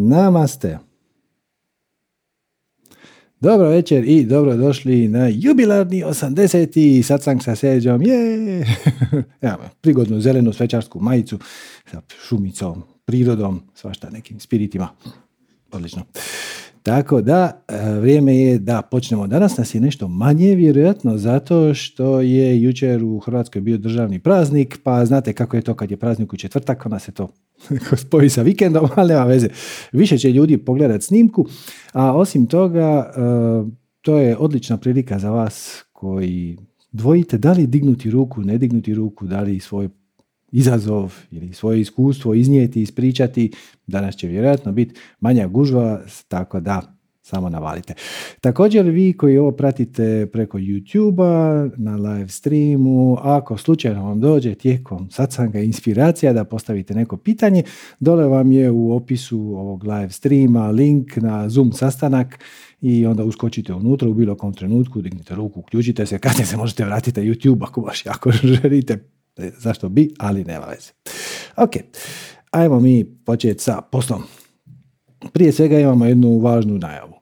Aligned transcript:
Namaste. 0.00 0.78
Dobro 3.40 3.68
večer 3.68 4.04
i 4.08 4.24
dobro 4.24 4.56
došli 4.56 5.08
na 5.08 5.28
jubilarni 5.32 6.04
80. 6.04 7.02
satsang 7.02 7.42
sa 7.42 7.56
seđom. 7.56 8.02
Je! 8.02 8.66
Evo, 9.40 9.58
prigodnu 9.80 10.20
zelenu 10.20 10.52
svečarsku 10.52 11.00
majicu 11.00 11.38
sa 11.90 12.02
šumicom, 12.28 12.82
prirodom, 13.04 13.62
svašta 13.74 14.10
nekim 14.10 14.40
spiritima. 14.40 14.88
Odlično. 15.72 16.02
Tako 16.82 17.22
da, 17.22 17.64
e, 17.68 17.92
vrijeme 18.00 18.36
je 18.36 18.58
da 18.58 18.82
počnemo. 18.82 19.26
Danas 19.26 19.56
nas 19.56 19.74
je 19.74 19.80
nešto 19.80 20.08
manje, 20.08 20.54
vjerojatno 20.54 21.18
zato 21.18 21.74
što 21.74 22.20
je 22.20 22.62
jučer 22.62 23.04
u 23.04 23.18
Hrvatskoj 23.18 23.60
bio 23.60 23.78
državni 23.78 24.18
praznik, 24.18 24.80
pa 24.82 25.04
znate 25.04 25.32
kako 25.32 25.56
je 25.56 25.62
to 25.62 25.74
kad 25.74 25.90
je 25.90 25.96
praznik 25.96 26.32
u 26.32 26.36
četvrtak, 26.36 26.86
onda 26.86 26.98
se 26.98 27.12
to 27.12 27.28
spoji 28.06 28.30
sa 28.30 28.42
vikendom, 28.42 28.88
ali 28.96 29.12
nema 29.12 29.24
veze. 29.24 29.48
Više 29.92 30.18
će 30.18 30.32
ljudi 30.32 30.58
pogledati 30.58 31.04
snimku, 31.04 31.46
a 31.92 32.16
osim 32.16 32.46
toga, 32.46 33.12
e, 33.16 33.20
to 34.00 34.18
je 34.18 34.36
odlična 34.36 34.76
prilika 34.76 35.18
za 35.18 35.30
vas 35.30 35.84
koji 35.92 36.58
dvojite 36.92 37.38
da 37.38 37.52
li 37.52 37.66
dignuti 37.66 38.10
ruku, 38.10 38.42
ne 38.42 38.58
dignuti 38.58 38.94
ruku, 38.94 39.26
da 39.26 39.40
li 39.40 39.60
svoj 39.60 39.88
izazov 40.52 41.14
ili 41.30 41.52
svoje 41.52 41.80
iskustvo 41.80 42.34
iznijeti, 42.34 42.82
ispričati. 42.82 43.52
Danas 43.86 44.16
će 44.16 44.26
vjerojatno 44.26 44.72
biti 44.72 44.94
manja 45.20 45.46
gužva, 45.46 46.00
tako 46.28 46.60
da 46.60 46.97
samo 47.28 47.48
navalite. 47.48 47.94
Također 48.40 48.86
vi 48.86 49.12
koji 49.12 49.38
ovo 49.38 49.52
pratite 49.52 50.26
preko 50.32 50.58
YouTube-a, 50.58 51.68
na 51.76 51.96
live 51.96 52.28
streamu, 52.28 53.16
ako 53.20 53.56
slučajno 53.56 54.04
vam 54.04 54.20
dođe 54.20 54.54
tijekom 54.54 55.10
satsanga 55.10 55.60
inspiracija 55.60 56.32
da 56.32 56.44
postavite 56.44 56.94
neko 56.94 57.16
pitanje, 57.16 57.62
dole 58.00 58.26
vam 58.26 58.52
je 58.52 58.70
u 58.70 58.96
opisu 58.96 59.38
ovog 59.38 59.84
live 59.84 60.10
streama 60.10 60.70
link 60.70 61.16
na 61.16 61.48
Zoom 61.48 61.72
sastanak 61.72 62.38
i 62.80 63.06
onda 63.06 63.24
uskočite 63.24 63.74
unutra 63.74 64.08
u 64.08 64.14
bilo 64.14 64.36
kom 64.36 64.54
trenutku, 64.54 65.02
dignite 65.02 65.34
ruku, 65.34 65.60
uključite 65.60 66.06
se, 66.06 66.18
kasnije 66.18 66.46
se 66.46 66.56
možete 66.56 66.84
vratiti 66.84 67.20
na 67.20 67.26
YouTube 67.26 67.64
ako 67.64 67.80
baš 67.80 68.06
jako 68.06 68.30
želite 68.62 68.98
E, 69.38 69.50
zašto 69.58 69.88
bi, 69.88 70.14
ali 70.18 70.44
nema 70.44 70.66
veze. 70.66 70.90
Ok, 71.56 71.70
ajmo 72.50 72.80
mi 72.80 73.04
početi 73.24 73.62
sa 73.62 73.80
poslom. 73.80 74.22
Prije 75.32 75.52
svega 75.52 75.78
imamo 75.78 76.04
jednu 76.04 76.38
važnu 76.38 76.78
najavu. 76.78 77.17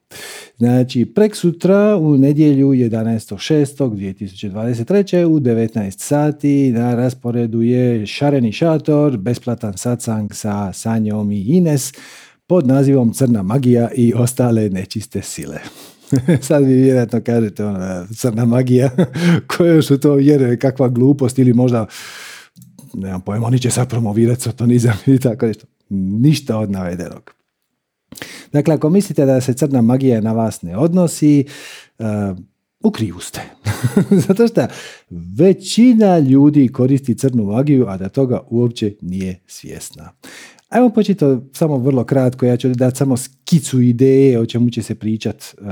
Znači, 0.57 1.05
prek 1.05 1.35
sutra 1.35 1.97
u 1.97 2.17
nedjelju 2.17 2.67
11.6.2023. 2.67 5.23
u 5.23 5.39
19 5.39 5.99
sati 5.99 6.71
na 6.71 6.95
rasporedu 6.95 7.61
je 7.61 8.05
Šareni 8.05 8.51
šator, 8.51 9.17
besplatan 9.17 9.77
satsang 9.77 10.33
sa 10.33 10.73
Sanjom 10.73 11.31
i 11.31 11.45
Ines 11.47 11.93
pod 12.47 12.67
nazivom 12.67 13.13
Crna 13.13 13.43
magija 13.43 13.89
i 13.95 14.13
ostale 14.13 14.69
nečiste 14.69 15.21
sile. 15.21 15.59
Sad 16.47 16.65
vi 16.65 16.73
vjerojatno 16.73 17.21
kažete 17.21 17.65
ona 17.65 18.07
crna 18.15 18.45
magija, 18.45 18.89
koje 19.57 19.81
su 19.81 19.97
to 19.97 20.13
vjere, 20.13 20.59
kakva 20.59 20.89
glupost 20.89 21.39
ili 21.39 21.53
možda 21.53 21.85
nemam 22.93 23.21
pojma, 23.21 23.47
oni 23.47 23.59
će 23.59 23.71
sad 23.71 23.89
promovirati 23.89 24.41
satanizam 24.41 24.97
i 25.05 25.19
tako 25.19 25.45
nešto. 25.45 25.65
Ništa 25.89 26.57
od 26.57 26.71
navedenog. 26.71 27.36
Dakle, 28.53 28.75
ako 28.75 28.89
mislite 28.89 29.25
da 29.25 29.41
se 29.41 29.53
crna 29.53 29.81
magija 29.81 30.21
na 30.21 30.33
vas 30.33 30.61
ne 30.61 30.77
odnosi, 30.77 31.45
uh, 31.99 32.05
u 32.83 33.19
ste. 33.19 33.41
Zato 34.27 34.47
što 34.47 34.67
većina 35.37 36.19
ljudi 36.19 36.67
koristi 36.67 37.17
crnu 37.17 37.43
magiju, 37.43 37.85
a 37.87 37.97
da 37.97 38.09
toga 38.09 38.39
uopće 38.49 38.93
nije 39.01 39.39
svjesna. 39.47 40.11
Ajmo 40.69 40.89
početi 40.89 41.25
samo 41.53 41.77
vrlo 41.77 42.03
kratko, 42.03 42.45
ja 42.45 42.57
ću 42.57 42.69
dati 42.69 42.97
samo 42.97 43.17
skicu 43.17 43.81
ideje 43.81 44.39
o 44.39 44.45
čemu 44.45 44.69
će 44.69 44.83
se 44.83 44.95
pričat 44.95 45.43
uh, 45.57 45.67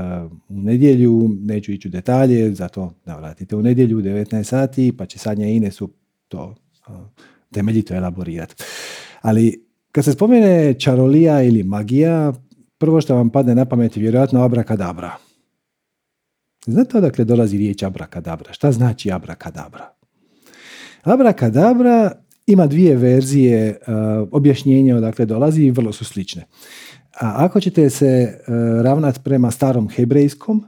u 0.48 0.62
nedjelju, 0.62 1.30
neću 1.40 1.72
ići 1.72 1.88
u 1.88 1.90
detalje, 1.90 2.54
zato 2.54 2.92
navratite 3.04 3.56
u 3.56 3.62
nedjelju 3.62 3.98
u 3.98 4.02
19 4.02 4.42
sati, 4.42 4.92
pa 4.98 5.06
će 5.06 5.18
Sanja 5.18 5.46
i 5.46 5.56
Inesu 5.56 5.90
to 6.28 6.54
uh, 6.88 6.94
temeljito 7.52 7.94
elaborirati. 7.94 8.54
Ali 9.22 9.65
kad 9.96 10.04
se 10.04 10.12
spomene 10.12 10.74
čarolija 10.74 11.42
ili 11.42 11.62
magija, 11.62 12.32
prvo 12.78 13.00
što 13.00 13.14
vam 13.14 13.30
padne 13.30 13.54
na 13.54 13.64
pamet 13.64 13.96
je 13.96 14.00
vjerojatno 14.00 14.42
abrakadabra. 14.42 15.16
Znate 16.66 16.98
odakle 16.98 17.24
dolazi 17.24 17.58
riječ 17.58 17.82
abrakadabra? 17.82 18.52
Šta 18.52 18.72
znači 18.72 19.12
abrakadabra? 19.12 19.92
Abrakadabra 21.02 22.12
ima 22.46 22.66
dvije 22.66 22.96
verzije 22.96 23.78
uh, 23.80 24.28
objašnjenja 24.32 24.96
odakle 24.96 25.26
dolazi 25.26 25.62
i 25.62 25.70
vrlo 25.70 25.92
su 25.92 26.04
slične. 26.04 26.42
A 27.20 27.44
ako 27.44 27.60
ćete 27.60 27.90
se 27.90 28.38
uh, 28.38 28.54
ravnati 28.82 29.20
prema 29.24 29.50
starom 29.50 29.88
hebrejskom, 29.88 30.64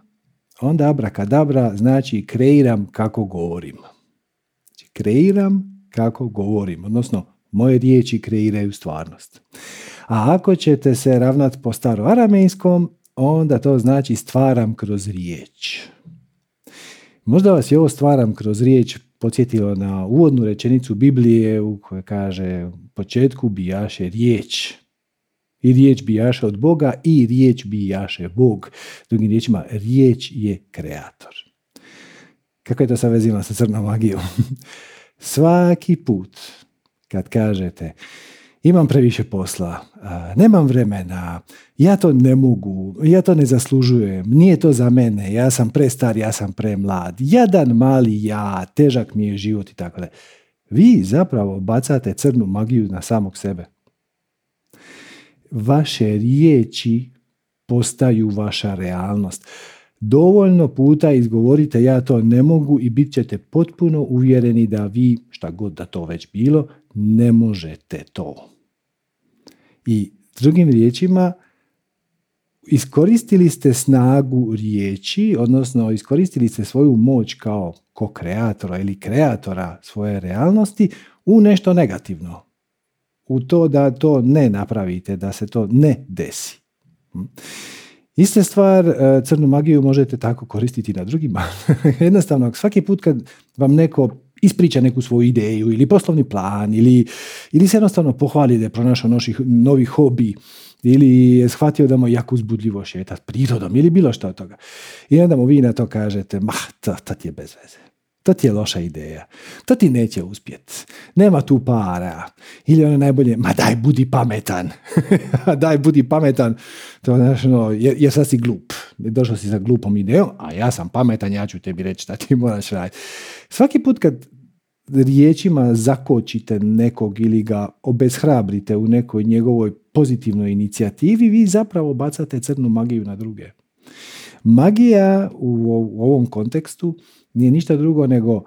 onda 0.60 0.90
abrakadabra 0.90 1.76
znači 1.76 2.26
kreiram 2.26 2.86
kako 2.92 3.24
govorim. 3.24 3.76
Znači, 4.66 4.90
kreiram 4.92 5.62
kako 5.90 6.28
govorim, 6.28 6.84
odnosno 6.84 7.37
moje 7.50 7.78
riječi 7.78 8.20
kreiraju 8.20 8.72
stvarnost. 8.72 9.40
A 10.06 10.34
ako 10.34 10.56
ćete 10.56 10.94
se 10.94 11.18
ravnati 11.18 11.58
po 11.62 11.72
staroaramejskom, 11.72 12.90
onda 13.16 13.58
to 13.58 13.78
znači 13.78 14.16
stvaram 14.16 14.74
kroz 14.74 15.08
riječ. 15.08 15.80
Možda 17.24 17.52
vas 17.52 17.72
je 17.72 17.78
ovo 17.78 17.88
stvaram 17.88 18.34
kroz 18.34 18.62
riječ 18.62 18.98
podsjetilo 19.18 19.74
na 19.74 20.06
uvodnu 20.06 20.44
rečenicu 20.44 20.94
Biblije 20.94 21.60
u 21.60 21.78
kojoj 21.80 22.02
kaže 22.02 22.64
u 22.64 22.88
početku 22.94 23.48
bijaše 23.48 24.08
riječ. 24.08 24.74
I 25.60 25.72
riječ 25.72 26.02
bijaše 26.02 26.46
od 26.46 26.58
Boga 26.58 26.92
i 27.04 27.26
riječ 27.26 27.64
bijaše 27.64 28.28
Bog. 28.28 28.70
Drugim 29.10 29.28
riječima, 29.28 29.64
riječ 29.70 30.30
je 30.34 30.64
kreator. 30.70 31.34
Kako 32.62 32.82
je 32.82 32.86
to 32.86 32.96
sa 32.96 33.08
vezima 33.08 33.42
sa 33.42 33.54
crnom 33.54 33.84
magijom? 33.84 34.20
Svaki 35.18 35.96
put 35.96 36.38
kad 37.08 37.28
kažete 37.28 37.92
imam 38.62 38.86
previše 38.86 39.24
posla, 39.24 39.80
nemam 40.36 40.66
vremena, 40.66 41.40
ja 41.78 41.96
to 41.96 42.12
ne 42.12 42.34
mogu, 42.34 42.96
ja 43.04 43.22
to 43.22 43.34
ne 43.34 43.46
zaslužujem, 43.46 44.30
nije 44.30 44.56
to 44.56 44.72
za 44.72 44.90
mene, 44.90 45.32
ja 45.32 45.50
sam 45.50 45.70
prestar, 45.70 46.16
ja 46.16 46.32
sam 46.32 46.52
premlad, 46.52 47.16
jadan 47.20 47.68
mali 47.68 48.24
ja, 48.24 48.64
težak 48.64 49.14
mi 49.14 49.26
je 49.26 49.38
život 49.38 49.70
i 49.70 49.74
tako 49.74 50.00
da. 50.00 50.06
Vi 50.70 51.02
zapravo 51.04 51.60
bacate 51.60 52.14
crnu 52.14 52.46
magiju 52.46 52.88
na 52.88 53.02
samog 53.02 53.36
sebe. 53.36 53.64
Vaše 55.50 56.06
riječi 56.06 57.10
postaju 57.66 58.28
vaša 58.28 58.74
realnost. 58.74 59.48
Dovoljno 60.00 60.68
puta 60.68 61.12
izgovorite 61.12 61.82
ja 61.82 62.00
to 62.00 62.22
ne 62.22 62.42
mogu 62.42 62.80
i 62.80 62.90
bit 62.90 63.12
ćete 63.12 63.38
potpuno 63.38 64.02
uvjereni 64.02 64.66
da 64.66 64.86
vi, 64.86 65.18
šta 65.30 65.50
god 65.50 65.72
da 65.72 65.84
to 65.84 66.04
već 66.04 66.32
bilo, 66.32 66.68
ne 66.98 67.32
možete 67.32 68.04
to. 68.12 68.34
I 69.86 70.12
drugim 70.40 70.70
riječima, 70.70 71.32
iskoristili 72.62 73.48
ste 73.48 73.74
snagu 73.74 74.54
riječi, 74.56 75.36
odnosno 75.38 75.90
iskoristili 75.90 76.48
ste 76.48 76.64
svoju 76.64 76.96
moć 76.96 77.34
kao 77.34 77.74
ko-kreatora 77.92 78.78
ili 78.78 79.00
kreatora 79.00 79.78
svoje 79.82 80.20
realnosti 80.20 80.90
u 81.24 81.40
nešto 81.40 81.72
negativno. 81.72 82.42
U 83.26 83.40
to 83.40 83.68
da 83.68 83.90
to 83.90 84.20
ne 84.20 84.50
napravite, 84.50 85.16
da 85.16 85.32
se 85.32 85.46
to 85.46 85.68
ne 85.70 86.04
desi. 86.08 86.60
Hm? 87.12 87.22
Iste 88.16 88.44
stvar, 88.44 88.88
e, 88.88 89.22
crnu 89.24 89.46
magiju 89.46 89.82
možete 89.82 90.16
tako 90.16 90.46
koristiti 90.46 90.92
na 90.92 91.04
drugima. 91.04 91.42
Jednostavno, 92.00 92.52
svaki 92.54 92.82
put 92.82 93.00
kad 93.00 93.30
vam 93.56 93.74
neko 93.74 94.08
ispriča 94.42 94.80
neku 94.80 95.02
svoju 95.02 95.28
ideju 95.28 95.72
ili 95.72 95.86
poslovni 95.86 96.24
plan 96.24 96.74
ili, 96.74 97.06
ili 97.52 97.68
se 97.68 97.76
jednostavno 97.76 98.12
pohvali 98.12 98.58
da 98.58 98.64
je 98.64 98.70
pronašao 98.70 99.10
novi 99.38 99.84
hobi 99.84 100.34
ili 100.82 101.36
je 101.36 101.48
shvatio 101.48 101.86
da 101.86 101.96
mu 101.96 102.08
jako 102.08 102.34
uzbudljivo 102.34 102.84
šeta 102.84 103.16
prirodom 103.16 103.76
ili 103.76 103.90
bilo 103.90 104.12
što 104.12 104.28
od 104.28 104.34
toga. 104.34 104.56
I 105.08 105.20
onda 105.20 105.36
mu 105.36 105.44
vi 105.44 105.60
na 105.60 105.72
to 105.72 105.86
kažete, 105.86 106.40
ma, 106.40 106.52
to, 106.80 106.96
to 107.04 107.14
ti 107.14 107.28
je 107.28 107.32
bez 107.32 107.56
veze. 107.62 107.88
To 108.22 108.34
ti 108.34 108.46
je 108.46 108.52
loša 108.52 108.80
ideja. 108.80 109.26
To 109.64 109.74
ti 109.74 109.90
neće 109.90 110.22
uspjet. 110.22 110.86
Nema 111.14 111.40
tu 111.40 111.64
para. 111.64 112.22
Ili 112.66 112.84
ono 112.84 112.96
najbolje, 112.96 113.36
ma 113.36 113.52
daj 113.52 113.76
budi 113.76 114.10
pametan. 114.10 114.70
daj 115.62 115.78
budi 115.78 116.08
pametan. 116.08 116.56
To 117.02 117.16
znaš, 117.16 117.42
no, 117.42 117.70
jer, 117.70 117.94
jer 117.98 118.12
sad 118.12 118.28
si 118.28 118.36
glup. 118.36 118.72
Došao 118.98 119.36
si 119.36 119.48
sa 119.48 119.58
glupom 119.58 119.96
idejom, 119.96 120.30
a 120.38 120.52
ja 120.52 120.70
sam 120.70 120.88
pametan, 120.88 121.32
ja 121.32 121.46
ću 121.46 121.58
tebi 121.58 121.82
reći 121.82 122.02
šta 122.02 122.16
ti 122.16 122.34
moraš 122.34 122.70
raditi. 122.70 122.98
Svaki 123.48 123.78
put 123.82 123.98
kad 123.98 124.26
riječima 124.88 125.74
zakočite 125.74 126.58
nekog 126.58 127.20
ili 127.20 127.42
ga 127.42 127.68
obeshrabrite 127.82 128.76
u 128.76 128.88
nekoj 128.88 129.24
njegovoj 129.24 129.74
pozitivnoj 129.92 130.52
inicijativi, 130.52 131.28
vi 131.28 131.46
zapravo 131.46 131.94
bacate 131.94 132.40
crnu 132.40 132.68
magiju 132.68 133.04
na 133.04 133.16
druge. 133.16 133.50
Magija 134.44 135.30
u 135.34 135.72
ovom 136.02 136.26
kontekstu 136.26 136.96
nije 137.34 137.50
ništa 137.50 137.76
drugo 137.76 138.06
nego 138.06 138.42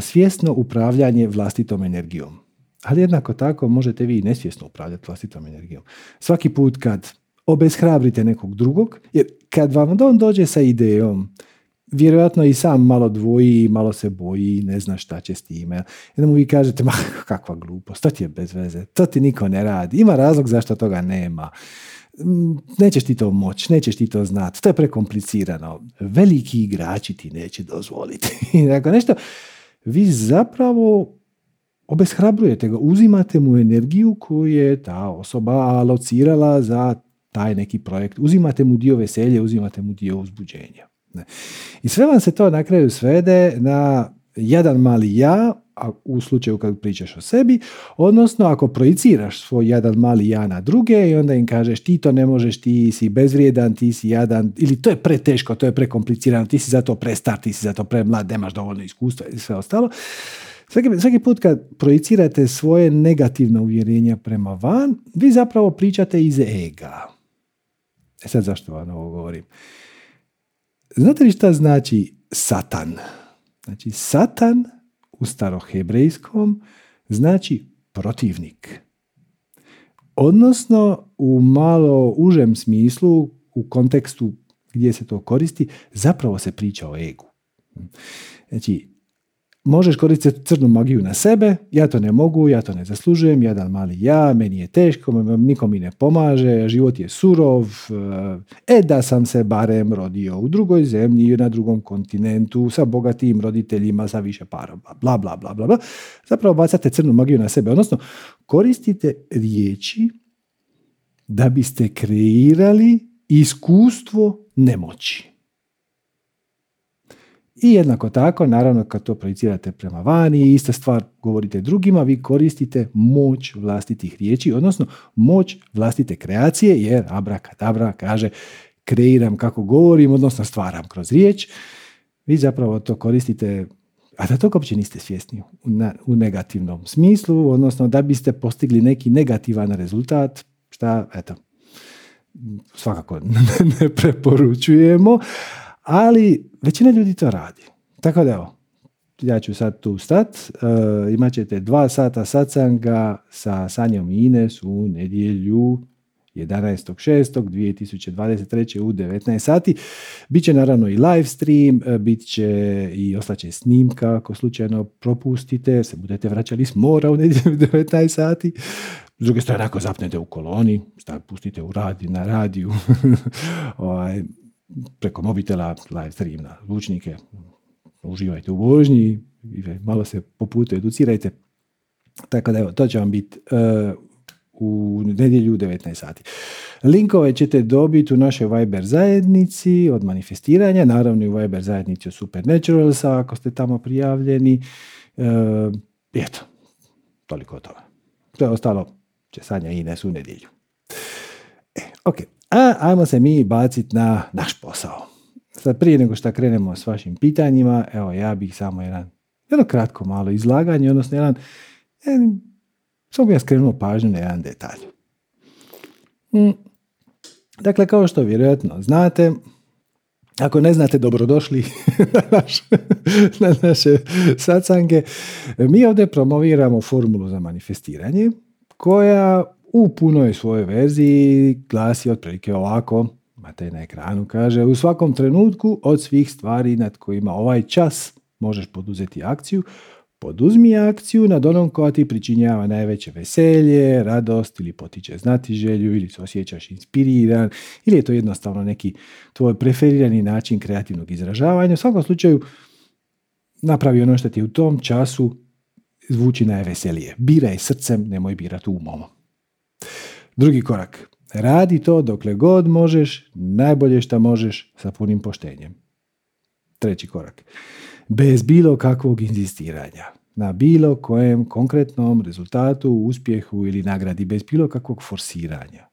svjesno 0.00 0.52
upravljanje 0.52 1.26
vlastitom 1.26 1.82
energijom. 1.82 2.38
Ali 2.82 3.00
jednako 3.00 3.34
tako 3.34 3.68
možete 3.68 4.06
vi 4.06 4.22
nesvjesno 4.22 4.66
upravljati 4.66 5.04
vlastitom 5.06 5.46
energijom. 5.46 5.82
Svaki 6.20 6.48
put 6.48 6.76
kad 6.76 7.08
obeshrabrite 7.46 8.24
nekog 8.24 8.54
drugog, 8.54 9.00
jer 9.12 9.26
kad 9.48 9.72
vam 9.72 9.96
on 10.02 10.18
dođe 10.18 10.46
sa 10.46 10.60
idejom, 10.60 11.34
vjerojatno 11.92 12.44
i 12.44 12.54
sam 12.54 12.86
malo 12.86 13.08
dvoji, 13.08 13.68
malo 13.68 13.92
se 13.92 14.10
boji, 14.10 14.62
ne 14.62 14.80
zna 14.80 14.96
šta 14.96 15.20
će 15.20 15.34
s 15.34 15.42
time. 15.42 15.82
Jedno 16.16 16.26
mu 16.28 16.34
vi 16.34 16.46
kažete, 16.46 16.84
ma 16.84 16.92
kakva 17.26 17.54
glupost, 17.54 18.02
to 18.02 18.10
ti 18.10 18.24
je 18.24 18.28
bez 18.28 18.54
veze, 18.54 18.84
to 18.84 19.06
ti 19.06 19.20
niko 19.20 19.48
ne 19.48 19.64
radi, 19.64 20.00
ima 20.00 20.16
razlog 20.16 20.48
zašto 20.48 20.74
toga 20.74 21.00
nema. 21.00 21.50
Nećeš 22.78 23.04
ti 23.04 23.14
to 23.14 23.30
moći, 23.30 23.72
nećeš 23.72 23.96
ti 23.96 24.06
to 24.06 24.24
znati, 24.24 24.62
to 24.62 24.68
je 24.68 24.72
prekomplicirano. 24.72 25.86
Veliki 26.00 26.62
igrači 26.62 27.16
ti 27.16 27.30
neće 27.30 27.62
dozvoliti. 27.62 28.28
Dakle, 28.72 28.92
nešto, 28.92 29.14
vi 29.84 30.06
zapravo 30.06 31.16
obeshrabrujete 31.86 32.68
ga, 32.68 32.78
uzimate 32.78 33.40
mu 33.40 33.58
energiju 33.58 34.16
koju 34.20 34.46
je 34.46 34.82
ta 34.82 35.08
osoba 35.08 35.52
alocirala 35.52 36.62
za 36.62 36.94
taj 37.32 37.54
neki 37.54 37.78
projekt. 37.78 38.18
Uzimate 38.18 38.64
mu 38.64 38.76
dio 38.76 38.96
veselja, 38.96 39.42
uzimate 39.42 39.82
mu 39.82 39.92
dio 39.92 40.18
uzbuđenja. 40.18 40.89
I 41.82 41.88
sve 41.88 42.06
vam 42.06 42.20
se 42.20 42.30
to 42.30 42.50
na 42.50 42.64
kraju 42.64 42.90
svede 42.90 43.56
na 43.56 44.10
jedan 44.36 44.76
mali 44.76 45.16
ja, 45.16 45.52
a 45.74 45.90
u 46.04 46.20
slučaju 46.20 46.58
kad 46.58 46.80
pričaš 46.80 47.16
o 47.16 47.20
sebi, 47.20 47.58
odnosno 47.96 48.46
ako 48.46 48.68
projiciraš 48.68 49.40
svoj 49.40 49.68
jedan 49.68 49.94
mali 49.94 50.28
ja 50.28 50.46
na 50.46 50.60
druge 50.60 51.10
i 51.10 51.14
onda 51.14 51.34
im 51.34 51.46
kažeš 51.46 51.80
ti 51.80 51.98
to 51.98 52.12
ne 52.12 52.26
možeš, 52.26 52.60
ti 52.60 52.92
si 52.92 53.08
bezvrijedan, 53.08 53.74
ti 53.74 53.92
si 53.92 54.08
jadan, 54.08 54.52
ili 54.56 54.82
to 54.82 54.90
je 54.90 54.96
preteško, 54.96 55.54
to 55.54 55.66
je 55.66 55.74
prekomplicirano, 55.74 56.46
ti 56.46 56.58
si 56.58 56.70
zato 56.70 56.94
prestar, 56.94 57.40
ti 57.40 57.52
si 57.52 57.64
zato 57.64 57.84
premlad, 57.84 58.30
nemaš 58.30 58.54
dovoljno 58.54 58.84
iskustva 58.84 59.26
i 59.26 59.38
sve 59.38 59.56
ostalo. 59.56 59.90
Svaki, 60.68 60.88
svaki 61.00 61.18
put 61.18 61.40
kad 61.40 61.68
projicirate 61.78 62.48
svoje 62.48 62.90
negativne 62.90 63.60
uvjerenja 63.60 64.16
prema 64.16 64.54
van, 64.54 64.96
vi 65.14 65.32
zapravo 65.32 65.70
pričate 65.70 66.24
iz 66.24 66.38
ega. 66.38 67.06
E 68.24 68.28
sad 68.28 68.44
zašto 68.44 68.72
vam 68.72 68.90
ovo 68.90 69.10
govorim? 69.10 69.44
Znate 70.96 71.24
li 71.24 71.32
šta 71.32 71.52
znači 71.52 72.14
satan? 72.32 72.96
Znači 73.64 73.90
satan 73.90 74.64
u 75.12 75.24
starohebrejskom 75.24 76.62
znači 77.08 77.66
protivnik. 77.92 78.80
Odnosno 80.16 81.12
u 81.18 81.40
malo 81.40 82.14
užem 82.16 82.56
smislu, 82.56 83.30
u 83.54 83.68
kontekstu 83.68 84.32
gdje 84.72 84.92
se 84.92 85.06
to 85.06 85.20
koristi, 85.20 85.68
zapravo 85.92 86.38
se 86.38 86.52
priča 86.52 86.90
o 86.90 86.96
egu. 86.96 87.26
Znači, 88.48 88.89
možeš 89.64 89.96
koristiti 89.96 90.44
crnu 90.44 90.68
magiju 90.68 91.02
na 91.02 91.14
sebe, 91.14 91.56
ja 91.70 91.88
to 91.88 92.00
ne 92.00 92.12
mogu, 92.12 92.48
ja 92.48 92.62
to 92.62 92.72
ne 92.74 92.84
zaslužujem, 92.84 93.42
jedan 93.42 93.70
mali 93.70 94.02
ja, 94.02 94.34
meni 94.34 94.58
je 94.58 94.66
teško, 94.66 95.12
niko 95.22 95.66
mi 95.66 95.80
ne 95.80 95.90
pomaže, 95.98 96.68
život 96.68 96.98
je 96.98 97.08
surov, 97.08 97.68
e 98.66 98.82
da 98.82 99.02
sam 99.02 99.26
se 99.26 99.44
barem 99.44 99.92
rodio 99.92 100.38
u 100.38 100.48
drugoj 100.48 100.84
zemlji, 100.84 101.36
na 101.36 101.48
drugom 101.48 101.80
kontinentu, 101.80 102.70
sa 102.70 102.84
bogatim 102.84 103.40
roditeljima, 103.40 104.08
sa 104.08 104.20
više 104.20 104.44
para, 104.44 104.76
bla, 105.00 105.18
bla, 105.18 105.36
bla, 105.36 105.54
bla, 105.54 105.66
bla. 105.66 105.78
Zapravo 106.28 106.54
bacate 106.54 106.90
crnu 106.90 107.12
magiju 107.12 107.38
na 107.38 107.48
sebe, 107.48 107.70
odnosno 107.70 107.98
koristite 108.46 109.14
riječi 109.30 110.08
da 111.28 111.48
biste 111.48 111.88
kreirali 111.88 112.98
iskustvo 113.28 114.46
nemoći. 114.56 115.30
I 117.62 117.72
jednako 117.72 118.10
tako, 118.10 118.46
naravno 118.46 118.84
kad 118.84 119.02
to 119.02 119.14
projicirate 119.14 119.72
prema 119.72 120.00
vani, 120.00 120.54
ista 120.54 120.72
stvar 120.72 121.04
govorite 121.22 121.60
drugima, 121.60 122.02
vi 122.02 122.22
koristite 122.22 122.88
moć 122.94 123.54
vlastitih 123.54 124.16
riječi, 124.18 124.52
odnosno 124.52 124.86
moć 125.14 125.56
vlastite 125.72 126.16
kreacije, 126.16 126.82
jer 126.82 127.04
abrakadabra 127.08 127.92
kaže 127.92 128.30
kreiram 128.84 129.36
kako 129.36 129.62
govorim, 129.62 130.12
odnosno 130.12 130.44
stvaram 130.44 130.88
kroz 130.88 131.12
riječ. 131.12 131.48
Vi 132.26 132.36
zapravo 132.36 132.80
to 132.80 132.96
koristite, 132.96 133.66
a 134.16 134.26
da 134.26 134.36
toga 134.36 134.58
uopće 134.58 134.76
niste 134.76 134.98
svjesni 134.98 135.42
u 136.06 136.16
negativnom 136.16 136.86
smislu, 136.86 137.50
odnosno 137.50 137.88
da 137.88 138.02
biste 138.02 138.32
postigli 138.32 138.80
neki 138.80 139.10
negativan 139.10 139.72
rezultat, 139.72 140.44
šta, 140.70 141.08
eto, 141.14 141.34
svakako 142.74 143.20
ne 143.80 143.88
preporučujemo, 143.88 145.18
ali 145.90 146.50
većina 146.62 146.90
ljudi 146.90 147.14
to 147.14 147.30
radi. 147.30 147.62
Tako 148.00 148.24
da 148.24 148.30
evo, 148.30 148.56
ja 149.22 149.40
ću 149.40 149.54
sad 149.54 149.80
tu 149.80 149.98
stat. 149.98 150.36
E, 150.36 150.40
imat 151.14 151.32
ćete 151.32 151.60
dva 151.60 151.88
sata 151.88 152.24
satsanga 152.24 153.16
sa 153.30 153.68
Sanjom 153.68 154.10
i 154.10 154.24
Ines 154.24 154.62
u 154.62 154.88
nedjelju 154.88 155.78
11.6.2023. 156.34 158.80
u 158.80 158.92
19 158.92 159.38
sati. 159.38 159.74
Biće 160.28 160.54
naravno 160.54 160.88
i 160.88 160.96
live 160.96 161.24
stream, 161.24 161.80
e, 161.86 161.98
bit 161.98 162.26
će 162.26 162.90
i 162.94 163.16
ostaće 163.16 163.52
snimka 163.52 164.16
ako 164.16 164.34
slučajno 164.34 164.84
propustite, 164.84 165.84
se 165.84 165.96
budete 165.96 166.28
vraćali 166.28 166.64
s 166.64 166.74
mora 166.74 167.10
u 167.10 167.16
nedjelju 167.16 167.58
19 167.58 168.08
sati. 168.08 168.52
S 169.18 169.24
druge 169.24 169.40
strane, 169.40 169.64
ako 169.64 169.80
zapnete 169.80 170.18
u 170.18 170.24
koloni, 170.24 170.80
pustite 171.26 171.62
u 171.62 171.72
radi, 171.72 172.08
na 172.08 172.24
radiju, 172.24 172.72
ovaj, 173.78 174.22
preko 174.98 175.22
mobitela, 175.22 175.74
live 175.90 176.12
stream 176.12 176.42
na 176.42 176.56
zvučnike, 176.64 177.16
uživajte 178.02 178.50
u 178.50 178.56
vožnji, 178.56 179.20
malo 179.82 180.04
se 180.04 180.20
po 180.20 180.46
putu 180.46 180.74
educirajte. 180.74 181.30
Tako 182.28 182.52
da 182.52 182.58
evo, 182.58 182.72
to 182.72 182.86
će 182.86 182.98
vam 182.98 183.10
biti 183.10 183.38
uh, 183.50 183.94
u 184.52 185.02
nedjelju 185.04 185.56
19 185.56 185.94
sati. 185.94 186.22
Linkove 186.84 187.32
ćete 187.32 187.62
dobiti 187.62 188.14
u 188.14 188.16
našoj 188.16 188.58
Viber 188.58 188.86
zajednici 188.86 189.90
od 189.92 190.04
manifestiranja, 190.04 190.84
naravno 190.84 191.24
i 191.24 191.28
u 191.28 191.36
Viber 191.36 191.62
zajednici 191.62 192.08
od 192.08 192.14
Supernaturalsa 192.14 193.18
ako 193.18 193.36
ste 193.36 193.50
tamo 193.50 193.78
prijavljeni. 193.78 194.62
Uh, 195.16 195.24
eto, 196.14 196.40
toliko 197.26 197.56
od 197.56 197.62
toga. 197.62 197.80
To 198.38 198.44
je 198.44 198.50
ostalo 198.50 199.00
će 199.30 199.42
Sanja 199.42 199.70
i 199.70 199.78
Ines 199.78 200.04
u 200.04 200.10
nedjelju. 200.10 200.48
E, 201.74 201.80
ok, 202.04 202.16
a 202.50 202.74
ajmo 202.80 203.06
se 203.06 203.20
mi 203.20 203.44
baciti 203.44 203.96
na 203.96 204.22
naš 204.32 204.60
posao. 204.60 205.06
Sad 205.50 205.78
prije 205.78 205.98
nego 205.98 206.16
što 206.16 206.32
krenemo 206.32 206.76
s 206.76 206.86
vašim 206.86 207.16
pitanjima, 207.16 207.84
evo 207.92 208.12
ja 208.12 208.34
bih 208.34 208.56
samo 208.56 208.82
jedan, 208.82 209.10
jedno 209.50 209.64
kratko 209.64 210.04
malo 210.04 210.30
izlaganje, 210.30 210.90
odnosno 210.90 211.16
jedan, 211.16 211.34
jedan 212.04 212.40
samo 213.10 213.26
bih 213.26 213.34
ja 213.34 213.40
skrenuo 213.40 213.72
pažnju 213.72 214.10
na 214.10 214.18
jedan 214.18 214.42
detalj. 214.42 214.78
Mm. 216.34 216.50
Dakle, 217.60 217.86
kao 217.86 218.06
što 218.06 218.22
vjerojatno 218.22 218.82
znate, 218.82 219.32
ako 220.40 220.60
ne 220.60 220.74
znate, 220.74 220.98
dobrodošli 220.98 221.64
na, 222.14 222.22
naš, 222.30 222.62
na 223.40 223.54
naše 223.62 223.98
sacange. 224.38 225.02
Mi 225.58 225.84
ovdje 225.84 226.06
promoviramo 226.06 226.80
formulu 226.80 227.28
za 227.28 227.40
manifestiranje 227.40 228.30
koja 228.76 229.44
u 229.72 229.88
punoj 229.88 230.34
svojoj 230.34 230.64
verziji 230.64 231.54
glasi 231.68 232.10
otprilike 232.10 232.54
ovako, 232.54 233.06
imate 233.38 233.70
na 233.70 233.82
ekranu, 233.82 234.26
kaže 234.26 234.64
u 234.64 234.74
svakom 234.74 235.12
trenutku 235.14 235.80
od 235.82 236.02
svih 236.02 236.30
stvari 236.30 236.76
nad 236.76 236.96
kojima 236.96 237.32
ovaj 237.32 237.62
čas 237.62 238.14
možeš 238.38 238.66
poduzeti 238.66 239.22
akciju, 239.22 239.62
poduzmi 240.18 240.76
akciju 240.76 241.28
nad 241.28 241.46
onom 241.46 241.70
koja 241.70 241.92
ti 241.92 242.08
pričinjava 242.08 242.66
najveće 242.66 243.10
veselje, 243.10 244.02
radost 244.02 244.60
ili 244.60 244.72
potiče 244.72 245.18
znati 245.18 245.54
želju 245.54 245.96
ili 245.96 246.08
se 246.08 246.22
osjećaš 246.22 246.70
inspiriran 246.70 247.50
ili 247.86 247.96
je 247.96 248.02
to 248.02 248.12
jednostavno 248.12 248.64
neki 248.64 248.94
tvoj 249.32 249.58
preferirani 249.58 250.22
način 250.22 250.58
kreativnog 250.60 251.10
izražavanja. 251.10 251.74
U 251.74 251.76
svakom 251.76 252.02
slučaju 252.02 252.40
napravi 253.62 254.02
ono 254.02 254.18
što 254.18 254.28
ti 254.28 254.42
u 254.42 254.48
tom 254.48 254.78
času 254.78 255.36
zvuči 256.08 256.44
najveselije. 256.44 257.14
Biraj 257.18 257.58
srcem, 257.58 258.08
nemoj 258.08 258.34
birati 258.34 258.70
umom. 258.70 259.19
Drugi 260.36 260.60
korak. 260.60 261.10
Radi 261.34 261.78
to 261.78 262.02
dokle 262.02 262.34
god 262.34 262.68
možeš, 262.68 263.30
najbolje 263.34 264.00
što 264.00 264.18
možeš 264.18 264.72
sa 264.76 264.90
punim 264.90 265.20
poštenjem. 265.20 265.74
Treći 266.78 267.06
korak. 267.06 267.44
Bez 268.08 268.42
bilo 268.42 268.76
kakvog 268.76 269.20
inzistiranja. 269.20 270.04
Na 270.34 270.52
bilo 270.52 270.96
kojem 270.96 271.44
konkretnom 271.44 272.22
rezultatu, 272.22 272.90
uspjehu 272.92 273.66
ili 273.66 273.82
nagradi. 273.82 274.24
Bez 274.24 274.42
bilo 274.50 274.68
kakvog 274.68 275.02
forsiranja. 275.02 275.90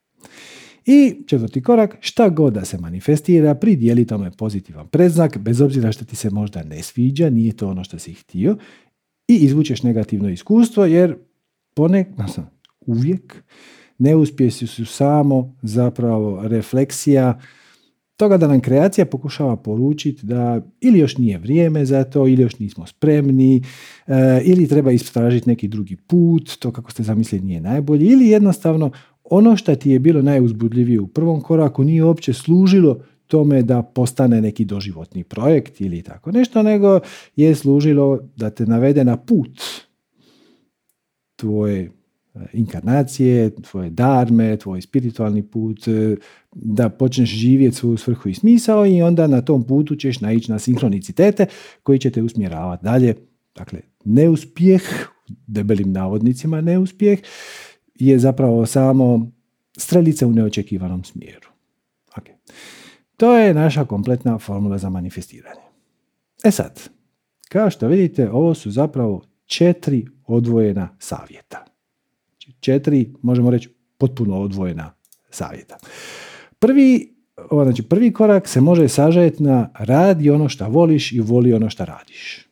I 0.86 1.24
četvrti 1.28 1.64
korak, 1.64 1.98
šta 2.00 2.30
god 2.30 2.54
da 2.54 2.66
se 2.66 2.78
manifestira, 2.78 3.56
pridijeli 3.56 4.08
tome 4.08 4.32
pozitivan 4.32 4.88
predznak, 4.88 5.38
bez 5.38 5.62
obzira 5.62 5.92
što 5.92 6.06
ti 6.06 6.16
se 6.16 6.30
možda 6.30 6.64
ne 6.64 6.84
sviđa, 6.84 7.30
nije 7.30 7.58
to 7.58 7.70
ono 7.70 7.84
što 7.84 8.00
si 8.00 8.14
htio, 8.14 8.58
i 9.28 9.36
izvučeš 9.36 9.84
negativno 9.84 10.30
iskustvo, 10.30 10.86
jer 10.86 11.16
ponek, 11.76 12.08
uvijek. 12.88 13.44
Neuspjesi 13.98 14.68
su 14.68 14.86
samo 14.86 15.56
zapravo 15.62 16.48
refleksija 16.48 17.40
toga 18.18 18.38
da 18.38 18.48
nam 18.48 18.62
kreacija 18.62 19.06
pokušava 19.06 19.56
poručiti 19.58 20.26
da 20.26 20.62
ili 20.82 21.00
još 21.00 21.18
nije 21.18 21.38
vrijeme 21.38 21.86
za 21.86 22.04
to, 22.04 22.28
ili 22.28 22.42
još 22.42 22.60
nismo 22.60 22.86
spremni, 22.86 23.64
e, 24.08 24.42
ili 24.44 24.68
treba 24.68 24.92
istražiti 24.92 25.50
neki 25.50 25.68
drugi 25.68 25.96
put, 25.96 26.58
to 26.60 26.72
kako 26.72 26.92
ste 26.92 27.04
zamislili 27.04 27.46
nije 27.46 27.62
najbolje, 27.62 28.06
ili 28.06 28.28
jednostavno 28.28 28.92
ono 29.24 29.58
što 29.58 29.76
ti 29.76 29.90
je 29.92 30.00
bilo 30.00 30.22
najuzbudljivije 30.22 31.00
u 31.00 31.08
prvom 31.08 31.42
koraku 31.42 31.84
nije 31.84 32.04
uopće 32.04 32.34
služilo 32.34 33.00
tome 33.28 33.62
da 33.62 33.84
postane 33.84 34.42
neki 34.42 34.66
doživotni 34.66 35.24
projekt 35.24 35.82
ili 35.82 36.02
tako 36.02 36.32
nešto, 36.32 36.64
nego 36.64 37.00
je 37.36 37.56
služilo 37.56 38.20
da 38.36 38.50
te 38.50 38.66
navede 38.66 39.04
na 39.04 39.18
put 39.18 39.62
tvoje 41.36 41.92
inkarnacije, 42.54 43.56
tvoje 43.56 43.90
darme, 43.90 44.58
tvoj 44.58 44.82
spiritualni 44.82 45.44
put, 45.44 45.88
e, 45.88 46.16
da 46.52 46.90
počneš 46.90 47.30
živjeti 47.30 47.76
svoju 47.76 47.98
svrhu 47.98 48.30
i 48.30 48.34
smisao 48.34 48.86
i 48.86 49.02
onda 49.02 49.28
na 49.28 49.42
tom 49.42 49.64
putu 49.64 49.96
ćeš 49.96 50.22
naići 50.22 50.52
na 50.52 50.60
sinhronicitete 50.60 51.46
koji 51.84 52.00
će 52.00 52.10
te 52.10 52.24
usmjeravati 52.24 52.84
dalje. 52.84 53.16
Dakle, 53.56 53.80
neuspjeh, 54.06 54.82
debelim 55.48 55.92
navodnicima 55.92 56.62
neuspjeh, 56.62 57.20
je 57.96 58.20
zapravo 58.20 58.66
samo 58.66 59.32
strelica 59.78 60.28
u 60.28 60.32
neočekivanom 60.32 61.04
smjeru. 61.04 61.50
Okay. 62.16 62.34
To 63.18 63.38
je 63.38 63.54
naša 63.54 63.86
kompletna 63.86 64.40
formula 64.40 64.78
za 64.78 64.90
manifestiranje. 64.90 65.62
E 66.44 66.52
sad, 66.52 66.90
kao 67.50 67.70
što 67.70 67.88
vidite, 67.88 68.30
ovo 68.30 68.54
su 68.54 68.72
zapravo 68.72 69.22
četiri 69.46 70.08
odvojena 70.26 70.90
savjeta. 71.00 71.66
Četiri, 72.60 73.14
možemo 73.22 73.52
reći, 73.52 73.70
potpuno 73.98 74.42
odvojena 74.42 74.94
savjeta. 75.30 75.78
Prvi, 76.60 77.16
znači 77.64 77.84
prvi 77.84 78.14
korak 78.14 78.48
se 78.48 78.62
može 78.62 78.88
sažeti 78.88 79.44
na 79.44 79.70
radi 79.80 80.30
ono 80.30 80.50
što 80.50 80.70
voliš 80.70 81.12
i 81.12 81.20
voli 81.20 81.54
ono 81.54 81.70
što 81.70 81.86
radiš. 81.86 82.48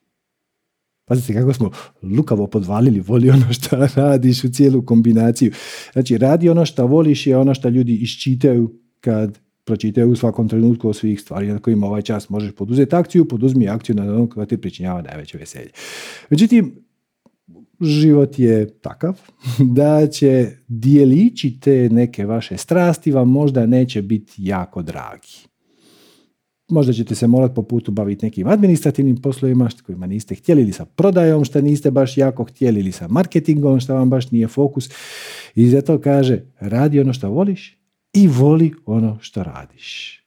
Pazite 1.05 1.33
kako 1.33 1.53
smo 1.53 1.71
lukavo 2.01 2.47
podvalili, 2.47 2.99
voli 2.99 3.29
ono 3.29 3.53
što 3.53 3.87
radiš 3.95 4.43
u 4.43 4.49
cijelu 4.49 4.85
kombinaciju. 4.85 5.51
Znači, 5.93 6.17
radi 6.17 6.49
ono 6.49 6.65
što 6.65 6.87
voliš 6.87 7.27
je 7.27 7.37
ono 7.37 7.53
što 7.53 7.69
ljudi 7.69 7.95
iščitaju 7.95 8.79
kad 8.99 9.39
pročitaju 9.65 10.11
u 10.11 10.15
svakom 10.15 10.49
trenutku 10.49 10.89
o 10.89 10.93
svih 10.93 11.21
stvari 11.21 11.47
na 11.47 11.59
kojima 11.59 11.87
ovaj 11.87 12.01
čas 12.01 12.29
možeš 12.29 12.51
poduzeti 12.55 12.95
akciju, 12.95 13.27
poduzmi 13.27 13.69
akciju 13.69 13.95
na 13.95 14.03
ono 14.03 14.29
koja 14.29 14.45
ti 14.45 14.57
pričinjava 14.57 15.01
najveće 15.01 15.37
veselje. 15.37 15.69
Međutim, 16.29 16.84
život 17.81 18.39
je 18.39 18.69
takav 18.69 19.21
da 19.77 20.07
će 20.07 20.51
dijelići 20.67 21.59
te 21.59 21.89
neke 21.91 22.25
vaše 22.25 22.57
strasti 22.57 23.11
vam 23.11 23.29
možda 23.29 23.65
neće 23.65 24.01
biti 24.01 24.33
jako 24.37 24.81
dragi. 24.81 25.47
Možda 26.69 26.93
ćete 26.93 27.15
se 27.15 27.27
morati 27.27 27.55
po 27.55 27.63
putu 27.63 27.91
baviti 27.91 28.25
nekim 28.25 28.47
administrativnim 28.47 29.21
poslovima 29.21 29.69
kojima 29.85 30.07
niste 30.07 30.35
htjeli 30.35 30.61
ili 30.61 30.71
sa 30.71 30.85
prodajom 30.85 31.45
što 31.45 31.61
niste 31.61 31.91
baš 31.91 32.17
jako 32.17 32.43
htjeli 32.43 32.79
ili 32.79 32.91
sa 32.91 33.07
marketingom 33.07 33.79
što 33.79 33.93
vam 33.93 34.09
baš 34.09 34.31
nije 34.31 34.47
fokus. 34.47 34.89
I 35.55 35.69
zato 35.69 36.01
kaže 36.01 36.41
radi 36.59 36.99
ono 36.99 37.13
što 37.13 37.29
voliš 37.29 37.77
i 38.13 38.27
voli 38.27 38.73
ono 38.85 39.17
što 39.21 39.43
radiš. 39.43 40.19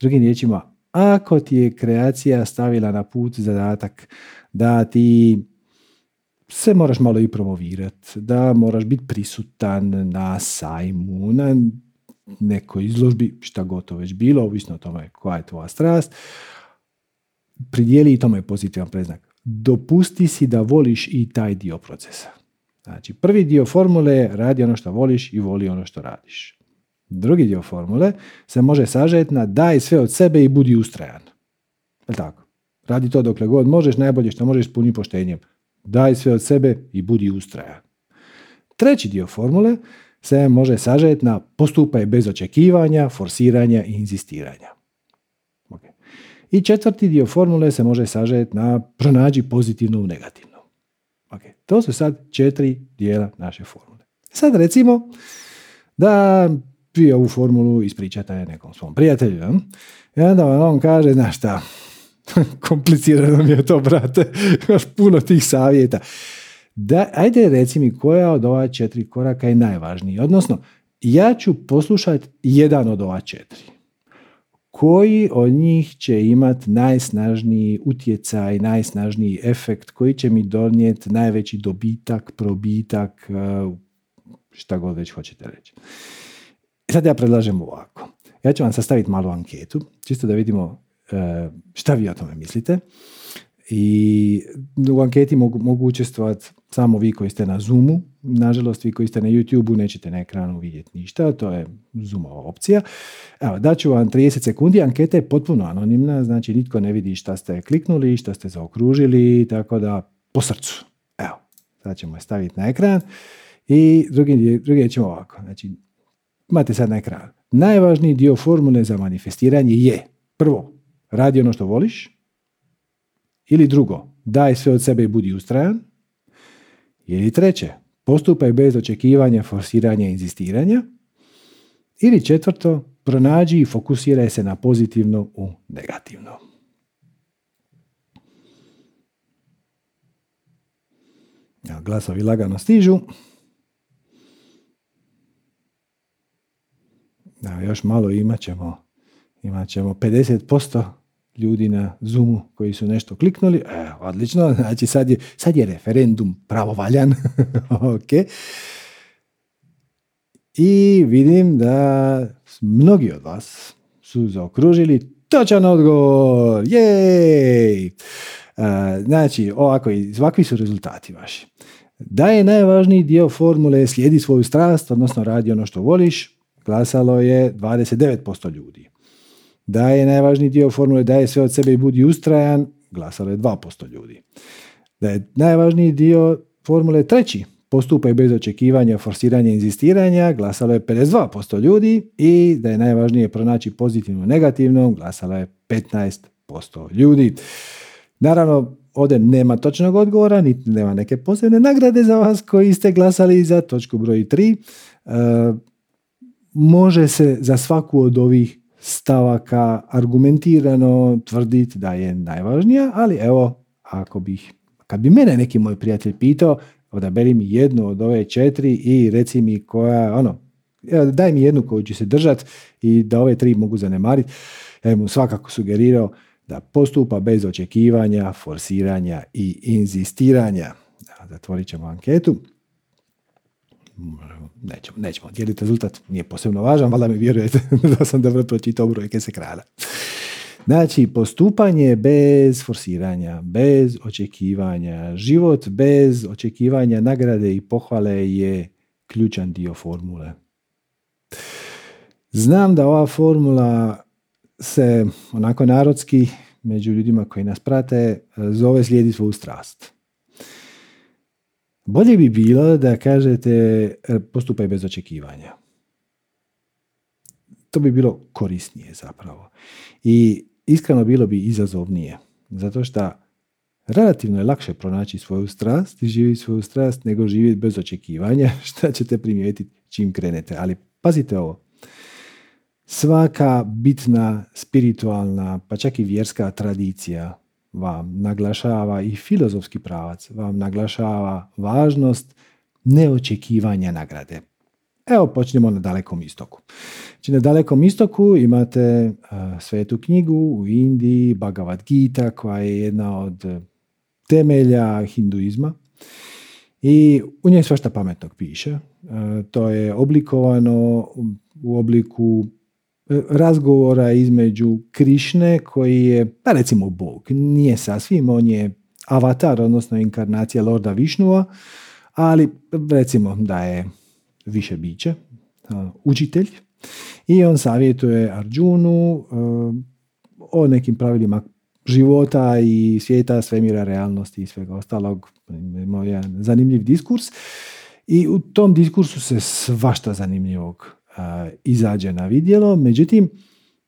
Drugim 0.00 0.22
riječima, 0.22 0.60
ako 0.92 1.40
ti 1.40 1.56
je 1.56 1.76
kreacija 1.76 2.44
stavila 2.44 2.92
na 2.92 3.02
put 3.02 3.40
zadatak 3.40 4.08
da 4.52 4.84
ti 4.84 5.38
se 6.52 6.74
moraš 6.74 7.00
malo 7.00 7.20
i 7.20 7.28
promovirati, 7.28 8.20
da 8.20 8.52
moraš 8.52 8.84
biti 8.84 9.06
prisutan 9.06 10.08
na 10.08 10.38
sajmu, 10.38 11.32
na 11.32 11.56
nekoj 12.40 12.84
izložbi, 12.84 13.38
šta 13.40 13.62
god 13.62 13.84
to 13.84 13.96
već 13.96 14.14
bilo, 14.14 14.42
ovisno 14.42 14.74
o 14.74 14.78
tome 14.78 15.08
koja 15.08 15.36
je 15.36 15.46
tvoja 15.46 15.68
strast, 15.68 16.14
pridijeli 17.70 18.12
i 18.12 18.18
tome 18.18 18.42
pozitivan 18.42 18.88
preznak. 18.88 19.28
Dopusti 19.44 20.28
si 20.28 20.46
da 20.46 20.60
voliš 20.60 21.08
i 21.08 21.28
taj 21.32 21.54
dio 21.54 21.78
procesa. 21.78 22.28
Znači, 22.84 23.14
prvi 23.14 23.44
dio 23.44 23.64
formule 23.64 24.12
je 24.12 24.36
radi 24.36 24.62
ono 24.62 24.76
što 24.76 24.90
voliš 24.90 25.32
i 25.32 25.40
voli 25.40 25.68
ono 25.68 25.86
što 25.86 26.02
radiš. 26.02 26.58
Drugi 27.08 27.44
dio 27.44 27.62
formule 27.62 28.12
se 28.46 28.62
može 28.62 28.86
sažeti 28.86 29.34
na 29.34 29.46
daj 29.46 29.80
sve 29.80 30.00
od 30.00 30.12
sebe 30.12 30.44
i 30.44 30.48
budi 30.48 30.76
ustrajan. 30.76 31.22
Je 32.08 32.14
tako? 32.14 32.42
Radi 32.86 33.10
to 33.10 33.22
dokle 33.22 33.46
god 33.46 33.68
možeš, 33.68 33.96
najbolje 33.96 34.30
što 34.30 34.44
možeš 34.44 34.66
s 34.66 34.72
punim 34.72 34.94
poštenjem. 34.94 35.38
Daj 35.84 36.14
sve 36.14 36.32
od 36.32 36.42
sebe 36.42 36.78
i 36.92 37.02
budi 37.02 37.30
ustrajan. 37.30 37.80
Treći 38.76 39.08
dio 39.08 39.26
formule 39.26 39.76
se 40.22 40.48
može 40.48 40.78
sažeti 40.78 41.24
na 41.24 41.40
postupaj 41.40 42.06
bez 42.06 42.28
očekivanja, 42.28 43.08
forsiranja 43.08 43.84
i 43.84 43.92
inzistiranja. 43.92 44.68
Okay. 45.68 45.90
I 46.50 46.60
četvrti 46.60 47.08
dio 47.08 47.26
formule 47.26 47.70
se 47.70 47.84
može 47.84 48.06
sažeti 48.06 48.56
na 48.56 48.80
pronađi 48.80 49.42
pozitivno 49.42 50.00
u 50.00 50.06
negativno. 50.06 50.58
Okay. 51.30 51.52
To 51.66 51.82
su 51.82 51.92
sad 51.92 52.30
četiri 52.30 52.80
dijela 52.98 53.30
naše 53.38 53.64
formule. 53.64 54.04
Sad 54.32 54.56
recimo 54.56 55.08
da 55.96 56.48
vi 56.94 57.12
ovu 57.12 57.28
formulu 57.28 57.82
ispričate 57.82 58.34
nekom 58.34 58.74
svom 58.74 58.94
prijatelju. 58.94 59.36
Ja? 59.36 59.50
I 60.16 60.20
onda 60.20 60.44
vam 60.44 60.74
on 60.74 60.80
kaže, 60.80 61.12
znaš 61.12 61.36
šta, 61.36 61.62
komplicirano 62.68 63.44
mi 63.44 63.50
je 63.50 63.66
to, 63.66 63.80
brate, 63.80 64.32
imaš 64.68 64.84
puno 64.96 65.20
tih 65.20 65.44
savjeta. 65.44 65.98
Da, 66.74 67.10
ajde 67.14 67.48
reci 67.48 67.78
mi 67.78 67.94
koja 67.94 68.32
od 68.32 68.44
ova 68.44 68.68
četiri 68.68 69.10
koraka 69.10 69.48
je 69.48 69.54
najvažniji. 69.54 70.18
Odnosno, 70.18 70.58
ja 71.00 71.34
ću 71.34 71.66
poslušati 71.66 72.28
jedan 72.42 72.88
od 72.88 73.02
ova 73.02 73.20
četiri. 73.20 73.62
Koji 74.70 75.28
od 75.32 75.52
njih 75.52 75.96
će 75.96 76.26
imati 76.26 76.70
najsnažniji 76.70 77.80
utjecaj, 77.84 78.58
najsnažniji 78.58 79.40
efekt, 79.42 79.90
koji 79.90 80.14
će 80.14 80.30
mi 80.30 80.42
donijeti 80.42 81.10
najveći 81.10 81.58
dobitak, 81.58 82.32
probitak, 82.36 83.30
e, 83.30 83.32
šta 84.50 84.78
god 84.78 84.96
već 84.96 85.10
hoćete 85.10 85.44
reći. 85.56 85.74
Sad 86.90 87.06
ja 87.06 87.14
predlažem 87.14 87.62
ovako. 87.62 88.08
Ja 88.42 88.52
ću 88.52 88.62
vam 88.62 88.72
sastaviti 88.72 89.10
malu 89.10 89.30
anketu, 89.30 89.80
čisto 90.04 90.26
da 90.26 90.34
vidimo 90.34 90.82
e, 90.90 90.91
šta 91.74 91.94
vi 91.94 92.08
o 92.08 92.14
tome 92.14 92.34
mislite. 92.34 92.78
I 93.70 94.42
u 94.90 95.00
anketi 95.00 95.36
mogu, 95.36 95.58
mogu 95.58 95.86
učestvovati 95.86 96.50
samo 96.70 96.98
vi 96.98 97.12
koji 97.12 97.30
ste 97.30 97.46
na 97.46 97.60
Zoomu. 97.60 98.00
Nažalost, 98.22 98.84
vi 98.84 98.92
koji 98.92 99.08
ste 99.08 99.20
na 99.20 99.28
YouTubeu 99.28 99.76
nećete 99.76 100.10
na 100.10 100.20
ekranu 100.20 100.58
vidjeti 100.58 100.90
ništa, 100.98 101.32
to 101.32 101.52
je 101.52 101.66
Zoomova 101.94 102.40
opcija. 102.40 102.80
Evo, 103.40 103.58
daću 103.58 103.90
vam 103.90 104.10
30 104.10 104.44
sekundi, 104.44 104.82
anketa 104.82 105.16
je 105.16 105.28
potpuno 105.28 105.64
anonimna, 105.64 106.24
znači 106.24 106.54
nitko 106.54 106.80
ne 106.80 106.92
vidi 106.92 107.14
šta 107.14 107.36
ste 107.36 107.62
kliknuli, 107.62 108.16
šta 108.16 108.34
ste 108.34 108.48
zaokružili, 108.48 109.46
tako 109.50 109.78
da 109.78 110.12
po 110.32 110.40
srcu. 110.40 110.84
Evo, 111.18 111.38
sad 111.82 111.96
ćemo 111.96 112.16
je 112.16 112.20
staviti 112.20 112.60
na 112.60 112.68
ekran 112.68 113.00
i 113.68 114.06
drugi, 114.10 114.58
drugi 114.58 114.88
ćemo 114.88 115.06
ovako. 115.06 115.42
Znači, 115.42 115.70
imate 116.50 116.74
sad 116.74 116.90
na 116.90 116.96
ekran. 116.96 117.28
Najvažniji 117.52 118.14
dio 118.14 118.36
formule 118.36 118.84
za 118.84 118.96
manifestiranje 118.96 119.74
je 119.74 120.06
prvo, 120.36 120.72
radi 121.12 121.40
ono 121.40 121.52
što 121.52 121.66
voliš, 121.66 122.18
ili 123.46 123.66
drugo, 123.66 124.08
daj 124.24 124.54
sve 124.54 124.72
od 124.72 124.82
sebe 124.82 125.02
i 125.02 125.08
budi 125.08 125.32
ustrajan. 125.32 125.80
Ili 127.06 127.30
treće, 127.30 127.72
postupaj 128.04 128.52
bez 128.52 128.76
očekivanja, 128.76 129.42
forsiranja 129.42 130.08
i 130.08 130.12
inzistiranja. 130.12 130.82
Ili 132.00 132.24
četvrto, 132.24 132.84
pronađi 133.04 133.60
i 133.60 133.64
fokusiraj 133.64 134.30
se 134.30 134.42
na 134.42 134.56
pozitivno 134.56 135.30
u 135.34 135.48
negativno. 135.68 136.38
Glasovi 141.82 142.22
lagano 142.22 142.58
stižu. 142.58 142.98
Da, 147.40 147.60
još 147.60 147.84
malo 147.84 148.10
imat 148.10 148.40
ćemo, 148.40 148.84
imat 149.42 149.68
ćemo 149.68 149.94
50% 149.94 151.01
ljudi 151.38 151.68
na 151.68 151.96
Zoomu 152.00 152.40
koji 152.54 152.72
su 152.72 152.86
nešto 152.86 153.16
kliknuli. 153.16 153.58
E, 153.58 153.90
odlično, 154.00 154.54
znači 154.54 154.86
sad 154.86 155.10
je, 155.10 155.16
sad 155.36 155.56
je 155.56 155.66
referendum 155.66 156.34
pravovaljan. 156.48 157.14
ok. 157.94 158.12
I 160.56 161.04
vidim 161.08 161.58
da 161.58 162.26
mnogi 162.60 163.12
od 163.12 163.22
vas 163.22 163.74
su 164.00 164.28
zaokružili 164.28 165.14
točan 165.28 165.64
odgovor. 165.64 166.64
Jej! 166.66 167.90
Znači, 169.04 169.52
ovako, 169.56 169.90
ovakvi 170.18 170.44
su 170.44 170.56
rezultati 170.56 171.12
vaši. 171.12 171.46
Da 171.98 172.26
je 172.26 172.44
najvažniji 172.44 173.02
dio 173.02 173.28
formule 173.28 173.86
slijedi 173.86 174.20
svoju 174.20 174.42
strast, 174.44 174.90
odnosno 174.90 175.24
radi 175.24 175.52
ono 175.52 175.66
što 175.66 175.80
voliš, 175.80 176.38
glasalo 176.64 177.20
je 177.20 177.54
29% 177.54 178.54
ljudi. 178.54 178.91
Da 179.66 179.90
je 179.90 180.06
najvažniji 180.06 180.50
dio 180.50 180.70
formule 180.70 181.04
daje 181.04 181.26
sve 181.26 181.42
od 181.42 181.54
sebe 181.54 181.72
i 181.72 181.76
budi 181.76 182.04
ustrajan, 182.04 182.66
glasalo 182.90 183.30
je 183.30 183.38
2% 183.38 183.88
ljudi. 183.88 184.22
Da 185.00 185.10
je 185.10 185.28
najvažniji 185.34 185.92
dio 185.92 186.40
formule 186.66 187.02
treći, 187.02 187.44
postupaju 187.68 188.14
bez 188.14 188.32
očekivanja, 188.32 188.98
forsiranja 188.98 189.50
inzistiranja, 189.50 190.32
glasalo 190.32 190.72
je 190.72 190.80
52% 190.80 191.60
ljudi 191.60 192.10
i 192.18 192.56
da 192.60 192.70
je 192.70 192.78
najvažnije 192.78 193.28
pronaći 193.28 193.70
pozitivno 193.70 194.26
negativno, 194.26 194.90
glasalo 194.90 195.36
je 195.36 195.46
15% 195.68 196.92
ljudi. 196.92 197.34
Naravno, 198.20 198.76
ovdje 198.94 199.18
nema 199.18 199.56
točnog 199.56 199.94
odgovora, 199.94 200.40
niti 200.40 200.70
nema 200.70 200.94
neke 200.94 201.16
posebne 201.16 201.60
nagrade 201.60 202.04
za 202.04 202.18
vas 202.18 202.42
koji 202.42 202.74
ste 202.74 202.92
glasali 202.92 203.44
za 203.44 203.60
točku 203.60 203.98
broj 203.98 204.24
3. 204.24 204.56
E, 205.04 205.10
može 206.52 207.08
se 207.08 207.38
za 207.40 207.56
svaku 207.56 208.00
od 208.00 208.18
ovih 208.18 208.58
stavaka 208.84 209.82
argumentirano 209.88 211.18
tvrditi 211.26 211.78
da 211.78 211.92
je 211.92 212.14
najvažnija, 212.14 212.90
ali 212.94 213.16
evo, 213.16 213.64
ako 213.82 214.20
bih, 214.20 214.52
kad 214.86 215.00
bi 215.00 215.10
mene 215.10 215.36
neki 215.36 215.58
moj 215.58 215.76
prijatelj 215.76 216.18
pitao, 216.18 216.58
odaberi 216.90 217.34
mi 217.34 217.52
jednu 217.52 217.88
od 217.88 218.02
ove 218.02 218.24
četiri 218.24 218.74
i 218.74 219.10
reci 219.10 219.40
mi 219.40 219.66
koja, 219.66 220.14
ono, 220.14 220.38
daj 221.12 221.32
mi 221.32 221.42
jednu 221.42 221.66
koju 221.66 221.82
ću 221.82 221.94
se 221.94 222.04
držati 222.04 222.44
i 222.80 223.02
da 223.02 223.20
ove 223.20 223.36
tri 223.36 223.54
mogu 223.54 223.76
zanemariti. 223.76 224.32
Ja 224.84 224.96
mu 224.96 225.08
svakako 225.08 225.50
sugerirao 225.50 226.12
da 226.46 226.60
postupa 226.60 227.20
bez 227.20 227.44
očekivanja, 227.44 228.32
forsiranja 228.32 229.22
i 229.32 229.58
inzistiranja. 229.62 230.72
Zatvorit 231.30 231.66
ćemo 231.66 231.86
anketu. 231.86 232.36
Nećemo, 234.62 234.98
nećemo 234.98 235.30
dijeliti 235.30 235.60
rezultat, 235.60 236.00
nije 236.08 236.24
posebno 236.24 236.62
važan, 236.62 236.92
valjda 236.92 237.08
mi 237.08 237.18
vjerujete 237.18 237.60
da 237.98 238.04
sam 238.04 238.22
dobro 238.22 238.42
pročitao 238.42 238.86
brojke 238.86 239.20
se 239.20 239.32
krala. 239.32 239.62
Znači, 240.66 241.06
postupanje 241.06 241.96
bez 241.96 242.64
forsiranja, 242.64 243.40
bez 243.42 243.96
očekivanja, 244.04 245.16
život 245.16 245.68
bez 245.68 246.26
očekivanja 246.30 247.00
nagrade 247.00 247.54
i 247.54 247.60
pohvale 247.60 248.30
je 248.30 248.68
ključan 249.06 249.52
dio 249.52 249.74
formule. 249.74 250.32
Znam 252.30 252.74
da 252.74 252.86
ova 252.86 253.06
formula 253.06 254.02
se 254.60 255.06
onako 255.32 255.66
narodski 255.66 256.28
među 256.62 256.92
ljudima 256.92 257.24
koji 257.24 257.44
nas 257.44 257.60
prate 257.60 258.20
zove 258.36 258.84
slijedi 258.84 259.12
svoju 259.12 259.32
strast. 259.32 259.92
Bolje 261.84 262.16
bi 262.16 262.28
bilo 262.28 262.76
da 262.76 262.96
kažete 262.96 263.94
postupaj 264.32 264.68
bez 264.68 264.84
očekivanja. 264.84 265.52
To 267.70 267.80
bi 267.80 267.90
bilo 267.90 268.20
korisnije 268.32 268.94
zapravo. 268.94 269.50
I 270.04 270.44
iskreno 270.66 271.04
bilo 271.04 271.26
bi 271.26 271.40
izazovnije. 271.40 272.18
Zato 272.50 272.84
što 272.84 273.10
relativno 273.86 274.38
je 274.38 274.44
lakše 274.44 274.74
pronaći 274.74 275.18
svoju 275.18 275.46
strast 275.46 276.02
i 276.02 276.06
živjeti 276.06 276.40
svoju 276.40 276.62
strast 276.62 277.04
nego 277.04 277.28
živjeti 277.28 277.56
bez 277.56 277.78
očekivanja, 277.78 278.50
šta 278.68 278.92
ćete 278.92 279.18
primijetiti 279.18 279.80
čim 279.88 280.12
krenete. 280.12 280.56
Ali 280.58 280.76
pazite 281.00 281.38
ovo, 281.38 281.60
svaka 282.84 283.64
bitna, 283.64 284.44
spiritualna, 284.54 285.58
pa 285.68 285.76
čak 285.76 285.98
i 285.98 286.04
vjerska 286.04 286.50
tradicija 286.50 287.41
vam 287.72 288.20
naglašava 288.20 289.02
i 289.02 289.16
filozofski 289.16 289.78
pravac 289.78 290.30
vam 290.30 290.58
naglašava 290.58 291.50
važnost 291.56 292.34
neočekivanja 292.84 293.92
nagrade. 293.92 294.40
Evo 295.06 295.26
počnemo 295.26 295.70
na 295.70 295.80
dalekom 295.80 296.22
istoku. 296.22 296.60
Znači 297.14 297.32
na 297.32 297.40
dalekom 297.40 297.84
istoku 297.84 298.36
imate 298.36 299.12
svetu 299.60 299.98
knjigu 299.98 300.34
u 300.34 300.66
Indiji, 300.66 301.34
Bhagavad 301.34 301.82
Gita 301.86 302.30
koja 302.30 302.58
je 302.58 302.80
jedna 302.80 303.18
od 303.18 303.44
temelja 304.28 305.04
hinduizma 305.04 305.74
i 306.82 307.22
u 307.42 307.50
njoj 307.50 307.62
svašta 307.62 307.90
pametnog 307.90 308.34
piše. 308.34 308.78
to 309.50 309.68
je 309.68 309.94
oblikovano 309.94 311.08
u 311.62 311.78
obliku 311.78 312.46
razgovora 313.30 314.12
između 314.12 314.78
Krišne 314.90 315.58
koji 315.58 316.04
je, 316.04 316.34
pa 316.42 316.52
recimo 316.52 316.90
Bog, 316.90 317.26
nije 317.30 317.76
sasvim, 317.76 318.28
on 318.28 318.46
je 318.46 318.70
avatar, 319.06 319.60
odnosno 319.60 319.98
inkarnacija 319.98 320.64
Lorda 320.64 320.92
Višnua, 320.92 321.44
ali 322.12 322.48
recimo 322.90 323.36
da 323.36 323.64
je 323.64 323.88
više 324.46 324.76
biće, 324.76 325.14
učitelj, 326.04 326.48
i 327.26 327.44
on 327.44 327.58
savjetuje 327.58 328.30
Arđunu 328.30 329.24
o 330.52 330.66
nekim 330.66 330.94
pravilima 330.94 331.42
života 331.86 332.58
i 332.58 333.00
svijeta, 333.00 333.42
svemira, 333.42 333.84
realnosti 333.84 334.42
i 334.42 334.46
svega 334.46 334.74
ostalog. 334.74 335.30
Zanimljiv 336.40 336.84
diskurs. 336.84 337.22
I 338.06 338.28
u 338.28 338.38
tom 338.38 338.74
diskursu 338.74 339.20
se 339.20 339.40
svašta 339.40 340.12
zanimljivog 340.12 340.96
izađe 341.64 342.12
na 342.12 342.26
vidjelo. 342.26 342.76
Međutim, 342.76 343.28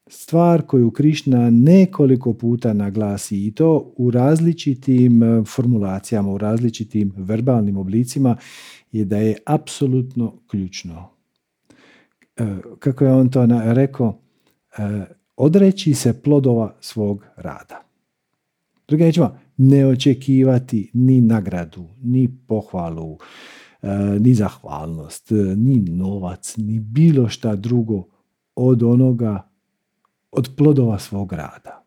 stvar 0.06 0.62
koju 0.62 0.90
Krišna 0.90 1.50
nekoliko 1.50 2.32
puta 2.32 2.72
naglasi 2.72 3.46
i 3.46 3.54
to 3.54 3.92
u 3.96 4.10
različitim 4.10 5.22
formulacijama, 5.46 6.30
u 6.30 6.38
različitim 6.38 7.12
verbalnim 7.16 7.76
oblicima 7.76 8.37
je 8.92 9.04
da 9.04 9.16
je 9.16 9.37
apsolutno 9.46 10.34
ključno. 10.46 11.08
E, 12.37 12.56
kako 12.78 13.04
je 13.04 13.12
on 13.12 13.30
to 13.30 13.46
rekao, 13.74 14.18
e, 14.78 15.04
odreći 15.37 15.94
se 15.94 16.22
plodova 16.22 16.76
svog 16.80 17.24
rada. 17.37 17.84
Drugim 18.88 19.12
ne 19.56 19.87
očekivati 19.87 20.90
ni 20.94 21.20
nagradu, 21.20 21.84
ni 22.02 22.28
pohvalu, 22.46 23.12
e, 23.12 23.16
ni 24.20 24.35
zahvalnost, 24.35 25.31
ni 25.57 25.79
novac, 25.79 26.55
ni 26.57 26.81
bilo 26.81 27.29
šta 27.29 27.57
drugo 27.57 28.05
od 28.57 28.83
onoga, 28.83 29.49
od 30.33 30.51
plodova 30.57 30.99
svog 30.99 31.33
rada. 31.33 31.85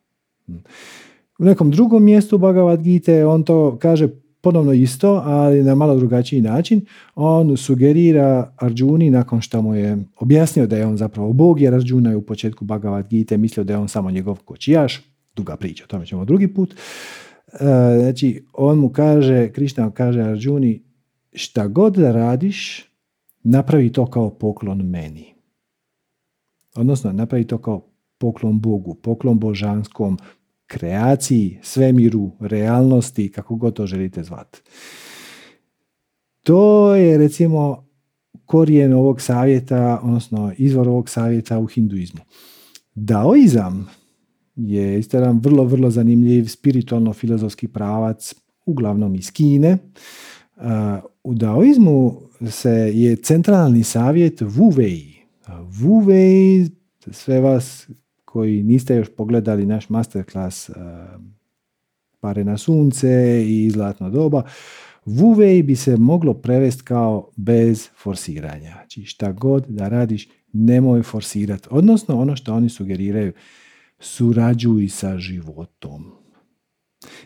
U 1.39 1.45
nekom 1.45 1.71
drugom 1.71 2.03
mjestu 2.03 2.37
Bhagavad 2.37 2.81
Gita 2.81 3.29
on 3.29 3.43
to 3.43 3.77
kaže 3.81 4.07
ponovno 4.41 4.73
isto, 4.73 5.21
ali 5.25 5.63
na 5.63 5.75
malo 5.75 5.95
drugačiji 5.95 6.41
način. 6.41 6.85
On 7.15 7.57
sugerira 7.57 8.53
Arđuni 8.57 9.09
nakon 9.09 9.41
što 9.41 9.61
mu 9.61 9.75
je 9.75 9.97
objasnio 10.19 10.67
da 10.67 10.77
je 10.77 10.85
on 10.85 10.97
zapravo 10.97 11.33
Bog, 11.33 11.61
jer 11.61 11.73
Arđuna 11.73 12.09
je 12.09 12.15
u 12.15 12.21
početku 12.21 12.65
Bhagavad 12.65 13.07
Gita 13.07 13.37
mislio 13.37 13.63
da 13.63 13.73
je 13.73 13.79
on 13.79 13.87
samo 13.87 14.11
njegov 14.11 14.39
kočijaš. 14.45 15.01
Duga 15.35 15.55
priča, 15.55 15.83
o 15.83 15.87
tome 15.87 16.05
ćemo 16.05 16.25
drugi 16.25 16.47
put. 16.47 16.73
E, 16.73 16.77
znači, 17.99 18.45
on 18.53 18.79
mu 18.79 18.89
kaže, 18.89 19.49
Krišna 19.49 19.91
kaže 19.91 20.21
Arđuni, 20.21 20.86
šta 21.33 21.67
god 21.67 21.95
da 21.95 22.11
radiš, 22.11 22.85
napravi 23.43 23.91
to 23.91 24.05
kao 24.05 24.29
poklon 24.29 24.77
meni. 24.77 25.33
Odnosno, 26.75 27.11
napravi 27.11 27.47
to 27.47 27.57
kao 27.57 27.87
poklon 28.17 28.59
Bogu, 28.59 28.95
poklon 28.95 29.39
božanskom, 29.39 30.17
kreaciji, 30.67 31.59
svemiru, 31.61 32.31
realnosti, 32.39 33.31
kako 33.31 33.55
god 33.55 33.73
to 33.73 33.85
želite 33.87 34.23
zvati. 34.23 34.61
To 36.43 36.95
je 36.95 37.17
recimo 37.17 37.87
korijen 38.45 38.93
ovog 38.93 39.21
savjeta, 39.21 39.99
odnosno 40.03 40.53
izvor 40.57 40.89
ovog 40.89 41.09
savjeta 41.09 41.59
u 41.59 41.65
hinduizmu. 41.65 42.21
Daoizam 42.95 43.89
je 44.55 44.99
isto 44.99 45.17
jedan 45.17 45.39
vrlo, 45.39 45.63
vrlo 45.63 45.89
zanimljiv 45.89 46.43
spiritualno-filozofski 46.43 47.67
pravac, 47.67 48.35
uglavnom 48.65 49.15
iz 49.15 49.31
Kine. 49.31 49.77
U 51.27 51.33
daoizmu 51.33 52.21
se 52.49 52.69
je 52.93 53.15
centralni 53.15 53.83
savjet 53.83 54.41
Wu 54.41 54.75
Wei. 54.75 55.13
Wu 55.47 56.05
Wei, 56.05 56.69
sve 57.11 57.41
vas 57.41 57.89
koji 58.25 58.63
niste 58.63 58.95
još 58.95 59.07
pogledali 59.17 59.65
naš 59.65 59.89
masterclass 59.89 60.69
Pare 62.19 62.43
na 62.43 62.57
sunce 62.57 63.43
i 63.47 63.69
Zlatno 63.69 64.09
doba, 64.09 64.43
Vuvej 65.05 65.63
bi 65.63 65.75
se 65.75 65.97
moglo 65.97 66.33
prevesti 66.33 66.83
kao 66.83 67.31
bez 67.35 67.89
forsiranja. 68.03 68.71
Znači 68.71 69.03
šta 69.05 69.31
god 69.31 69.65
da 69.67 69.87
radiš, 69.87 70.29
nemoj 70.53 71.03
forsirati. 71.03 71.67
Odnosno 71.71 72.19
ono 72.19 72.35
što 72.35 72.53
oni 72.53 72.69
sugeriraju, 72.69 73.33
surađuj 73.99 74.89
sa 74.89 75.17
životom. 75.17 76.11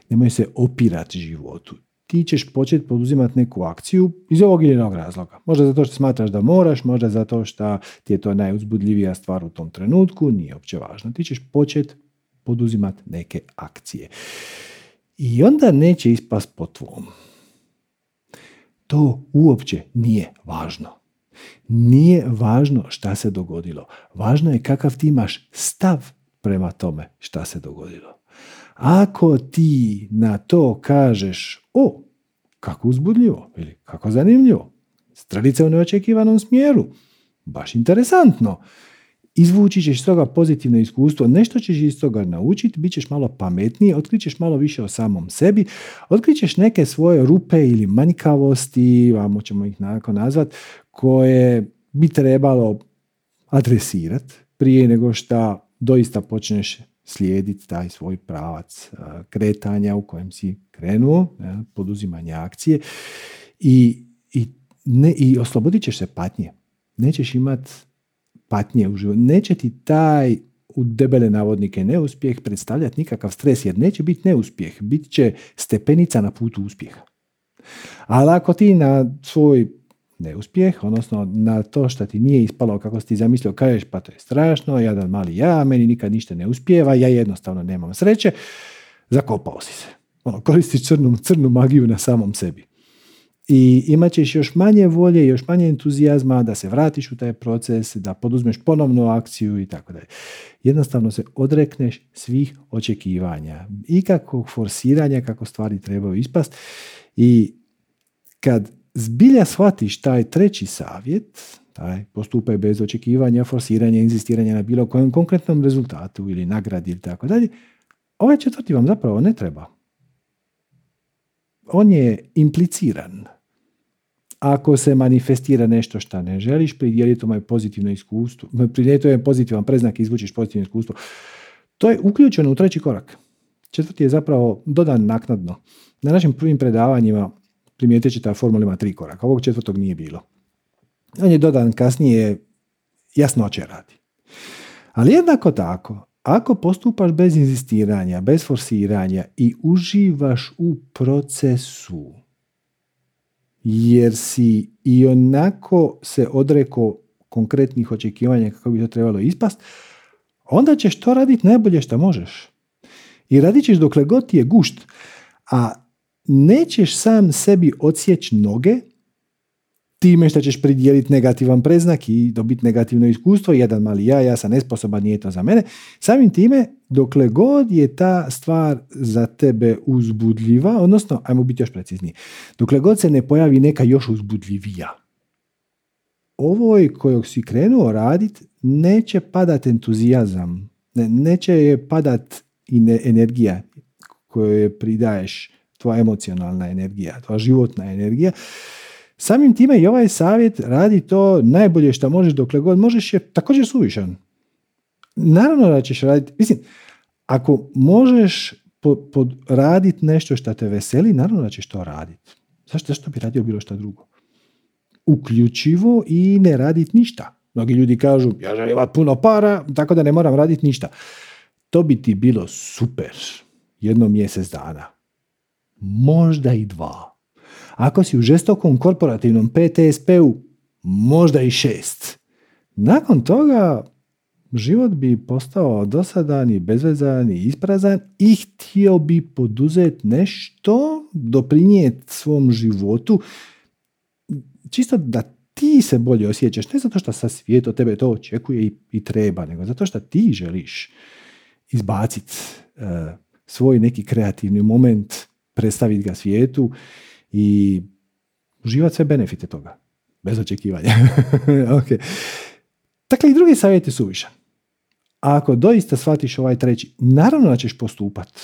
Nemoj 0.09 0.29
se 0.29 0.47
opirati 0.55 1.19
životu 1.19 1.75
ti 2.11 2.23
ćeš 2.23 2.53
početi 2.53 2.87
poduzimati 2.87 3.39
neku 3.39 3.63
akciju 3.63 4.11
iz 4.29 4.41
ovog 4.41 4.63
ili 4.63 4.71
jednog 4.71 4.93
razloga. 4.93 5.39
Možda 5.45 5.65
zato 5.65 5.85
što 5.85 5.95
smatraš 5.95 6.29
da 6.29 6.41
moraš, 6.41 6.83
možda 6.83 7.09
zato 7.09 7.45
što 7.45 7.77
ti 8.03 8.13
je 8.13 8.21
to 8.21 8.33
najuzbudljivija 8.33 9.15
stvar 9.15 9.43
u 9.43 9.49
tom 9.49 9.69
trenutku, 9.69 10.31
nije 10.31 10.53
uopće 10.53 10.77
važno. 10.77 11.11
Ti 11.11 11.23
ćeš 11.23 11.51
početi 11.51 11.93
poduzimati 12.43 13.01
neke 13.05 13.39
akcije. 13.55 14.09
I 15.17 15.43
onda 15.43 15.71
neće 15.71 16.11
ispast 16.11 16.55
po 16.55 16.65
tvom. 16.65 17.05
To 18.87 19.23
uopće 19.33 19.83
nije 19.93 20.33
važno. 20.43 20.89
Nije 21.67 22.25
važno 22.27 22.85
šta 22.89 23.15
se 23.15 23.29
dogodilo. 23.29 23.85
Važno 24.13 24.51
je 24.51 24.63
kakav 24.63 24.97
ti 24.97 25.07
imaš 25.07 25.49
stav 25.51 26.11
prema 26.41 26.71
tome 26.71 27.09
šta 27.19 27.45
se 27.45 27.59
dogodilo. 27.59 28.20
Ako 28.81 29.37
ti 29.37 30.07
na 30.11 30.37
to 30.37 30.81
kažeš, 30.81 31.69
o, 31.73 32.03
kako 32.59 32.87
uzbudljivo 32.87 33.51
ili 33.57 33.77
kako 33.83 34.11
zanimljivo. 34.11 34.73
Strelice 35.13 35.63
u 35.63 35.69
neočekivanom 35.69 36.39
smjeru. 36.39 36.85
Baš 37.45 37.75
interesantno. 37.75 38.59
Izvući 39.35 39.81
ćeš 39.81 40.03
toga 40.03 40.25
pozitivno 40.25 40.79
iskustvo, 40.79 41.27
nešto 41.27 41.59
ćeš 41.59 41.77
iz 41.77 41.99
toga 41.99 42.25
naučiti, 42.25 42.79
bit 42.79 42.93
ćeš 42.93 43.09
malo 43.09 43.27
pametniji, 43.27 43.93
otkrićeš 43.93 44.39
malo 44.39 44.57
više 44.57 44.83
o 44.83 44.87
samom 44.87 45.29
sebi, 45.29 45.65
otkrićeš 46.09 46.57
neke 46.57 46.85
svoje 46.85 47.25
rupe 47.25 47.67
ili 47.67 47.87
manjkavosti, 47.87 49.11
vamo 49.11 49.41
ćemo 49.41 49.65
ih 49.65 49.81
nakon 49.81 50.15
nazvat, 50.15 50.53
koje 50.91 51.71
bi 51.91 52.07
trebalo 52.07 52.79
adresirati 53.47 54.33
prije 54.57 54.87
nego 54.87 55.13
što 55.13 55.67
doista 55.79 56.21
počneš 56.21 56.90
slijediti 57.03 57.67
taj 57.67 57.89
svoj 57.89 58.17
pravac 58.17 58.91
kretanja 59.29 59.95
u 59.95 60.07
kojem 60.07 60.31
si 60.31 60.59
krenuo, 60.71 61.37
poduzimanje 61.73 62.33
akcije 62.33 62.79
i, 63.59 64.05
i, 64.33 64.47
ne, 64.85 65.13
i 65.13 65.37
oslobodit 65.39 65.83
ćeš 65.83 65.97
se 65.97 66.07
patnje. 66.07 66.51
Nećeš 66.97 67.35
imati 67.35 67.71
patnje 68.47 68.87
u 68.87 68.97
životu. 68.97 69.19
Neće 69.19 69.55
ti 69.55 69.83
taj 69.83 70.37
u 70.75 70.83
debele 70.83 71.29
navodnike 71.29 71.83
neuspjeh 71.83 72.41
predstavljati 72.41 73.01
nikakav 73.01 73.31
stres, 73.31 73.65
jer 73.65 73.77
neće 73.77 74.03
biti 74.03 74.21
neuspjeh, 74.25 74.81
bit 74.81 75.09
će 75.09 75.33
stepenica 75.55 76.21
na 76.21 76.31
putu 76.31 76.63
uspjeha. 76.63 77.01
Ali 78.07 78.31
ako 78.31 78.53
ti 78.53 78.75
na 78.75 79.17
svoj 79.23 79.80
neuspjeh, 80.21 80.83
odnosno 80.83 81.25
na 81.33 81.63
to 81.63 81.89
što 81.89 82.05
ti 82.05 82.19
nije 82.19 82.43
ispalo 82.43 82.79
kako 82.79 82.99
si 82.99 83.07
ti 83.07 83.15
zamislio, 83.15 83.53
kažeš 83.53 83.83
pa 83.83 83.99
to 83.99 84.11
je 84.11 84.19
strašno, 84.19 84.79
jedan 84.79 85.09
mali 85.09 85.37
ja, 85.37 85.63
meni 85.63 85.87
nikad 85.87 86.11
ništa 86.11 86.35
ne 86.35 86.47
uspijeva, 86.47 86.93
ja 86.93 87.07
jednostavno 87.07 87.63
nemam 87.63 87.93
sreće, 87.93 88.31
zakopao 89.09 89.61
si 89.61 89.73
se. 89.73 89.87
Ono, 90.23 90.41
koristiš 90.41 90.87
crnu, 90.87 91.17
crnu 91.17 91.49
magiju 91.49 91.87
na 91.87 91.97
samom 91.97 92.33
sebi. 92.33 92.65
I 93.47 93.83
imat 93.87 94.11
ćeš 94.11 94.35
još 94.35 94.55
manje 94.55 94.87
volje, 94.87 95.27
još 95.27 95.47
manje 95.47 95.69
entuzijazma 95.69 96.43
da 96.43 96.55
se 96.55 96.69
vratiš 96.69 97.11
u 97.11 97.17
taj 97.17 97.33
proces, 97.33 97.95
da 97.95 98.13
poduzmeš 98.13 98.57
ponovnu 98.57 99.09
akciju 99.09 99.59
i 99.59 99.65
tako 99.65 99.93
dalje. 99.93 100.05
Jednostavno 100.63 101.11
se 101.11 101.23
odrekneš 101.35 102.01
svih 102.13 102.57
očekivanja, 102.69 103.67
ikakvog 103.87 104.49
forsiranja 104.49 105.21
kako 105.21 105.45
stvari 105.45 105.81
trebaju 105.81 106.15
ispast 106.15 106.55
i 107.15 107.53
kad 108.39 108.71
zbilja 108.93 109.45
shvatiš 109.45 110.01
taj 110.01 110.23
treći 110.23 110.65
savjet, 110.65 111.59
taj 111.73 112.05
postupaj 112.05 112.57
bez 112.57 112.81
očekivanja, 112.81 113.43
forsiranja, 113.43 113.99
inzistiranja 113.99 114.55
na 114.55 114.61
bilo 114.61 114.85
kojem 114.85 115.11
konkretnom 115.11 115.63
rezultatu 115.63 116.29
ili 116.29 116.45
nagradi 116.45 116.91
ili 116.91 116.99
tako 116.99 117.27
dalje, 117.27 117.47
ovaj 118.19 118.37
četvrti 118.37 118.73
vam 118.73 118.87
zapravo 118.87 119.21
ne 119.21 119.33
treba. 119.33 119.65
On 121.67 121.91
je 121.91 122.31
impliciran. 122.35 123.25
Ako 124.39 124.77
se 124.77 124.95
manifestira 124.95 125.67
nešto 125.67 125.99
što 125.99 126.21
ne 126.21 126.39
želiš, 126.39 126.77
pridjeli 126.77 127.17
tome 127.17 127.41
pozitivno 127.41 127.91
iskustvo, 127.91 128.49
pridjeli 128.73 129.09
je 129.09 129.23
pozitivan 129.23 129.63
preznak 129.63 129.99
i 129.99 130.01
izvučiš 130.01 130.33
pozitivno 130.33 130.63
iskustvo. 130.63 130.95
To 131.77 131.89
je 131.89 131.99
uključeno 131.99 132.51
u 132.51 132.55
treći 132.55 132.79
korak. 132.79 133.17
Četvrti 133.71 134.03
je 134.03 134.09
zapravo 134.09 134.63
dodan 134.65 135.05
naknadno. 135.05 135.61
Na 136.01 136.11
našim 136.11 136.33
prvim 136.33 136.57
predavanjima 136.57 137.31
primijetit 137.81 138.13
ćete 138.13 138.29
da 138.29 138.33
formula 138.33 138.63
ima 138.63 138.75
tri 138.75 138.93
koraka. 138.93 139.27
Ovog 139.27 139.41
četvrtog 139.41 139.77
nije 139.77 139.95
bilo. 139.95 140.21
On 141.21 141.31
je 141.31 141.37
dodan 141.37 141.71
kasnije 141.71 142.45
jasnoće 143.15 143.61
radi. 143.61 143.93
Ali 144.93 145.13
jednako 145.13 145.51
tako, 145.51 146.05
ako 146.23 146.55
postupaš 146.55 147.11
bez 147.11 147.37
inzistiranja, 147.37 148.21
bez 148.21 148.45
forsiranja 148.45 149.25
i 149.37 149.55
uživaš 149.63 150.53
u 150.57 150.75
procesu, 150.93 152.13
jer 153.63 154.15
si 154.15 154.71
i 154.83 155.07
onako 155.07 155.99
se 156.03 156.27
odreko 156.31 156.97
konkretnih 157.29 157.91
očekivanja 157.91 158.51
kako 158.51 158.71
bi 158.71 158.79
to 158.79 158.87
trebalo 158.87 159.19
ispast, 159.19 159.59
onda 160.45 160.75
ćeš 160.75 160.99
to 160.99 161.13
raditi 161.13 161.47
najbolje 161.47 161.81
što 161.81 161.97
možeš. 161.97 162.49
I 163.29 163.41
radit 163.41 163.65
ćeš 163.65 163.77
dokle 163.77 164.03
god 164.03 164.29
ti 164.29 164.37
je 164.37 164.43
gušt. 164.43 164.87
A 165.51 165.73
nećeš 166.33 166.97
sam 166.97 167.31
sebi 167.31 167.71
odsjeći 167.79 168.35
noge 168.35 168.75
time 169.99 170.29
što 170.29 170.41
ćeš 170.41 170.61
pridijeliti 170.61 171.13
negativan 171.13 171.61
preznak 171.61 172.09
i 172.09 172.31
dobiti 172.31 172.65
negativno 172.65 173.07
iskustvo, 173.07 173.53
jedan 173.53 173.81
mali 173.81 174.05
ja, 174.05 174.21
ja 174.21 174.37
sam 174.37 174.51
nesposoban, 174.51 175.03
nije 175.03 175.19
to 175.19 175.31
za 175.31 175.43
mene. 175.43 175.63
Samim 175.99 176.29
time, 176.29 176.65
dokle 176.89 177.27
god 177.27 177.71
je 177.71 177.95
ta 177.95 178.29
stvar 178.29 178.79
za 178.89 179.25
tebe 179.25 179.77
uzbudljiva, 179.85 180.77
odnosno, 180.81 181.21
ajmo 181.23 181.43
biti 181.43 181.63
još 181.63 181.71
precizniji, 181.71 182.13
dokle 182.57 182.79
god 182.79 182.99
se 182.99 183.09
ne 183.09 183.27
pojavi 183.27 183.59
neka 183.59 183.83
još 183.83 184.09
uzbudljivija, 184.09 184.89
ovoj 186.37 186.93
kojeg 186.93 187.25
si 187.25 187.41
krenuo 187.41 187.91
radit, 187.91 188.43
neće 188.61 189.19
padat 189.19 189.67
entuzijazam, 189.67 190.69
neće 190.95 191.53
je 191.53 191.87
padat 191.87 192.43
energija 193.03 193.61
koju 194.27 194.51
je 194.51 194.79
pridaješ 194.79 195.60
tvoja 195.81 195.99
emocionalna 195.99 196.69
energija, 196.69 197.21
tvoja 197.21 197.39
životna 197.39 197.93
energija. 197.93 198.31
Samim 199.17 199.53
time 199.53 199.79
i 199.79 199.87
ovaj 199.87 200.07
savjet 200.07 200.59
radi 200.59 201.01
to 201.01 201.41
najbolje 201.41 201.93
što 201.93 202.09
možeš 202.09 202.33
dokle 202.33 202.59
god 202.59 202.77
možeš 202.77 203.13
je 203.13 203.19
također 203.19 203.67
suvišan. 203.67 204.15
Naravno 205.15 205.69
da 205.69 205.81
ćeš 205.81 206.01
raditi, 206.01 206.33
mislim, 206.37 206.59
ako 207.25 207.69
možeš 207.75 208.53
raditi 209.47 210.05
nešto 210.05 210.37
što 210.37 210.53
te 210.53 210.67
veseli, 210.67 211.13
naravno 211.13 211.41
da 211.41 211.49
ćeš 211.49 211.67
to 211.67 211.83
raditi. 211.83 212.31
Zašto, 212.71 212.87
zašto 212.87 213.11
bi 213.11 213.19
radio 213.19 213.43
bilo 213.43 213.59
što 213.59 213.75
drugo? 213.75 214.07
Uključivo 215.05 216.03
i 216.07 216.39
ne 216.39 216.57
raditi 216.57 216.97
ništa. 216.97 217.35
Mnogi 217.53 217.73
ljudi 217.73 217.97
kažu, 217.97 218.31
ja 218.39 218.55
želim 218.55 218.71
imati 218.71 218.93
puno 218.93 219.15
para, 219.15 219.65
tako 219.75 219.95
da 219.95 220.03
ne 220.03 220.11
moram 220.11 220.35
raditi 220.35 220.65
ništa. 220.65 220.87
To 221.69 221.83
bi 221.83 222.01
ti 222.01 222.15
bilo 222.15 222.47
super 222.47 223.11
jedno 223.79 224.09
mjesec 224.09 224.51
dana 224.51 225.00
možda 225.81 226.53
i 226.53 226.65
dva. 226.65 227.11
Ako 227.75 228.03
si 228.03 228.17
u 228.17 228.21
žestokom 228.21 228.77
korporativnom 228.77 229.49
PTSP-u, 229.49 230.37
možda 230.83 231.41
i 231.41 231.51
šest. 231.51 232.19
Nakon 232.75 233.21
toga 233.21 233.83
život 234.53 234.91
bi 234.91 235.25
postao 235.27 235.85
dosadan 235.85 236.49
i 236.49 236.59
bezvezan 236.59 237.31
i 237.31 237.43
isprazan 237.43 237.99
i 238.19 238.35
htio 238.35 238.99
bi 238.99 239.21
poduzeti 239.21 240.07
nešto, 240.07 241.09
doprinijeti 241.13 242.13
svom 242.13 242.51
životu, 242.51 243.21
čisto 244.69 244.97
da 244.97 245.21
ti 245.53 245.81
se 245.81 245.99
bolje 245.99 246.27
osjećaš, 246.27 246.73
ne 246.73 246.79
zato 246.79 246.99
što 246.99 247.11
sa 247.11 247.29
svijet 247.29 247.67
od 247.67 247.75
tebe 247.75 247.95
to 247.95 248.09
očekuje 248.09 248.63
i, 248.63 248.73
i 248.91 249.03
treba, 249.03 249.45
nego 249.45 249.65
zato 249.65 249.85
što 249.85 249.99
ti 249.99 250.33
želiš 250.33 250.91
izbaciti 251.71 252.33
uh, 252.75 252.83
svoj 253.45 253.79
neki 253.79 254.05
kreativni 254.05 254.61
moment 254.61 255.30
predstaviti 255.53 256.03
ga 256.03 256.15
svijetu 256.15 256.71
i 257.31 257.81
uživati 258.63 258.95
sve 258.95 259.05
benefite 259.05 259.47
toga. 259.47 259.79
Bez 260.23 260.39
očekivanja. 260.39 260.89
okay. 261.79 262.01
Dakle, 263.09 263.29
i 263.29 263.33
drugi 263.33 263.55
savjet 263.55 263.87
je 263.87 263.93
suvišan. 263.93 264.31
A 265.21 265.37
ako 265.37 265.55
doista 265.55 265.97
shvatiš 265.97 266.39
ovaj 266.39 266.55
treći, 266.55 266.93
naravno 266.97 267.49
da 267.49 267.57
ćeš 267.57 267.77
postupat 267.77 268.39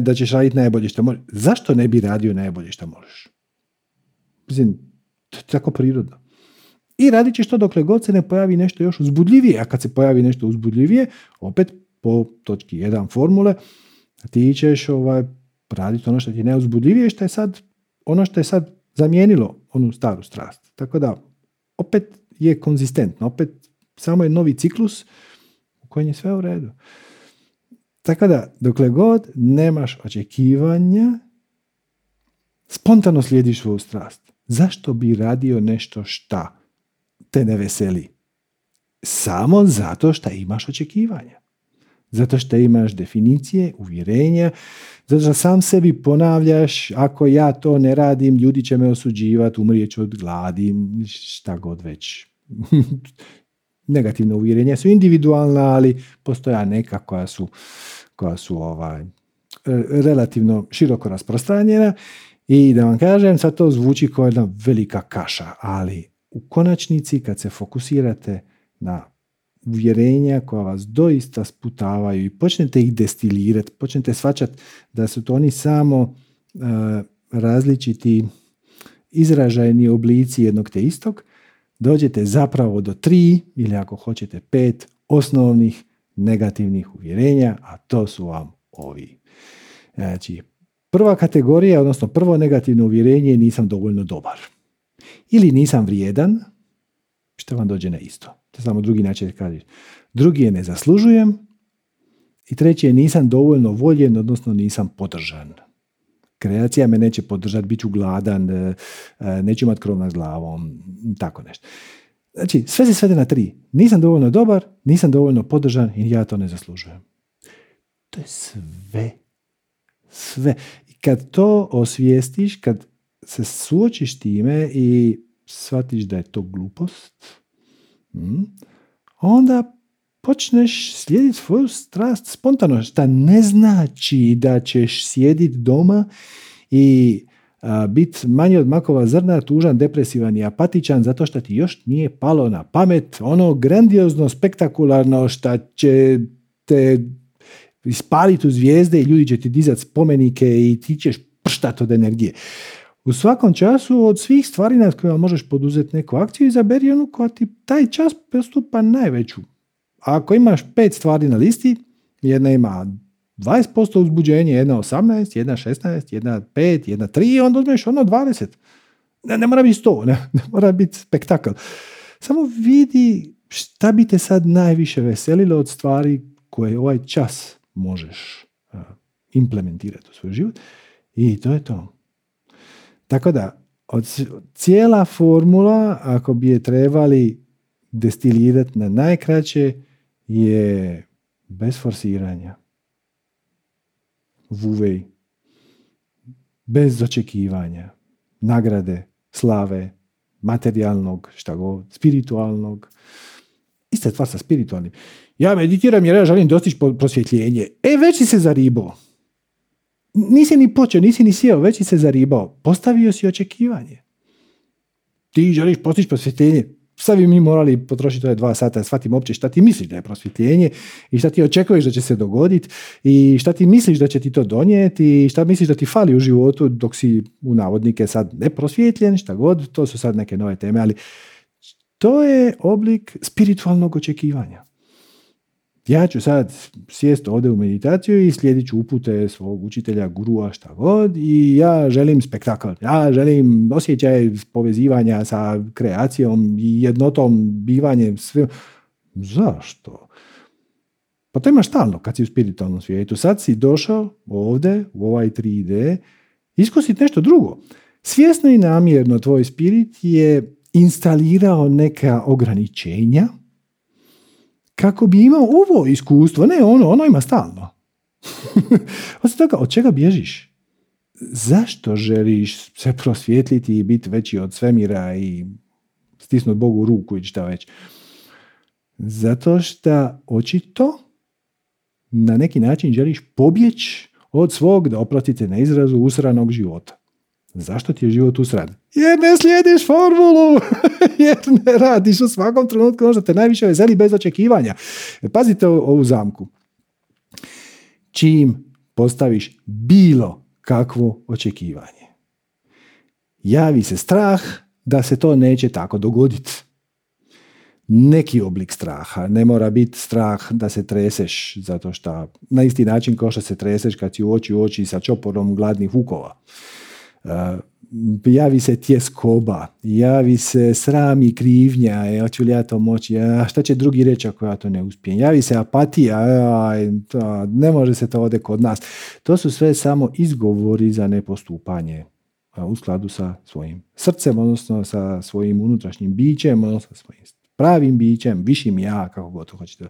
da 0.00 0.14
ćeš 0.14 0.30
raditi 0.30 0.56
najbolje 0.56 0.88
što 0.88 1.02
možeš. 1.02 1.22
Zašto 1.32 1.74
ne 1.74 1.88
bi 1.88 2.00
radio 2.00 2.34
najbolje 2.34 2.72
što 2.72 2.86
možeš? 2.86 3.28
Mislim, 4.48 4.78
to 5.30 5.38
je 5.38 5.42
tako 5.42 5.70
prirodno. 5.70 6.16
I 6.98 7.10
radit 7.10 7.34
ćeš 7.34 7.48
to 7.48 7.56
dokle 7.56 7.82
god 7.82 8.04
se 8.04 8.12
ne 8.12 8.28
pojavi 8.28 8.56
nešto 8.56 8.82
još 8.82 9.00
uzbudljivije. 9.00 9.60
A 9.60 9.64
kad 9.64 9.82
se 9.82 9.94
pojavi 9.94 10.22
nešto 10.22 10.46
uzbudljivije, 10.46 11.06
opet 11.40 11.72
po 12.00 12.24
točki 12.44 12.76
1 12.78 13.10
formule, 13.10 13.54
ti 14.30 14.54
ćeš 14.54 14.88
ovaj, 14.88 15.24
raditi 15.70 16.10
ono 16.10 16.20
što 16.20 16.32
ti 16.32 16.38
je 16.38 16.44
neuzbudljivije, 16.44 17.10
što 17.10 17.24
je 17.24 17.28
sad 17.28 17.60
ono 18.06 18.26
što 18.26 18.40
je 18.40 18.44
sad 18.44 18.70
zamijenilo 18.94 19.60
onu 19.72 19.92
staru 19.92 20.22
strast. 20.22 20.72
Tako 20.74 20.98
da, 20.98 21.22
opet 21.76 22.18
je 22.38 22.60
konzistentno, 22.60 23.26
opet 23.26 23.70
samo 23.96 24.24
je 24.24 24.30
novi 24.30 24.54
ciklus 24.54 25.04
u 25.82 25.86
kojem 25.88 26.08
je 26.08 26.14
sve 26.14 26.34
u 26.34 26.40
redu. 26.40 26.70
Tako 28.02 28.26
da, 28.26 28.54
dokle 28.60 28.88
god 28.88 29.30
nemaš 29.34 29.98
očekivanja, 30.04 31.18
spontano 32.68 33.22
slijediš 33.22 33.60
svoju 33.60 33.78
strast. 33.78 34.32
Zašto 34.46 34.92
bi 34.92 35.14
radio 35.14 35.60
nešto 35.60 36.04
šta 36.04 36.58
te 37.30 37.44
ne 37.44 37.56
veseli? 37.56 38.08
Samo 39.02 39.64
zato 39.64 40.12
što 40.12 40.30
imaš 40.30 40.68
očekivanja. 40.68 41.40
Zato 42.10 42.38
što 42.38 42.56
imaš 42.56 42.92
definicije, 42.92 43.72
uvjerenja, 43.78 44.50
zato 45.06 45.22
što 45.22 45.34
sam 45.34 45.62
sebi 45.62 46.02
ponavljaš, 46.02 46.90
ako 46.90 47.26
ja 47.26 47.52
to 47.52 47.78
ne 47.78 47.94
radim, 47.94 48.36
ljudi 48.36 48.64
će 48.64 48.76
me 48.76 48.88
osuđivati, 48.88 49.60
umrijeću 49.60 50.02
od 50.02 50.16
gladi, 50.18 50.74
šta 51.06 51.56
god 51.58 51.82
već. 51.82 52.26
Negativna 53.86 54.36
uvjerenja 54.36 54.76
su 54.76 54.88
individualna, 54.88 55.60
ali 55.60 56.02
postoja 56.22 56.64
neka 56.64 56.98
koja 56.98 57.26
su, 57.26 57.48
koja 58.16 58.36
su 58.36 58.62
ovaj, 58.62 59.04
relativno 59.90 60.66
široko 60.70 61.08
rasprostranjena 61.08 61.92
i 62.48 62.74
da 62.74 62.84
vam 62.84 62.98
kažem, 62.98 63.38
sad 63.38 63.54
to 63.54 63.70
zvuči 63.70 64.12
kao 64.12 64.24
jedna 64.24 64.48
velika 64.66 65.00
kaša, 65.00 65.46
ali 65.60 66.04
u 66.30 66.40
konačnici 66.48 67.20
kad 67.20 67.40
se 67.40 67.50
fokusirate 67.50 68.40
na 68.80 69.15
uvjerenja 69.66 70.40
koja 70.40 70.62
vas 70.62 70.86
doista 70.86 71.44
sputavaju 71.44 72.24
i 72.24 72.30
počnete 72.30 72.80
ih 72.80 72.94
destilirati, 72.94 73.72
počnete 73.72 74.14
svačati 74.14 74.62
da 74.92 75.06
su 75.06 75.24
to 75.24 75.34
oni 75.34 75.50
samo 75.50 76.14
e, 76.54 76.58
različiti 77.32 78.24
izražajni 79.10 79.88
oblici 79.88 80.42
jednog 80.42 80.70
te 80.70 80.82
istog, 80.82 81.24
dođete 81.78 82.24
zapravo 82.24 82.80
do 82.80 82.94
tri 82.94 83.40
ili 83.56 83.76
ako 83.76 83.96
hoćete 83.96 84.40
pet 84.40 84.88
osnovnih 85.08 85.84
negativnih 86.16 86.94
uvjerenja, 86.94 87.56
a 87.62 87.76
to 87.76 88.06
su 88.06 88.26
vam 88.26 88.52
ovi. 88.72 89.18
Znači, 89.94 90.42
prva 90.90 91.16
kategorija, 91.16 91.80
odnosno 91.80 92.08
prvo 92.08 92.36
negativno 92.36 92.84
uvjerenje 92.84 93.30
je 93.30 93.36
nisam 93.36 93.68
dovoljno 93.68 94.04
dobar. 94.04 94.38
Ili 95.30 95.50
nisam 95.50 95.86
vrijedan, 95.86 96.40
što 97.36 97.56
vam 97.56 97.68
dođe 97.68 97.90
na 97.90 97.98
isto. 97.98 98.45
To 98.56 98.62
samo 98.62 98.80
drugi 98.80 99.02
način 99.02 99.32
kažeš. 99.32 99.62
Drugi 100.12 100.42
je 100.42 100.50
ne 100.50 100.62
zaslužujem 100.62 101.38
i 102.50 102.54
treći 102.54 102.86
je 102.86 102.92
nisam 102.92 103.28
dovoljno 103.28 103.70
voljen, 103.70 104.16
odnosno 104.16 104.52
nisam 104.52 104.88
podržan. 104.88 105.52
Kreacija 106.38 106.86
me 106.86 106.98
neće 106.98 107.22
podržati, 107.22 107.66
bit 107.66 107.80
ću 107.80 107.88
gladan, 107.88 108.50
e, 108.50 108.74
e, 109.18 109.42
neću 109.42 109.64
imati 109.64 109.80
krov 109.80 109.98
nad 109.98 110.12
glavom, 110.12 110.82
tako 111.18 111.42
nešto. 111.42 111.66
Znači, 112.34 112.64
sve 112.66 112.86
se 112.86 112.94
svede 112.94 113.14
na 113.14 113.24
tri. 113.24 113.54
Nisam 113.72 114.00
dovoljno 114.00 114.30
dobar, 114.30 114.64
nisam 114.84 115.10
dovoljno 115.10 115.42
podržan 115.42 115.90
i 115.96 116.10
ja 116.10 116.24
to 116.24 116.36
ne 116.36 116.48
zaslužujem. 116.48 117.04
To 118.10 118.20
je 118.20 118.26
sve. 118.26 119.10
Sve. 120.10 120.54
I 120.88 120.92
kad 120.92 121.30
to 121.30 121.68
osvijestiš, 121.72 122.56
kad 122.56 122.86
se 123.26 123.44
suočiš 123.44 124.18
time 124.18 124.70
i 124.72 125.20
shvatiš 125.46 126.04
da 126.04 126.16
je 126.16 126.22
to 126.22 126.42
glupost, 126.42 127.24
onda 129.20 129.72
počneš 130.20 130.94
slijediti 130.94 131.38
svoju 131.38 131.68
strast 131.68 132.26
spontano, 132.26 132.82
šta 132.82 133.06
ne 133.06 133.42
znači 133.42 134.34
da 134.38 134.60
ćeš 134.60 135.06
sjediti 135.06 135.58
doma 135.58 136.04
i 136.70 137.20
biti 137.88 138.28
manje 138.28 138.58
od 138.58 138.68
makova 138.68 139.06
zrna, 139.06 139.40
tužan, 139.40 139.78
depresivan 139.78 140.36
i 140.36 140.44
apatičan 140.44 141.02
zato 141.02 141.26
što 141.26 141.40
ti 141.40 141.54
još 141.54 141.82
nije 141.86 142.18
palo 142.18 142.48
na 142.48 142.64
pamet 142.64 143.16
ono 143.20 143.54
grandiozno, 143.54 144.28
spektakularno 144.28 145.28
što 145.28 145.58
će 145.74 146.18
te 146.64 146.98
ispaliti 147.84 148.48
u 148.48 148.50
zvijezde 148.50 149.00
i 149.00 149.04
ljudi 149.04 149.26
će 149.26 149.36
ti 149.36 149.48
dizati 149.48 149.80
spomenike 149.80 150.70
i 150.70 150.80
ti 150.80 150.96
ćeš 150.96 151.16
prštati 151.42 151.82
od 151.82 151.92
energije. 151.92 152.32
U 153.06 153.12
svakom 153.12 153.54
času 153.54 154.04
od 154.04 154.20
svih 154.20 154.46
stvari 154.46 154.76
na 154.76 154.92
kojima 154.92 155.16
možeš 155.16 155.48
poduzeti 155.48 155.96
neku 155.96 156.16
akciju, 156.16 156.46
izaberi 156.46 156.92
onu 156.92 157.10
koja 157.12 157.28
ti 157.28 157.46
taj 157.64 157.86
čas 157.86 158.12
postupa 158.30 158.82
najveću. 158.82 159.40
ako 160.00 160.34
imaš 160.34 160.60
pet 160.74 160.94
stvari 160.94 161.28
na 161.28 161.36
listi, 161.36 161.76
jedna 162.22 162.50
ima 162.50 162.86
20% 163.36 163.98
uzbuđenje, 163.98 164.52
jedna 164.52 164.78
18, 164.78 165.36
jedna 165.36 165.56
16, 165.56 166.14
jedna 166.14 166.40
5, 166.40 166.88
jedna 166.90 167.08
3, 167.08 167.46
onda 167.46 167.60
uzmeš 167.60 167.86
ono 167.86 168.04
20. 168.04 168.46
Ne, 169.24 169.38
ne 169.38 169.46
mora 169.46 169.62
biti 169.62 169.80
100, 169.84 170.06
ne, 170.06 170.12
ne 170.32 170.42
mora 170.52 170.72
biti 170.72 170.98
spektakl. 170.98 171.50
Samo 172.20 172.40
vidi 172.58 173.34
šta 173.48 173.92
bi 173.92 174.08
te 174.08 174.18
sad 174.18 174.46
najviše 174.46 175.00
veselilo 175.00 175.58
od 175.58 175.68
stvari 175.68 176.20
koje 176.50 176.78
ovaj 176.78 176.98
čas 177.04 177.56
možeš 177.74 178.46
implementirati 179.32 180.06
u 180.10 180.14
svoj 180.14 180.32
život 180.32 180.58
i 181.14 181.40
to 181.40 181.52
je 181.52 181.64
to. 181.64 181.95
Tako 183.06 183.32
da, 183.32 183.62
od 183.88 184.06
cijela 184.54 185.04
formula, 185.04 185.98
ako 186.02 186.34
bi 186.34 186.48
je 186.48 186.62
trebali 186.62 187.44
destilirati 187.92 188.78
na 188.78 188.88
najkraće, 188.88 189.74
je 190.26 191.06
bez 191.48 191.78
forsiranja 191.78 192.56
vuvej, 194.50 195.04
bez 196.66 197.02
očekivanja, 197.02 197.90
nagrade, 198.40 199.06
slave, 199.30 199.90
materijalnog, 200.40 201.30
šta 201.34 201.54
god, 201.54 201.84
spiritualnog. 201.90 202.88
Ista 203.90 204.10
stvar 204.10 204.28
sa 204.28 204.38
spiritualnim. 204.38 204.92
Ja 205.38 205.54
meditiram 205.54 206.04
jer 206.04 206.16
ja 206.16 206.24
želim 206.24 206.48
dostići 206.48 206.78
prosvjetljenje. 206.98 207.68
E, 207.82 207.96
već 207.96 208.18
si 208.18 208.26
se 208.26 208.38
zaribao. 208.38 208.96
Nisi 210.16 210.56
ni 210.56 210.74
počeo, 210.74 211.00
nisi 211.00 211.24
ni 211.24 211.32
sjeo, 211.32 211.60
već 211.60 211.76
si 211.76 211.84
se 211.84 211.98
zaribao. 211.98 212.48
Postavio 212.62 213.12
si 213.12 213.26
očekivanje. 213.26 214.02
Ti 215.30 215.52
želiš 215.52 215.76
postići 215.82 216.08
prosvjetljenje 216.08 216.64
sad 216.96 217.18
bi 217.18 217.26
mi 217.26 217.40
morali 217.40 217.86
potrošiti 217.86 218.26
ove 218.26 218.34
dva 218.34 218.54
sata 218.54 218.84
shvatim 218.84 219.14
uopće 219.14 219.34
šta 219.34 219.48
ti 219.48 219.60
misliš 219.60 219.88
da 219.88 219.96
je 219.96 220.02
prosvjetljenje 220.02 220.70
i 221.10 221.18
šta 221.18 221.30
ti 221.30 221.42
očekuješ 221.42 221.84
da 221.84 221.90
će 221.90 222.00
se 222.00 222.16
dogoditi 222.16 222.68
i 223.02 223.38
šta 223.40 223.52
ti 223.52 223.66
misliš 223.66 223.98
da 223.98 224.06
će 224.06 224.20
ti 224.20 224.32
to 224.32 224.44
donijeti 224.44 225.24
i 225.24 225.28
šta 225.28 225.44
misliš 225.44 225.68
da 225.68 225.74
ti 225.74 225.86
fali 225.86 226.16
u 226.16 226.20
životu 226.20 226.68
dok 226.68 226.96
si 226.96 227.22
u 227.42 227.54
navodnike 227.54 228.06
sad 228.06 228.34
neprosvjetljen, 228.34 229.18
šta 229.18 229.34
god, 229.34 229.72
to 229.72 229.86
su 229.86 229.98
sad 229.98 230.16
neke 230.16 230.36
nove 230.36 230.56
teme, 230.56 230.80
ali 230.80 230.94
to 231.98 232.22
je 232.22 232.54
oblik 232.58 233.16
spiritualnog 233.22 233.96
očekivanja 233.96 234.64
ja 235.88 236.06
ću 236.06 236.20
sad 236.20 236.52
sjest 236.88 237.28
ovdje 237.28 237.50
u 237.50 237.56
meditaciju 237.56 238.26
i 238.26 238.30
slijedit 238.32 238.68
ću 238.68 238.78
upute 238.78 239.28
svog 239.28 239.64
učitelja, 239.64 240.08
gurua, 240.08 240.52
šta 240.52 240.74
god 240.74 241.16
i 241.16 241.56
ja 241.56 241.90
želim 241.90 242.22
spektakl, 242.22 242.68
ja 242.80 243.12
želim 243.12 243.72
osjećaj 243.72 244.30
povezivanja 244.52 245.24
sa 245.24 245.64
kreacijom 245.74 246.56
i 246.58 246.82
jednotom, 246.82 247.50
bivanjem, 247.64 248.16
sve. 248.16 248.48
Zašto? 249.14 250.08
Pa 251.32 251.40
to 251.40 251.48
imaš 251.48 251.68
stalno 251.68 251.98
kad 251.98 252.16
si 252.16 252.22
u 252.22 252.26
spiritualnom 252.26 252.80
svijetu. 252.80 253.16
Sad 253.16 253.40
si 253.40 253.54
došao 253.54 254.14
ovdje 254.26 254.84
u 254.92 255.06
ovaj 255.06 255.30
3D 255.30 255.96
iskusiti 256.56 257.02
nešto 257.02 257.20
drugo. 257.20 257.58
Svjesno 258.02 258.50
i 258.50 258.58
namjerno 258.58 259.18
tvoj 259.18 259.44
spirit 259.44 259.96
je 260.02 260.56
instalirao 260.72 261.68
neka 261.68 262.22
ograničenja 262.26 263.28
kako 264.76 265.06
bi 265.06 265.24
imao 265.24 265.42
ovo 265.42 265.86
iskustvo, 265.86 266.46
ne 266.46 266.64
ono, 266.64 266.88
ono 266.88 267.04
ima 267.04 267.20
stalno. 267.20 267.68
Osim 269.22 269.38
toga, 269.38 269.56
od 269.56 269.70
čega 269.70 269.90
bježiš? 269.90 270.52
Zašto 271.20 271.96
želiš 271.96 272.72
se 272.74 272.92
prosvjetliti 272.96 273.78
i 273.78 273.82
biti 273.82 274.10
veći 274.10 274.38
od 274.38 274.54
svemira 274.54 275.16
i 275.16 275.46
stisnuti 276.18 276.58
Bogu 276.58 276.84
ruku 276.84 277.16
i 277.16 277.24
šta 277.24 277.44
već? 277.44 277.68
Zato 278.98 279.60
što 279.60 280.22
očito 280.26 280.98
na 282.10 282.36
neki 282.36 282.60
način 282.60 282.92
želiš 282.92 283.20
pobjeći 283.34 284.08
od 284.32 284.52
svog, 284.52 284.88
da 284.88 284.98
oprostite 284.98 285.48
na 285.48 285.58
izrazu, 285.58 285.98
usranog 285.98 286.52
života. 286.52 287.05
Zašto 287.58 287.92
ti 287.92 288.06
je 288.06 288.10
život 288.10 288.38
usrad? 288.38 288.70
Jer 288.94 289.18
ne 289.18 289.36
slijediš 289.40 289.86
formulu, 289.86 290.60
jer 291.26 291.38
ne 291.64 291.78
radiš 291.78 292.20
u 292.20 292.28
svakom 292.28 292.68
trenutku 292.68 293.04
ono 293.04 293.12
što 293.12 293.20
te 293.20 293.34
najviše 293.34 293.66
veseli 293.66 293.94
bez 293.94 294.12
očekivanja. 294.12 294.74
Pazite 295.32 295.66
ovu 295.66 296.04
zamku. 296.04 296.48
Čim 298.10 298.64
postaviš 298.94 299.58
bilo 299.66 300.44
kakvo 300.60 301.22
očekivanje, 301.28 302.06
javi 303.42 303.82
se 303.82 303.96
strah 303.96 304.42
da 304.84 305.02
se 305.02 305.16
to 305.16 305.36
neće 305.36 305.68
tako 305.68 305.98
dogoditi. 305.98 306.52
Neki 307.88 308.40
oblik 308.40 308.72
straha, 308.72 309.28
ne 309.28 309.44
mora 309.44 309.70
biti 309.70 309.98
strah 309.98 310.52
da 310.52 310.68
se 310.68 310.86
treseš 310.86 311.56
zato 311.56 311.92
što 311.92 312.32
na 312.50 312.62
isti 312.62 312.84
način 312.84 313.16
kao 313.16 313.30
što 313.30 313.40
se 313.40 313.56
treseš 313.56 313.96
kad 313.96 314.14
si 314.14 314.22
u 314.22 314.32
oči 314.32 314.54
u 314.54 314.62
oči 314.62 314.86
sa 314.86 315.00
čoporom 315.00 315.54
gladnih 315.54 315.94
vukova 315.94 316.40
javi 318.24 318.60
se 318.60 318.76
tjeskoba, 318.76 319.66
javi 319.82 320.36
se 320.36 320.74
sram 320.74 321.22
i 321.22 321.34
krivnja, 321.34 321.94
je, 321.94 322.20
hoću 322.20 322.44
li 322.44 322.52
ja 322.52 322.62
to 322.62 322.78
moći, 322.78 323.18
a 323.18 323.48
šta 323.48 323.62
će 323.62 323.74
drugi 323.74 324.04
reći 324.04 324.28
ako 324.28 324.46
ja 324.46 324.56
to 324.56 324.68
ne 324.68 324.82
uspijem, 324.82 325.18
javi 325.18 325.42
se 325.42 325.56
apatija, 325.56 326.18
ne 327.48 327.72
može 327.72 327.94
se 327.94 328.10
to 328.10 328.20
ovdje 328.20 328.38
kod 328.38 328.60
nas. 328.60 328.80
To 329.22 329.36
su 329.36 329.50
sve 329.50 329.74
samo 329.74 330.10
izgovori 330.14 330.92
za 330.92 331.06
nepostupanje 331.06 332.04
u 332.56 332.76
skladu 332.76 333.08
sa 333.08 333.34
svojim 333.44 333.82
srcem, 333.96 334.38
odnosno 334.38 334.84
sa 334.84 335.22
svojim 335.22 335.60
unutrašnjim 335.60 336.14
bićem, 336.14 336.64
odnosno 336.64 336.96
sa 336.96 337.04
svojim 337.04 337.22
pravim 337.56 337.98
bićem, 337.98 338.42
višim 338.44 338.78
ja, 338.78 339.08
kako 339.08 339.30
god 339.30 339.46
to 339.46 339.56
hoćete. 339.56 339.84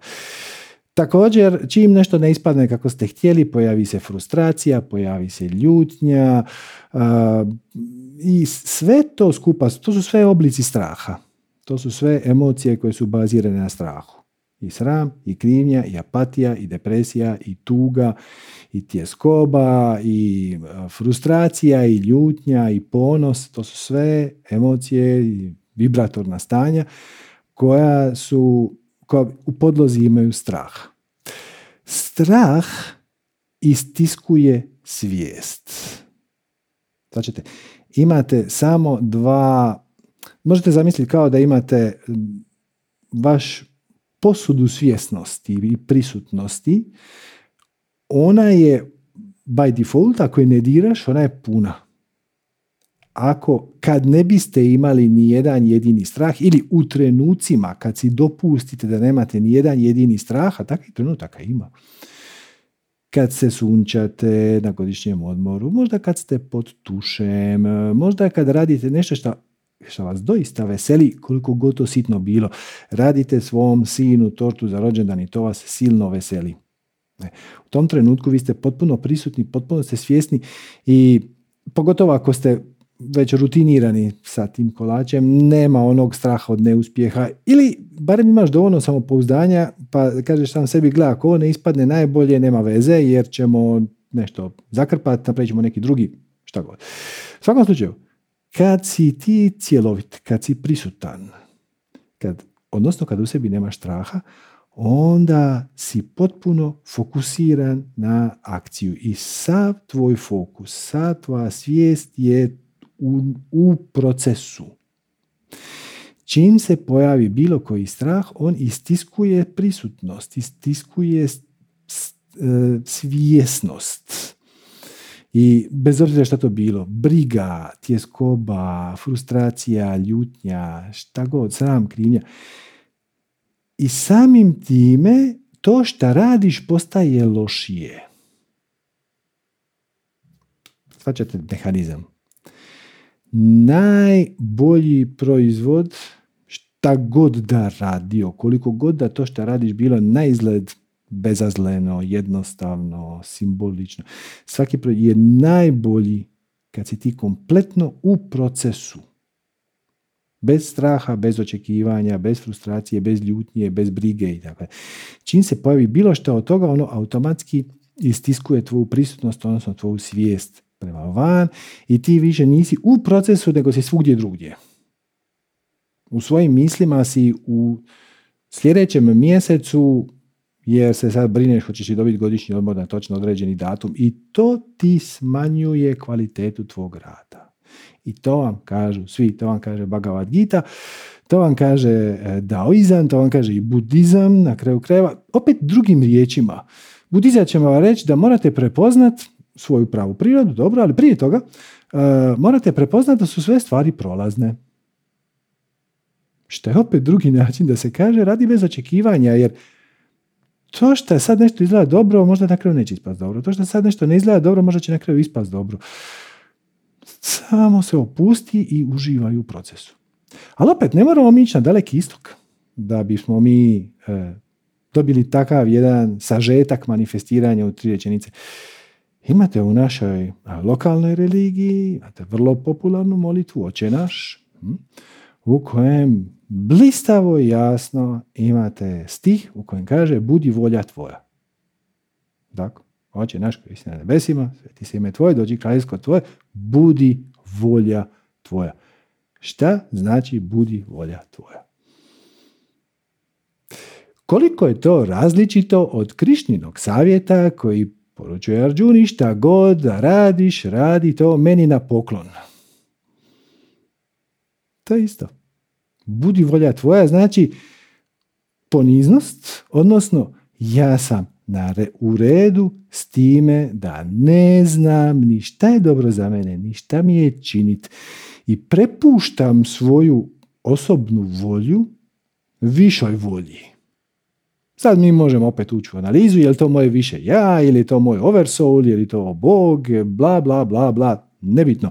Također, 0.97 1.67
čim 1.69 1.93
nešto 1.93 2.19
ne 2.19 2.31
ispadne 2.31 2.69
kako 2.69 2.89
ste 2.89 3.07
htjeli, 3.07 3.45
pojavi 3.45 3.85
se 3.85 3.99
frustracija, 3.99 4.81
pojavi 4.81 5.31
se 5.31 5.49
ljutnja 5.49 6.45
i 8.23 8.47
sve 8.47 9.03
to 9.17 9.33
skupa, 9.33 9.71
to 9.71 9.93
su 9.93 10.03
sve 10.03 10.27
oblici 10.27 10.63
straha. 10.63 11.17
To 11.65 11.79
su 11.79 11.91
sve 11.91 12.21
emocije 12.25 12.77
koje 12.77 12.93
su 12.93 13.07
bazirane 13.07 13.59
na 13.59 13.69
strahu. 13.69 14.23
I 14.61 14.71
sram, 14.71 15.13
i 15.25 15.35
krivnja, 15.35 15.85
i 15.85 15.99
apatija, 15.99 16.57
i 16.57 16.67
depresija, 16.67 17.37
i 17.41 17.55
tuga, 17.55 18.15
i 18.73 18.87
tjeskoba, 18.87 19.99
i 20.03 20.59
frustracija, 20.89 21.87
i 21.87 21.97
ljutnja, 21.97 22.71
i 22.71 22.81
ponos. 22.81 23.51
To 23.51 23.65
su 23.65 23.77
sve 23.77 24.33
emocije 24.51 25.27
i 25.27 25.55
vibratorna 25.75 26.39
stanja 26.39 26.85
koja 27.55 28.15
su 28.15 28.77
koja 29.07 29.27
u 29.47 29.53
podlozi 29.53 30.05
imaju 30.05 30.33
strah. 30.33 30.73
Strah 31.85 32.66
istiskuje 33.61 34.79
svijest. 34.85 35.71
Znači, 37.12 37.33
imate 37.97 38.51
samo 38.51 38.99
dva, 39.01 39.85
možete 40.45 40.71
zamisliti 40.71 41.11
kao 41.11 41.31
da 41.31 41.38
imate 41.38 42.01
vaš 43.12 43.64
posudu 44.21 44.69
svjesnosti 44.69 45.59
i 45.62 45.77
prisutnosti, 45.77 46.92
ona 48.09 48.42
je 48.42 48.97
by 49.47 49.73
default, 49.73 50.21
ako 50.21 50.40
je 50.40 50.47
ne 50.47 50.61
diraš, 50.61 51.09
ona 51.09 51.21
je 51.21 51.42
puna. 51.42 51.86
Ako 53.16 53.68
kad 53.81 54.07
ne 54.07 54.24
biste 54.24 54.72
imali 54.72 55.09
ni 55.09 55.31
jedan 55.31 55.66
jedini 55.66 56.05
strah 56.05 56.42
ili 56.42 56.62
u 56.70 56.85
trenucima 56.85 57.74
kad 57.74 57.98
si 57.98 58.11
dopustite 58.11 58.87
da 58.87 58.98
nemate 58.98 59.40
ni 59.40 59.52
jedan 59.52 59.81
jedini 59.81 60.18
strah, 60.18 60.61
a 60.61 60.64
takvih 60.64 60.92
trenutaka 60.92 61.42
ima, 61.42 61.70
kad 63.11 63.33
se 63.33 63.50
sunčate 63.50 64.61
na 64.62 64.72
godišnjem 64.72 65.22
odmoru, 65.22 65.70
možda 65.70 65.98
kad 65.98 66.18
ste 66.18 66.38
pod 66.38 66.74
tušem, 66.83 67.62
možda 67.94 68.31
kad 68.31 68.48
radite 68.48 68.90
nešto 68.90 69.16
što, 69.16 69.33
što 69.88 70.05
vas 70.05 70.22
doista 70.22 70.64
veseli, 70.64 71.16
koliko 71.16 71.55
god 71.55 71.74
to 71.74 71.87
sitno 71.87 72.18
bilo, 72.18 72.48
radite 72.90 73.40
svom 73.40 73.87
sinu 73.87 74.31
tortu 74.31 74.68
za 74.68 74.81
rođendan 74.81 75.20
i 75.20 75.26
to 75.26 75.42
vas 75.42 75.64
silno 75.66 76.09
veseli. 76.09 76.55
E, 77.22 77.26
u 77.66 77.68
tom 77.68 77.88
trenutku 77.88 78.31
vi 78.31 78.38
ste 78.38 78.55
potpuno 78.55 78.96
prisutni, 78.96 79.44
potpuno 79.44 79.83
ste 79.83 79.96
svjesni 79.96 80.40
i 80.87 81.20
pogotovo 81.74 82.12
ako 82.12 82.33
ste 82.33 82.76
već 82.99 83.33
rutinirani 83.33 84.13
sa 84.23 84.47
tim 84.47 84.75
kolačem, 84.75 85.49
nema 85.49 85.83
onog 85.83 86.15
straha 86.15 86.53
od 86.53 86.61
neuspjeha 86.61 87.29
ili 87.47 87.77
barem 88.01 88.29
imaš 88.29 88.51
dovoljno 88.51 88.81
samopouzdanja 88.81 89.71
pa 89.91 90.23
kažeš 90.23 90.53
sam 90.53 90.67
sebi 90.67 90.91
gleda 90.91 91.11
ako 91.11 91.29
ovo 91.29 91.39
ne 91.39 91.51
ispadne 91.51 91.87
najbolje 91.87 92.41
nema 92.41 92.61
veze 92.61 92.95
jer 92.95 93.29
ćemo 93.31 93.83
nešto 94.11 94.57
zakrpati, 94.71 95.31
napravit 95.31 95.49
ćemo 95.49 95.63
neki 95.63 95.81
drugi 95.81 96.19
šta 96.45 96.63
god. 96.63 96.75
U 97.41 97.45
svakom 97.45 97.65
slučaju, 97.65 97.95
kad 98.57 98.87
si 98.87 99.19
ti 99.19 99.53
cjelovit, 99.61 100.21
kad 100.23 100.45
si 100.45 100.55
prisutan, 100.55 101.29
kad, 102.19 102.43
odnosno 102.71 103.07
kad 103.07 103.21
u 103.21 103.27
sebi 103.27 103.49
nemaš 103.49 103.77
straha, 103.77 104.21
onda 104.77 105.69
si 105.77 106.03
potpuno 106.03 106.81
fokusiran 106.95 107.93
na 107.97 108.31
akciju 108.43 108.95
i 109.01 109.15
sav 109.15 109.75
tvoj 109.87 110.17
fokus, 110.17 110.91
sav 110.91 111.15
tvoja 111.15 111.51
svijest 111.51 112.13
je 112.17 112.59
u, 112.99 113.23
u 113.51 113.77
procesu. 113.77 114.67
Čim 116.25 116.59
se 116.59 116.77
pojavi 116.77 117.29
bilo 117.29 117.59
koji 117.59 117.87
strah, 117.87 118.27
on 118.35 118.55
istiskuje 118.59 119.45
prisutnost, 119.45 120.37
istiskuje 120.37 121.25
e, 121.25 121.29
svjesnost. 122.85 124.37
I 125.33 125.69
bez 125.71 126.01
obzira 126.01 126.25
što 126.25 126.37
to 126.37 126.49
bilo, 126.49 126.85
briga, 126.85 127.71
tjeskoba, 127.81 128.97
frustracija, 128.97 129.97
ljutnja, 129.97 130.93
šta 130.93 131.27
god, 131.27 131.55
sram, 131.55 131.89
krivnja. 131.89 132.21
I 133.79 133.89
samim 133.89 134.61
time 134.61 135.35
to 135.61 135.85
što 135.85 136.13
radiš 136.13 136.67
postaje 136.67 137.25
lošije. 137.25 138.09
Svačate 140.99 141.39
mehanizam 141.51 142.15
najbolji 143.64 145.07
proizvod 145.16 145.94
šta 146.46 146.96
god 146.96 147.37
da 147.37 147.70
radio, 147.79 148.33
koliko 148.33 148.70
god 148.70 148.94
da 148.94 149.09
to 149.09 149.27
što 149.27 149.44
radiš 149.44 149.72
bilo 149.72 150.01
na 150.01 150.25
izgled 150.25 150.70
bezazleno, 151.11 152.03
jednostavno, 152.03 153.20
simbolično. 153.25 154.05
Svaki 154.46 154.79
je 154.85 155.14
najbolji 155.16 156.25
kad 156.70 156.88
si 156.88 156.99
ti 156.99 157.16
kompletno 157.16 157.92
u 158.03 158.16
procesu. 158.16 158.99
Bez 160.40 160.68
straha, 160.68 161.16
bez 161.16 161.40
očekivanja, 161.40 162.18
bez 162.18 162.40
frustracije, 162.40 163.01
bez 163.01 163.22
ljutnje, 163.22 163.70
bez 163.70 163.90
brige 163.90 164.35
i 164.35 164.40
tako. 164.40 164.64
Čim 165.25 165.42
se 165.42 165.62
pojavi 165.62 165.87
bilo 165.87 166.14
što 166.14 166.35
od 166.35 166.44
toga, 166.44 166.70
ono 166.70 166.88
automatski 166.90 167.64
istiskuje 167.96 168.64
tvoju 168.64 168.87
prisutnost, 168.87 169.44
odnosno 169.44 169.75
tvoju 169.75 169.99
svijest 169.99 170.65
prema 170.79 171.03
van 171.03 171.49
i 171.89 172.03
ti 172.03 172.19
više 172.19 172.47
nisi 172.47 172.77
u 172.83 173.03
procesu 173.03 173.53
nego 173.53 173.73
si 173.73 173.83
svugdje 173.83 174.17
drugdje. 174.17 174.57
U 176.11 176.21
svojim 176.21 176.55
mislima 176.55 177.05
si 177.05 177.35
u 177.47 177.79
sljedećem 178.51 179.19
mjesecu 179.19 180.09
jer 180.67 180.95
se 180.95 181.11
sad 181.11 181.31
brineš 181.31 181.65
hoćeš 181.65 181.89
li 181.89 181.95
dobiti 181.95 182.19
godišnji 182.19 182.55
odmor 182.55 182.77
na 182.77 182.87
točno 182.87 183.17
određeni 183.17 183.55
datum 183.55 183.95
i 183.97 184.15
to 184.33 184.61
ti 184.77 184.99
smanjuje 184.99 185.95
kvalitetu 185.95 186.67
tvog 186.67 186.97
rada. 186.97 187.55
I 188.05 188.15
to 188.15 188.37
vam 188.37 188.61
kažu 188.65 189.07
svi, 189.07 189.37
to 189.37 189.47
vam 189.47 189.61
kaže 189.61 189.87
Bhagavad 189.87 190.31
Gita, 190.31 190.62
to 191.29 191.39
vam 191.39 191.55
kaže 191.55 191.91
e, 191.91 192.41
Daoizam, 192.41 193.09
to 193.09 193.19
vam 193.19 193.31
kaže 193.31 193.55
i 193.55 193.61
Budizam 193.61 194.43
na 194.43 194.57
kraju 194.57 194.81
krajeva. 194.81 195.25
Opet 195.33 195.57
drugim 195.61 196.03
riječima. 196.03 196.67
Budizam 197.11 197.45
će 197.45 197.59
vam 197.59 197.83
reći 197.83 198.07
da 198.07 198.17
morate 198.17 198.55
prepoznat 198.55 199.15
svoju 199.57 199.87
pravu 199.87 200.14
prirodu, 200.14 200.53
dobro, 200.53 200.83
ali 200.83 200.97
prije 200.97 201.16
toga 201.16 201.40
uh, 201.40 202.01
morate 202.38 202.73
prepoznati 202.73 203.21
da 203.21 203.27
su 203.27 203.42
sve 203.42 203.61
stvari 203.61 203.92
prolazne. 203.92 204.55
Što 206.49 206.71
je 206.71 206.79
opet 206.79 207.03
drugi 207.03 207.31
način 207.31 207.66
da 207.66 207.77
se 207.77 207.90
kaže 207.92 208.25
radi 208.25 208.47
bez 208.47 208.64
očekivanja, 208.64 209.33
jer 209.33 209.53
to 210.71 210.97
što 210.97 211.19
sad 211.19 211.40
nešto 211.40 211.64
izgleda 211.64 211.85
dobro, 211.85 212.25
možda 212.25 212.47
na 212.47 212.57
kraju 212.57 212.77
neće 212.77 212.95
ispast 212.95 213.21
dobro. 213.21 213.42
To 213.42 213.53
što 213.53 213.64
sad 213.64 213.85
nešto 213.85 214.07
ne 214.07 214.16
izgleda 214.16 214.40
dobro, 214.40 214.62
možda 214.62 214.81
će 214.81 214.92
na 214.92 214.99
kraju 214.99 215.21
ispast 215.21 215.51
dobro. 215.51 215.79
Samo 217.21 217.83
se 217.83 217.97
opusti 217.97 218.62
i 218.71 218.85
uživaj 218.85 219.37
u 219.37 219.42
procesu. 219.42 219.97
Ali 220.55 220.71
opet, 220.71 220.92
ne 220.92 221.05
moramo 221.05 221.31
mi 221.31 221.42
ići 221.42 221.57
na 221.57 221.61
daleki 221.61 221.99
istok 221.99 222.31
da 222.77 223.03
bismo 223.03 223.40
mi 223.40 223.77
e, 223.77 224.35
dobili 224.95 225.31
takav 225.31 225.69
jedan 225.69 226.21
sažetak 226.21 226.87
manifestiranja 226.87 227.66
u 227.66 227.73
tri 227.73 227.90
rečenice. 227.90 228.31
Imate 229.29 229.62
u 229.62 229.75
našoj 229.75 230.33
lokalnoj 230.65 231.15
religiji, 231.15 231.97
imate 231.97 232.25
vrlo 232.25 232.55
popularnu 232.55 233.17
molitvu 233.17 233.65
Oče 233.65 233.91
naš, 233.91 234.45
hm, 234.61 234.73
u 235.45 235.65
kojem 235.65 236.39
blistavo 236.49 237.39
i 237.39 237.49
jasno 237.49 238.21
imate 238.35 239.05
stih 239.09 239.51
u 239.55 239.62
kojem 239.62 239.87
kaže 239.87 240.21
budi 240.21 240.51
volja 240.51 240.83
tvoja. 240.83 241.25
Dakle, 242.51 242.85
Oče 243.12 243.39
naš 243.39 243.57
koji 243.57 243.77
si 243.77 243.89
na 243.89 243.97
nebesima, 243.97 244.51
sveti 244.61 244.85
se 244.85 244.97
ime 244.97 245.12
tvoje, 245.12 245.35
dođi 245.35 245.57
kraljevsko 245.57 245.99
tvoje, 245.99 246.21
budi 246.53 247.25
volja 247.61 248.07
tvoja. 248.43 248.73
Šta 249.41 249.89
znači 249.93 250.41
budi 250.41 250.85
volja 250.89 251.21
tvoja? 251.31 251.67
Koliko 254.27 254.67
je 254.67 254.81
to 254.81 255.05
različito 255.05 255.83
od 255.83 256.12
Krišninog 256.12 256.79
savjeta 256.79 257.51
koji 257.51 257.97
Poručuje 258.16 258.64
Arđuni 258.64 259.07
šta 259.07 259.35
god 259.35 259.79
da 259.79 260.00
radiš, 260.00 260.62
radi 260.62 261.16
to 261.16 261.37
meni 261.37 261.66
na 261.66 261.81
poklon. 261.81 262.29
To 264.85 264.94
je 264.94 265.05
isto. 265.05 265.26
Budi 266.07 266.44
volja 266.44 266.72
tvoja, 266.72 267.07
znači 267.07 267.52
poniznost, 268.68 269.64
odnosno 269.70 270.33
ja 270.59 270.98
sam 270.98 271.26
na 271.46 271.74
u 272.00 272.16
redu 272.16 272.70
s 272.90 273.09
time 273.09 273.70
da 273.72 274.05
ne 274.05 274.64
znam 274.64 275.20
ni 275.20 275.40
šta 275.40 275.68
je 275.68 275.81
dobro 275.81 276.11
za 276.11 276.29
mene, 276.29 276.59
ni 276.59 276.74
šta 276.74 277.02
mi 277.02 277.16
je 277.16 277.42
činit 277.42 277.90
i 278.46 278.62
prepuštam 278.62 279.64
svoju 279.64 280.29
osobnu 280.62 281.22
volju 281.22 281.87
višoj 282.61 283.16
volji. 283.16 283.76
Sad 284.77 284.99
mi 284.99 285.12
možemo 285.12 285.47
opet 285.47 285.73
ući 285.73 285.91
u 285.95 285.99
analizu, 285.99 286.39
je 286.39 286.49
li 286.49 286.57
to 286.57 286.69
moje 286.69 286.89
više 286.89 287.25
ja, 287.25 287.62
ili 287.62 287.87
to 287.87 287.99
moj 287.99 288.19
oversoul, 288.19 288.87
je 288.87 288.97
li 288.97 289.09
to 289.09 289.35
Bog, 289.35 289.87
bla, 290.05 290.41
bla, 290.41 290.65
bla, 290.65 290.93
bla, 290.93 291.29
nebitno. 291.41 291.91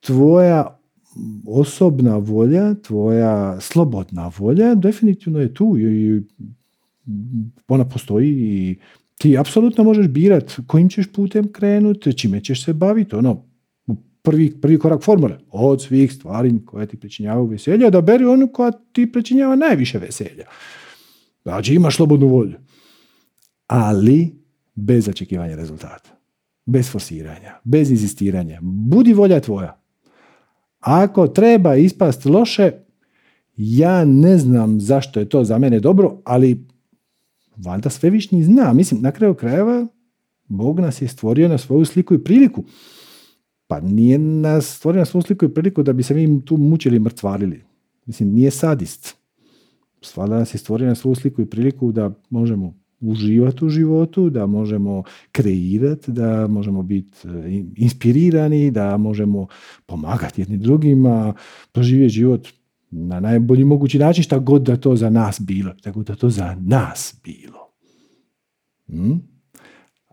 Tvoja 0.00 0.78
osobna 1.46 2.16
volja, 2.16 2.74
tvoja 2.74 3.60
slobodna 3.60 4.30
volja 4.38 4.74
definitivno 4.74 5.40
je 5.40 5.54
tu 5.54 5.78
i 5.78 6.22
ona 7.68 7.84
postoji 7.84 8.28
i 8.28 8.76
ti 9.18 9.38
apsolutno 9.38 9.84
možeš 9.84 10.08
birat 10.08 10.56
kojim 10.66 10.88
ćeš 10.88 11.12
putem 11.12 11.52
krenuti, 11.52 12.18
čime 12.18 12.40
ćeš 12.40 12.64
se 12.64 12.72
baviti, 12.72 13.16
ono, 13.16 13.44
prvi, 14.22 14.60
prvi 14.60 14.78
korak 14.78 15.02
formule, 15.02 15.38
od 15.50 15.82
svih 15.82 16.12
stvari 16.12 16.52
koje 16.64 16.86
ti 16.86 16.96
pričinjavaju 16.96 17.46
veselja, 17.46 17.90
da 17.90 18.00
beri 18.00 18.24
onu 18.24 18.48
koja 18.52 18.72
ti 18.92 19.12
pričinjava 19.12 19.56
najviše 19.56 19.98
veselja. 19.98 20.44
Znači 21.46 21.74
imaš 21.74 21.96
slobodnu 21.96 22.28
volju. 22.28 22.54
Ali 23.66 24.34
bez 24.74 25.08
očekivanja 25.08 25.56
rezultata. 25.56 26.10
Bez 26.64 26.90
forsiranja, 26.90 27.54
bez 27.64 27.90
inzistiranja. 27.90 28.58
Budi 28.62 29.12
volja 29.12 29.40
tvoja. 29.40 29.80
Ako 30.80 31.26
treba 31.26 31.76
ispast 31.76 32.24
loše, 32.24 32.72
ja 33.56 34.04
ne 34.04 34.38
znam 34.38 34.80
zašto 34.80 35.20
je 35.20 35.28
to 35.28 35.44
za 35.44 35.58
mene 35.58 35.80
dobro, 35.80 36.22
ali 36.24 36.66
valjda 37.56 37.90
svevišnji 37.90 38.44
zna. 38.44 38.72
Mislim, 38.72 39.02
na 39.02 39.12
kraju 39.12 39.34
krajeva, 39.34 39.86
Bog 40.48 40.80
nas 40.80 41.02
je 41.02 41.08
stvorio 41.08 41.48
na 41.48 41.58
svoju 41.58 41.84
sliku 41.84 42.14
i 42.14 42.24
priliku. 42.24 42.64
Pa 43.66 43.80
nije 43.80 44.18
nas 44.18 44.76
stvorio 44.76 44.98
na 44.98 45.04
svoju 45.04 45.22
sliku 45.22 45.44
i 45.44 45.54
priliku 45.54 45.82
da 45.82 45.92
bi 45.92 46.02
se 46.02 46.14
mi 46.14 46.44
tu 46.44 46.56
mučili 46.56 46.96
i 46.96 47.00
mrtvarili. 47.00 47.64
Mislim, 48.06 48.32
nije 48.32 48.50
sadist. 48.50 49.15
Stvarno 50.00 50.36
nas 50.36 50.54
je 50.54 50.58
stvorio 50.58 50.88
na 50.88 50.94
svoju 50.94 51.14
sliku 51.14 51.42
i 51.42 51.46
priliku 51.46 51.92
da 51.92 52.10
možemo 52.30 52.74
uživati 53.00 53.64
u 53.64 53.68
životu, 53.68 54.30
da 54.30 54.46
možemo 54.46 55.02
kreirati, 55.32 56.12
da 56.12 56.46
možemo 56.46 56.82
biti 56.82 57.28
e, 57.28 57.64
inspirirani, 57.76 58.70
da 58.70 58.96
možemo 58.96 59.46
pomagati 59.86 60.40
jednim 60.40 60.60
drugima, 60.60 61.34
proživjeti 61.72 62.14
život 62.14 62.48
na 62.90 63.20
najbolji 63.20 63.64
mogući 63.64 63.98
način, 63.98 64.24
šta 64.24 64.38
god 64.38 64.62
da 64.62 64.76
to 64.76 64.96
za 64.96 65.10
nas 65.10 65.40
bilo, 65.40 65.74
šta 65.78 65.90
god 65.90 66.06
da 66.06 66.14
to 66.14 66.30
za 66.30 66.56
nas 66.60 67.20
bilo. 67.24 67.72
Hm? 68.86 69.12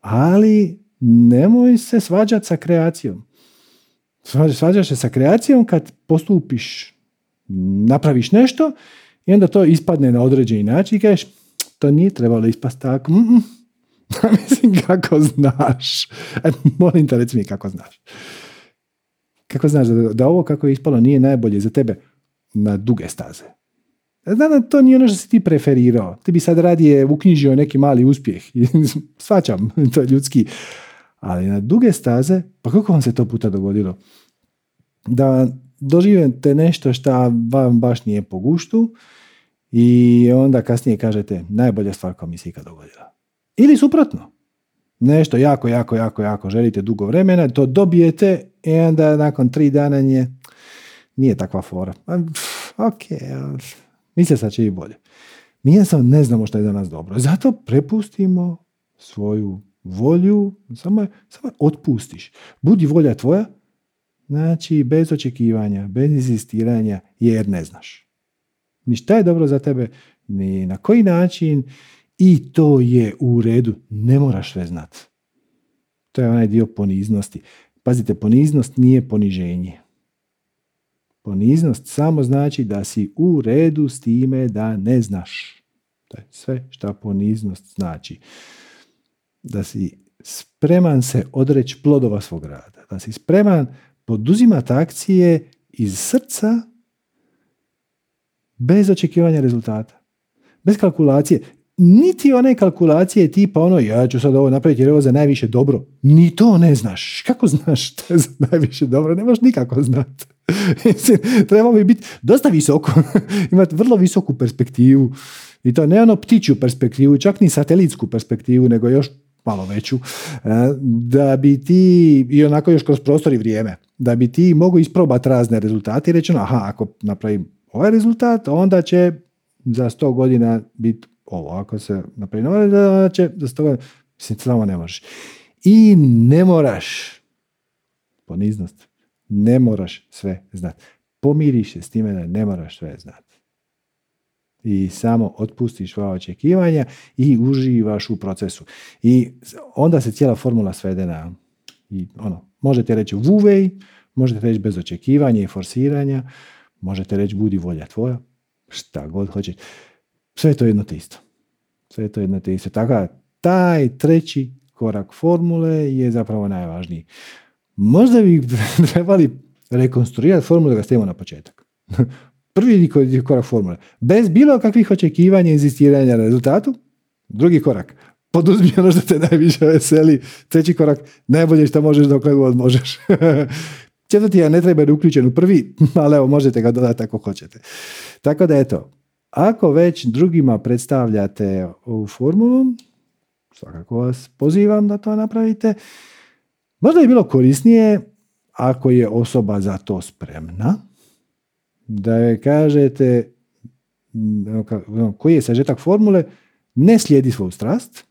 Ali 0.01 0.79
nemoj 0.99 1.77
se 1.77 1.99
svađati 1.99 2.45
sa 2.45 2.57
kreacijom. 2.57 3.25
Svađaš 4.53 4.87
se 4.87 4.95
sa 4.95 5.09
kreacijom 5.09 5.65
kad 5.65 5.91
postupiš, 6.07 6.93
napraviš 7.87 8.31
nešto 8.31 8.71
i 9.25 9.33
onda 9.33 9.47
to 9.47 9.63
ispadne 9.63 10.11
na 10.11 10.21
određeni 10.21 10.63
način 10.63 10.97
i 10.97 11.01
kažeš 11.01 11.27
to 11.79 11.91
nije 11.91 12.09
trebalo 12.09 12.47
ispast 12.47 12.79
tako. 12.79 13.11
Mislim, 14.31 14.81
kako 14.87 15.19
znaš? 15.19 16.05
E, 16.43 16.51
molim 16.77 17.07
te, 17.07 17.17
reci 17.17 17.37
mi 17.37 17.43
kako 17.43 17.69
znaš. 17.69 18.01
Kako 19.47 19.67
znaš 19.67 19.87
da, 19.87 20.13
da 20.13 20.27
ovo 20.27 20.43
kako 20.43 20.67
je 20.67 20.73
ispalo 20.73 20.99
nije 20.99 21.19
najbolje 21.19 21.59
za 21.59 21.69
tebe 21.69 21.95
na 22.53 22.77
duge 22.77 23.09
staze? 23.09 23.43
Znam 24.25 24.51
da 24.51 24.61
to 24.61 24.81
nije 24.81 24.95
ono 24.95 25.07
što 25.07 25.17
si 25.17 25.29
ti 25.29 25.39
preferirao. 25.39 26.17
Ti 26.23 26.31
bi 26.31 26.39
sad 26.39 26.59
radije 26.59 27.05
uknjižio 27.05 27.55
neki 27.55 27.77
mali 27.77 28.05
uspjeh. 28.05 28.43
Svačam, 29.17 29.69
to 29.93 30.01
je 30.01 30.07
ljudski. 30.07 30.45
Ali 31.19 31.47
na 31.47 31.59
duge 31.59 31.91
staze, 31.91 32.41
pa 32.61 32.71
kako 32.71 32.91
vam 32.91 33.01
se 33.01 33.15
to 33.15 33.25
puta 33.25 33.49
dogodilo? 33.49 33.97
Da 35.07 35.47
doživite 35.87 36.55
nešto 36.55 36.93
što 36.93 37.11
vam 37.51 37.79
baš 37.79 38.05
nije 38.05 38.21
po 38.21 38.39
guštu, 38.39 38.93
i 39.75 40.29
onda 40.35 40.61
kasnije 40.61 40.97
kažete 40.97 41.43
najbolja 41.49 41.93
stvar 41.93 42.13
koja 42.13 42.29
mi 42.29 42.37
se 42.37 42.49
ikad 42.49 42.65
dogodila. 42.65 43.13
Ili 43.57 43.77
suprotno. 43.77 44.31
Nešto 44.99 45.37
jako, 45.37 45.67
jako, 45.67 45.95
jako, 45.95 46.21
jako 46.21 46.49
želite 46.49 46.81
dugo 46.81 47.05
vremena, 47.05 47.49
to 47.49 47.65
dobijete 47.65 48.51
i 48.63 48.73
onda 48.73 49.17
nakon 49.17 49.49
tri 49.49 49.69
dana 49.69 50.01
nje 50.01 50.27
nije 51.15 51.35
takva 51.35 51.61
fora. 51.61 51.93
Ok, 52.77 53.01
misle 54.15 54.37
sad 54.37 54.51
će 54.51 54.65
i 54.65 54.69
bolje. 54.69 54.95
Mi 55.63 55.85
sam 55.85 56.09
ne 56.09 56.23
znamo 56.23 56.45
što 56.45 56.57
je 56.57 56.63
za 56.63 56.71
nas 56.71 56.89
dobro. 56.89 57.19
Zato 57.19 57.51
prepustimo 57.51 58.57
svoju 58.97 59.61
volju, 59.83 60.53
samo, 60.75 61.05
samo 61.29 61.53
otpustiš. 61.59 62.31
Budi 62.61 62.85
volja 62.85 63.15
tvoja, 63.15 63.45
znači 64.33 64.83
bez 64.83 65.11
očekivanja, 65.11 65.87
bez 65.87 66.11
insistiranja, 66.11 66.99
jer 67.19 67.49
ne 67.49 67.63
znaš 67.63 68.03
ni 68.85 68.95
šta 68.95 69.17
je 69.17 69.23
dobro 69.23 69.47
za 69.47 69.59
tebe, 69.59 69.87
ni 70.27 70.65
na 70.65 70.77
koji 70.77 71.03
način 71.03 71.63
i 72.17 72.51
to 72.51 72.79
je 72.79 73.15
u 73.19 73.41
redu. 73.41 73.75
Ne 73.89 74.19
moraš 74.19 74.53
sve 74.53 74.65
znat. 74.65 74.97
To 76.11 76.21
je 76.21 76.29
onaj 76.29 76.47
dio 76.47 76.65
poniznosti. 76.65 77.41
Pazite, 77.83 78.15
poniznost 78.15 78.77
nije 78.77 79.09
poniženje. 79.09 79.79
Poniznost 81.21 81.87
samo 81.87 82.23
znači 82.23 82.63
da 82.63 82.83
si 82.83 83.13
u 83.15 83.41
redu 83.41 83.89
s 83.89 84.01
time 84.01 84.47
da 84.47 84.77
ne 84.77 85.01
znaš. 85.01 85.63
To 86.07 86.17
je 86.17 86.27
sve 86.31 86.67
što 86.69 86.93
poniznost 86.93 87.75
znači. 87.75 88.19
Da 89.43 89.63
si 89.63 89.97
spreman 90.23 91.01
se 91.01 91.25
odreći 91.31 91.81
plodova 91.83 92.21
svog 92.21 92.45
rada. 92.45 92.85
Da 92.89 92.99
si 92.99 93.11
spreman 93.11 93.67
poduzimati 94.05 94.73
akcije 94.73 95.49
iz 95.69 95.99
srca 95.99 96.61
bez 98.57 98.89
očekivanja 98.89 99.41
rezultata. 99.41 99.99
Bez 100.63 100.77
kalkulacije. 100.77 101.41
Niti 101.77 102.33
one 102.33 102.55
kalkulacije 102.55 103.31
tipa 103.31 103.61
ono 103.61 103.79
ja 103.79 104.07
ću 104.07 104.19
sad 104.19 104.35
ovo 104.35 104.49
napraviti 104.49 104.81
jer 104.81 104.87
je 104.87 104.91
ovo 104.91 105.01
za 105.01 105.11
najviše 105.11 105.47
dobro. 105.47 105.85
Ni 106.01 106.35
to 106.35 106.57
ne 106.57 106.75
znaš. 106.75 107.23
Kako 107.27 107.47
znaš 107.47 107.91
što 107.91 108.13
je 108.13 108.17
za 108.17 108.29
najviše 108.39 108.85
dobro? 108.85 109.15
Ne 109.15 109.23
možeš 109.23 109.41
nikako 109.41 109.83
znati. 109.83 110.25
Treba 111.49 111.71
bi 111.71 111.83
biti 111.83 112.03
dosta 112.21 112.49
visoko. 112.49 112.91
Imati 113.51 113.75
vrlo 113.75 113.95
visoku 113.95 114.37
perspektivu. 114.37 115.13
I 115.63 115.73
to 115.73 115.85
ne 115.85 116.01
ono 116.01 116.15
ptiću 116.15 116.59
perspektivu, 116.59 117.17
čak 117.17 117.39
ni 117.39 117.49
satelitsku 117.49 118.07
perspektivu, 118.07 118.69
nego 118.69 118.89
još 118.89 119.09
malo 119.45 119.65
veću, 119.65 119.95
e, 119.95 120.49
da 120.81 121.37
bi 121.37 121.61
ti, 121.61 122.19
i 122.29 122.45
onako 122.45 122.71
još 122.71 122.83
kroz 122.83 122.99
prostor 122.99 123.33
i 123.33 123.37
vrijeme, 123.37 123.75
da 123.97 124.15
bi 124.15 124.31
ti 124.31 124.53
mogu 124.53 124.79
isprobati 124.79 125.29
razne 125.29 125.59
rezultate 125.59 126.11
i 126.11 126.13
reći, 126.13 126.31
ono, 126.31 126.41
aha, 126.41 126.61
ako 126.63 126.87
napravim 127.01 127.51
ovaj 127.71 127.91
rezultat, 127.91 128.47
onda 128.47 128.81
će 128.81 129.11
za 129.65 129.89
100 129.89 130.13
godina 130.13 130.61
biti 130.73 131.07
ovo. 131.25 131.49
Ako 131.49 131.79
se 131.79 132.03
napravi 132.15 132.47
ovaj 132.47 132.63
onda 132.63 133.09
će 133.09 133.29
za 133.35 133.47
100 133.47 133.55
godina, 133.57 133.77
mislim, 134.15 134.39
samo 134.39 134.65
ne 134.65 134.77
možeš. 134.77 135.03
I 135.63 135.95
ne 135.97 136.45
moraš, 136.45 137.13
poniznost, 138.25 138.87
ne 139.29 139.59
moraš 139.59 140.07
sve 140.09 140.43
znati. 140.51 140.83
Pomiriš 141.19 141.73
se 141.73 141.81
s 141.81 141.89
time 141.89 142.13
da 142.13 142.27
ne 142.27 142.45
moraš 142.45 142.77
sve 142.77 142.95
znati. 142.97 143.32
I 144.63 144.89
samo 144.89 145.33
otpustiš 145.37 145.93
svoje 145.93 146.09
očekivanja 146.09 146.85
i 147.17 147.37
uživaš 147.37 148.09
u 148.09 148.15
procesu. 148.15 148.65
I 149.01 149.31
onda 149.75 150.01
se 150.01 150.11
cijela 150.11 150.35
formula 150.35 150.73
svede 150.73 151.05
na 151.05 151.31
i 151.89 152.07
ono, 152.19 152.49
možete 152.61 152.95
reći 152.95 153.15
vuvej, 153.15 153.69
možete 154.15 154.47
reći 154.47 154.59
bez 154.59 154.77
očekivanja 154.77 155.41
i 155.41 155.47
forsiranja, 155.47 156.23
Možete 156.83 157.17
reći 157.17 157.35
budi 157.35 157.57
volja 157.57 157.85
tvoja, 157.85 158.19
šta 158.69 159.07
god 159.07 159.29
hoćeš. 159.29 159.55
Sve 160.35 160.51
je 160.51 160.57
to 160.57 160.65
jedno 160.65 160.83
te 160.83 160.95
isto. 160.95 161.17
Sve 161.89 162.03
je 162.03 162.11
to 162.11 162.21
jedno 162.21 162.39
te 162.39 162.53
isto. 162.53 162.69
Tako 162.69 163.13
taj 163.41 163.97
treći 163.97 164.53
korak 164.73 165.13
formule 165.13 165.95
je 165.95 166.11
zapravo 166.11 166.47
najvažniji. 166.47 167.05
Možda 167.75 168.21
bi 168.21 168.47
trebali 168.93 169.39
rekonstruirati 169.69 170.45
formulu 170.45 170.69
da 170.69 170.75
ga 170.75 170.83
stavimo 170.83 171.05
na 171.05 171.13
početak. 171.13 171.65
Prvi 172.53 172.89
korak 173.23 173.45
formule. 173.45 173.77
Bez 173.99 174.29
bilo 174.29 174.59
kakvih 174.59 174.91
očekivanja 174.91 175.49
i 175.49 175.53
inzistiranja 175.53 176.17
na 176.17 176.23
rezultatu. 176.23 176.73
Drugi 177.29 177.61
korak. 177.61 177.95
Poduzmi 178.31 178.71
ono 178.77 178.91
što 178.91 179.01
te 179.01 179.19
najviše 179.19 179.65
veseli. 179.65 180.21
Treći 180.47 180.73
korak. 180.73 180.99
Najbolje 181.27 181.67
što 181.67 181.81
možeš 181.81 182.07
dok 182.07 182.23
god 182.23 182.55
možeš. 182.55 182.99
Četvrti 184.11 184.37
ja 184.37 184.49
ne 184.49 184.61
treba 184.61 184.81
biti 184.81 184.91
uključen 184.91 185.25
u 185.25 185.31
prvi, 185.31 185.75
ali 186.03 186.15
evo 186.15 186.27
možete 186.27 186.61
ga 186.61 186.71
dodati 186.71 187.03
ako 187.03 187.17
hoćete. 187.17 187.59
Tako 188.21 188.47
da 188.47 188.57
eto, 188.57 188.91
ako 189.29 189.71
već 189.71 190.05
drugima 190.05 190.57
predstavljate 190.57 191.67
ovu 191.85 192.07
formulu, 192.07 192.65
svakako 193.53 193.97
vas 193.97 194.29
pozivam 194.37 194.87
da 194.87 194.97
to 194.97 195.15
napravite. 195.15 195.73
Možda 196.79 197.01
je 197.01 197.07
bilo 197.07 197.23
korisnije 197.23 197.99
ako 198.53 198.89
je 198.89 199.07
osoba 199.07 199.61
za 199.61 199.77
to 199.77 200.01
spremna, 200.01 200.75
da 201.87 202.15
je 202.15 202.41
kažete 202.41 203.33
ono, 204.87 205.13
koji 205.17 205.33
je 205.33 205.41
sažetak 205.41 205.79
formule, 205.79 206.23
ne 206.75 206.99
slijedi 206.99 207.31
svoju 207.31 207.51
strast, 207.51 208.05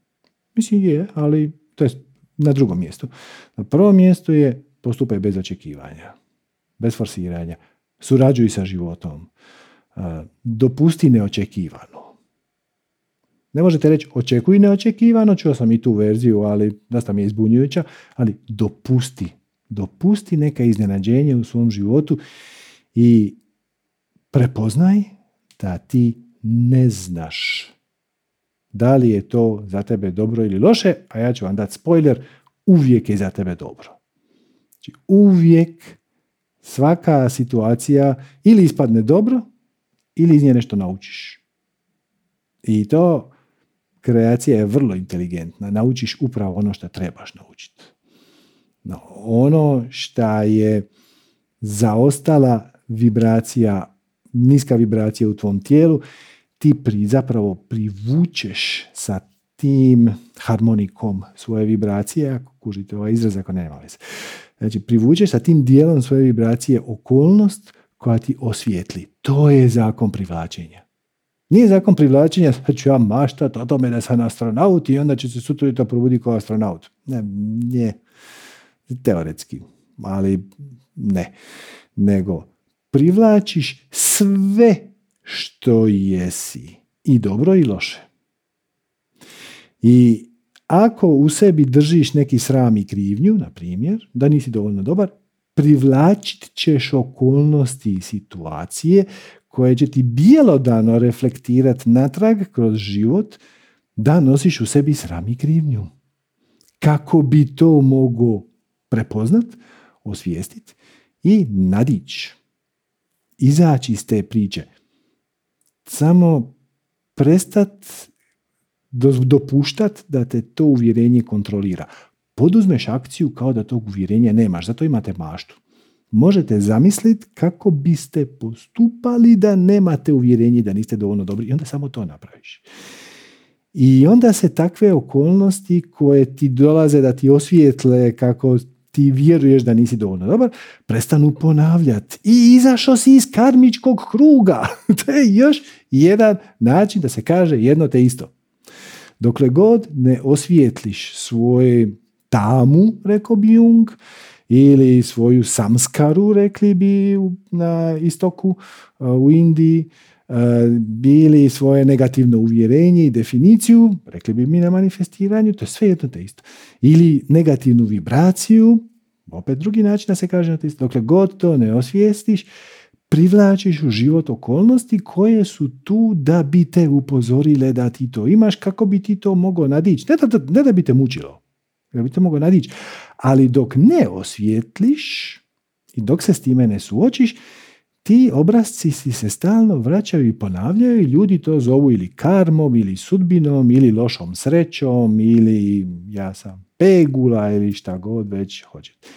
mislim 0.55 0.85
je, 0.85 1.07
ali 1.15 1.53
to 1.75 1.85
je 1.85 1.91
na 2.37 2.53
drugom 2.53 2.81
mjestu. 2.81 3.09
Na 3.57 3.65
prvom 3.65 3.97
mjestu 3.97 4.33
je 4.33 4.65
postupaj 4.81 5.19
bez 5.19 5.37
očekivanja, 5.37 6.13
bez 6.79 6.97
forsiranja, 6.97 7.57
surađuj 8.01 8.49
sa 8.49 8.65
životom, 8.65 9.31
dopusti 10.43 11.11
neočekivano. 11.11 12.03
Ne 13.53 13.63
možete 13.63 13.89
reći 13.89 14.09
očekuj 14.15 14.59
neočekivano, 14.59 15.35
čuo 15.35 15.55
sam 15.55 15.73
i 15.73 15.81
tu 15.81 15.93
verziju, 15.93 16.41
ali 16.41 16.81
dosta 16.89 17.13
mi 17.13 17.23
je 17.23 17.27
izbunjujuća, 17.27 17.85
ali 18.15 18.37
dopusti, 18.49 19.33
dopusti 19.69 20.37
neka 20.37 20.65
iznenađenje 20.65 21.37
u 21.37 21.45
svom 21.45 21.71
životu 21.71 22.19
i 22.95 23.37
prepoznaj 24.33 25.03
da 25.61 25.79
ti 25.79 26.19
ne 26.43 26.91
znaš 26.91 27.69
da 28.73 28.97
li 28.97 29.11
je 29.11 29.29
to 29.29 29.63
za 29.67 29.83
tebe 29.83 30.11
dobro 30.11 30.45
ili 30.45 30.59
loše, 30.59 30.95
a 31.09 31.19
ja 31.19 31.33
ću 31.33 31.45
vam 31.45 31.57
dati 31.57 31.73
spoiler, 31.73 32.27
uvijek 32.67 33.09
je 33.09 33.17
za 33.17 33.31
tebe 33.31 33.55
dobro. 33.55 33.99
Znači 34.71 34.93
uvijek 35.09 35.99
svaka 36.61 37.29
situacija 37.29 38.15
ili 38.45 38.65
ispadne 38.65 39.03
dobro 39.03 39.41
ili 40.15 40.37
iz 40.37 40.43
nje 40.43 40.55
nešto 40.55 40.77
naučiš. 40.77 41.45
I 42.63 42.89
to 42.89 43.33
kreacija 44.01 44.59
je 44.59 44.67
vrlo 44.67 44.95
inteligentna. 44.95 45.71
Naučiš 45.71 46.17
upravo 46.21 46.55
ono 46.55 46.75
što 46.75 46.89
trebaš 46.89 47.35
naučiti. 47.35 47.83
No, 48.85 49.01
ono 49.17 49.85
što 49.91 50.43
je 50.43 50.89
zaostala 51.61 52.71
vibracija, 52.89 53.92
niska 54.33 54.77
vibracija 54.77 55.29
u 55.29 55.35
tvom 55.35 55.63
tijelu, 55.63 56.01
ti 56.59 56.75
pri, 56.85 57.07
zapravo 57.07 57.55
privučeš 57.55 58.87
sa 58.93 59.21
tim 59.57 60.15
harmonikom 60.39 61.23
svoje 61.35 61.67
vibracije, 61.67 62.31
ako 62.31 62.53
kužite 62.59 62.97
ovaj 62.97 63.13
izraz, 63.13 63.37
ako 63.37 63.53
nema 63.53 63.79
veze. 63.79 63.97
Znači, 64.59 64.81
privučeš 64.81 65.31
sa 65.31 65.39
tim 65.39 65.65
dijelom 65.65 66.03
svoje 66.03 66.23
vibracije 66.23 66.81
okolnost 66.81 67.73
koja 67.97 68.19
ti 68.19 68.37
osvijetli. 68.41 69.07
To 69.23 69.51
je 69.51 69.69
zakon 69.69 70.13
privlačenja. 70.13 70.83
Nije 71.51 71.69
zakon 71.69 71.95
privlačenja, 71.95 72.53
sad 72.53 72.77
ću 72.77 72.89
ja 72.89 72.99
maštat 72.99 73.57
o 73.57 73.67
tome 73.67 73.91
da 73.91 74.01
sam 74.01 74.21
astronaut 74.21 74.89
i 74.89 74.99
onda 74.99 75.17
će 75.17 75.29
se 75.29 75.41
sutra 75.41 75.69
jutro 75.69 75.85
probuditi 75.85 76.23
kao 76.23 76.35
astronaut. 76.35 76.91
Ne, 77.07 77.23
nije 77.65 77.93
teoretski, 79.03 79.61
ali 80.03 80.49
ne. 80.95 81.33
Nego 81.97 82.52
privlačiš 82.93 83.87
sve 83.91 84.77
što 85.23 85.87
jesi. 85.87 86.77
I 87.05 87.19
dobro 87.19 87.55
i 87.55 87.65
loše. 87.65 88.01
I 89.83 90.27
ako 90.67 91.09
u 91.09 91.29
sebi 91.29 91.65
držiš 91.65 92.15
neki 92.15 92.39
sram 92.39 92.77
i 92.77 92.87
krivnju, 92.87 93.35
na 93.35 93.51
primjer, 93.51 94.09
da 94.15 94.29
nisi 94.29 94.51
dovoljno 94.51 94.83
dobar, 94.83 95.11
privlačit 95.55 96.55
ćeš 96.55 96.93
okolnosti 96.93 97.95
i 97.95 98.01
situacije 98.01 99.05
koje 99.49 99.77
će 99.77 99.87
ti 99.87 100.03
bijelodano 100.03 100.99
reflektirati 100.99 101.91
natrag 101.91 102.39
kroz 102.53 102.77
život 102.77 103.37
da 103.97 104.21
nosiš 104.21 104.61
u 104.61 104.67
sebi 104.67 104.95
sram 104.95 105.29
i 105.29 105.37
krivnju. 105.37 105.87
Kako 106.79 107.23
bi 107.23 107.57
to 107.57 107.81
mogo 107.81 108.43
prepoznat, 108.89 109.45
osvijestiti 110.05 110.75
i 111.23 111.47
nadići. 111.51 112.42
Izaći 113.45 113.93
iz 113.93 114.07
te 114.07 114.23
priče. 114.23 114.65
Samo 115.89 116.55
prestat 117.15 117.87
dopuštat 119.25 120.05
da 120.09 120.25
te 120.25 120.43
to 120.43 120.65
uvjerenje 120.65 121.23
kontrolira. 121.23 121.87
Poduzmeš 122.35 122.89
akciju 122.89 123.31
kao 123.31 123.53
da 123.53 123.65
tog 123.65 123.87
uvjerenja 123.87 124.33
nemaš, 124.33 124.67
zato 124.67 124.85
imate 124.85 125.13
maštu. 125.17 125.61
Možete 126.11 126.61
zamisliti 126.61 127.27
kako 127.35 127.71
biste 127.71 128.27
postupali 128.27 129.37
da 129.37 129.57
nemate 129.57 130.13
uvjerenje 130.13 130.63
da 130.63 130.73
niste 130.73 130.97
dovoljno 130.97 131.25
dobri 131.25 131.47
i 131.47 131.53
onda 131.53 131.65
samo 131.65 131.89
to 131.89 132.05
napraviš. 132.05 132.63
I 133.73 134.07
onda 134.07 134.33
se 134.33 134.49
takve 134.49 134.93
okolnosti 134.93 135.83
koje 135.91 136.37
ti 136.37 136.49
dolaze 136.49 137.01
da 137.01 137.17
ti 137.17 137.31
osvijetle 137.31 138.17
kako 138.17 138.59
ti 138.93 139.11
vjeruješ 139.11 139.63
da 139.63 139.75
nisi 139.75 139.97
dovoljno 139.97 140.27
dobar, 140.27 140.51
prestanu 140.87 141.35
ponavljati. 141.35 142.19
I 142.25 142.55
izašao 142.57 142.97
si 142.97 143.15
iz 143.15 143.31
karmičkog 143.35 144.01
kruga. 144.11 144.67
to 145.05 145.13
je 145.13 145.35
još 145.35 145.63
jedan 145.91 146.37
način 146.59 147.03
da 147.03 147.09
se 147.09 147.23
kaže 147.23 147.57
jedno 147.57 147.89
te 147.89 148.03
isto. 148.03 148.33
Dokle 149.19 149.49
god 149.49 149.89
ne 149.95 150.21
osvijetliš 150.25 151.17
svoj 151.17 151.95
tamu, 152.29 152.93
rekao 153.05 153.37
bi 153.37 153.53
Jung, 153.53 153.91
ili 154.49 155.03
svoju 155.03 155.45
samskaru, 155.45 156.33
rekli 156.33 156.75
bi 156.75 157.19
na 157.51 157.99
istoku, 158.01 158.57
u 158.99 159.31
Indiji, 159.31 159.89
bili 160.79 161.49
svoje 161.49 161.85
negativno 161.85 162.39
uvjerenje 162.39 163.07
i 163.07 163.11
definiciju, 163.11 163.91
rekli 164.07 164.35
bi 164.35 164.47
mi 164.47 164.61
na 164.61 164.71
manifestiranju, 164.71 165.53
to 165.53 165.65
je 165.65 165.69
sve 165.69 165.89
jedno 165.89 166.09
te 166.09 166.25
isto. 166.25 166.43
Ili 166.81 167.25
negativnu 167.29 167.85
vibraciju, 167.85 168.79
opet 169.31 169.59
drugi 169.59 169.83
način 169.83 170.07
da 170.09 170.15
se 170.15 170.29
kaže 170.29 170.51
na 170.51 170.57
to 170.57 170.67
isto. 170.67 170.85
Dokle 170.85 171.01
god 171.01 171.37
to 171.37 171.57
ne 171.57 171.75
osvijestiš, 171.75 172.47
privlačiš 173.09 173.83
u 173.83 173.91
život 173.91 174.31
okolnosti 174.31 174.99
koje 174.99 175.45
su 175.45 175.71
tu 175.85 176.13
da 176.15 176.43
bi 176.43 176.65
te 176.65 176.89
upozorile 176.89 177.73
da 177.73 177.91
ti 177.91 178.11
to 178.11 178.29
imaš, 178.29 178.57
kako 178.57 178.85
bi 178.85 179.03
ti 179.03 179.17
to 179.17 179.35
mogao 179.35 179.69
nadići. 179.69 180.07
Ne 180.09 180.17
da, 180.17 180.39
ne 180.51 180.63
da 180.63 180.73
bi 180.73 180.83
te 180.83 180.95
mučilo, 180.95 181.43
da 181.93 182.03
bi 182.03 182.11
te 182.11 182.21
mogao 182.21 182.39
nadići. 182.39 182.71
Ali 183.17 183.49
dok 183.49 183.77
ne 183.77 184.09
osvijetliš 184.09 185.37
i 185.95 186.01
dok 186.01 186.23
se 186.23 186.35
s 186.35 186.41
time 186.41 186.67
ne 186.67 186.81
suočiš, 186.81 187.37
ti 188.03 188.31
obrazci 188.35 188.91
si 188.91 189.13
se 189.13 189.31
stalno 189.31 189.77
vraćaju 189.77 190.29
i 190.29 190.39
ponavljaju 190.39 191.01
i 191.01 191.05
ljudi 191.05 191.39
to 191.39 191.61
zovu 191.61 191.93
ili 191.93 192.09
karmom, 192.09 192.77
ili 192.77 192.97
sudbinom, 192.97 193.71
ili 193.71 193.91
lošom 193.91 194.35
srećom, 194.35 195.21
ili 195.21 195.87
ja 196.09 196.35
sam 196.35 196.65
pegula, 196.77 197.53
ili 197.53 197.73
šta 197.73 197.99
god 197.99 198.29
već 198.29 198.63
hoćete. 198.63 199.09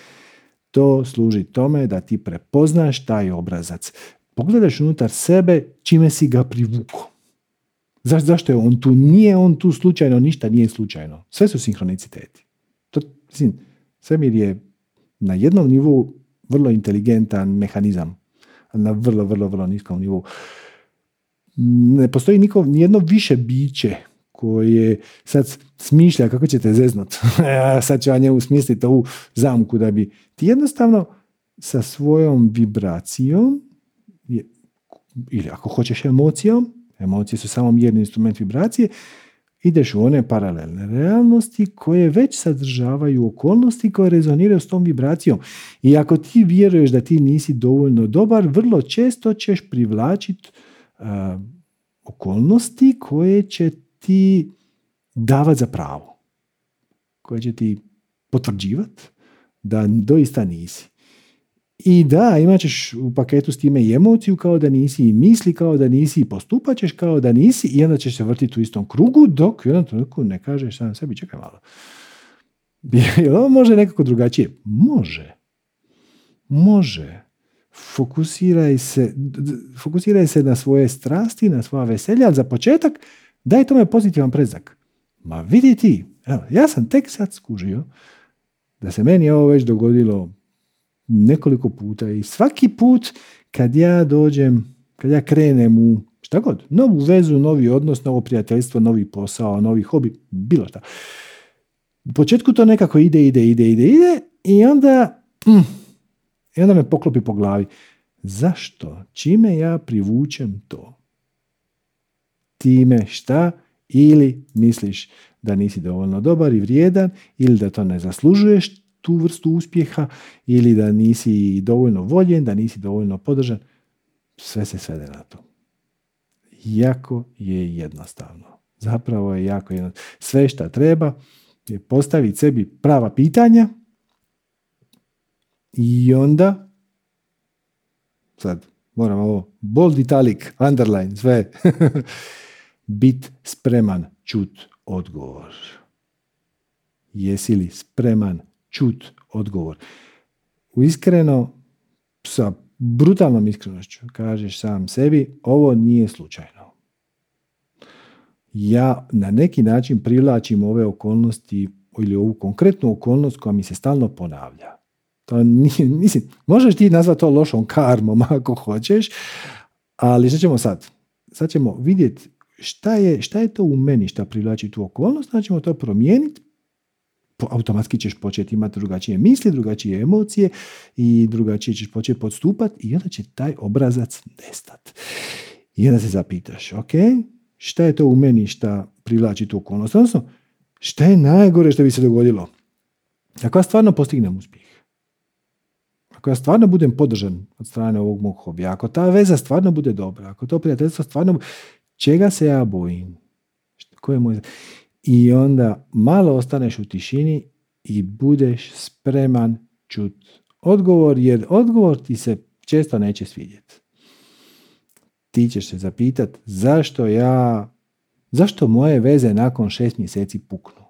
To 0.71 1.05
služi 1.05 1.43
tome 1.43 1.87
da 1.87 2.01
ti 2.01 2.17
prepoznaš 2.17 3.05
taj 3.05 3.31
obrazac. 3.31 3.93
Pogledaš 4.33 4.79
unutar 4.79 5.09
sebe 5.09 5.67
čime 5.83 6.09
si 6.09 6.27
ga 6.27 6.43
privuko. 6.43 7.11
Za, 8.03 8.19
zašto 8.19 8.51
je 8.51 8.55
on 8.55 8.81
tu? 8.81 8.91
Nije 8.91 9.37
on 9.37 9.55
tu 9.55 9.71
slučajno, 9.71 10.19
ništa 10.19 10.49
nije 10.49 10.69
slučajno. 10.69 11.23
Sve 11.29 11.47
su 11.47 11.59
sinhroniciteti. 11.59 12.45
To, 12.89 12.99
mislim, 13.29 13.53
svemir 13.99 14.35
je 14.35 14.59
na 15.19 15.33
jednom 15.33 15.67
nivou 15.67 16.13
vrlo 16.49 16.69
inteligentan 16.69 17.49
mehanizam 17.49 18.24
na 18.75 18.91
vrlo, 18.91 19.25
vrlo, 19.25 19.47
vrlo 19.47 19.67
niskom 19.67 19.99
nivou. 19.99 20.23
Ne 21.97 22.11
postoji 22.11 22.39
niko, 22.39 22.63
nijedno 22.65 22.99
više 22.99 23.35
biće 23.35 23.95
koje 24.31 24.99
sad 25.23 25.57
smišlja 25.77 26.29
kako 26.29 26.47
ćete 26.47 26.73
zeznut. 26.73 27.15
sad 27.87 28.01
ću 28.01 28.09
ja 28.09 28.17
njemu 28.17 28.39
smisliti 28.39 28.85
ovu 28.85 29.05
zamku 29.35 29.77
da 29.77 29.91
bi 29.91 30.11
ti 30.35 30.47
jednostavno 30.47 31.05
sa 31.57 31.81
svojom 31.81 32.49
vibracijom 32.53 33.61
ili 35.31 35.49
ako 35.51 35.69
hoćeš 35.69 36.05
emocijom, 36.05 36.73
emocije 36.99 37.39
su 37.39 37.47
samo 37.47 37.71
mjerni 37.71 37.99
instrument 37.99 38.39
vibracije, 38.39 38.89
ideš 39.65 39.95
u 39.95 40.03
one 40.03 40.27
paralelne 40.27 40.87
realnosti 40.87 41.65
koje 41.65 42.09
već 42.09 42.39
sadržavaju 42.41 43.25
okolnosti 43.25 43.91
koje 43.91 44.09
rezoniraju 44.09 44.59
s 44.59 44.67
tom 44.67 44.83
vibracijom. 44.83 45.39
I 45.81 45.97
ako 45.97 46.17
ti 46.17 46.43
vjeruješ 46.43 46.91
da 46.91 47.01
ti 47.01 47.19
nisi 47.19 47.53
dovoljno 47.53 48.07
dobar, 48.07 48.47
vrlo 48.47 48.81
često 48.81 49.33
ćeš 49.33 49.69
privlačiti 49.69 50.49
okolnosti 52.03 52.95
koje 52.99 53.49
će 53.49 53.71
ti 53.99 54.51
davati 55.15 55.59
za 55.59 55.67
pravo. 55.67 56.17
Koje 57.21 57.41
će 57.41 57.53
ti 57.53 57.77
potvrđivati 58.29 59.03
da 59.63 59.87
doista 59.87 60.45
nisi. 60.45 60.89
I 61.77 62.03
da, 62.03 62.37
imat 62.37 62.61
ćeš 62.61 62.93
u 62.93 63.13
paketu 63.13 63.51
s 63.51 63.57
time 63.57 63.83
i 63.83 63.93
emociju 63.93 64.35
kao 64.35 64.59
da 64.59 64.69
nisi 64.69 65.09
i 65.09 65.13
misli 65.13 65.53
kao 65.53 65.77
da 65.77 65.87
nisi 65.87 66.21
i 66.21 66.25
postupat 66.25 66.77
ćeš 66.77 66.91
kao 66.91 67.19
da 67.19 67.31
nisi 67.31 67.67
i 67.67 67.83
onda 67.83 67.97
ćeš 67.97 68.17
se 68.17 68.23
vrtiti 68.23 68.59
u 68.59 68.63
istom 68.63 68.87
krugu 68.87 69.27
dok 69.27 69.65
u 69.65 69.69
jednom 69.69 69.85
trenutku 69.85 70.23
ne 70.23 70.39
kažeš 70.39 70.77
sam 70.77 70.95
sebi 70.95 71.15
čekaj 71.15 71.39
malo. 71.39 71.59
Jel 73.25 73.35
ovo 73.35 73.49
može 73.49 73.75
nekako 73.75 74.03
drugačije? 74.03 74.57
Može. 74.63 75.35
Može. 76.47 77.21
Fokusiraj 77.95 78.77
se, 78.77 79.13
fokusiraj 79.83 80.27
se 80.27 80.43
na 80.43 80.55
svoje 80.55 80.87
strasti, 80.87 81.49
na 81.49 81.61
svoja 81.61 81.85
veselja, 81.85 82.25
ali 82.25 82.35
za 82.35 82.43
početak 82.43 82.99
daj 83.43 83.63
tome 83.63 83.85
pozitivan 83.85 84.31
prezak. 84.31 84.77
Ma 85.23 85.41
vidi 85.41 85.75
ti, 85.75 86.05
evo, 86.25 86.43
ja 86.49 86.67
sam 86.67 86.89
tek 86.89 87.09
sad 87.09 87.33
skužio 87.33 87.83
da 88.81 88.91
se 88.91 89.03
meni 89.03 89.29
ovo 89.29 89.47
već 89.47 89.63
dogodilo 89.63 90.29
nekoliko 91.07 91.69
puta 91.69 92.09
i 92.09 92.23
svaki 92.23 92.69
put 92.69 93.13
kad 93.51 93.75
ja 93.75 94.03
dođem, 94.03 94.75
kad 94.95 95.11
ja 95.11 95.21
krenem 95.21 95.77
u 95.77 96.01
šta 96.21 96.39
god, 96.39 96.63
novu 96.69 96.99
vezu, 96.99 97.39
novi 97.39 97.69
odnos, 97.69 98.03
novo 98.03 98.21
prijateljstvo, 98.21 98.79
novi 98.79 99.05
posao, 99.05 99.61
novi 99.61 99.83
hobi, 99.83 100.13
bilo 100.31 100.67
šta. 100.67 100.79
U 102.05 102.13
početku 102.13 102.53
to 102.53 102.65
nekako 102.65 102.99
ide, 102.99 103.27
ide, 103.27 103.47
ide, 103.47 103.69
ide, 103.69 103.87
ide 103.87 104.19
i 104.43 104.65
onda, 104.65 105.23
mm, 105.47 105.65
i 106.55 106.61
onda 106.61 106.73
me 106.73 106.89
poklopi 106.89 107.21
po 107.21 107.33
glavi. 107.33 107.65
Zašto? 108.23 109.03
Čime 109.13 109.57
ja 109.57 109.77
privučem 109.77 110.61
to? 110.67 110.97
Time 112.57 113.05
šta? 113.07 113.51
Ili 113.89 114.45
misliš 114.53 115.09
da 115.41 115.55
nisi 115.55 115.81
dovoljno 115.81 116.21
dobar 116.21 116.53
i 116.53 116.59
vrijedan 116.59 117.09
ili 117.37 117.57
da 117.57 117.69
to 117.69 117.83
ne 117.83 117.99
zaslužuješ 117.99 118.84
tu 119.05 119.15
vrstu 119.15 119.51
uspjeha 119.51 120.07
ili 120.45 120.73
da 120.73 120.91
nisi 120.91 121.61
dovoljno 121.61 122.01
voljen, 122.01 122.45
da 122.45 122.55
nisi 122.55 122.79
dovoljno 122.79 123.17
podržan. 123.17 123.59
Sve 124.37 124.65
se 124.65 124.77
svede 124.77 125.05
na 125.05 125.23
to. 125.23 125.37
Jako 126.63 127.23
je 127.37 127.75
jednostavno. 127.75 128.45
Zapravo 128.77 129.35
je 129.35 129.45
jako 129.45 129.73
jednostavno. 129.73 130.09
Sve 130.19 130.49
što 130.49 130.69
treba 130.69 131.13
je 131.67 131.79
postaviti 131.79 132.37
sebi 132.37 132.69
prava 132.81 133.09
pitanja 133.09 133.67
i 135.73 136.13
onda 136.13 136.69
sad 138.37 138.65
moram 138.95 139.19
ovo 139.19 139.51
bold 139.61 139.99
italic, 139.99 140.39
underline, 140.59 141.15
sve 141.15 141.51
bit 143.01 143.31
spreman 143.43 144.05
čut 144.23 144.59
odgovor. 144.85 145.53
Jesi 147.13 147.55
li 147.55 147.69
spreman 147.69 148.54
čut 148.75 149.05
odgovor? 149.33 149.77
U 150.73 150.83
iskreno, 150.83 151.51
sa 152.27 152.51
brutalnom 152.77 153.47
iskrenošću 153.47 154.05
kažeš 154.13 154.59
sam 154.59 154.87
sebi, 154.87 155.39
ovo 155.43 155.73
nije 155.75 156.07
slučajno. 156.07 156.71
Ja 158.53 159.07
na 159.11 159.31
neki 159.31 159.63
način 159.63 160.03
privlačim 160.03 160.63
ove 160.63 160.85
okolnosti 160.85 161.69
ili 161.99 162.15
ovu 162.15 162.33
konkretnu 162.33 162.91
okolnost 162.91 163.37
koja 163.37 163.53
mi 163.53 163.63
se 163.63 163.75
stalno 163.75 164.07
ponavlja. 164.07 164.75
To 165.25 165.43
nije, 165.43 165.89
mislim, 166.01 166.23
možeš 166.47 166.75
ti 166.75 166.89
nazvati 166.89 167.19
to 167.19 167.29
lošom 167.29 167.65
karmom 167.65 168.21
ako 168.21 168.55
hoćeš, 168.55 169.09
ali 169.95 170.29
što 170.29 170.37
ćemo 170.37 170.57
sad? 170.57 170.85
Sad 171.31 171.49
ćemo 171.49 171.77
vidjeti 171.79 172.29
šta 172.59 172.95
je, 172.95 173.21
šta 173.21 173.39
je 173.39 173.47
to 173.47 173.63
u 173.63 173.75
meni 173.75 174.07
šta 174.07 174.25
privlači 174.25 174.71
tu 174.71 174.83
okolnost, 174.83 175.29
znači 175.29 175.47
ćemo 175.47 175.59
to 175.59 175.73
promijeniti, 175.73 176.41
automatski 177.39 177.97
ćeš 177.97 178.13
početi 178.13 178.55
imati 178.55 178.79
drugačije 178.79 179.17
misli, 179.17 179.51
drugačije 179.51 180.01
emocije 180.01 180.49
i 180.95 181.27
drugačije 181.29 181.75
ćeš 181.75 181.91
početi 181.91 182.19
podstupati 182.19 182.87
i 182.87 182.95
onda 182.95 183.09
će 183.09 183.23
taj 183.35 183.53
obrazac 183.57 184.23
nestati. 184.47 184.93
I 185.75 185.87
onda 185.87 185.99
se 185.99 186.07
zapitaš, 186.07 186.73
ok, 186.73 186.91
šta 187.57 187.83
je 187.83 187.95
to 187.95 188.05
u 188.05 188.15
meni 188.15 188.47
šta 188.47 188.91
privlači 189.03 189.47
tu 189.47 189.57
okolnost? 189.57 189.95
Odnosno, 189.95 190.29
šta 190.79 191.05
je 191.05 191.17
najgore 191.17 191.71
što 191.71 191.83
bi 191.83 191.91
se 191.91 192.01
dogodilo? 192.01 192.49
Ako 193.43 193.59
ja 193.59 193.63
stvarno 193.63 193.91
postignem 193.91 194.37
uspjeh, 194.37 194.63
ako 196.09 196.29
ja 196.29 196.35
stvarno 196.35 196.67
budem 196.67 196.97
podržan 196.97 197.45
od 197.57 197.67
strane 197.67 197.99
ovog 197.99 198.21
mog 198.21 198.35
hobija, 198.37 198.71
ako 198.71 198.87
ta 198.87 199.09
veza 199.09 199.37
stvarno 199.37 199.71
bude 199.71 199.93
dobra, 199.93 200.29
ako 200.29 200.47
to 200.47 200.59
prijateljstvo 200.59 201.03
stvarno... 201.03 201.39
Čega 201.95 202.29
se 202.29 202.45
ja 202.45 202.65
bojim? 202.65 203.17
Ko 204.01 204.13
je 204.13 204.19
moj... 204.19 204.39
I 205.07 205.33
onda 205.33 205.87
malo 205.93 206.35
ostaneš 206.35 206.79
u 206.79 206.85
tišini 206.85 207.49
i 207.83 208.03
budeš 208.03 208.71
spreman 208.73 209.67
čut 209.87 210.13
odgovor, 210.61 211.17
jer 211.17 211.45
odgovor 211.49 211.97
ti 211.97 212.15
se 212.15 212.37
često 212.65 212.99
neće 212.99 213.25
svidjeti. 213.25 213.81
Ti 215.31 215.49
ćeš 215.49 215.69
se 215.69 215.77
zapitat 215.77 216.37
zašto 216.45 217.07
ja, 217.07 217.69
zašto 218.31 218.67
moje 218.67 218.99
veze 218.99 219.33
nakon 219.33 219.69
šest 219.69 219.97
mjeseci 219.97 220.39
puknu. 220.39 220.85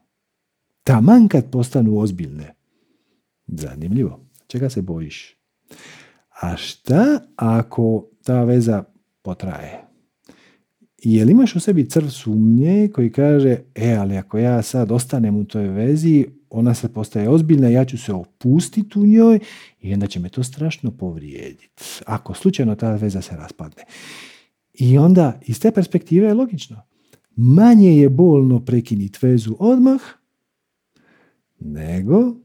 Taman 0.83 1.27
kad 1.27 1.51
postanu 1.51 1.99
ozbiljne. 1.99 2.55
Zanimljivo. 3.47 4.25
Čega 4.47 4.69
se 4.69 4.81
bojiš? 4.81 5.37
A 6.41 6.57
šta 6.57 7.19
ako 7.35 8.09
ta 8.23 8.43
veza 8.43 8.83
potraje? 9.21 9.84
Je 11.13 11.25
li 11.25 11.31
imaš 11.31 11.55
u 11.55 11.59
sebi 11.59 11.89
crv 11.89 12.07
sumnje 12.07 12.89
koji 12.93 13.11
kaže, 13.11 13.57
e, 13.75 13.93
ali 13.93 14.17
ako 14.17 14.37
ja 14.37 14.61
sad 14.61 14.91
ostanem 14.91 15.35
u 15.35 15.43
toj 15.43 15.67
vezi, 15.67 16.25
ona 16.49 16.73
se 16.73 16.93
postaje 16.93 17.29
ozbiljna, 17.29 17.67
ja 17.67 17.85
ću 17.85 17.97
se 17.97 18.13
opustiti 18.13 18.99
u 18.99 19.05
njoj 19.05 19.39
i 19.81 19.93
onda 19.93 20.07
će 20.07 20.19
me 20.19 20.29
to 20.29 20.43
strašno 20.43 20.91
povrijediti. 20.91 21.83
Ako 22.05 22.33
slučajno 22.33 22.75
ta 22.75 22.95
veza 22.95 23.21
se 23.21 23.35
raspadne. 23.35 23.83
I 24.73 24.97
onda, 24.97 25.39
iz 25.45 25.59
te 25.59 25.71
perspektive 25.71 26.27
je 26.27 26.33
logično. 26.33 26.81
Manje 27.35 27.97
je 27.97 28.09
bolno 28.09 28.59
prekiniti 28.65 29.19
vezu 29.21 29.55
odmah, 29.59 30.01
nego 31.59 32.35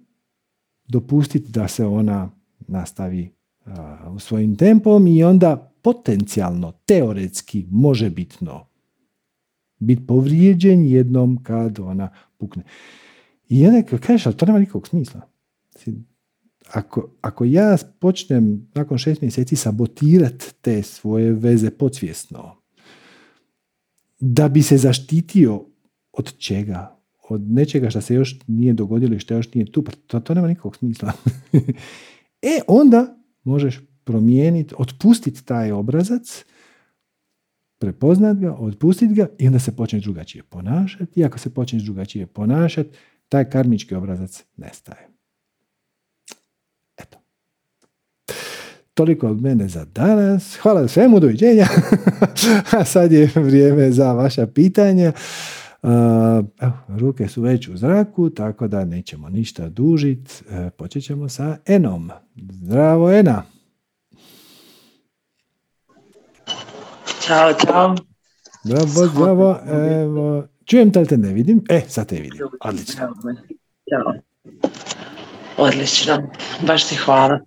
dopustiti 0.89 1.53
da 1.53 1.69
se 1.69 1.87
ona 1.87 2.31
nastavi 2.59 3.31
u 4.15 4.19
svojim 4.19 4.57
tempom 4.57 5.07
i 5.07 5.25
onda 5.25 5.70
potencijalno, 5.83 6.73
teoretski, 6.87 7.67
može 7.71 8.11
bitno 8.11 8.71
biti 9.81 10.07
povrijeđen 10.07 10.85
jednom 10.85 11.43
kad 11.43 11.79
ona 11.79 12.09
pukne. 12.39 12.63
I 13.49 13.67
onda 13.67 13.99
kažeš, 13.99 14.27
ali 14.27 14.37
to 14.37 14.47
nema 14.47 14.59
nikakvog 14.59 14.89
smisla. 14.89 15.21
Ako, 16.73 17.11
ako 17.21 17.45
ja 17.45 17.77
počnem 17.99 18.71
nakon 18.75 18.99
šest 18.99 19.23
mjeseci 19.23 19.57
sabotirati 19.57 20.47
te 20.61 20.83
svoje 20.83 21.33
veze 21.33 21.71
podsvjesno, 21.71 22.57
da 24.21 24.49
bi 24.49 24.63
se 24.63 24.79
zaštitio 24.79 25.65
od 26.13 26.37
čega? 26.39 26.97
Od 27.29 27.51
nečega 27.51 27.91
što 27.91 28.01
se 28.01 28.15
još 28.15 28.39
nije 28.47 28.73
dogodilo 28.73 29.15
i 29.15 29.19
što 29.19 29.35
još 29.35 29.55
nije 29.55 29.73
tu, 29.73 29.85
pa 29.85 29.93
to, 30.07 30.21
to 30.21 30.35
nema 30.35 30.49
nikakvog 30.49 30.77
smisla. 30.77 31.13
e, 32.43 32.61
onda 32.67 33.19
možeš 33.45 33.81
promijeniti, 34.11 34.75
otpustiti 34.79 35.45
taj 35.45 35.73
obrazac, 35.73 36.45
prepoznat 37.79 38.39
ga, 38.39 38.55
otpustiti 38.55 39.15
ga 39.15 39.29
i 39.39 39.47
onda 39.47 39.59
se 39.59 39.77
počneš 39.77 40.03
drugačije 40.03 40.43
ponašati. 40.43 41.21
I 41.21 41.25
ako 41.25 41.39
se 41.39 41.55
počneš 41.55 41.83
drugačije 41.83 42.27
ponašati, 42.27 42.91
taj 43.29 43.51
karmički 43.51 43.95
obrazac 43.95 44.45
nestaje. 44.57 45.09
Eto. 46.99 47.19
Toliko 48.95 49.29
od 49.29 49.43
mene 49.43 49.69
za 49.69 49.85
danas. 49.85 50.57
Hvala 50.63 50.89
svemu, 50.89 51.21
doviđenja. 51.21 51.67
A 52.79 52.85
sad 52.85 53.13
je 53.13 53.31
vrijeme 53.35 53.91
za 53.91 54.13
vaša 54.13 54.47
pitanja. 54.47 55.13
evo, 56.61 56.73
ruke 56.89 57.29
su 57.29 57.43
već 57.43 57.69
u 57.69 57.77
zraku, 57.77 58.31
tako 58.31 58.69
da 58.69 58.85
nećemo 58.85 59.29
ništa 59.29 59.69
dužiti. 59.69 60.33
E, 60.51 60.71
počet 60.71 61.05
ćemo 61.05 61.29
sa 61.29 61.57
Enom. 61.67 62.11
Zdravo, 62.53 63.13
Ena. 63.13 63.43
Ćao, 67.31 67.53
čao. 67.53 67.95
Bravo, 68.65 69.09
bravo. 69.15 69.59
Evo, 70.03 70.45
čujem 70.65 70.91
da 70.91 71.05
te 71.05 71.17
ne 71.17 71.33
vidim. 71.33 71.65
E, 71.69 71.81
sad 71.89 72.09
te 72.09 72.17
vidim. 72.17 72.47
Odlično. 72.65 73.09
Ćao. 73.91 74.13
Odlično. 75.57 76.31
Baš 76.61 76.89
ti 76.89 76.97
hvala. 76.97 77.41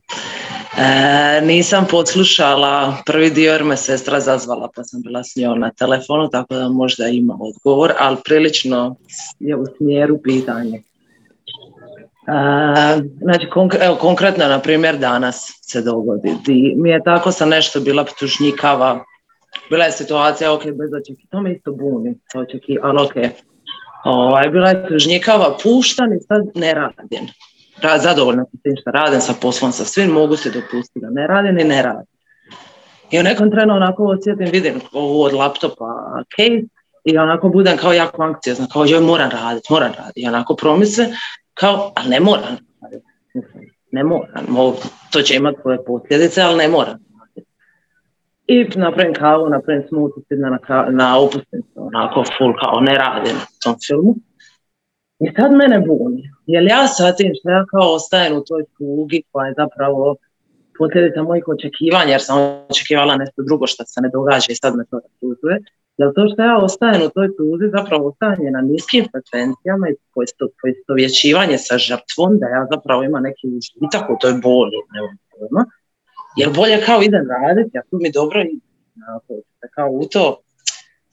E, 0.77 1.41
nisam 1.41 1.86
podslušala 1.91 2.97
prvi 3.05 3.29
dio 3.29 3.51
jer 3.51 3.63
me 3.63 3.77
sestra 3.77 4.19
zazvala 4.19 4.69
pa 4.75 4.84
sam 4.84 5.01
bila 5.01 5.23
s 5.23 5.36
njom 5.36 5.59
na 5.59 5.71
telefonu 5.71 6.29
tako 6.29 6.55
da 6.55 6.69
možda 6.69 7.07
ima 7.07 7.38
odgovor, 7.39 7.93
ali 7.99 8.17
prilično 8.25 8.95
je 9.39 9.55
u 9.55 9.65
smjeru 9.77 10.21
pitanje. 10.23 10.77
E, 10.77 10.81
znači, 13.21 13.47
evo, 13.81 13.95
konkretno, 13.95 14.47
na 14.47 14.59
primjer, 14.59 14.97
danas 14.97 15.59
se 15.61 15.81
dogodi. 15.81 16.36
Mi 16.75 16.89
je 16.89 17.03
tako 17.03 17.31
sa 17.31 17.45
nešto 17.45 17.79
bila 17.79 18.05
ptužnjikava 18.05 19.03
bila 19.74 19.86
je 19.86 19.91
situacija, 19.91 20.53
ok, 20.53 20.63
bez 20.63 20.89
očekivanja, 20.93 21.30
to 21.32 21.41
me 21.41 21.53
isto 21.53 21.71
buni, 21.71 22.15
očeki, 22.36 22.78
ali 22.84 22.97
ok. 23.05 23.15
Ovaj, 24.03 24.49
bila 24.49 24.69
je 24.69 24.88
tužnjikava, 24.88 25.57
puštan 25.63 26.13
i 26.13 26.19
sad 26.28 26.41
ne 26.55 26.74
radim. 26.74 27.28
Rad, 27.82 28.01
zadovoljna 28.01 28.45
sam 28.45 28.59
tim 28.63 28.76
što 28.82 28.91
radim, 28.91 29.21
sa 29.21 29.34
poslom, 29.41 29.71
sa 29.71 29.86
svim, 29.86 30.09
mogu 30.09 30.36
se 30.36 30.51
dopustiti 30.51 30.99
da 30.99 31.09
ne 31.09 31.28
radim 31.28 31.59
i 31.59 31.63
ne 31.63 31.82
radim. 31.82 32.13
I 33.11 33.19
u 33.19 33.24
nekom 33.24 33.51
trenu 33.51 33.74
onako 33.74 34.03
osjetim, 34.03 34.47
vidim 34.51 34.82
ovu 34.91 35.21
od 35.21 35.34
laptopa 35.34 35.86
case 36.36 36.63
i 37.03 37.17
onako 37.17 37.49
budem 37.49 37.78
kao 37.78 37.93
jako 37.93 38.24
anksiozna, 38.24 38.67
kao 38.74 38.86
joj 38.86 39.01
moram 39.01 39.30
raditi, 39.30 39.74
moram 39.74 39.91
raditi. 39.97 40.21
I 40.21 40.28
onako 40.28 40.55
promisle, 40.55 41.05
kao, 41.53 41.91
ali 41.95 42.09
ne 42.09 42.19
moram 42.19 42.57
raditi. 42.82 43.05
Ne 43.91 44.03
moram, 44.03 44.45
to 45.11 45.21
će 45.21 45.36
imati 45.36 45.57
svoje 45.61 45.86
posljedice, 45.86 46.41
ali 46.41 46.57
ne 46.57 46.67
moram 46.67 47.12
i 48.47 48.67
napravim 48.75 49.13
kavu, 49.13 49.49
napravim 49.49 49.83
smoothie, 49.87 50.37
na, 50.37 50.59
na 50.89 51.19
opusnicu, 51.19 51.73
onako 51.75 52.23
full 52.37 52.53
kao 52.61 52.79
ne 52.79 52.93
radim 52.93 53.35
na 53.35 53.47
tom 53.63 53.75
filmu. 53.87 54.15
I 55.19 55.27
sad 55.37 55.51
mene 55.51 55.79
buni, 55.87 56.23
jer 56.45 56.63
ja 56.63 56.81
tim 57.17 57.31
što 57.39 57.49
ja 57.49 57.65
kao 57.65 57.93
ostajem 57.93 58.37
u 58.37 58.43
toj 58.47 58.63
tugi 58.77 59.23
koja 59.31 59.47
je 59.47 59.53
zapravo 59.57 60.15
posljedica 60.77 61.23
mojih 61.23 61.43
očekivanja, 61.47 62.11
jer 62.11 62.21
sam 62.21 62.37
očekivala 62.69 63.15
nešto 63.15 63.43
drugo 63.43 63.67
što 63.67 63.83
se 63.85 64.01
ne 64.01 64.09
događa 64.13 64.49
i 64.49 64.55
sad 64.55 64.75
me 64.75 64.83
to 64.91 64.99
razuzuje. 65.05 65.57
To 66.15 66.21
što 66.33 66.41
ja 66.43 66.57
ostajem 66.57 67.01
u 67.07 67.13
toj 67.15 67.27
tuzi 67.37 67.67
zapravo 67.77 68.07
ostajanje 68.07 68.51
na 68.51 68.61
niskim 68.61 69.03
frekvencijama 69.11 69.85
i 69.89 69.95
poistovjećivanje 70.61 71.57
sa 71.57 71.77
žrtvom, 71.77 72.31
da 72.41 72.47
ja 72.55 72.67
zapravo 72.73 73.03
imam 73.03 73.23
neki 73.23 73.45
užitak 73.57 74.09
u 74.09 74.15
toj 74.21 74.33
boli, 74.47 74.77
ne 74.93 74.99
jer 76.38 76.49
bolje 76.55 76.81
kao 76.86 77.01
idem 77.01 77.25
raditi, 77.29 77.77
ako 77.77 77.97
mi 78.01 78.11
dobro 78.11 78.41
i 78.41 78.59
kao 79.75 79.89
u 79.89 80.05
to, 80.05 80.39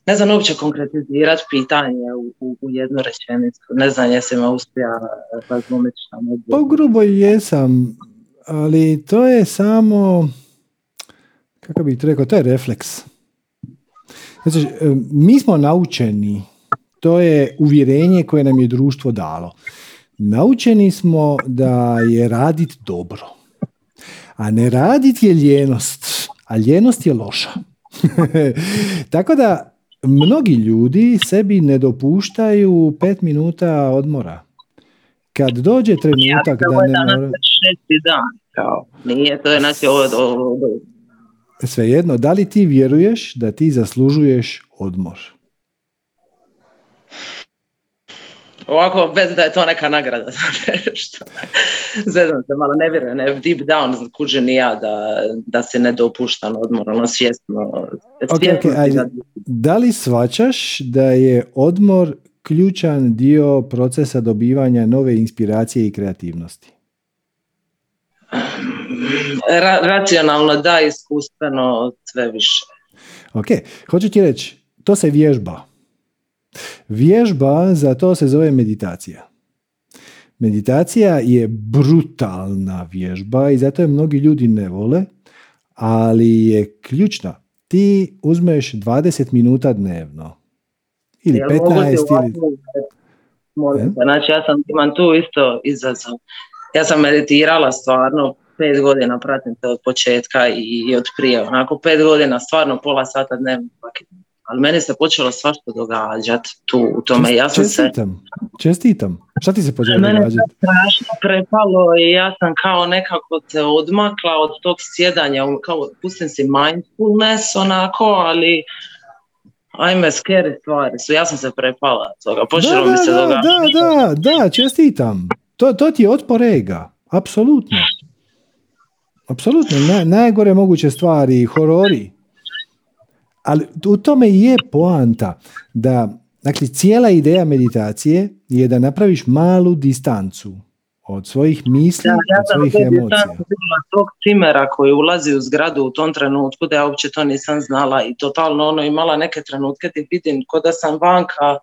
ne 0.05 0.15
znam 0.15 0.31
uopće 0.31 0.53
konkretizirati 0.53 1.43
pitanje 1.49 2.13
u, 2.17 2.33
u, 2.39 2.57
u 2.61 2.69
jednu 2.69 2.97
rečenicu. 2.97 3.61
Ne 3.69 3.89
znam 3.89 4.11
jesam 4.11 4.39
me 4.39 4.47
uspija 4.47 4.89
razumjeti 5.49 5.97
šta 6.07 6.17
me 6.21 6.37
Po 6.49 6.65
grubo 6.65 7.01
jesam, 7.01 7.97
ali 8.47 9.03
to 9.05 9.27
je 9.27 9.45
samo, 9.45 10.29
kako 11.59 11.83
bih 11.83 11.97
rekao, 12.03 12.25
to 12.25 12.35
je 12.35 12.43
refleks. 12.43 13.05
Znači, 14.43 14.67
mi 15.11 15.39
smo 15.39 15.57
naučeni, 15.57 16.41
to 16.99 17.19
je 17.19 17.55
uvjerenje 17.59 18.23
koje 18.23 18.43
nam 18.43 18.59
je 18.59 18.67
društvo 18.67 19.11
dalo. 19.11 19.51
Naučeni 20.17 20.91
smo 20.91 21.37
da 21.47 21.99
je 22.09 22.27
raditi 22.27 22.77
dobro. 22.85 23.40
A 24.41 24.51
ne 24.51 24.69
raditi 24.69 25.27
je 25.27 25.33
ljenost, 25.33 26.29
a 26.45 26.57
ljenost 26.57 27.05
je 27.05 27.13
loša. 27.13 27.49
Tako 29.13 29.35
da 29.35 29.77
mnogi 30.03 30.53
ljudi 30.53 31.19
sebi 31.25 31.61
ne 31.61 31.77
dopuštaju 31.77 32.97
pet 32.99 33.21
minuta 33.21 33.89
odmora. 33.89 34.43
Kad 35.33 35.51
dođe 35.51 35.95
trenutak 36.01 36.61
ja, 36.61 36.67
da 36.69 36.81
ne 36.81 36.87
danas 36.87 37.15
mora... 37.15 37.31
šesti 37.41 37.99
dan, 38.03 38.39
kao, 38.51 38.85
nije, 39.05 39.41
to 39.41 39.51
je 39.51 39.59
znači 39.59 39.87
ovo, 39.87 40.57
Svejedno, 41.63 42.17
da 42.17 42.33
li 42.33 42.45
ti 42.45 42.65
vjeruješ 42.65 43.35
da 43.35 43.51
ti 43.51 43.71
zaslužuješ 43.71 44.61
odmor? 44.77 45.19
Ovako, 48.67 49.11
bez 49.15 49.35
da 49.35 49.41
je 49.41 49.53
to 49.53 49.65
neka 49.65 49.89
nagrada. 49.89 50.31
što 50.93 51.25
Zezam 52.05 52.43
se 52.47 52.53
malo, 52.57 52.73
ne 52.75 52.89
vjerujem, 52.89 53.17
ne, 53.17 53.25
deep 53.33 53.59
down 53.59 54.09
kuže 54.11 54.41
ni 54.41 54.55
ja 54.55 54.75
da, 54.75 55.15
da 55.45 55.63
se 55.63 55.79
ne 55.79 55.91
dopuštam 55.91 56.53
odmor, 56.57 56.89
ono 56.89 57.07
svjesno. 57.07 57.87
Svjesno 58.29 58.69
ok, 58.69 58.77
ajde. 58.77 58.95
da- 58.95 59.05
Da 59.35 59.77
li 59.77 59.91
svačaš 59.93 60.79
da 60.79 61.03
je 61.03 61.43
odmor 61.55 62.13
ključan 62.41 63.15
dio 63.15 63.61
procesa 63.61 64.21
dobivanja 64.21 64.85
nove 64.85 65.15
inspiracije 65.15 65.87
i 65.87 65.91
kreativnosti? 65.91 66.71
Ra, 69.51 69.79
racionalno 69.81 70.55
da, 70.55 70.79
iskustveno 70.79 71.91
sve 72.03 72.31
više. 72.31 72.65
Ok, 73.33 73.45
hoću 73.89 74.09
ti 74.09 74.21
reći, 74.21 74.57
to 74.83 74.95
se 74.95 75.09
vježba. 75.09 75.70
Vježba 76.89 77.73
za 77.73 77.95
to 77.95 78.15
se 78.15 78.27
zove 78.27 78.51
meditacija. 78.51 79.27
Meditacija 80.39 81.19
je 81.23 81.47
brutalna 81.47 82.87
vježba 82.91 83.51
i 83.51 83.57
zato 83.57 83.81
je 83.81 83.87
mnogi 83.87 84.17
ljudi 84.17 84.47
ne 84.47 84.69
vole, 84.69 85.05
ali 85.75 86.47
je 86.47 86.77
ključna. 86.81 87.35
Ti 87.67 88.17
uzmeš 88.23 88.73
20 88.73 89.33
minuta 89.33 89.73
dnevno. 89.73 90.37
Ili 91.23 91.37
Jel 91.37 91.49
mogu 91.49 91.69
ti 91.69 91.75
15 91.75 92.23
ili... 92.23 92.57
E? 93.81 93.89
Znači, 94.03 94.31
ja 94.31 94.43
sam, 94.45 94.63
imam 94.67 94.95
tu 94.95 95.13
isto 95.13 95.61
izazov. 95.63 96.13
Ja 96.73 96.83
sam 96.83 97.01
meditirala 97.01 97.71
stvarno 97.71 98.35
pet 98.57 98.81
godina, 98.81 99.19
pratim 99.19 99.55
te 99.55 99.67
od 99.67 99.79
početka 99.85 100.47
i, 100.47 100.83
i 100.89 100.95
od 100.95 101.03
prije. 101.17 101.41
Onako 101.41 101.79
pet 101.79 102.01
godina, 102.03 102.39
stvarno 102.39 102.81
pola 102.83 103.05
sata 103.05 103.35
dnevno 103.35 103.67
svaki 103.79 104.05
dan. 104.09 104.20
Ali 104.43 104.59
meni 104.61 104.81
se 104.81 104.93
počelo 104.99 105.31
svašta 105.31 105.71
događati 105.75 106.49
tu 106.65 106.79
u 106.97 107.01
tome. 107.01 107.35
Ja 107.35 107.49
sam 107.49 107.63
se 107.65 107.83
Čestitam. 107.83 108.23
Čestitam. 108.59 109.19
Šta 109.41 109.53
ti 109.53 109.61
se 109.61 109.75
počelo 109.75 109.99
Mene 109.99 110.19
događati? 110.19 110.55
strašno 110.57 111.07
prepalo 111.21 111.95
i 111.99 112.11
ja 112.11 112.35
sam 112.39 112.53
kao 112.61 112.85
nekako 112.85 113.41
se 113.47 113.61
odmakla 113.63 114.31
od 114.39 114.49
tog 114.61 114.77
sjedanja, 114.79 115.43
kao 115.63 115.89
pustim 116.01 116.29
si 116.29 116.43
mindfulness 116.43 117.55
onako, 117.55 118.03
ali 118.05 118.63
ajme, 119.71 120.07
scary 120.07 120.59
stvari 120.61 120.99
su, 120.99 121.13
ja 121.13 121.25
sam 121.25 121.37
se 121.37 121.51
prepala 121.55 122.11
toga, 122.23 122.45
počelo 122.49 122.85
da, 122.85 122.91
mi 122.91 122.97
se 122.97 123.11
da, 123.11 123.21
događati. 123.21 123.47
da, 123.73 124.15
da, 124.15 124.39
da, 124.43 124.49
čestitam. 124.49 125.29
To, 125.57 125.73
to 125.73 125.91
ti 125.91 126.03
je 126.03 126.09
otpor 126.09 126.41
ega. 126.43 126.91
Apsolutno. 127.09 127.77
Apsolutno. 129.27 129.77
Naj, 129.79 130.05
najgore 130.05 130.53
moguće 130.53 130.91
stvari, 130.91 131.45
horori. 131.45 132.11
Ali 133.43 133.65
u 133.87 133.97
tome 133.97 134.29
i 134.29 134.41
je 134.41 134.57
poanta 134.71 135.39
da, 135.73 136.09
dakle, 136.41 136.67
cijela 136.67 137.09
ideja 137.09 137.45
meditacije 137.45 138.29
je 138.49 138.67
da 138.67 138.79
napraviš 138.79 139.27
malu 139.27 139.75
distancu 139.75 140.53
od 141.07 141.27
svojih 141.27 141.61
misli, 141.65 142.03
Da, 142.03 142.09
ja 142.09 142.39
od 142.39 142.45
svojih 142.53 142.87
emocija. 142.87 143.23
tog 143.91 144.07
cimera 144.23 144.67
koji 144.69 144.91
ulazi 144.91 145.33
u 145.35 145.41
zgradu 145.41 145.83
u 145.83 145.89
tom 145.91 146.13
trenutku 146.13 146.67
da 146.67 146.75
ja 146.75 146.85
uopće 146.85 147.11
to 147.11 147.23
nisam 147.23 147.61
znala 147.61 148.03
i 148.03 148.15
totalno 148.17 148.67
ono 148.67 148.83
imala 148.83 149.17
neke 149.17 149.41
trenutke 149.41 149.89
ti 149.89 150.07
vidim 150.11 150.43
ko 150.47 150.59
da 150.59 150.71
sam 150.71 150.97
vanka, 151.01 151.57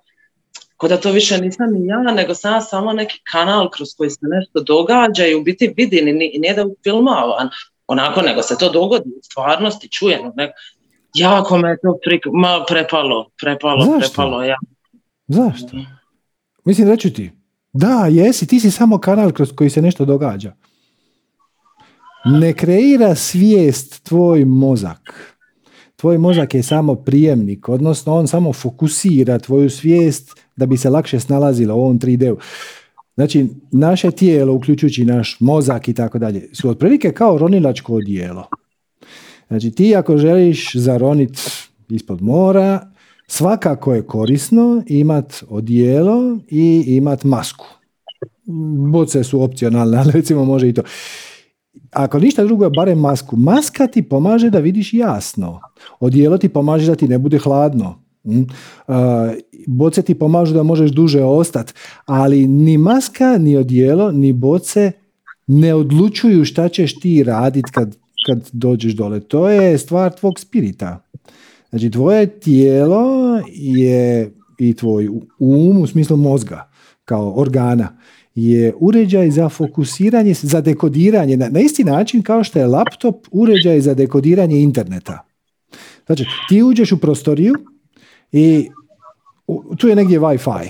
ko 0.77 0.89
da 0.89 0.97
to 0.97 1.11
više 1.13 1.39
nisam 1.41 1.73
ni 1.73 1.87
ja, 1.87 2.03
nego 2.03 2.35
sam 2.35 2.55
ja 2.55 2.61
samo 2.61 2.93
neki 2.93 3.21
kanal 3.33 3.71
kroz 3.71 3.89
koji 3.97 4.11
se 4.11 4.19
nešto 4.23 4.61
događa 4.61 5.27
i 5.27 5.35
u 5.35 5.43
biti 5.43 5.75
vidim 5.77 6.09
i 6.09 6.13
ni- 6.13 6.31
i 6.35 6.39
nije 6.39 6.55
da 6.55 6.65
filmavan 6.83 7.49
onako, 7.87 8.23
nego 8.23 8.43
se 8.43 8.59
to 8.59 8.73
dogodi 8.73 9.09
u 9.11 9.23
stvarnosti, 9.23 9.89
čujem. 9.89 10.21
Nek, 10.37 10.51
jako 11.19 11.59
me 11.59 11.69
je 11.71 11.79
to 11.83 11.99
prik, 12.05 12.23
ma, 12.33 12.65
prepalo, 12.69 13.27
prepalo, 13.43 13.85
Zašto? 13.85 13.99
prepalo. 13.99 14.43
Ja. 14.43 14.57
Zašto? 15.27 15.77
Mislim, 16.65 16.89
reću 16.89 17.13
ti, 17.13 17.31
da, 17.73 18.07
jesi, 18.11 18.47
ti 18.47 18.61
si 18.61 18.71
samo 18.71 18.99
kanal 18.99 19.33
kroz 19.33 19.53
koji 19.53 19.71
se 19.71 19.83
nešto 19.83 20.05
događa. 20.05 20.53
Ne 22.25 22.53
kreira 22.53 23.15
svijest 23.15 24.03
tvoj 24.03 24.45
mozak. 24.45 25.35
Tvoj 25.97 26.19
mozak 26.19 26.55
je 26.55 26.63
samo 26.63 26.95
prijemnik, 26.95 27.69
odnosno 27.69 28.15
on 28.15 28.27
samo 28.27 28.53
fokusira 28.53 29.39
tvoju 29.39 29.71
svijest 29.71 30.41
da 30.57 30.67
bi 30.67 30.77
se 30.77 30.91
lakše 30.91 31.21
snalazila 31.21 31.75
u 31.75 31.81
ovom 31.81 31.99
3D-u. 31.99 32.39
Znači, 33.15 33.47
naše 33.71 34.11
tijelo, 34.11 34.55
uključujući 34.55 35.05
naš 35.05 35.37
mozak 35.41 35.89
i 35.89 35.95
tako 35.95 36.19
dalje, 36.19 36.49
su 36.53 36.71
otprilike 36.71 37.13
kao 37.13 37.39
ronilačko 37.39 37.95
odijelo. 37.95 38.49
Znači, 39.49 39.71
ti 39.71 39.97
ako 39.97 40.17
želiš 40.17 40.75
zaronit 40.75 41.41
ispod 41.89 42.23
mora, 42.23 42.91
svakako 43.27 43.95
je 43.95 44.07
korisno 44.07 44.83
imat 44.87 45.45
odijelo 45.49 46.39
i 46.49 46.85
imat 46.87 47.25
masku. 47.25 47.67
Boce 48.93 49.25
su 49.25 49.43
opcionalne, 49.43 49.99
ali 50.01 50.13
recimo 50.13 50.45
može 50.45 50.69
i 50.69 50.75
to. 50.75 50.83
Ako 51.91 52.19
ništa 52.19 52.45
drugo, 52.45 52.71
barem 52.71 52.99
masku. 52.99 53.37
Maska 53.37 53.87
ti 53.87 54.03
pomaže 54.03 54.51
da 54.51 54.59
vidiš 54.59 54.95
jasno. 54.95 55.61
Odijelo 56.01 56.39
ti 56.39 56.49
pomaže 56.49 56.87
da 56.87 56.95
ti 56.95 57.09
ne 57.09 57.19
bude 57.19 57.39
hladno. 57.39 58.03
Mm. 58.25 58.43
Boce 59.67 60.03
ti 60.03 60.15
pomažu 60.15 60.55
da 60.55 60.63
možeš 60.63 60.91
duže 60.91 61.25
ostati, 61.25 61.73
ali 62.07 62.47
ni 62.47 62.79
maska, 62.79 63.39
ni 63.39 63.57
odijelo, 63.57 64.13
ni 64.13 64.33
boce 64.33 64.93
ne 65.47 65.75
odlučuju 65.75 66.45
šta 66.45 66.69
ćeš 66.69 67.01
ti 67.01 67.23
raditi 67.23 67.73
kad, 67.73 67.97
kad 68.27 68.51
dođeš 68.53 68.93
dole. 68.93 69.21
To 69.21 69.51
je 69.51 69.79
stvar 69.79 70.17
tvog 70.17 70.41
spirita. 70.41 71.05
Znači, 71.71 71.91
tvoje 71.91 72.27
tijelo 72.41 73.07
je 73.55 74.33
i 74.59 74.75
tvoj 74.75 75.09
um 75.39 75.77
u 75.83 75.87
smislu 75.87 76.17
mozga 76.17 76.71
kao 77.05 77.41
organa 77.41 77.99
je 78.35 78.75
uređaj 78.81 79.31
za 79.31 79.49
fokusiranje, 79.49 80.35
za 80.35 80.61
dekodiranje, 80.61 81.37
na, 81.37 81.49
na 81.49 81.61
isti 81.61 81.85
način 81.85 82.23
kao 82.23 82.45
što 82.45 82.59
je 82.59 82.67
laptop 82.67 83.27
uređaj 83.31 83.81
za 83.81 83.95
dekodiranje 83.95 84.61
interneta. 84.61 85.25
Znači, 86.07 86.25
ti 86.49 86.63
uđeš 86.63 86.93
u 86.93 86.99
prostoriju 86.99 87.55
i 88.33 88.69
u- 89.47 89.75
tu 89.77 89.89
je 89.89 89.97
negdje 89.97 90.21
Wi-Fi. 90.21 90.69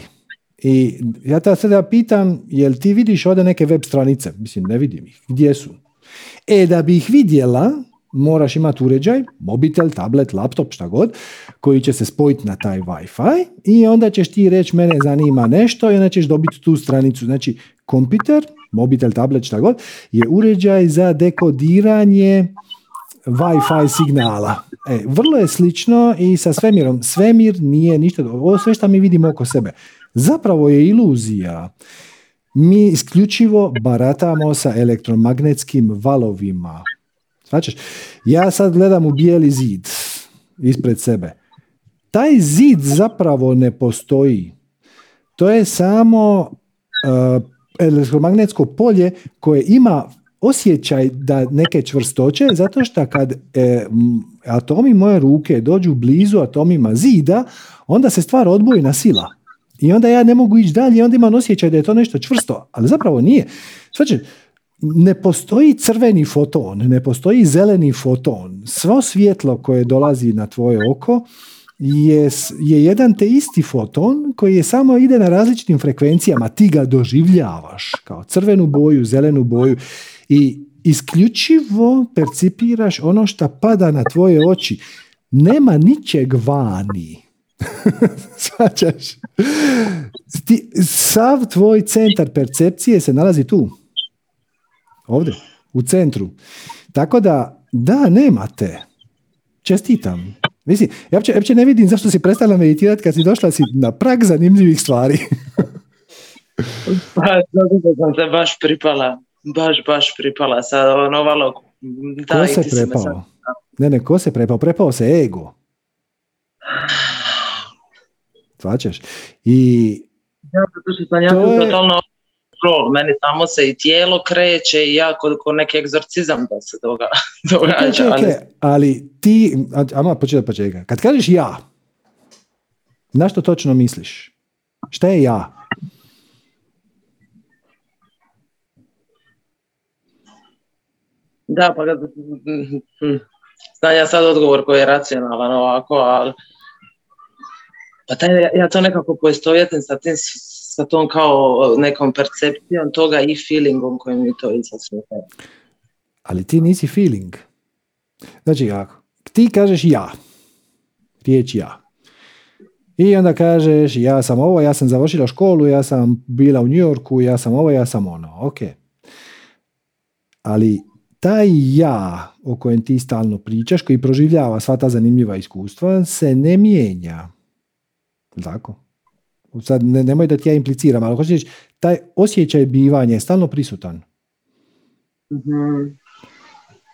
I 0.63 1.01
ja 1.25 1.41
te 1.41 1.57
sada 1.57 1.83
pitam, 1.83 2.43
jel 2.49 2.75
ti 2.75 2.95
vidiš 2.95 3.27
ovdje 3.27 3.45
neke 3.45 3.67
web 3.67 3.81
stranice? 3.85 4.33
Mislim, 4.39 4.65
ne 4.65 4.79
vidim 4.79 5.07
ih. 5.07 5.21
Gdje 5.29 5.55
su? 5.55 5.71
E, 6.47 6.67
da 6.67 6.83
bi 6.83 6.97
ih 6.97 7.11
vidjela, 7.11 7.73
moraš 8.13 8.57
imati 8.57 8.85
uređaj, 8.85 9.25
mobitel, 9.39 9.91
tablet, 9.91 10.33
laptop, 10.33 10.73
šta 10.73 10.89
god, 10.89 11.13
koji 11.61 11.81
će 11.81 11.93
se 11.93 12.05
spojiti 12.05 12.47
na 12.47 12.57
taj 12.57 12.81
Wi-Fi 12.81 13.45
i 13.65 13.87
onda 13.87 14.11
ćeš 14.11 14.29
ti 14.29 14.49
reći 14.49 14.77
mene 14.77 14.95
zanima 15.05 15.47
nešto 15.47 15.91
i 15.91 15.95
onda 15.95 16.09
ćeš 16.09 16.27
dobiti 16.27 16.61
tu 16.61 16.77
stranicu. 16.77 17.25
Znači, 17.25 17.59
kompjuter, 17.87 18.47
mobitel, 18.73 19.13
tablet, 19.13 19.45
šta 19.45 19.61
god, 19.61 19.83
je 20.13 20.29
uređaj 20.29 20.89
za 20.89 21.13
dekodiranje 21.13 22.55
Wi-Fi 23.27 23.89
signala. 23.89 24.55
E, 24.89 25.01
vrlo 25.07 25.39
je 25.39 25.49
slično 25.49 26.15
i 26.19 26.37
sa 26.37 26.53
svemirom. 26.53 27.03
Svemir 27.03 27.63
nije 27.63 27.99
ništa, 27.99 28.23
ovo 28.23 28.59
sve 28.59 28.75
što 28.75 28.89
mi 28.89 29.01
vidimo 29.01 29.29
oko 29.29 29.45
sebe. 29.45 29.73
Zapravo 30.15 30.69
je 30.69 30.89
iluzija. 30.89 31.75
Mi 32.55 32.89
isključivo 32.89 33.73
baratamo 33.83 34.55
sa 34.55 34.75
elektromagnetskim 34.77 35.91
valovima. 35.95 36.85
Značiš, 37.49 37.77
ja 38.25 38.51
sad 38.51 38.73
gledam 38.73 39.07
u 39.07 39.13
bijeli 39.13 39.51
zid 39.51 39.89
ispred 40.59 41.01
sebe. 41.01 41.33
Taj 42.11 42.41
zid 42.41 42.81
zapravo 42.81 43.55
ne 43.55 43.71
postoji. 43.71 44.53
To 45.37 45.51
je 45.51 45.65
samo 45.65 46.41
uh, 46.41 47.43
elektromagnetsko 47.79 48.65
polje 48.65 49.11
koje 49.41 49.65
ima 49.67 50.11
osjećaj 50.41 51.11
da 51.13 51.45
neke 51.51 51.83
čvrstoće, 51.83 52.47
zato 52.53 52.85
što 52.85 53.07
kad 53.07 53.33
e, 53.33 53.87
atomi 54.45 54.95
moje 54.95 55.19
ruke 55.19 55.61
dođu 55.61 55.95
blizu 55.95 56.39
atomima 56.39 56.95
zida, 56.95 57.45
onda 57.87 58.11
se 58.11 58.23
stvar 58.23 58.49
odbojna 58.49 58.93
sila. 58.93 59.38
I 59.79 59.93
onda 59.93 60.09
ja 60.09 60.23
ne 60.23 60.35
mogu 60.35 60.59
ići 60.59 60.73
dalje 60.73 60.99
i 60.99 61.03
onda 61.03 61.17
imam 61.17 61.35
osjećaj 61.35 61.71
da 61.71 61.77
je 61.77 61.83
to 61.83 61.95
nešto 61.95 62.19
čvrsto, 62.19 62.69
ali 62.73 62.89
zapravo 62.89 63.21
nije. 63.21 63.47
Znači, 63.97 64.19
ne 64.81 65.23
postoji 65.23 65.75
crveni 65.75 66.25
foton, 66.25 66.79
ne 66.79 67.03
postoji 67.03 67.45
zeleni 67.45 67.93
foton. 67.93 68.63
Svo 68.67 69.03
svjetlo 69.03 69.59
koje 69.59 69.85
dolazi 69.85 70.33
na 70.33 70.47
tvoje 70.47 70.79
oko 70.91 71.27
je, 71.79 72.31
je 72.61 72.85
jedan 72.85 73.15
te 73.15 73.27
isti 73.27 73.63
foton 73.63 74.33
koji 74.37 74.57
je 74.57 74.63
samo 74.63 74.99
ide 74.99 75.19
na 75.19 75.29
različitim 75.29 75.79
frekvencijama. 75.79 76.49
Ti 76.49 76.69
ga 76.69 76.85
doživljavaš 76.85 77.93
kao 78.05 78.25
crvenu 78.25 78.67
boju, 78.67 79.05
zelenu 79.05 79.45
boju 79.45 79.77
i 80.29 80.65
isključivo 80.85 82.07
percipiraš 82.15 83.01
ono 83.01 83.27
što 83.27 83.49
pada 83.49 83.91
na 83.91 84.05
tvoje 84.13 84.49
oči. 84.49 84.81
Nema 85.31 85.79
ničeg 85.79 86.35
vani. 86.35 87.28
Svačaš? 88.37 89.19
sav 90.85 91.47
tvoj 91.53 91.83
centar 91.83 92.31
percepcije 92.35 93.01
se 93.01 93.13
nalazi 93.13 93.45
tu. 93.45 93.71
Ovdje, 95.07 95.35
u 95.73 95.83
centru. 95.83 96.29
Tako 96.93 97.21
da, 97.21 97.65
da, 97.73 98.09
nemate. 98.09 98.79
Čestitam. 99.63 100.37
Mislim, 100.65 100.91
ja 101.11 101.21
uopće, 101.35 101.55
ne 101.55 101.65
vidim 101.65 101.89
zašto 101.89 102.11
si 102.11 102.19
prestala 102.19 102.57
meditirati 102.57 103.03
kad 103.03 103.15
si 103.15 103.23
došla 103.23 103.51
si 103.51 103.63
na 103.75 103.93
prag 103.93 104.25
zanimljivih 104.25 104.81
stvari. 104.81 105.19
pa, 107.15 107.23
sam 107.97 108.15
se 108.15 108.31
baš 108.33 108.59
pripala. 108.61 109.21
Baš, 109.55 109.77
baš 109.87 110.15
pripala 110.17 110.63
sa 110.63 110.95
ono 110.95 111.53
Da, 112.29 112.47
ko 112.47 112.47
se 112.47 112.71
prepao? 112.71 113.25
Ne, 113.79 113.91
ne, 113.91 114.05
ko 114.05 114.19
se 114.19 114.33
prepao? 114.33 114.59
Prepao 114.59 114.93
se 114.93 115.23
ego. 115.25 115.55
Svačaš? 118.59 119.01
I 119.45 119.91
ja, 120.53 120.63
sam 121.09 121.23
ja 121.23 121.29
je... 121.29 121.59
totalno 121.59 122.01
meni 122.93 123.13
samo 123.21 123.47
se 123.47 123.69
i 123.69 123.77
tijelo 123.77 124.23
kreće 124.27 124.85
i 124.87 124.95
ja 124.95 125.19
kod, 125.19 125.37
neki 125.55 125.79
egzorcizam 125.79 126.47
da 126.51 126.61
se 126.61 126.77
doga, 126.83 127.07
događa. 127.51 127.93
Čekaj, 127.93 128.13
ali... 128.13 128.35
ali 128.61 129.11
ti, 129.21 129.57
ama 129.95 130.15
početi 130.15 130.47
počeka, 130.47 130.85
kad 130.85 131.01
kažeš 131.01 131.29
ja, 131.29 131.57
na 133.13 133.29
što 133.29 133.41
točno 133.41 133.75
misliš? 133.75 134.33
Šta 134.91 135.09
je 135.09 135.23
ja? 135.23 135.53
Da, 141.47 141.75
pa 141.77 141.83
znam 143.81 143.97
ja 143.97 144.07
sad 144.07 144.25
odgovor 144.25 144.65
koji 144.65 144.79
je 144.79 144.87
racionalan 144.87 145.53
ovako, 145.53 145.95
ali 145.95 146.33
pa 148.09 148.15
taj, 148.15 148.29
ja 148.55 148.69
to 148.69 148.81
nekako 148.81 149.17
poistovjetim 149.21 149.83
sa 149.83 149.99
tim 149.99 150.15
sa 150.79 150.85
tom 150.85 151.09
kao 151.09 151.75
nekom 151.79 152.13
percepcijom 152.13 152.93
toga 152.95 153.21
i 153.21 153.37
feelingom 153.49 153.99
koji 153.99 154.17
mi 154.17 154.33
to 154.41 154.51
izazove. 154.51 155.03
Ali 156.23 156.45
ti 156.45 156.61
nisi 156.61 156.87
feeling. 156.87 157.37
Znači, 158.45 158.71
ako 158.71 158.95
ti 159.33 159.51
kažeš 159.55 159.85
ja, 159.85 160.13
riječ 161.27 161.55
ja, 161.55 161.89
i 162.97 163.17
onda 163.17 163.35
kažeš 163.35 163.97
ja 163.97 164.23
sam 164.23 164.41
ovo, 164.41 164.61
ja 164.61 164.75
sam 164.75 164.89
završila 164.89 165.27
školu, 165.27 165.67
ja 165.67 165.83
sam 165.83 166.25
bila 166.27 166.61
u 166.61 166.67
New 166.67 166.79
Yorku, 166.79 167.21
ja 167.21 167.39
sam 167.39 167.55
ovo, 167.55 167.71
ja 167.71 167.87
sam 167.87 168.07
ono. 168.07 168.39
Ok. 168.41 168.59
Ali 170.43 170.81
taj 171.21 171.49
ja 171.77 172.33
o 172.45 172.57
kojem 172.57 172.85
ti 172.85 172.99
stalno 172.99 173.39
pričaš, 173.39 173.83
koji 173.83 174.01
proživljava 174.01 174.61
sva 174.61 174.77
ta 174.77 174.89
zanimljiva 174.89 175.37
iskustva, 175.37 176.05
se 176.05 176.35
ne 176.35 176.57
mijenja. 176.57 177.38
Tako? 178.43 178.85
Sad 179.63 179.83
ne, 179.83 180.05
nemoj 180.05 180.27
da 180.27 180.37
ti 180.37 180.49
ja 180.49 180.55
impliciram, 180.55 181.03
ali 181.03 181.17
hoćeš 181.17 181.43
taj 181.81 181.97
osjećaj 182.17 182.67
bivanja 182.67 183.15
je 183.15 183.21
stalno 183.21 183.47
prisutan. 183.47 184.03
Mhm. 185.33 185.95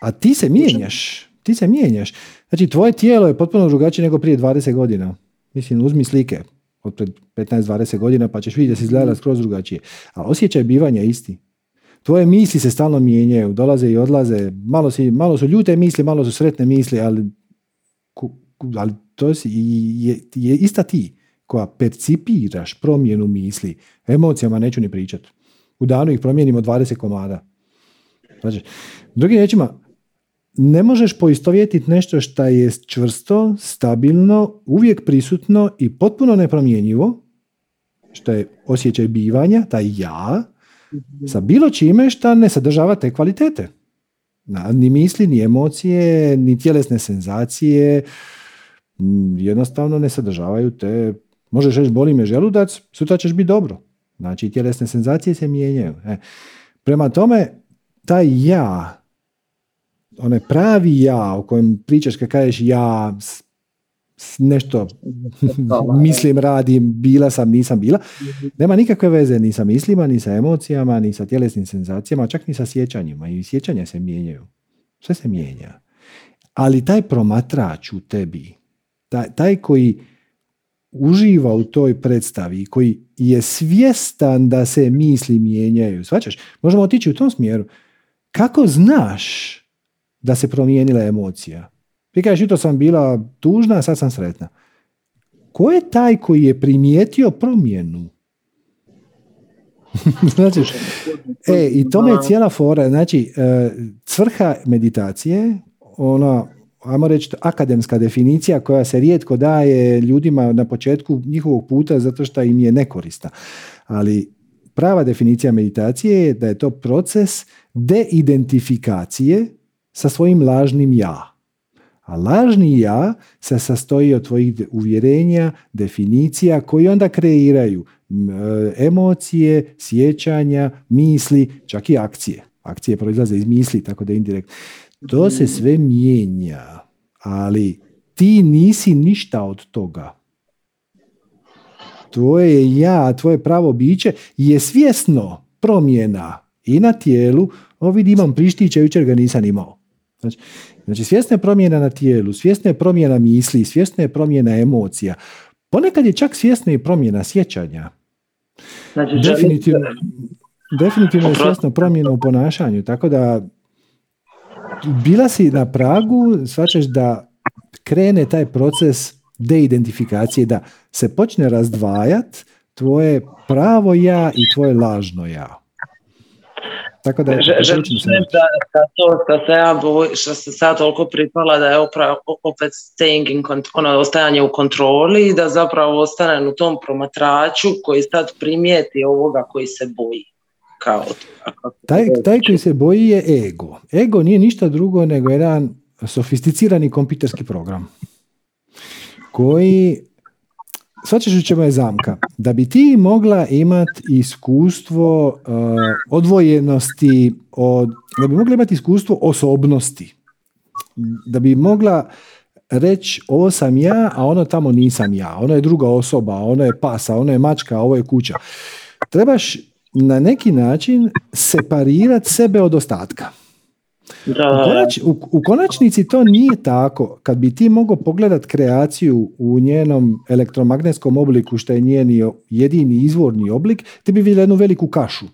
A 0.01 0.11
ti 0.11 0.33
se 0.33 0.49
mijenjaš. 0.49 1.25
Ti 1.43 1.55
se 1.55 1.67
mijenjaš. 1.67 2.13
Znači, 2.49 2.67
tvoje 2.67 2.91
tijelo 2.91 3.27
je 3.27 3.37
potpuno 3.37 3.67
drugačije 3.67 4.03
nego 4.03 4.19
prije 4.19 4.37
20 4.37 4.73
godina. 4.73 5.15
Mislim, 5.53 5.85
uzmi 5.85 6.03
slike 6.03 6.41
od 6.83 6.93
pred 6.95 7.09
15-20 7.35 7.97
godina 7.97 8.27
pa 8.27 8.41
ćeš 8.41 8.55
vidjeti 8.55 8.71
da 8.71 8.75
si 8.75 8.83
izgledala 8.83 9.15
skroz 9.15 9.39
drugačije. 9.39 9.79
A 10.13 10.23
osjećaj 10.23 10.63
bivanja 10.63 11.01
je 11.01 11.07
isti. 11.07 11.37
Tvoje 12.03 12.25
misli 12.25 12.59
se 12.59 12.71
stalno 12.71 12.99
mijenjaju, 12.99 13.53
dolaze 13.53 13.89
i 13.89 13.97
odlaze. 13.97 14.51
Malo, 14.51 14.91
si, 14.91 15.11
malo 15.11 15.37
su 15.37 15.47
ljute 15.47 15.75
misli, 15.75 16.03
malo 16.03 16.25
su 16.25 16.31
sretne 16.31 16.65
misli, 16.65 16.99
ali, 16.99 17.25
ali 18.75 18.93
to 19.15 19.33
si, 19.33 19.49
je, 19.51 20.19
je 20.35 20.55
ista 20.55 20.83
ti 20.83 21.15
koja 21.45 21.67
percipiraš 21.67 22.73
promjenu 22.73 23.27
misli, 23.27 23.77
emocijama 24.07 24.59
neću 24.59 24.81
ni 24.81 24.91
pričati. 24.91 25.29
U 25.79 25.85
danu 25.85 26.11
ih 26.11 26.19
promijenimo 26.19 26.61
20 26.61 26.95
komada. 26.95 27.47
Znači, 28.41 28.61
drugim 29.15 29.37
riječima, 29.37 29.79
ne 30.57 30.83
možeš 30.83 31.19
poistovjetiti 31.19 31.91
nešto 31.91 32.21
što 32.21 32.43
je 32.43 32.71
čvrsto, 32.87 33.55
stabilno, 33.59 34.61
uvijek 34.65 35.05
prisutno 35.05 35.69
i 35.79 35.97
potpuno 35.97 36.35
nepromjenjivo, 36.35 37.23
što 38.11 38.31
je 38.31 38.47
osjećaj 38.65 39.07
bivanja, 39.07 39.65
taj 39.69 39.91
ja, 39.97 40.43
sa 41.27 41.39
bilo 41.41 41.69
čime 41.69 42.09
što 42.09 42.35
ne 42.35 42.49
sadržava 42.49 42.95
te 42.95 43.13
kvalitete. 43.13 43.67
Ni 44.73 44.89
misli, 44.89 45.27
ni 45.27 45.41
emocije, 45.41 46.37
ni 46.37 46.59
tjelesne 46.59 46.99
senzacije, 46.99 48.03
jednostavno 49.37 49.99
ne 49.99 50.09
sadržavaju 50.09 50.71
te 50.71 51.13
Možeš 51.55 51.75
reći 51.75 51.91
boli 51.91 52.13
me 52.13 52.25
želudac, 52.25 52.81
sutra 52.91 53.17
ćeš 53.17 53.33
biti 53.33 53.47
dobro. 53.47 53.81
Znači 54.17 54.49
tjelesne 54.49 54.87
senzacije 54.87 55.33
se 55.33 55.47
mijenjaju. 55.47 55.93
E. 56.05 56.17
Prema 56.83 57.09
tome, 57.09 57.47
taj 58.05 58.47
ja, 58.47 59.01
onaj 60.17 60.39
pravi 60.39 61.01
ja 61.01 61.33
o 61.33 61.43
kojem 61.43 61.77
pričaš 61.85 62.15
kad 62.15 62.29
kažeš 62.29 62.61
ja 62.61 63.17
nešto 64.39 64.87
mislim, 66.07 66.37
radim, 66.37 67.01
bila 67.01 67.29
sam, 67.29 67.51
nisam 67.51 67.79
bila, 67.79 67.99
nema 68.57 68.75
nikakve 68.75 69.09
veze 69.09 69.39
ni 69.39 69.51
sa 69.51 69.63
mislima, 69.63 70.07
ni 70.07 70.19
sa 70.19 70.33
emocijama, 70.33 70.99
ni 70.99 71.13
sa 71.13 71.25
tjelesnim 71.25 71.65
senzacijama, 71.65 72.27
čak 72.27 72.47
ni 72.47 72.53
sa 72.53 72.65
sjećanjima. 72.65 73.29
I 73.29 73.43
sjećanja 73.43 73.85
se 73.85 73.99
mijenjaju. 73.99 74.47
Sve 74.99 75.15
se 75.15 75.27
mijenja. 75.27 75.79
Ali 76.53 76.85
taj 76.85 77.01
promatrač 77.01 77.93
u 77.93 77.99
tebi, 77.99 78.53
taj, 79.09 79.35
taj 79.35 79.55
koji 79.55 79.99
uživa 80.99 81.53
u 81.53 81.63
toj 81.63 82.01
predstavi, 82.01 82.65
koji 82.65 82.99
je 83.17 83.41
svjestan 83.41 84.49
da 84.49 84.65
se 84.65 84.89
misli 84.89 85.39
mijenjaju, 85.39 86.05
svačaš, 86.05 86.37
možemo 86.61 86.83
otići 86.83 87.09
u 87.09 87.13
tom 87.13 87.31
smjeru. 87.31 87.65
Kako 88.31 88.67
znaš 88.67 89.25
da 90.21 90.35
se 90.35 90.47
promijenila 90.47 91.03
emocija? 91.03 91.69
Ti 92.11 92.21
kažeš, 92.21 92.49
to 92.49 92.57
sam 92.57 92.77
bila 92.77 93.23
tužna, 93.39 93.75
a 93.75 93.81
sad 93.81 93.97
sam 93.97 94.11
sretna. 94.11 94.47
Ko 95.51 95.71
je 95.71 95.89
taj 95.89 96.17
koji 96.17 96.43
je 96.43 96.59
primijetio 96.59 97.31
promjenu? 97.31 98.09
znači, 100.35 100.59
e, 101.47 101.69
i 101.71 101.89
tome 101.89 102.11
je 102.11 102.17
cijela 102.23 102.49
fora. 102.49 102.89
Znači, 102.89 103.33
e, 103.37 103.71
svrha 104.05 104.55
meditacije, 104.65 105.57
ona 105.79 106.54
ajmo 106.85 107.07
reći, 107.07 107.29
akademska 107.41 107.97
definicija 107.97 108.59
koja 108.59 108.85
se 108.85 108.99
rijetko 108.99 109.37
daje 109.37 110.01
ljudima 110.01 110.53
na 110.53 110.65
početku 110.65 111.21
njihovog 111.25 111.67
puta 111.67 111.99
zato 111.99 112.25
što 112.25 112.43
im 112.43 112.59
je 112.59 112.71
nekorista. 112.71 113.29
Ali 113.85 114.33
prava 114.73 115.03
definicija 115.03 115.51
meditacije 115.51 116.25
je 116.25 116.33
da 116.33 116.47
je 116.47 116.57
to 116.57 116.69
proces 116.69 117.45
deidentifikacije 117.73 119.47
sa 119.93 120.09
svojim 120.09 120.41
lažnim 120.41 120.93
ja. 120.93 121.35
A 122.01 122.17
lažni 122.17 122.79
ja 122.79 123.13
se 123.39 123.59
sastoji 123.59 124.13
od 124.13 124.27
tvojih 124.27 124.53
uvjerenja, 124.71 125.51
definicija 125.73 126.61
koji 126.61 126.87
onda 126.87 127.09
kreiraju 127.09 127.85
e, 127.85 128.85
emocije, 128.85 129.75
sjećanja, 129.77 130.71
misli, 130.89 131.51
čak 131.65 131.89
i 131.89 131.97
akcije. 131.97 132.43
Akcije 132.63 132.97
proizlaze 132.97 133.35
iz 133.37 133.45
misli, 133.45 133.83
tako 133.83 134.05
da 134.05 134.13
indirekt. 134.13 134.49
To 135.07 135.29
se 135.29 135.47
sve 135.47 135.77
mijenja, 135.77 136.74
ali 137.25 137.79
ti 138.13 138.43
nisi 138.43 138.95
ništa 138.95 139.43
od 139.43 139.65
toga. 139.65 140.15
Tvoje 142.09 142.77
ja, 142.79 143.13
tvoje 143.13 143.43
pravo 143.43 143.73
biće 143.73 144.13
je 144.37 144.59
svjesno 144.59 145.45
promjena 145.59 146.37
i 146.63 146.79
na 146.79 146.93
tijelu. 146.93 147.49
O 147.79 147.91
vidi 147.91 148.11
imam 148.11 148.35
prištića, 148.35 148.79
jučer 148.79 149.05
ga 149.05 149.15
nisam 149.15 149.45
imao. 149.45 149.77
Znači, 150.19 150.37
znači 150.85 151.03
svjesna 151.03 151.33
je 151.33 151.37
promjena 151.37 151.79
na 151.79 151.89
tijelu, 151.89 152.33
svjesna 152.33 152.69
je 152.69 152.73
promjena 152.73 153.19
misli, 153.19 153.65
svjesna 153.65 154.01
je 154.03 154.13
promjena 154.13 154.57
emocija. 154.59 155.13
Ponekad 155.69 156.05
je 156.05 156.13
čak 156.13 156.35
svjesna 156.35 156.73
i 156.73 156.77
promjena 156.77 157.23
sjećanja. 157.23 157.89
Znači, 158.93 159.11
definitivno, 159.29 159.87
definitivno 160.79 161.29
je 161.29 161.35
svjesna 161.35 161.69
promjena 161.69 162.11
u 162.11 162.19
ponašanju, 162.19 162.83
tako 162.83 163.09
da 163.09 163.47
bila 165.03 165.29
si 165.29 165.51
na 165.51 165.71
pragu, 165.71 166.47
svačaš 166.47 166.85
da 166.85 167.27
krene 167.83 168.25
taj 168.29 168.45
proces 168.45 169.13
deidentifikacije, 169.37 170.45
da 170.45 170.59
se 170.91 171.15
počne 171.15 171.49
razdvajat 171.49 172.45
tvoje 172.73 173.21
pravo 173.47 173.93
ja 173.93 174.31
i 174.35 174.53
tvoje 174.53 174.73
lažno 174.73 175.27
ja. 175.27 175.61
Tako 177.03 177.23
da, 177.23 177.31
Želim 177.61 177.83
da, 178.33 178.79
to 178.95 179.19
što 179.23 179.45
se 179.45 179.51
ja 179.51 179.79
što 180.15 180.33
se 180.33 180.51
sad 180.51 180.77
toliko 180.77 181.05
pripala 181.05 181.57
da 181.57 181.67
je 181.67 181.77
opet 182.43 182.71
staying 182.71 183.31
in 183.31 183.43
ono, 183.73 183.89
ostajanje 183.99 184.41
u 184.41 184.51
kontroli 184.51 185.27
i 185.27 185.33
da 185.33 185.49
zapravo 185.49 186.01
ostane 186.01 186.47
u 186.47 186.55
tom 186.55 186.77
promatraču 186.85 187.67
koji 187.83 188.01
sad 188.01 188.31
primijeti 188.39 189.03
ovoga 189.03 189.43
koji 189.49 189.67
se 189.67 189.85
boji 189.97 190.34
kao 190.85 191.05
taj, 191.85 192.07
taj 192.23 192.39
koji 192.47 192.57
se 192.57 192.73
boji 192.73 193.07
je 193.07 193.47
ego. 193.47 193.79
Ego 193.93 194.23
nije 194.23 194.39
ništa 194.39 194.69
drugo 194.69 195.05
nego 195.05 195.29
jedan 195.29 195.69
sofisticirani 196.05 196.89
kompjuterski 196.89 197.43
program 197.43 197.87
koji 199.31 199.99
svačaš 201.05 201.33
u 201.33 201.45
čemu 201.45 201.63
je 201.63 201.71
zamka. 201.71 202.17
Da 202.37 202.53
bi 202.53 202.69
ti 202.69 202.95
mogla 202.97 203.47
imati 203.47 204.01
iskustvo 204.11 205.27
uh, 205.27 205.35
odvojenosti, 206.09 207.33
od, 207.51 207.89
da 208.21 208.27
bi 208.27 208.35
mogla 208.35 208.53
imati 208.53 208.73
iskustvo 208.73 209.19
osobnosti, 209.21 210.15
da 211.25 211.39
bi 211.39 211.55
mogla 211.55 212.09
reći 212.69 213.21
ovo 213.27 213.51
sam 213.51 213.77
ja, 213.77 214.11
a 214.15 214.25
ono 214.25 214.45
tamo 214.45 214.71
nisam 214.71 215.13
ja, 215.13 215.37
ono 215.37 215.55
je 215.55 215.61
druga 215.61 215.89
osoba, 215.89 216.35
ono 216.35 216.65
je 216.65 216.79
pasa, 216.79 217.15
ono 217.15 217.31
je 217.31 217.39
mačka, 217.39 217.79
ovo 217.79 217.95
je 217.95 218.03
kuća. 218.03 218.35
Trebaš 219.09 219.57
na 219.95 220.19
neki 220.19 220.51
način 220.51 221.09
separirati 221.33 222.33
sebe 222.33 222.61
od 222.61 222.75
ostatka. 222.75 223.25
U, 225.03 225.19
u, 225.31 225.41
konačnici 225.45 226.07
to 226.07 226.23
nije 226.23 226.63
tako. 226.63 227.19
Kad 227.23 227.37
bi 227.37 227.55
ti 227.55 227.69
mogao 227.69 227.95
pogledat 227.95 228.45
kreaciju 228.45 229.31
u 229.37 229.59
njenom 229.59 230.19
elektromagnetskom 230.29 231.17
obliku, 231.17 231.57
što 231.57 231.73
je 231.73 231.81
njeni 231.81 232.23
jedini 232.49 232.95
izvorni 232.95 233.49
oblik, 233.49 233.83
ti 234.03 234.11
bi 234.11 234.21
vidjela 234.21 234.41
jednu 234.41 234.55
veliku 234.55 234.87
kašu. 234.87 235.25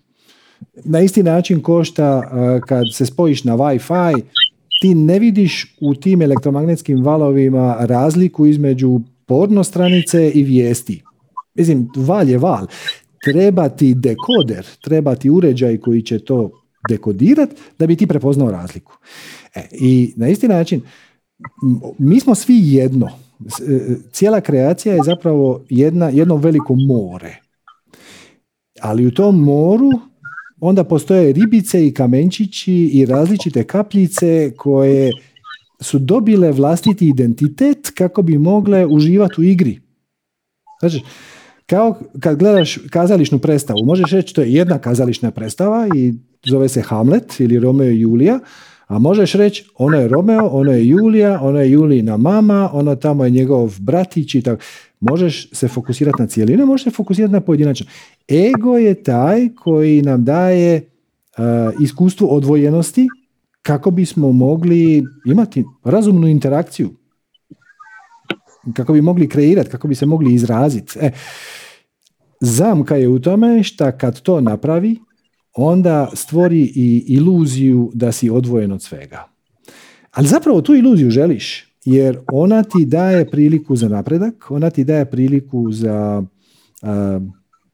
Na 0.84 1.00
isti 1.00 1.22
način 1.22 1.60
košta 1.60 2.22
kad 2.66 2.84
se 2.92 3.06
spojiš 3.06 3.44
na 3.44 3.56
Wi-Fi, 3.56 4.22
ti 4.82 4.94
ne 4.94 5.18
vidiš 5.18 5.76
u 5.80 5.94
tim 5.94 6.22
elektromagnetskim 6.22 7.04
valovima 7.04 7.76
razliku 7.80 8.46
između 8.46 9.00
porno 9.26 9.64
stranice 9.64 10.30
i 10.30 10.42
vijesti. 10.42 11.02
Mislim, 11.54 11.88
val 11.96 12.28
je 12.28 12.38
val. 12.38 12.66
Treba 13.24 13.68
ti 13.68 13.94
dekoder, 13.94 14.66
treba 14.80 15.14
ti 15.14 15.30
uređaj 15.30 15.78
koji 15.78 16.02
će 16.02 16.18
to 16.18 16.50
dekodirati 16.88 17.54
da 17.78 17.86
bi 17.86 17.96
ti 17.96 18.06
prepoznao 18.06 18.50
razliku. 18.50 18.92
E, 19.54 19.68
I 19.72 20.12
na 20.16 20.28
isti 20.28 20.48
način, 20.48 20.80
mi 21.98 22.20
smo 22.20 22.34
svi 22.34 22.60
jedno. 22.62 23.06
E, 23.06 23.96
cijela 24.12 24.40
kreacija 24.40 24.94
je 24.94 25.00
zapravo 25.04 25.64
jedna, 25.68 26.08
jedno 26.08 26.36
veliko 26.36 26.74
more. 26.74 27.36
Ali 28.80 29.06
u 29.06 29.10
tom 29.10 29.40
moru 29.40 29.90
onda 30.60 30.84
postoje 30.84 31.32
ribice 31.32 31.86
i 31.86 31.94
kamenčići 31.94 32.74
i 32.74 33.06
različite 33.06 33.64
kapljice 33.64 34.52
koje 34.56 35.10
su 35.80 35.98
dobile 35.98 36.52
vlastiti 36.52 37.08
identitet 37.08 37.90
kako 37.94 38.22
bi 38.22 38.38
mogle 38.38 38.86
uživati 38.86 39.40
u 39.40 39.44
igri. 39.44 39.80
Znači, 40.80 41.02
kao 41.66 41.98
kad 42.20 42.36
gledaš 42.38 42.78
kazališnu 42.90 43.38
predstavu, 43.38 43.84
možeš 43.84 44.10
reći 44.10 44.34
to 44.34 44.40
je 44.40 44.52
jedna 44.52 44.78
kazališna 44.78 45.30
predstava 45.30 45.88
i 45.96 46.14
zove 46.44 46.68
se 46.68 46.82
Hamlet 46.82 47.40
ili 47.40 47.58
Romeo 47.58 47.90
i 47.90 48.00
Julija, 48.00 48.38
a 48.86 48.98
možeš 48.98 49.32
reći 49.32 49.64
ono 49.74 50.00
je 50.00 50.08
Romeo, 50.08 50.46
ono 50.46 50.72
je 50.72 50.88
Julija, 50.88 51.40
ono 51.42 51.60
je 51.60 51.70
Julijina 51.70 52.16
mama, 52.16 52.70
ono 52.72 52.96
tamo 52.96 53.24
je 53.24 53.30
njegov 53.30 53.76
bratić 53.80 54.34
i 54.34 54.42
tako. 54.42 54.62
Možeš 55.00 55.48
se 55.52 55.68
fokusirati 55.68 56.22
na 56.22 56.26
cijelinu, 56.26 56.66
možeš 56.66 56.84
se 56.84 56.90
fokusirati 56.90 57.32
na 57.32 57.40
pojedinačno. 57.40 57.86
Ego 58.28 58.78
je 58.78 59.02
taj 59.02 59.48
koji 59.54 60.02
nam 60.02 60.24
daje 60.24 60.76
uh, 61.38 61.44
iskustvo 61.80 62.28
odvojenosti 62.28 63.08
kako 63.62 63.90
bismo 63.90 64.32
mogli 64.32 65.04
imati 65.26 65.64
razumnu 65.84 66.28
interakciju. 66.28 66.90
Kako 68.74 68.92
bi 68.92 69.02
mogli 69.02 69.28
kreirati, 69.28 69.70
kako 69.70 69.88
bi 69.88 69.94
se 69.94 70.06
mogli 70.06 70.34
izraziti. 70.34 70.98
E, 71.00 71.10
zamka 72.40 72.96
je 72.96 73.08
u 73.08 73.18
tome 73.18 73.62
što 73.62 73.92
kad 73.98 74.20
to 74.20 74.40
napravi, 74.40 74.98
onda 75.54 76.10
stvori 76.14 76.72
i 76.74 77.04
iluziju 77.08 77.90
da 77.94 78.12
si 78.12 78.30
odvojen 78.30 78.72
od 78.72 78.82
svega. 78.82 79.28
Ali 80.10 80.28
zapravo 80.28 80.60
tu 80.60 80.74
iluziju 80.74 81.10
želiš, 81.10 81.72
jer 81.84 82.18
ona 82.32 82.62
ti 82.62 82.84
daje 82.86 83.30
priliku 83.30 83.76
za 83.76 83.88
napredak, 83.88 84.50
ona 84.50 84.70
ti 84.70 84.84
daje 84.84 85.10
priliku 85.10 85.72
za 85.72 86.22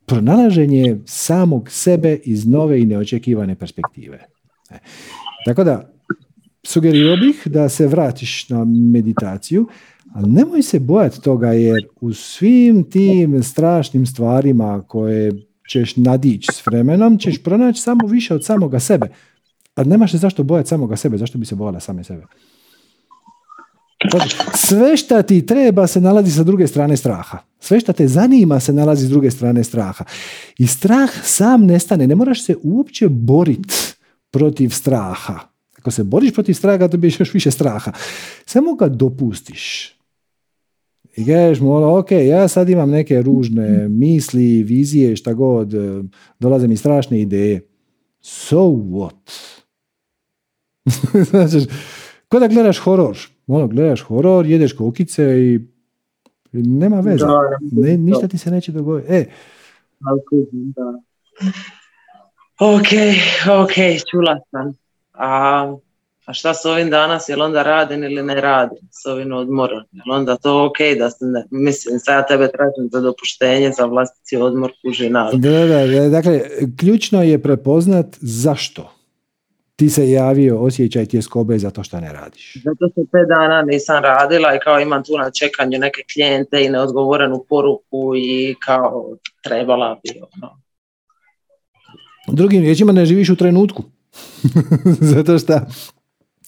pronalaženje 0.06 0.96
samog 1.06 1.70
sebe 1.70 2.18
iz 2.24 2.46
nove 2.46 2.80
i 2.80 2.86
neočekivane 2.86 3.54
perspektive. 3.54 4.18
E, 4.70 4.78
tako 5.44 5.64
da, 5.64 5.92
sugerirao 6.66 7.16
bih 7.16 7.42
da 7.46 7.68
se 7.68 7.86
vratiš 7.86 8.48
na 8.48 8.64
meditaciju, 8.64 9.66
ali 10.14 10.30
nemoj 10.30 10.62
se 10.62 10.78
bojati 10.78 11.20
toga 11.20 11.52
jer 11.52 11.86
u 12.00 12.12
svim 12.12 12.90
tim 12.90 13.42
strašnim 13.42 14.06
stvarima 14.06 14.82
koje 14.88 15.32
ćeš 15.70 15.96
nadići 15.96 16.48
s 16.52 16.66
vremenom, 16.66 17.18
ćeš 17.18 17.42
pronaći 17.42 17.80
samo 17.80 18.06
više 18.06 18.34
od 18.34 18.44
samoga 18.44 18.80
sebe. 18.80 19.08
A 19.74 19.84
nemaš 19.84 20.10
se 20.10 20.18
zašto 20.18 20.42
bojati 20.42 20.68
samoga 20.68 20.96
sebe, 20.96 21.18
zašto 21.18 21.38
bi 21.38 21.46
se 21.46 21.54
bojala 21.54 21.80
same 21.80 22.04
sebe? 22.04 22.26
Sve 24.54 24.96
što 24.96 25.22
ti 25.22 25.46
treba 25.46 25.86
se 25.86 26.00
nalazi 26.00 26.30
sa 26.30 26.42
druge 26.42 26.66
strane 26.66 26.96
straha. 26.96 27.38
Sve 27.60 27.80
što 27.80 27.92
te 27.92 28.08
zanima 28.08 28.60
se 28.60 28.72
nalazi 28.72 29.06
s 29.06 29.10
druge 29.10 29.30
strane 29.30 29.64
straha. 29.64 30.04
I 30.58 30.66
strah 30.66 31.10
sam 31.22 31.66
nestane. 31.66 32.06
Ne 32.06 32.14
moraš 32.14 32.44
se 32.44 32.56
uopće 32.62 33.08
boriti 33.08 33.74
protiv 34.30 34.68
straha. 34.68 35.38
Ako 35.78 35.90
se 35.90 36.04
boriš 36.04 36.34
protiv 36.34 36.54
straha, 36.54 36.86
dobiješ 36.86 37.20
još 37.20 37.34
više 37.34 37.50
straha. 37.50 37.92
Samo 38.46 38.74
ga 38.74 38.88
dopustiš. 38.88 39.97
I 41.18 41.26
kažeš 41.26 41.60
mu 41.60 41.72
ono, 41.72 41.98
ok, 41.98 42.10
ja 42.10 42.48
sad 42.48 42.68
imam 42.68 42.90
neke 42.90 43.22
ružne 43.22 43.88
misli, 43.88 44.62
vizije, 44.62 45.16
šta 45.16 45.32
god, 45.32 45.74
e, 45.74 46.02
dolaze 46.38 46.68
mi 46.68 46.76
strašne 46.76 47.20
ideje. 47.20 47.68
So 48.20 48.56
what? 48.66 49.54
znači, 51.30 51.66
ko 52.28 52.38
da 52.38 52.48
gledaš 52.48 52.78
horor? 52.78 53.18
Ono, 53.46 53.68
gledaš 53.68 54.00
horor, 54.00 54.46
jedeš 54.46 54.72
kokice 54.72 55.24
i 55.24 55.60
nema 56.52 57.00
veze. 57.00 57.24
ne, 57.72 57.96
ništa 57.96 58.28
ti 58.28 58.38
se 58.38 58.50
neće 58.50 58.72
dogoditi. 58.72 59.12
E. 59.12 59.26
Ok, 62.60 62.88
ok, 63.62 63.74
čula 64.10 64.40
sam. 64.50 64.74
A 65.12 65.76
a 66.28 66.32
šta 66.32 66.54
s 66.54 66.64
ovim 66.64 66.90
danas, 66.90 67.28
jel 67.28 67.42
onda 67.42 67.62
radim 67.62 68.02
ili 68.04 68.22
ne 68.22 68.34
radim 68.34 68.88
s 68.90 69.06
ovim 69.06 69.32
odmorom, 69.32 69.82
jel 69.92 70.16
onda 70.16 70.36
to 70.36 70.66
ok 70.66 70.98
da 70.98 71.10
se 71.10 71.24
ne, 71.24 71.44
mislim, 71.50 71.98
sad 71.98 72.14
ja 72.14 72.26
tebe 72.26 72.48
tražim 72.48 72.88
za 72.92 73.00
dopuštenje 73.00 73.72
za 73.78 73.84
vlastiti 73.84 74.36
odmor 74.36 74.72
kužina. 74.82 75.30
Da, 75.32 75.66
da, 75.66 75.86
da, 75.86 76.08
dakle, 76.08 76.40
ključno 76.78 77.22
je 77.22 77.42
prepoznat 77.42 78.06
zašto 78.20 78.92
ti 79.76 79.88
se 79.88 80.10
javio 80.10 80.60
osjećaj 80.60 81.06
tjeskobe 81.06 81.58
zato 81.58 81.82
što 81.82 82.00
ne 82.00 82.12
radiš. 82.12 82.54
Zato 82.64 82.92
što 82.92 83.00
te 83.12 83.18
dana 83.36 83.62
nisam 83.62 84.02
radila 84.02 84.54
i 84.54 84.58
kao 84.64 84.80
imam 84.80 85.04
tu 85.04 85.18
na 85.18 85.30
čekanju 85.30 85.78
neke 85.78 86.02
klijente 86.14 86.64
i 86.64 86.68
neodgovorenu 86.68 87.44
poruku 87.48 88.12
i 88.16 88.54
kao 88.66 89.16
trebala 89.44 90.00
bi 90.02 90.20
ono. 90.20 90.60
Drugim 92.26 92.62
riječima 92.62 92.92
ne 92.92 93.06
živiš 93.06 93.30
u 93.30 93.36
trenutku. 93.36 93.82
zato 95.14 95.38
što 95.38 95.60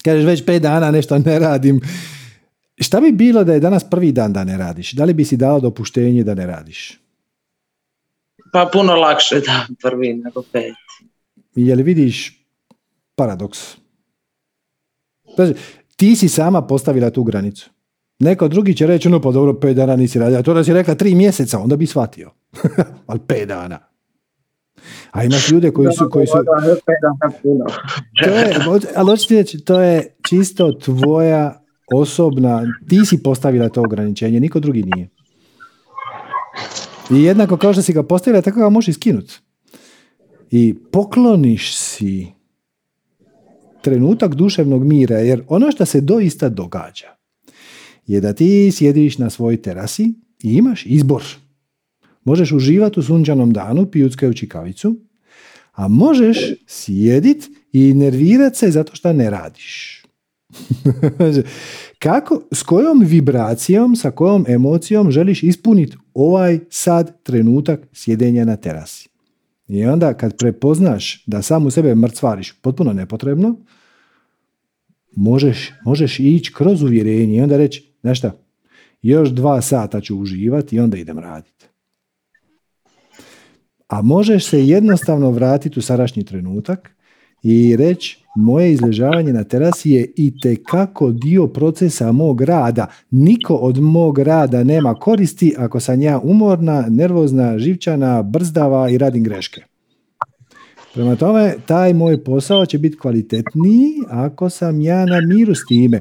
Kažeš 0.05 0.26
već 0.26 0.44
pet 0.46 0.62
dana 0.62 0.90
nešto 0.90 1.18
ne 1.18 1.38
radim. 1.38 1.80
Šta 2.80 3.01
bi 3.01 3.12
bilo 3.12 3.44
da 3.44 3.53
je 3.53 3.61
danas 3.61 3.90
prvi 3.90 4.12
dan 4.12 4.32
da 4.32 4.44
ne 4.44 4.59
radiš? 4.59 4.92
Da 4.92 5.05
li 5.05 5.14
bi 5.14 5.24
si 5.24 5.36
dao 5.36 5.61
dopuštenje 5.61 6.24
da 6.24 6.34
ne 6.34 6.46
radiš? 6.46 7.01
Pa 8.53 8.70
puno 8.72 8.94
lakše 8.94 9.40
da 9.40 9.66
prvi 9.82 10.14
nego 10.14 10.42
pet. 10.53 10.74
Je 11.55 11.76
li 11.76 11.82
vidiš 11.82 12.46
paradoks? 13.14 13.59
Znači, 15.34 15.55
ti 15.96 16.16
si 16.16 16.28
sama 16.28 16.62
postavila 16.62 17.11
tu 17.11 17.24
granicu. 17.24 17.70
Neko 18.18 18.48
drugi 18.48 18.76
će 18.76 18.86
reći, 18.86 19.09
no 19.09 19.20
pa 19.20 19.30
dobro, 19.30 19.61
pet 19.61 19.76
dana 19.76 19.96
nisi 19.96 20.18
radio. 20.18 20.42
To 20.42 20.55
da 20.55 20.64
si 20.64 20.72
rekla 20.72 20.94
tri 20.94 21.14
mjeseca, 21.14 21.59
onda 21.59 21.76
bi 21.76 21.86
shvatio. 21.86 22.30
Ali 23.07 23.20
pet 23.26 23.48
dana. 23.48 23.89
A 25.11 25.25
imaš 25.25 25.51
ljude 25.51 25.71
koji 25.71 25.89
su... 25.93 26.09
Koji 26.11 26.27
su... 26.27 26.33
to 28.25 28.31
je, 28.31 28.55
ali 28.97 29.17
reći, 29.31 29.65
to 29.65 29.81
je 29.81 30.17
čisto 30.29 30.73
tvoja 30.73 31.65
osobna, 31.95 32.63
ti 32.89 33.05
si 33.05 33.23
postavila 33.23 33.69
to 33.69 33.81
ograničenje, 33.81 34.41
niko 34.41 34.61
drugi 34.61 34.83
nije. 34.83 35.09
I 37.11 37.23
jednako 37.23 37.57
kao 37.57 37.73
što 37.73 37.83
si 37.83 37.93
ga 37.93 38.03
postavila, 38.03 38.43
tako 38.43 38.61
ga 38.61 38.69
možeš 38.69 38.95
skinuti. 38.95 39.39
I 40.51 40.75
pokloniš 40.93 41.77
si 41.77 42.27
trenutak 43.83 44.35
duševnog 44.35 44.85
mira, 44.85 45.17
jer 45.17 45.43
ono 45.49 45.71
što 45.71 45.85
se 45.85 46.01
doista 46.01 46.49
događa 46.49 47.07
je 48.07 48.21
da 48.21 48.33
ti 48.33 48.71
sjediš 48.73 49.19
na 49.19 49.31
svojoj 49.31 49.63
terasi 49.63 50.03
i 50.43 50.55
imaš 50.55 50.87
izbor. 50.87 51.23
Možeš 52.25 52.53
uživati 52.53 53.01
u 53.01 53.03
sunčanom 53.03 53.53
danu 53.53 53.87
pijuckajući 53.87 54.49
kavicu, 54.49 54.97
a 55.73 55.89
možeš 55.89 56.39
sjedit 56.66 57.51
i 57.73 57.95
nervirat 57.95 58.57
se 58.57 58.71
zato 58.71 58.97
što 58.97 59.12
ne 59.12 59.31
radiš. 59.31 60.03
Kako, 61.99 62.43
s 62.53 62.62
kojom 62.62 63.03
vibracijom, 63.05 63.97
sa 63.97 64.11
kojom 64.11 64.45
emocijom 64.49 65.11
želiš 65.11 65.43
ispuniti 65.43 65.97
ovaj 66.14 66.59
sad 66.71 67.23
trenutak 67.23 67.81
sjedenja 67.93 68.45
na 68.45 68.57
terasi? 68.57 69.09
I 69.68 69.85
onda 69.85 70.14
kad 70.14 70.37
prepoznaš 70.37 71.25
da 71.27 71.43
sam 71.43 71.66
u 71.66 71.71
sebe 71.71 71.95
mrcvariš 71.95 72.53
potpuno 72.62 72.93
nepotrebno, 72.93 73.57
možeš, 75.16 75.73
možeš 75.85 76.21
ići 76.21 76.53
kroz 76.55 76.83
uvjerenje 76.83 77.37
i 77.37 77.41
onda 77.41 77.57
reći, 77.57 77.93
znaš 78.01 78.18
šta, 78.18 78.33
još 79.03 79.29
dva 79.29 79.61
sata 79.61 80.01
ću 80.01 80.18
uživati 80.18 80.77
i 80.77 80.81
onda 80.81 80.97
idem 80.97 81.18
raditi. 81.18 81.60
A 83.91 84.03
možeš 84.03 84.47
se 84.47 84.66
jednostavno 84.66 85.30
vratiti 85.30 85.78
u 85.78 85.82
sadašnji 85.82 86.24
trenutak 86.24 86.91
i 87.43 87.76
reći 87.76 88.24
moje 88.36 88.72
izležavanje 88.72 89.32
na 89.32 89.45
terasi 89.45 89.91
je 89.91 90.12
i 90.16 90.32
kako 90.70 91.12
dio 91.12 91.47
procesa 91.47 92.12
mog 92.12 92.41
rada. 92.41 92.86
Niko 93.11 93.55
od 93.55 93.78
mog 93.80 94.18
rada 94.18 94.64
nema 94.64 94.95
koristi 94.95 95.55
ako 95.59 95.80
sam 95.80 96.03
ja 96.03 96.20
umorna, 96.24 96.86
nervozna, 96.88 97.59
živčana, 97.59 98.22
brzdava 98.22 98.91
i 98.91 98.99
radim 98.99 99.24
greške. 99.24 99.62
Prema 100.95 101.16
tome, 101.16 101.55
taj 101.66 101.95
moj 101.95 102.24
posao 102.24 102.66
će 102.66 102.78
biti 102.78 102.99
kvalitetniji 102.99 103.95
ako 104.09 104.51
sam 104.51 104.80
ja 104.80 105.07
na 105.07 105.20
miru 105.20 105.55
s 105.55 105.66
time. 105.68 106.01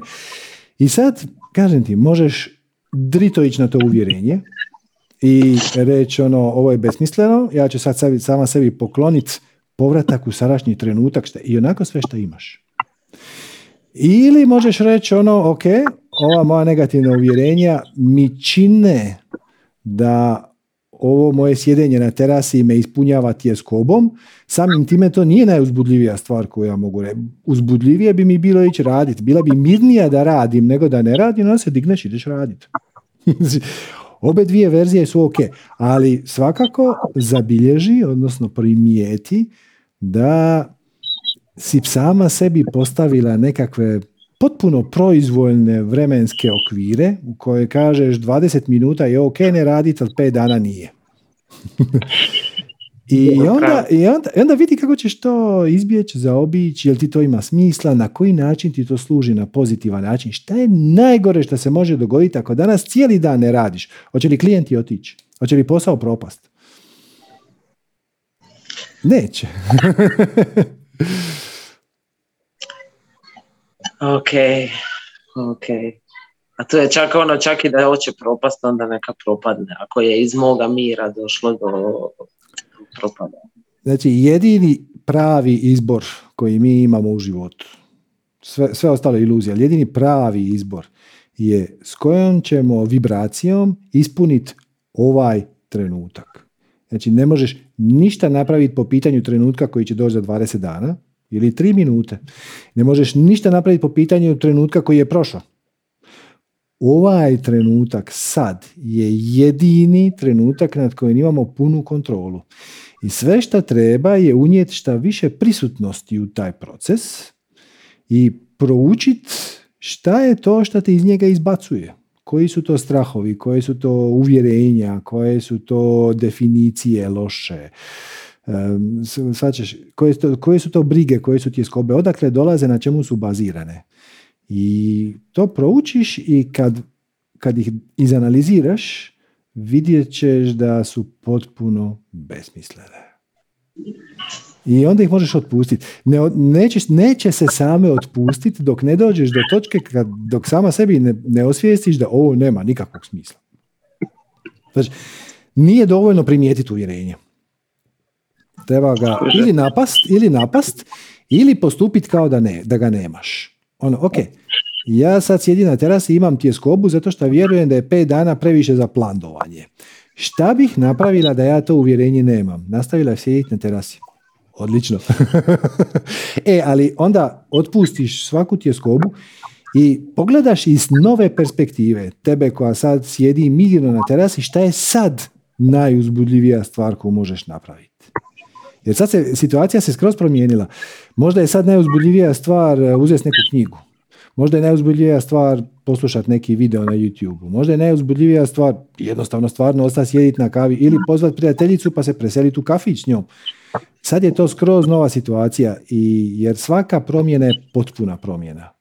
I 0.78 0.88
sad, 0.88 1.24
kažem 1.52 1.84
ti, 1.84 1.96
možeš 1.96 2.48
drito 2.92 3.42
ići 3.42 3.60
na 3.60 3.68
to 3.68 3.78
uvjerenje 3.84 4.40
i 5.20 5.58
reći 5.74 6.22
ono, 6.22 6.38
ovo 6.38 6.72
je 6.72 6.78
besmisleno, 6.78 7.48
ja 7.52 7.68
ću 7.68 7.78
sad 7.78 7.98
sebi, 7.98 8.18
sama 8.18 8.46
sebi 8.46 8.78
pokloniti 8.78 9.40
povratak 9.76 10.26
u 10.26 10.32
sadašnji 10.32 10.78
trenutak 10.78 11.26
šta, 11.26 11.38
i 11.44 11.58
onako 11.58 11.84
sve 11.84 12.00
što 12.08 12.16
imaš. 12.16 12.64
Ili 13.94 14.46
možeš 14.46 14.78
reći 14.78 15.14
ono, 15.14 15.50
ok, 15.50 15.62
ova 16.10 16.42
moja 16.42 16.64
negativna 16.64 17.12
uvjerenja 17.12 17.80
mi 17.96 18.42
čine 18.42 19.16
da 19.84 20.46
ovo 20.92 21.32
moje 21.32 21.56
sjedenje 21.56 22.00
na 22.00 22.10
terasi 22.10 22.62
me 22.62 22.76
ispunjava 22.76 23.32
tjeskobom, 23.32 24.18
samim 24.46 24.84
time 24.84 25.10
to 25.10 25.24
nije 25.24 25.46
najuzbudljivija 25.46 26.16
stvar 26.16 26.46
koju 26.46 26.68
ja 26.68 26.76
mogu 26.76 27.02
reći. 27.02 27.16
Uzbudljivije 27.44 28.14
bi 28.14 28.24
mi 28.24 28.38
bilo 28.38 28.64
ići 28.64 28.82
raditi. 28.82 29.22
Bila 29.22 29.42
bi 29.42 29.56
mirnija 29.56 30.08
da 30.08 30.22
radim 30.22 30.66
nego 30.66 30.88
da 30.88 31.02
ne 31.02 31.16
radim, 31.16 31.46
onda 31.46 31.58
se 31.58 31.70
digneš 31.70 32.04
i 32.04 32.08
ideš 32.08 32.24
raditi. 32.24 32.66
Obe 34.20 34.44
dvije 34.44 34.68
verzije 34.68 35.06
su 35.06 35.22
ok, 35.22 35.34
ali 35.76 36.22
svakako 36.26 36.94
zabilježi, 37.14 38.04
odnosno 38.04 38.48
primijeti 38.48 39.50
da 40.00 40.64
si 41.56 41.80
sama 41.84 42.28
sebi 42.28 42.64
postavila 42.72 43.36
nekakve 43.36 44.00
potpuno 44.38 44.90
proizvoljne 44.90 45.82
vremenske 45.82 46.48
okvire 46.52 47.16
u 47.26 47.34
koje 47.38 47.68
kažeš 47.68 48.16
20 48.16 48.68
minuta 48.68 49.06
je 49.06 49.20
ok 49.20 49.38
ne 49.40 49.64
raditi, 49.64 50.02
ali 50.02 50.12
5 50.18 50.30
dana 50.30 50.58
nije. 50.58 50.92
I 53.10 53.40
onda, 53.48 53.86
I 53.90 54.06
onda, 54.06 54.30
onda 54.36 54.54
vidi 54.54 54.76
kako 54.76 54.96
ćeš 54.96 55.20
to 55.20 55.66
izbjeći, 55.66 56.18
zaobići, 56.18 56.88
jel 56.88 56.96
ti 56.96 57.10
to 57.10 57.20
ima 57.20 57.42
smisla, 57.42 57.94
na 57.94 58.08
koji 58.08 58.32
način 58.32 58.72
ti 58.72 58.86
to 58.86 58.98
služi 58.98 59.34
na 59.34 59.46
pozitivan 59.46 60.02
način. 60.02 60.32
Šta 60.32 60.54
je 60.54 60.68
najgore 60.68 61.42
što 61.42 61.56
se 61.56 61.70
može 61.70 61.96
dogoditi 61.96 62.38
ako 62.38 62.54
danas 62.54 62.84
cijeli 62.84 63.18
dan 63.18 63.40
ne 63.40 63.52
radiš? 63.52 63.88
Hoće 64.12 64.28
li 64.28 64.38
klijenti 64.38 64.76
otići? 64.76 65.16
Hoće 65.38 65.56
li 65.56 65.66
posao 65.66 65.96
propast? 65.96 66.50
Neće. 69.02 69.46
ok, 74.16 74.30
ok. 75.50 75.64
A 76.56 76.64
to 76.64 76.78
je 76.78 76.90
čak 76.90 77.14
ono, 77.14 77.36
čak 77.36 77.64
i 77.64 77.68
da 77.68 77.84
hoće 77.84 78.12
propast, 78.18 78.64
onda 78.64 78.86
neka 78.86 79.12
propadne. 79.24 79.76
Ako 79.80 80.00
je 80.00 80.22
iz 80.22 80.34
moga 80.34 80.68
mira 80.68 81.08
došlo 81.08 81.52
do 81.52 81.66
propada. 83.00 83.36
Znači, 83.82 84.10
jedini 84.10 84.86
pravi 85.04 85.54
izbor 85.54 86.04
koji 86.36 86.58
mi 86.58 86.82
imamo 86.82 87.10
u 87.10 87.18
životu, 87.18 87.66
sve, 88.42 88.74
sve 88.74 88.90
ostale 88.90 89.22
iluzije, 89.22 89.52
ali 89.52 89.62
jedini 89.62 89.86
pravi 89.86 90.48
izbor 90.48 90.86
je 91.36 91.78
s 91.82 91.94
kojom 91.94 92.40
ćemo 92.40 92.84
vibracijom 92.84 93.76
ispuniti 93.92 94.54
ovaj 94.92 95.42
trenutak. 95.68 96.46
Znači, 96.88 97.10
ne 97.10 97.26
možeš 97.26 97.56
ništa 97.76 98.28
napraviti 98.28 98.74
po 98.74 98.84
pitanju 98.84 99.22
trenutka 99.22 99.66
koji 99.66 99.84
će 99.84 99.94
doći 99.94 100.12
za 100.12 100.22
20 100.22 100.56
dana 100.56 100.96
ili 101.30 101.50
3 101.50 101.74
minute. 101.74 102.18
Ne 102.74 102.84
možeš 102.84 103.14
ništa 103.14 103.50
napraviti 103.50 103.80
po 103.80 103.94
pitanju 103.94 104.38
trenutka 104.38 104.80
koji 104.80 104.98
je 104.98 105.08
prošao. 105.08 105.40
Ovaj 106.80 107.42
trenutak 107.42 108.10
sad 108.12 108.66
je 108.76 109.08
jedini 109.12 110.12
trenutak 110.16 110.76
nad 110.76 110.94
kojim 110.94 111.16
imamo 111.16 111.44
punu 111.44 111.84
kontrolu. 111.84 112.40
I 113.02 113.08
sve 113.08 113.42
što 113.42 113.60
treba 113.60 114.16
je 114.16 114.34
unijeti 114.34 114.74
šta 114.74 114.94
više 114.94 115.30
prisutnosti 115.30 116.18
u 116.18 116.26
taj 116.26 116.52
proces 116.52 117.00
i 118.08 118.32
proučiti 118.56 119.28
šta 119.78 120.20
je 120.20 120.36
to 120.36 120.64
što 120.64 120.80
te 120.80 120.94
iz 120.94 121.04
njega 121.04 121.26
izbacuje. 121.26 121.94
Koji 122.24 122.48
su 122.48 122.62
to 122.62 122.78
strahovi, 122.78 123.38
koje 123.38 123.62
su 123.62 123.78
to 123.78 123.90
uvjerenja, 123.90 125.00
koje 125.04 125.40
su 125.40 125.58
to 125.58 126.12
definicije 126.12 127.08
loše, 127.08 127.68
Svačeš, 129.34 129.76
koje, 129.94 130.14
su 130.14 130.20
to, 130.20 130.36
koje 130.36 130.58
su 130.58 130.70
to 130.70 130.82
brige, 130.82 131.18
koje 131.18 131.38
su 131.38 131.50
ti 131.50 131.64
skobe, 131.64 131.94
odakle 131.94 132.30
dolaze, 132.30 132.68
na 132.68 132.78
čemu 132.78 133.04
su 133.04 133.16
bazirane. 133.16 133.84
I 134.52 135.14
to 135.32 135.46
proučiš 135.46 136.18
i 136.18 136.48
kad, 136.52 136.82
kad 137.38 137.58
ih 137.58 137.70
izanaliziraš, 137.96 139.12
vidjet 139.54 140.12
ćeš 140.12 140.48
da 140.48 140.84
su 140.84 141.06
potpuno 141.20 142.02
besmislene. 142.12 143.10
I 144.66 144.86
onda 144.86 145.02
ih 145.02 145.10
možeš 145.10 145.34
otpustiti. 145.34 145.86
Ne, 146.04 146.18
neće, 146.34 146.80
neće 146.88 147.32
se 147.32 147.46
same 147.50 147.92
otpustiti 147.92 148.62
dok 148.62 148.82
ne 148.82 148.96
dođeš 148.96 149.30
do 149.30 149.40
točke 149.50 149.78
kad, 149.78 150.06
dok 150.30 150.46
sama 150.46 150.72
sebi 150.72 151.00
ne, 151.00 151.14
ne 151.26 151.44
osvijestiš 151.44 151.96
da 151.96 152.08
ovo 152.08 152.34
nema 152.34 152.62
nikakvog 152.62 153.06
smisla. 153.06 153.40
Znači, 154.72 154.90
nije 155.54 155.86
dovoljno 155.86 156.22
primijetiti 156.22 156.72
uvjerenje. 156.72 157.14
Treba 158.66 158.94
ga 158.94 159.18
ili 159.34 159.52
napast, 159.52 159.96
ili 160.08 160.30
napast, 160.30 160.86
ili 161.28 161.54
postupiti 161.54 162.08
kao 162.08 162.28
da, 162.28 162.40
ne, 162.40 162.62
da 162.64 162.78
ga 162.78 162.90
nemaš. 162.90 163.59
Ono, 163.80 163.98
ok, 164.00 164.14
ja 164.86 165.20
sad 165.20 165.42
sjedim 165.42 165.66
na 165.66 165.76
terasi 165.76 166.12
i 166.12 166.16
imam 166.16 166.36
tjeskobu 166.36 166.88
zato 166.88 167.10
što 167.10 167.26
vjerujem 167.26 167.68
da 167.68 167.74
je 167.74 167.88
pet 167.88 168.08
dana 168.08 168.34
previše 168.34 168.74
za 168.74 168.86
plandovanje. 168.86 169.66
Šta 170.14 170.54
bih 170.54 170.78
napravila 170.78 171.34
da 171.34 171.44
ja 171.44 171.60
to 171.60 171.74
uvjerenje 171.74 172.22
nemam? 172.22 172.66
Nastavila 172.68 173.16
sjediti 173.16 173.54
na 173.54 173.58
terasi. 173.58 174.00
Odlično. 174.52 174.98
e, 176.44 176.62
ali 176.64 176.94
onda 176.98 177.46
otpustiš 177.50 178.26
svaku 178.26 178.56
tjeskobu 178.56 179.12
i 179.74 180.00
pogledaš 180.16 180.66
iz 180.66 180.88
nove 180.90 181.36
perspektive 181.36 182.10
tebe 182.22 182.50
koja 182.50 182.74
sad 182.74 183.06
sjedi 183.06 183.50
mirno 183.50 183.92
na 183.92 184.00
terasi, 184.08 184.42
šta 184.42 184.60
je 184.60 184.72
sad 184.72 185.22
najuzbudljivija 185.58 186.64
stvar 186.64 186.94
koju 186.94 187.12
možeš 187.12 187.46
napraviti? 187.46 187.89
Jer 188.90 188.96
sad 188.96 189.10
se, 189.10 189.36
situacija 189.36 189.80
se 189.80 189.92
skroz 189.92 190.16
promijenila. 190.16 190.66
Možda 191.16 191.40
je 191.40 191.46
sad 191.46 191.66
najuzbudljivija 191.66 192.34
stvar 192.34 192.82
e, 192.82 192.96
uzeti 192.96 193.22
neku 193.24 193.50
knjigu. 193.50 193.78
Možda 194.36 194.56
je 194.56 194.62
najuzbudljivija 194.62 195.20
stvar 195.20 195.62
poslušati 195.84 196.30
neki 196.30 196.56
video 196.56 196.84
na 196.84 196.92
YouTube. 196.92 197.50
Možda 197.50 197.72
je 197.72 197.76
najuzbudljivija 197.76 198.46
stvar 198.46 198.74
jednostavno 198.98 199.48
stvarno 199.48 199.84
ostati 199.84 200.10
sjediti 200.10 200.40
na 200.40 200.48
kavi 200.48 200.74
ili 200.74 200.96
pozvati 201.06 201.36
prijateljicu 201.36 201.90
pa 201.90 202.02
se 202.02 202.18
preseliti 202.18 202.60
u 202.60 202.62
kafić 202.62 203.06
njom. 203.06 203.26
Sad 204.02 204.24
je 204.24 204.34
to 204.34 204.48
skroz 204.48 204.86
nova 204.86 205.08
situacija 205.08 205.76
i 205.88 206.32
jer 206.36 206.56
svaka 206.56 207.00
promjena 207.00 207.46
je 207.46 207.62
potpuna 207.74 208.16
promjena. 208.16 208.72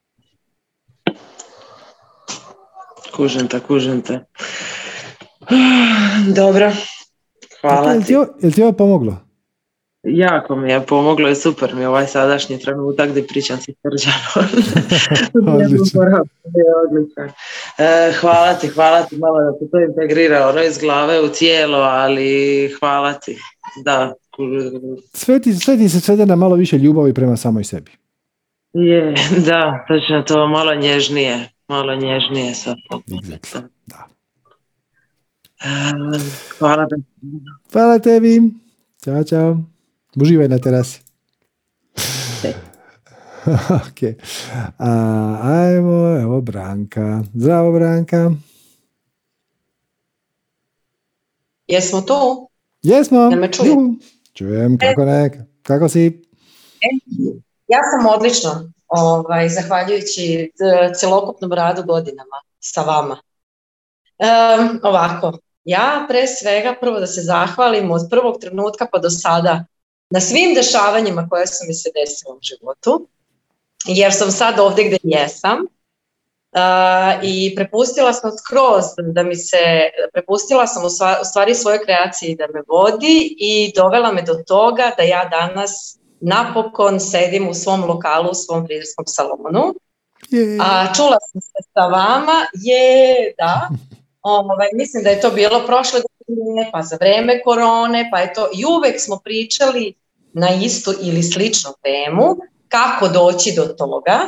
Kužem 3.15 3.47
te, 3.47 3.59
kužem 3.59 4.01
te. 4.01 4.19
Dobro. 6.41 6.71
Hvala 7.61 8.01
ti. 8.01 8.13
Je 8.41 8.51
ti 8.51 8.63
ovo 8.63 8.71
pomoglo? 8.71 9.28
Jako 10.03 10.55
mi 10.55 10.71
je 10.71 10.85
pomoglo 10.85 11.29
i 11.29 11.35
super 11.35 11.75
mi 11.75 11.81
je 11.81 11.87
ovaj 11.87 12.07
sadašnji 12.07 12.59
trenutak 12.59 13.09
gdje 13.09 13.27
pričam 13.27 13.57
sa 13.57 13.71
Srđanom. 13.81 14.49
E, 17.77 18.11
hvala 18.21 18.53
ti, 18.53 18.67
hvala 18.67 19.03
ti 19.03 19.17
malo 19.17 19.39
da 19.39 19.51
se 19.59 19.71
to 19.71 19.79
integrira 19.79 20.47
ono 20.47 20.63
iz 20.63 20.77
glave 20.77 21.21
u 21.21 21.29
tijelo, 21.29 21.77
ali 21.77 22.69
hvala 22.79 23.13
ti. 23.13 23.37
Da. 23.83 24.13
Sve 25.13 25.41
ti, 25.41 25.53
sve 25.53 25.77
ti 25.77 25.89
se 25.89 25.99
svede 25.99 26.25
na 26.25 26.35
malo 26.35 26.55
više 26.55 26.77
ljubavi 26.77 27.13
prema 27.13 27.37
samoj 27.37 27.63
sebi. 27.63 27.91
Je, 28.73 29.13
da, 29.45 29.85
točno 29.87 30.21
to 30.21 30.47
malo 30.47 30.75
nježnije, 30.75 31.49
malo 31.67 31.95
nježnije 31.95 32.53
sad. 32.53 32.77
Exactly. 32.91 33.61
Da. 33.85 34.07
E, 35.63 35.69
hvala 36.59 36.87
tebi. 36.87 37.03
Hvala 37.71 37.99
tebi. 37.99 38.41
Ćao, 39.03 39.23
čao. 39.23 39.57
Uživaj 40.15 40.47
na 40.47 40.59
terasi. 40.59 41.01
ok. 43.79 43.99
A, 44.77 44.89
ajmo, 45.43 46.19
evo 46.21 46.41
Branka. 46.41 47.23
Zdravo 47.33 47.71
Branka. 47.71 48.31
Jesmo 51.67 52.01
tu? 52.01 52.49
Jesmo. 52.81 53.29
me 53.29 53.51
čuje? 53.51 53.75
Čujem, 54.33 54.77
kako 54.77 55.05
ne? 55.05 55.47
Kako 55.61 55.89
si? 55.89 56.05
E, 56.81 56.89
ja 57.67 57.79
sam 57.91 58.05
odlično, 58.15 58.71
ovaj, 58.87 59.49
zahvaljujući 59.49 60.51
celokupnom 60.99 61.53
radu 61.53 61.83
godinama 61.83 62.41
sa 62.59 62.81
vama. 62.81 63.17
Um, 64.19 64.79
ovako, 64.83 65.37
ja 65.63 66.05
pre 66.07 66.27
svega 66.27 66.75
prvo 66.81 66.99
da 66.99 67.07
se 67.07 67.21
zahvalim 67.21 67.91
od 67.91 68.01
prvog 68.09 68.39
trenutka 68.41 68.87
pa 68.91 68.99
do 68.99 69.09
sada 69.09 69.65
na 70.09 70.19
svim 70.19 70.53
dešavanjima 70.55 71.27
koje 71.29 71.47
su 71.47 71.63
mi 71.67 71.73
se 71.73 71.89
desile 71.95 72.35
u 72.35 72.39
životu, 72.41 73.07
jer 73.85 74.13
sam 74.13 74.31
sad 74.31 74.59
ovde 74.59 74.83
gde 74.83 74.97
jesam 75.03 75.57
uh, 75.59 77.23
i 77.23 77.55
prepustila 77.55 78.13
sam 78.13 78.31
skroz 78.37 78.83
da 79.13 79.23
mi 79.23 79.35
se, 79.35 79.57
prepustila 80.13 80.67
sam 80.67 80.85
u, 80.85 80.89
sva, 80.89 81.19
u 81.21 81.25
stvari 81.25 81.55
svoje 81.55 81.83
kreacije 81.83 82.35
da 82.35 82.47
me 82.53 82.61
vodi 82.67 83.35
i 83.39 83.73
dovela 83.75 84.11
me 84.11 84.21
do 84.21 84.33
toga 84.47 84.91
da 84.97 85.03
ja 85.03 85.29
danas 85.31 85.99
napokon 86.21 86.99
sedim 86.99 87.49
u 87.49 87.53
svom 87.53 87.83
lokalu, 87.83 88.29
u 88.31 88.35
svom 88.35 88.65
frizerskom 88.67 89.05
salonu. 89.07 89.73
A 90.61 90.93
čula 90.95 91.17
sam 91.31 91.41
se 91.41 91.69
sa 91.73 91.85
vama, 91.85 92.45
je, 92.53 93.33
da. 93.37 93.69
Ovaj, 94.21 94.67
mislim 94.73 95.03
da 95.03 95.09
je 95.09 95.21
to 95.21 95.31
bilo 95.31 95.65
prošle 95.65 96.01
godine, 96.27 96.69
pa 96.71 96.81
za 96.81 96.97
vreme 96.99 97.41
korone, 97.41 98.09
pa 98.11 98.19
je 98.19 98.33
to, 98.33 98.49
i 98.53 98.65
uvek 98.65 99.01
smo 99.01 99.19
pričali 99.23 99.93
na 100.33 100.49
istu 100.49 100.93
ili 101.01 101.23
sličnu 101.23 101.71
temu, 101.83 102.37
kako 102.67 103.07
doći 103.07 103.53
do 103.55 103.63
toga, 103.63 104.19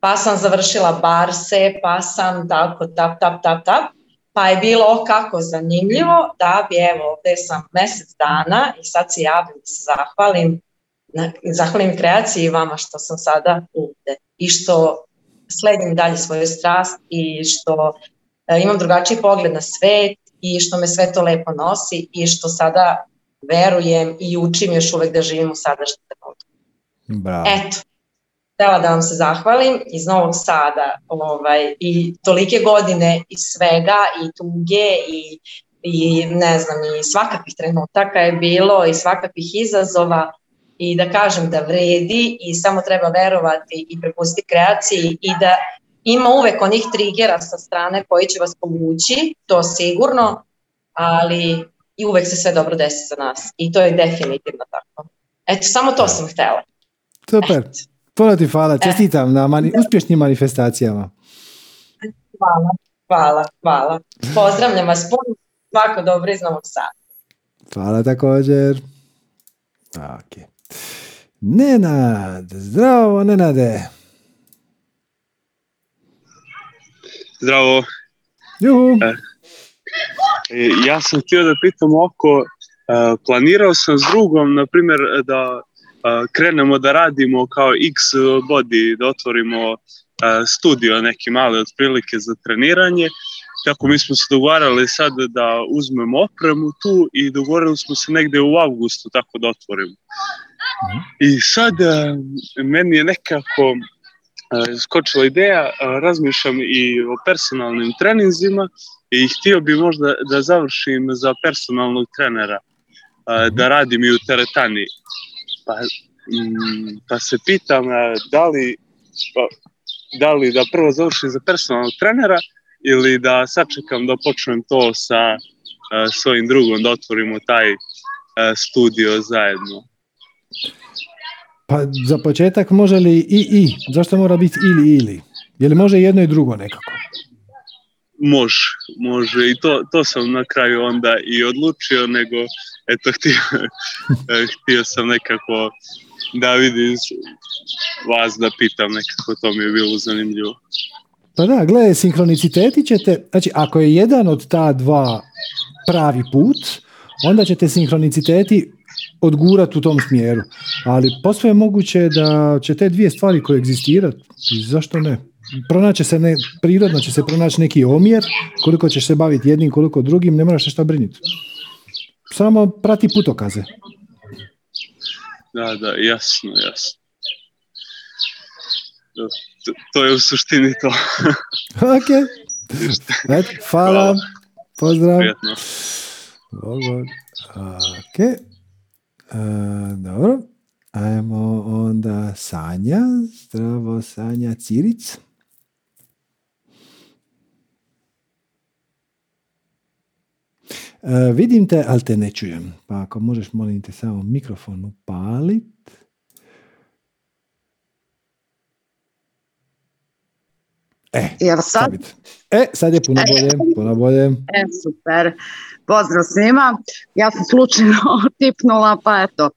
pa 0.00 0.16
sam 0.16 0.36
završila 0.36 0.92
barse, 0.92 1.74
pa 1.82 2.02
sam 2.02 2.48
tako 2.48 2.86
tap, 2.86 3.20
tap, 3.20 3.42
tap, 3.42 3.64
tap, 3.64 3.84
pa 4.32 4.48
je 4.48 4.56
bilo 4.56 5.04
kako 5.04 5.40
zanimljivo 5.40 6.34
da 6.38 6.66
bi, 6.70 6.76
evo, 6.76 7.04
ovde 7.10 7.36
sam 7.36 7.62
mesec 7.72 8.08
dana 8.18 8.72
i 8.80 8.84
sad 8.84 9.06
se 9.08 9.22
javim 9.22 9.60
se 9.64 9.84
zahvalim, 9.84 10.60
na, 11.08 11.32
zahvalim 11.54 11.96
kreaciji 11.96 12.48
vama 12.48 12.76
što 12.76 12.98
sam 12.98 13.18
sada 13.18 13.66
ovde 13.74 14.16
i 14.38 14.48
što 14.48 15.04
sledim 15.60 15.94
dalje 15.94 16.16
svoju 16.16 16.46
strast 16.46 17.00
i 17.08 17.44
što 17.44 17.92
e, 18.46 18.60
imam 18.62 18.78
drugačiji 18.78 19.22
pogled 19.22 19.52
na 19.52 19.60
svet 19.60 20.18
i 20.40 20.60
što 20.60 20.78
me 20.78 20.86
sve 20.86 21.12
to 21.12 21.22
lepo 21.22 21.52
nosi 21.52 22.08
i 22.12 22.26
što 22.26 22.48
sada 22.48 23.06
verujem 23.42 24.16
i 24.20 24.36
učim 24.36 24.72
još 24.72 24.92
uvek 24.94 25.12
da 25.12 25.22
živim 25.22 25.50
u 25.50 25.54
sadašnjem 25.54 26.04
trenutku. 26.08 26.50
Bravo. 27.08 27.44
Eto, 27.48 27.76
htela 28.54 28.78
da 28.78 28.88
vam 28.88 29.02
se 29.02 29.14
zahvalim 29.14 29.82
iz 29.86 30.06
Novog 30.06 30.30
Sada 30.34 30.98
ovaj, 31.08 31.74
i 31.80 32.14
tolike 32.24 32.58
godine 32.64 33.22
i 33.28 33.36
svega 33.38 34.00
i 34.24 34.32
tuge 34.36 34.88
i, 35.08 35.38
i 35.82 36.26
ne 36.26 36.58
znam 36.58 36.76
i 37.00 37.04
svakakvih 37.04 37.54
trenutaka 37.58 38.18
je 38.18 38.32
bilo 38.32 38.86
i 38.86 38.94
svakakvih 38.94 39.54
izazova 39.54 40.32
i 40.78 40.96
da 40.96 41.10
kažem 41.10 41.50
da 41.50 41.60
vredi 41.60 42.38
i 42.40 42.54
samo 42.54 42.80
treba 42.80 43.08
verovati 43.08 43.86
i 43.88 44.00
prepustiti 44.00 44.48
kreaciji 44.48 45.18
i 45.20 45.30
da 45.40 45.56
ima 46.04 46.30
uvek 46.30 46.62
onih 46.62 46.82
trigera 46.92 47.40
sa 47.40 47.58
strane 47.58 48.04
koji 48.08 48.26
će 48.26 48.40
vas 48.40 48.54
povući, 48.60 49.34
to 49.46 49.62
sigurno, 49.62 50.44
ali 50.92 51.68
i 51.96 52.06
uvek 52.06 52.26
se 52.26 52.36
sve 52.36 52.52
dobro 52.52 52.76
desi 52.76 53.06
za 53.08 53.24
nas 53.24 53.52
i 53.56 53.72
to 53.72 53.80
je 53.80 53.90
definitivno 53.90 54.64
tako. 54.70 55.08
Eto, 55.46 55.62
samo 55.62 55.92
to 55.92 56.08
sam 56.08 56.28
htela. 56.28 56.62
Super. 57.30 57.58
Eto. 57.58 57.70
Puno 58.14 58.36
ti 58.36 58.46
hvala, 58.46 58.78
čestitam 58.78 59.32
na 59.32 59.46
mani 59.46 59.72
uspješnim 59.78 60.18
manifestacijama. 60.18 61.10
Hvala, 62.38 62.70
hvala, 63.08 63.44
hvala. 63.62 64.00
Pozdravljam 64.34 64.86
vas 64.86 65.06
puno, 65.10 65.36
svako 65.70 66.02
dobro 66.02 66.32
iz 66.32 66.40
Novog 66.40 66.62
Sada. 66.64 67.06
Hvala 67.74 68.02
također. 68.02 68.80
Ok. 69.96 70.42
Nenad, 71.40 72.48
zdravo 72.50 73.24
Nenade. 73.24 73.88
Zdravo. 77.40 77.82
Juhu. 78.60 78.98
E, 79.04 79.14
ja 80.86 81.00
sam 81.00 81.20
htio 81.20 81.44
da 81.44 81.54
pitam 81.62 81.94
oko, 81.94 82.42
e, 82.42 83.16
planirao 83.26 83.74
sam 83.74 83.98
s 83.98 84.02
drugom, 84.10 84.54
na 84.54 84.66
primjer, 84.66 84.98
da 85.24 85.60
e, 85.60 86.26
krenemo 86.32 86.78
da 86.78 86.92
radimo 86.92 87.46
kao 87.46 87.72
X 87.74 87.96
body, 88.48 88.96
da 88.98 89.06
otvorimo 89.06 89.72
e, 89.72 89.76
studio 90.46 91.02
neki 91.02 91.30
mali 91.30 91.58
otprilike 91.58 92.18
za 92.18 92.34
treniranje. 92.44 93.08
Tako 93.64 93.88
mi 93.88 93.98
smo 93.98 94.16
se 94.16 94.26
dogovarali 94.30 94.88
sad 94.88 95.12
da 95.28 95.60
uzmemo 95.68 96.18
opremu 96.22 96.72
tu 96.82 97.08
i 97.12 97.30
dogovorili 97.30 97.76
smo 97.76 97.94
se 97.94 98.12
negde 98.12 98.40
u 98.40 98.56
avgustu 98.56 99.08
tako 99.12 99.38
da 99.38 99.48
otvorimo. 99.48 99.96
I 101.20 101.40
sad 101.40 101.74
meni 102.64 102.96
je 102.96 103.04
nekako 103.04 103.74
skočila 104.82 105.24
ideja, 105.24 105.70
razmišljam 106.02 106.60
i 106.60 107.00
o 107.02 107.16
personalnim 107.24 107.92
treninzima 107.98 108.68
i 109.10 109.28
htio 109.28 109.60
bi 109.60 109.76
možda 109.76 110.14
da 110.30 110.42
završim 110.42 111.08
za 111.12 111.34
personalnog 111.42 112.06
trenera, 112.16 112.58
da 113.52 113.68
radim 113.68 114.04
i 114.04 114.10
u 114.10 114.18
teretani. 114.26 114.86
Pa, 115.66 115.74
mm, 116.32 116.98
pa 117.08 117.18
se 117.18 117.38
pitam 117.46 117.84
da 118.30 118.48
li, 118.48 118.76
pa, 119.34 119.48
da 120.18 120.34
li 120.34 120.52
da 120.52 120.64
prvo 120.72 120.92
završim 120.92 121.30
za 121.30 121.40
personalnog 121.46 121.92
trenera 122.00 122.38
ili 122.84 123.18
da 123.18 123.46
sačekam 123.46 124.06
da 124.06 124.16
počnem 124.24 124.62
to 124.68 124.94
sa 124.94 125.36
svojim 126.12 126.46
drugom, 126.46 126.82
da 126.82 126.90
otvorimo 126.90 127.38
taj 127.46 127.74
studio 128.56 129.20
zajedno. 129.20 129.84
Pa 131.66 131.78
za 132.08 132.18
početak 132.18 132.70
može 132.70 132.96
li 132.96 133.18
i 133.18 133.46
i? 133.50 133.68
Zašto 133.94 134.16
mora 134.16 134.36
biti 134.36 134.58
ili 134.70 134.96
ili? 134.96 135.20
Je 135.58 135.68
li 135.68 135.74
može 135.74 136.00
jedno 136.00 136.22
i 136.22 136.26
drugo 136.26 136.56
nekako? 136.56 136.92
Može, 138.18 138.64
može 138.98 139.50
i 139.50 139.54
to, 139.62 139.82
to 139.92 140.04
sam 140.04 140.32
na 140.32 140.44
kraju 140.44 140.82
onda 140.82 141.16
i 141.26 141.44
odlučio, 141.44 142.06
nego 142.06 142.36
eto 142.86 143.10
htio, 143.16 143.40
htio 144.62 144.84
sam 144.84 145.08
nekako 145.08 145.70
da 146.34 146.54
vidim 146.54 146.96
vas 148.08 148.34
da 148.38 148.50
pitam 148.58 148.92
nekako, 148.92 149.34
to 149.40 149.52
mi 149.54 149.64
je 149.64 149.72
bilo 149.72 149.98
zanimljivo. 149.98 150.54
Pa 151.36 151.46
da, 151.46 151.64
gledaj, 151.64 151.94
sinhroniciteti 151.94 152.86
ćete, 152.86 153.28
znači 153.30 153.50
ako 153.54 153.80
je 153.80 153.94
jedan 153.94 154.28
od 154.28 154.48
ta 154.48 154.72
dva 154.72 155.22
pravi 155.88 156.22
put, 156.32 156.56
onda 157.24 157.44
ćete 157.44 157.68
sinhroniciteti 157.68 158.72
odgurati 159.20 159.78
u 159.78 159.80
tom 159.80 160.00
smjeru. 160.08 160.40
Ali 160.84 161.10
posve 161.22 161.50
je 161.50 161.54
moguće 161.54 162.08
da 162.08 162.58
će 162.62 162.74
te 162.74 162.88
dvije 162.88 163.10
stvari 163.10 163.42
koegzistirati. 163.42 164.18
Zašto 164.66 165.00
ne? 165.00 165.18
Pronaće 165.68 166.04
se 166.04 166.18
ne, 166.18 166.36
prirodno 166.62 167.00
će 167.00 167.12
se 167.12 167.22
pronaći 167.26 167.60
neki 167.60 167.84
omjer, 167.84 168.24
koliko 168.64 168.88
ćeš 168.88 169.06
se 169.06 169.14
baviti 169.14 169.48
jednim, 169.48 169.70
koliko 169.70 170.02
drugim, 170.02 170.36
ne 170.36 170.44
moraš 170.44 170.72
šta 170.72 170.84
brinuti. 170.84 171.20
Samo 172.32 172.66
prati 172.66 173.08
putokaze. 173.14 173.62
Da, 175.54 175.76
da, 175.76 175.94
jasno, 175.98 176.50
jasno. 176.50 177.00
To, 179.14 179.28
to 179.92 180.04
je 180.04 180.14
u 180.14 180.18
suštini 180.18 180.72
to. 180.80 180.88
ok. 181.96 182.10
Et, 183.38 183.46
hvala. 183.70 183.92
hvala. 183.92 184.16
Pozdrav. 184.78 185.18
Prijetno. 185.18 185.52
Ok. 187.98 188.18
E, 188.18 188.36
dobro. 189.96 190.38
Ajmo 190.92 191.62
onda 191.66 192.34
Sanja. 192.36 193.00
Zdravo 193.44 194.02
Sanja 194.02 194.54
Ciric. 194.54 195.18
E, 201.02 201.32
vidim 201.32 201.68
te, 201.68 201.84
ali 201.88 202.00
te 202.00 202.16
ne 202.16 202.30
čujem. 202.30 202.74
Pa 202.86 203.02
ako 203.02 203.20
možeš, 203.20 203.52
molim 203.52 203.82
te 203.82 203.92
samo 203.92 204.22
mikrofon 204.22 204.84
upalit. 204.84 205.64
E, 211.12 211.28
Jel 211.40 211.58
sad? 211.62 211.94
E, 212.50 212.66
sad 212.72 212.94
je 212.94 213.00
puno 213.06 213.22
bolje, 213.32 213.74
puno 213.74 213.94
bolje. 213.94 214.24
E, 214.26 214.64
super. 214.82 215.32
Pozdrav 215.86 216.24
svima. 216.34 216.78
Ja 217.14 217.30
sam 217.30 217.44
slučajno 217.44 218.00
tipnula, 218.38 218.98
pa 219.04 219.22
eto. 219.22 219.50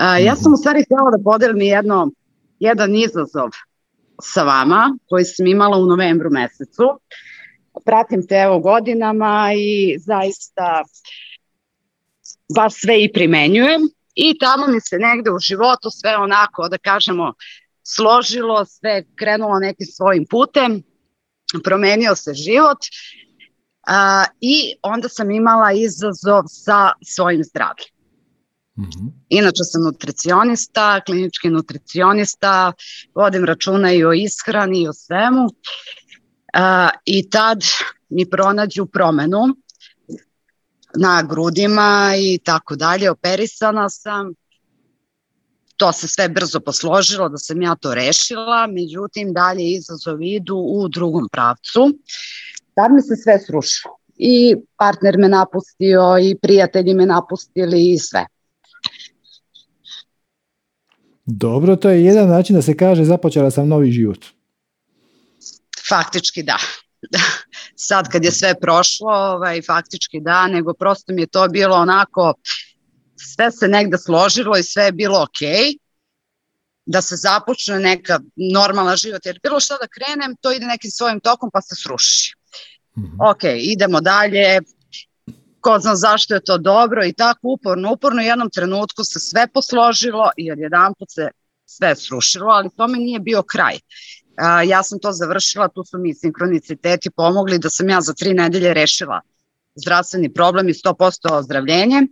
Uh, 0.00 0.24
ja 0.24 0.36
sam 0.36 0.52
u 0.52 0.56
stvari 0.56 0.84
htjela 0.84 1.10
da 1.10 1.24
podelim 1.24 1.60
jedno, 1.60 2.10
jedan 2.58 2.94
izazov 2.94 3.50
sa 4.22 4.42
vama 4.42 4.98
koji 5.08 5.24
sam 5.24 5.46
imala 5.46 5.76
u 5.78 5.86
novembru 5.86 6.30
mesecu. 6.30 6.84
Pratim 7.84 8.26
te 8.26 8.34
evo 8.34 8.58
godinama 8.58 9.50
i 9.56 9.98
zaista 9.98 10.84
baš 12.54 12.80
sve 12.80 13.04
i 13.04 13.12
primenjujem 13.12 13.80
i 14.14 14.38
tamo 14.38 14.66
mi 14.66 14.80
se 14.80 14.98
negde 14.98 15.30
u 15.30 15.38
životu 15.38 15.90
sve 15.90 16.16
onako 16.16 16.68
da 16.68 16.78
kažemo 16.78 17.32
složilo, 17.82 18.64
sve 18.64 19.04
krenulo 19.18 19.58
nekim 19.58 19.86
svojim 19.86 20.26
putem, 20.30 20.82
promenio 21.64 22.16
se 22.16 22.34
život 22.34 22.78
a, 23.86 24.24
i 24.40 24.74
onda 24.82 25.08
sam 25.08 25.30
imala 25.30 25.72
izazov 25.72 26.42
sa 26.48 26.92
svojim 27.04 27.44
zdravljem. 27.44 27.96
Mm 28.78 28.82
-hmm. 28.82 29.10
Inače 29.28 29.64
sam 29.64 29.82
nutricionista, 29.82 31.00
klinički 31.00 31.50
nutricionista, 31.50 32.72
vodim 33.14 33.44
računa 33.44 33.92
i 33.92 34.04
o 34.04 34.12
ishrani 34.12 34.82
i 34.82 34.88
o 34.88 34.92
svemu. 34.92 35.48
I 37.04 37.30
tad 37.30 37.62
mi 38.08 38.30
pronađu 38.30 38.86
promenu 38.86 39.42
na 40.96 41.22
grudima 41.22 42.12
i 42.18 42.38
tako 42.38 42.76
dalje, 42.76 43.10
operisana 43.10 43.88
sam. 43.88 44.34
To 45.76 45.92
se 45.92 46.08
sve 46.08 46.28
brzo 46.28 46.60
posložilo 46.60 47.28
da 47.28 47.38
sam 47.38 47.62
ja 47.62 47.74
to 47.74 47.94
rešila, 47.94 48.66
međutim 48.66 49.32
dalje 49.32 49.70
izazovi 49.70 50.34
idu 50.34 50.56
u 50.56 50.88
drugom 50.88 51.28
pravcu. 51.32 51.98
Tad 52.74 52.92
mi 52.92 53.02
se 53.02 53.16
sve 53.16 53.38
srušilo. 53.38 53.96
I 54.16 54.56
partner 54.76 55.18
me 55.18 55.28
napustio 55.28 56.18
i 56.22 56.36
prijatelji 56.42 56.94
me 56.94 57.06
napustili 57.06 57.92
i 57.92 57.98
sve. 57.98 58.26
Dobro, 61.24 61.76
to 61.76 61.90
je 61.90 62.04
jedan 62.04 62.28
način 62.28 62.56
da 62.56 62.62
se 62.62 62.76
kaže 62.76 63.04
započela 63.04 63.50
sam 63.50 63.68
novi 63.68 63.90
život. 63.90 64.35
Faktički 65.88 66.42
da. 66.42 66.58
Sad 67.88 68.08
kad 68.12 68.24
je 68.24 68.32
sve 68.32 68.54
prošlo, 68.60 69.12
ovaj, 69.12 69.62
faktički 69.62 70.20
da, 70.20 70.46
nego 70.46 70.74
prosto 70.74 71.12
mi 71.12 71.22
je 71.22 71.26
to 71.26 71.48
bilo 71.48 71.76
onako, 71.76 72.34
sve 73.34 73.52
se 73.52 73.68
negde 73.68 73.98
složilo 73.98 74.56
i 74.56 74.62
sve 74.62 74.84
je 74.84 74.92
bilo 74.92 75.22
okej. 75.22 75.48
Okay 75.48 75.86
da 76.86 77.02
se 77.02 77.16
započne 77.16 77.78
neka 77.78 78.20
normalna 78.54 78.96
život, 78.96 79.26
jer 79.26 79.40
bilo 79.42 79.60
šta 79.60 79.76
da 79.80 79.86
krenem, 79.86 80.36
to 80.40 80.52
ide 80.52 80.66
nekim 80.66 80.90
svojim 80.90 81.20
tokom 81.20 81.50
pa 81.52 81.60
se 81.60 81.74
sruši. 81.74 82.34
Mm 82.96 83.02
-hmm. 83.02 83.30
Ok, 83.30 83.44
idemo 83.44 84.00
dalje, 84.00 84.60
ko 85.60 85.78
zna 85.78 85.96
zašto 85.96 86.34
je 86.34 86.44
to 86.44 86.58
dobro 86.58 87.04
i 87.04 87.12
tako 87.12 87.40
uporno, 87.42 87.92
uporno 87.92 88.22
u 88.22 88.24
jednom 88.24 88.50
trenutku 88.50 89.04
se 89.04 89.20
sve 89.20 89.46
posložilo 89.54 90.30
i 90.36 90.44
jedan 90.44 90.94
put 90.98 91.10
se 91.10 91.28
sve 91.64 91.96
srušilo, 91.96 92.46
ali 92.46 92.70
tome 92.76 92.98
nije 92.98 93.20
bio 93.20 93.42
kraj. 93.42 93.78
Ja 94.68 94.82
sam 94.82 94.98
to 94.98 95.12
završila, 95.12 95.68
tu 95.68 95.84
su 95.84 95.98
mi 95.98 96.14
sinkroniciteti 96.14 97.10
pomogli 97.10 97.58
da 97.58 97.70
sam 97.70 97.88
ja 97.88 98.00
za 98.00 98.14
tri 98.14 98.34
nedelje 98.34 98.74
rešila 98.74 99.20
zdravstveni 99.74 100.32
problem 100.34 100.68
i 100.68 100.72
100% 100.72 101.32
ozdravljenje. 101.32 102.02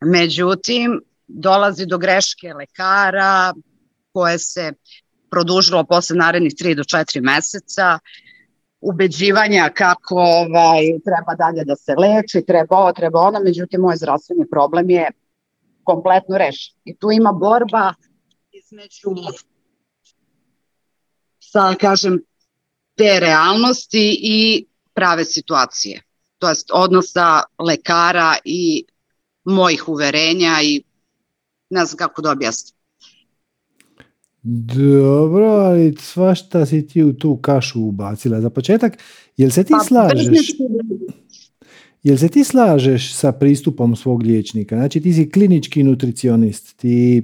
Međutim, 0.00 1.00
dolazi 1.26 1.86
do 1.86 1.98
greške 1.98 2.54
lekara 2.54 3.54
koje 4.12 4.38
se 4.38 4.72
produžilo 5.30 5.84
posle 5.84 6.16
narednih 6.16 6.52
3 6.52 6.74
do 6.76 6.82
4 6.82 7.22
meseca, 7.22 7.98
ubeđivanja 8.80 9.70
kako 9.74 10.14
ovaj, 10.14 10.82
treba 11.04 11.34
dalje 11.38 11.64
da 11.64 11.76
se 11.76 11.94
leči, 11.98 12.46
treba 12.46 12.76
ovo, 12.76 12.92
treba 12.92 13.20
ono, 13.20 13.40
međutim 13.44 13.80
moj 13.80 13.96
zdravstveni 13.96 14.50
problem 14.50 14.90
je 14.90 15.06
kompletno 15.84 16.38
rešen. 16.38 16.74
I 16.84 16.96
tu 16.96 17.10
ima 17.10 17.32
borba 17.32 17.94
između 18.52 19.08
sa, 21.52 21.74
kažem, 21.80 22.18
te 22.96 23.20
realnosti 23.20 24.18
i 24.22 24.66
prave 24.94 25.24
situacije. 25.24 26.02
To 26.38 26.48
jest 26.48 26.70
odnosa 26.72 27.42
lekara 27.58 28.36
i 28.44 28.84
mojih 29.44 29.88
uverenja 29.88 30.62
i 30.62 30.82
ne 31.70 31.84
znam 31.84 31.96
kako 31.96 32.22
da 32.22 32.30
objasnim. 32.30 32.76
Dobro, 34.42 35.46
ali 35.46 35.94
svašta 36.00 36.66
si 36.66 36.86
ti 36.86 37.02
u 37.02 37.12
tu 37.12 37.36
kašu 37.36 37.80
ubacila. 37.80 38.40
Za 38.40 38.50
početak, 38.50 38.98
jel 39.36 39.50
se 39.50 39.64
ti 39.64 39.72
pa, 39.72 39.84
slažeš? 39.84 40.56
Jel 42.02 42.16
se 42.16 42.28
ti 42.28 42.44
slažeš 42.44 43.14
sa 43.14 43.32
pristupom 43.32 43.96
svog 43.96 44.22
liječnika? 44.22 44.76
Znači 44.76 45.00
ti 45.00 45.12
si 45.12 45.30
klinički 45.30 45.82
nutricionist, 45.82 46.76
ti 46.76 47.22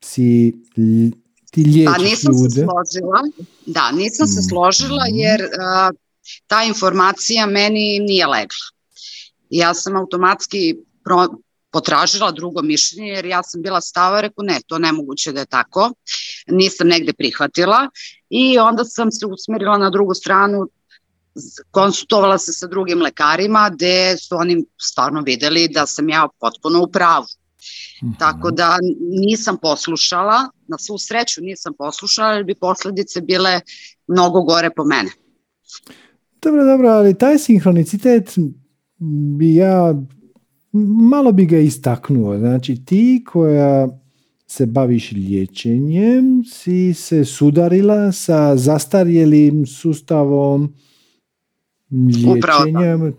si 0.00 0.52
ti 1.50 1.64
liječiš 1.64 1.92
Pa 1.96 2.02
nisam 2.02 2.32
ljude. 2.32 2.50
se 2.50 2.64
složila. 2.64 3.22
Da, 3.66 3.90
nisam 3.92 4.26
se 4.26 4.42
složila 4.42 5.04
mhm. 5.08 5.18
jer 5.18 5.40
uh, 5.42 5.98
ta 6.46 6.62
informacija 6.62 7.46
meni 7.46 7.98
nije 7.98 8.26
legla. 8.26 8.66
Ja 9.50 9.74
sam 9.74 9.96
automatski 9.96 10.76
pro, 11.04 11.28
potražila 11.70 12.30
drugo 12.30 12.62
mišljenje 12.62 13.08
jer 13.08 13.26
ja 13.26 13.42
sam 13.42 13.62
bila 13.62 13.80
stava, 13.80 14.20
reku 14.20 14.42
ne, 14.42 14.60
to 14.66 14.78
nemoguće 14.78 15.32
da 15.32 15.40
je 15.40 15.46
tako, 15.46 15.92
nisam 16.46 16.88
negde 16.88 17.12
prihvatila 17.12 17.88
i 18.30 18.58
onda 18.58 18.84
sam 18.84 19.12
se 19.12 19.26
usmerila 19.26 19.78
na 19.78 19.90
drugu 19.90 20.14
stranu, 20.14 20.68
konsultovala 21.70 22.38
se 22.38 22.52
sa 22.52 22.66
drugim 22.66 23.02
lekarima 23.02 23.70
gde 23.70 24.16
su 24.16 24.36
oni 24.36 24.64
stvarno 24.80 25.20
videli 25.20 25.68
da 25.68 25.86
sam 25.86 26.08
ja 26.08 26.28
potpuno 26.40 26.82
u 26.82 26.90
pravu. 26.90 27.26
Mm 28.02 28.06
-hmm. 28.06 28.18
Tako 28.18 28.50
da 28.50 28.78
nisam 29.26 29.56
poslušala, 29.62 30.50
na 30.68 30.78
svu 30.78 30.98
sreću 30.98 31.40
nisam 31.40 31.74
poslušala 31.78 32.32
jer 32.32 32.44
bi 32.44 32.54
posledice 32.54 33.20
bile 33.20 33.60
mnogo 34.06 34.42
gore 34.42 34.70
po 34.76 34.84
mene. 34.84 35.10
Dobro, 36.42 36.64
dobro, 36.64 36.88
ali 36.88 37.18
taj 37.18 37.38
sinhronicitet 37.38 38.34
bi 39.38 39.54
ja 39.54 39.94
malo 41.10 41.32
bi 41.32 41.46
ga 41.46 41.58
istaknuo. 41.58 42.38
Znači 42.38 42.84
ti 42.84 43.24
koja 43.26 43.88
se 44.46 44.66
baviš 44.66 45.12
liječenjem 45.12 46.44
si 46.44 46.94
se 46.94 47.24
sudarila 47.24 48.12
sa 48.12 48.56
zastarjelim 48.56 49.66
sustavom 49.66 50.74
liječenjem. 51.90 53.14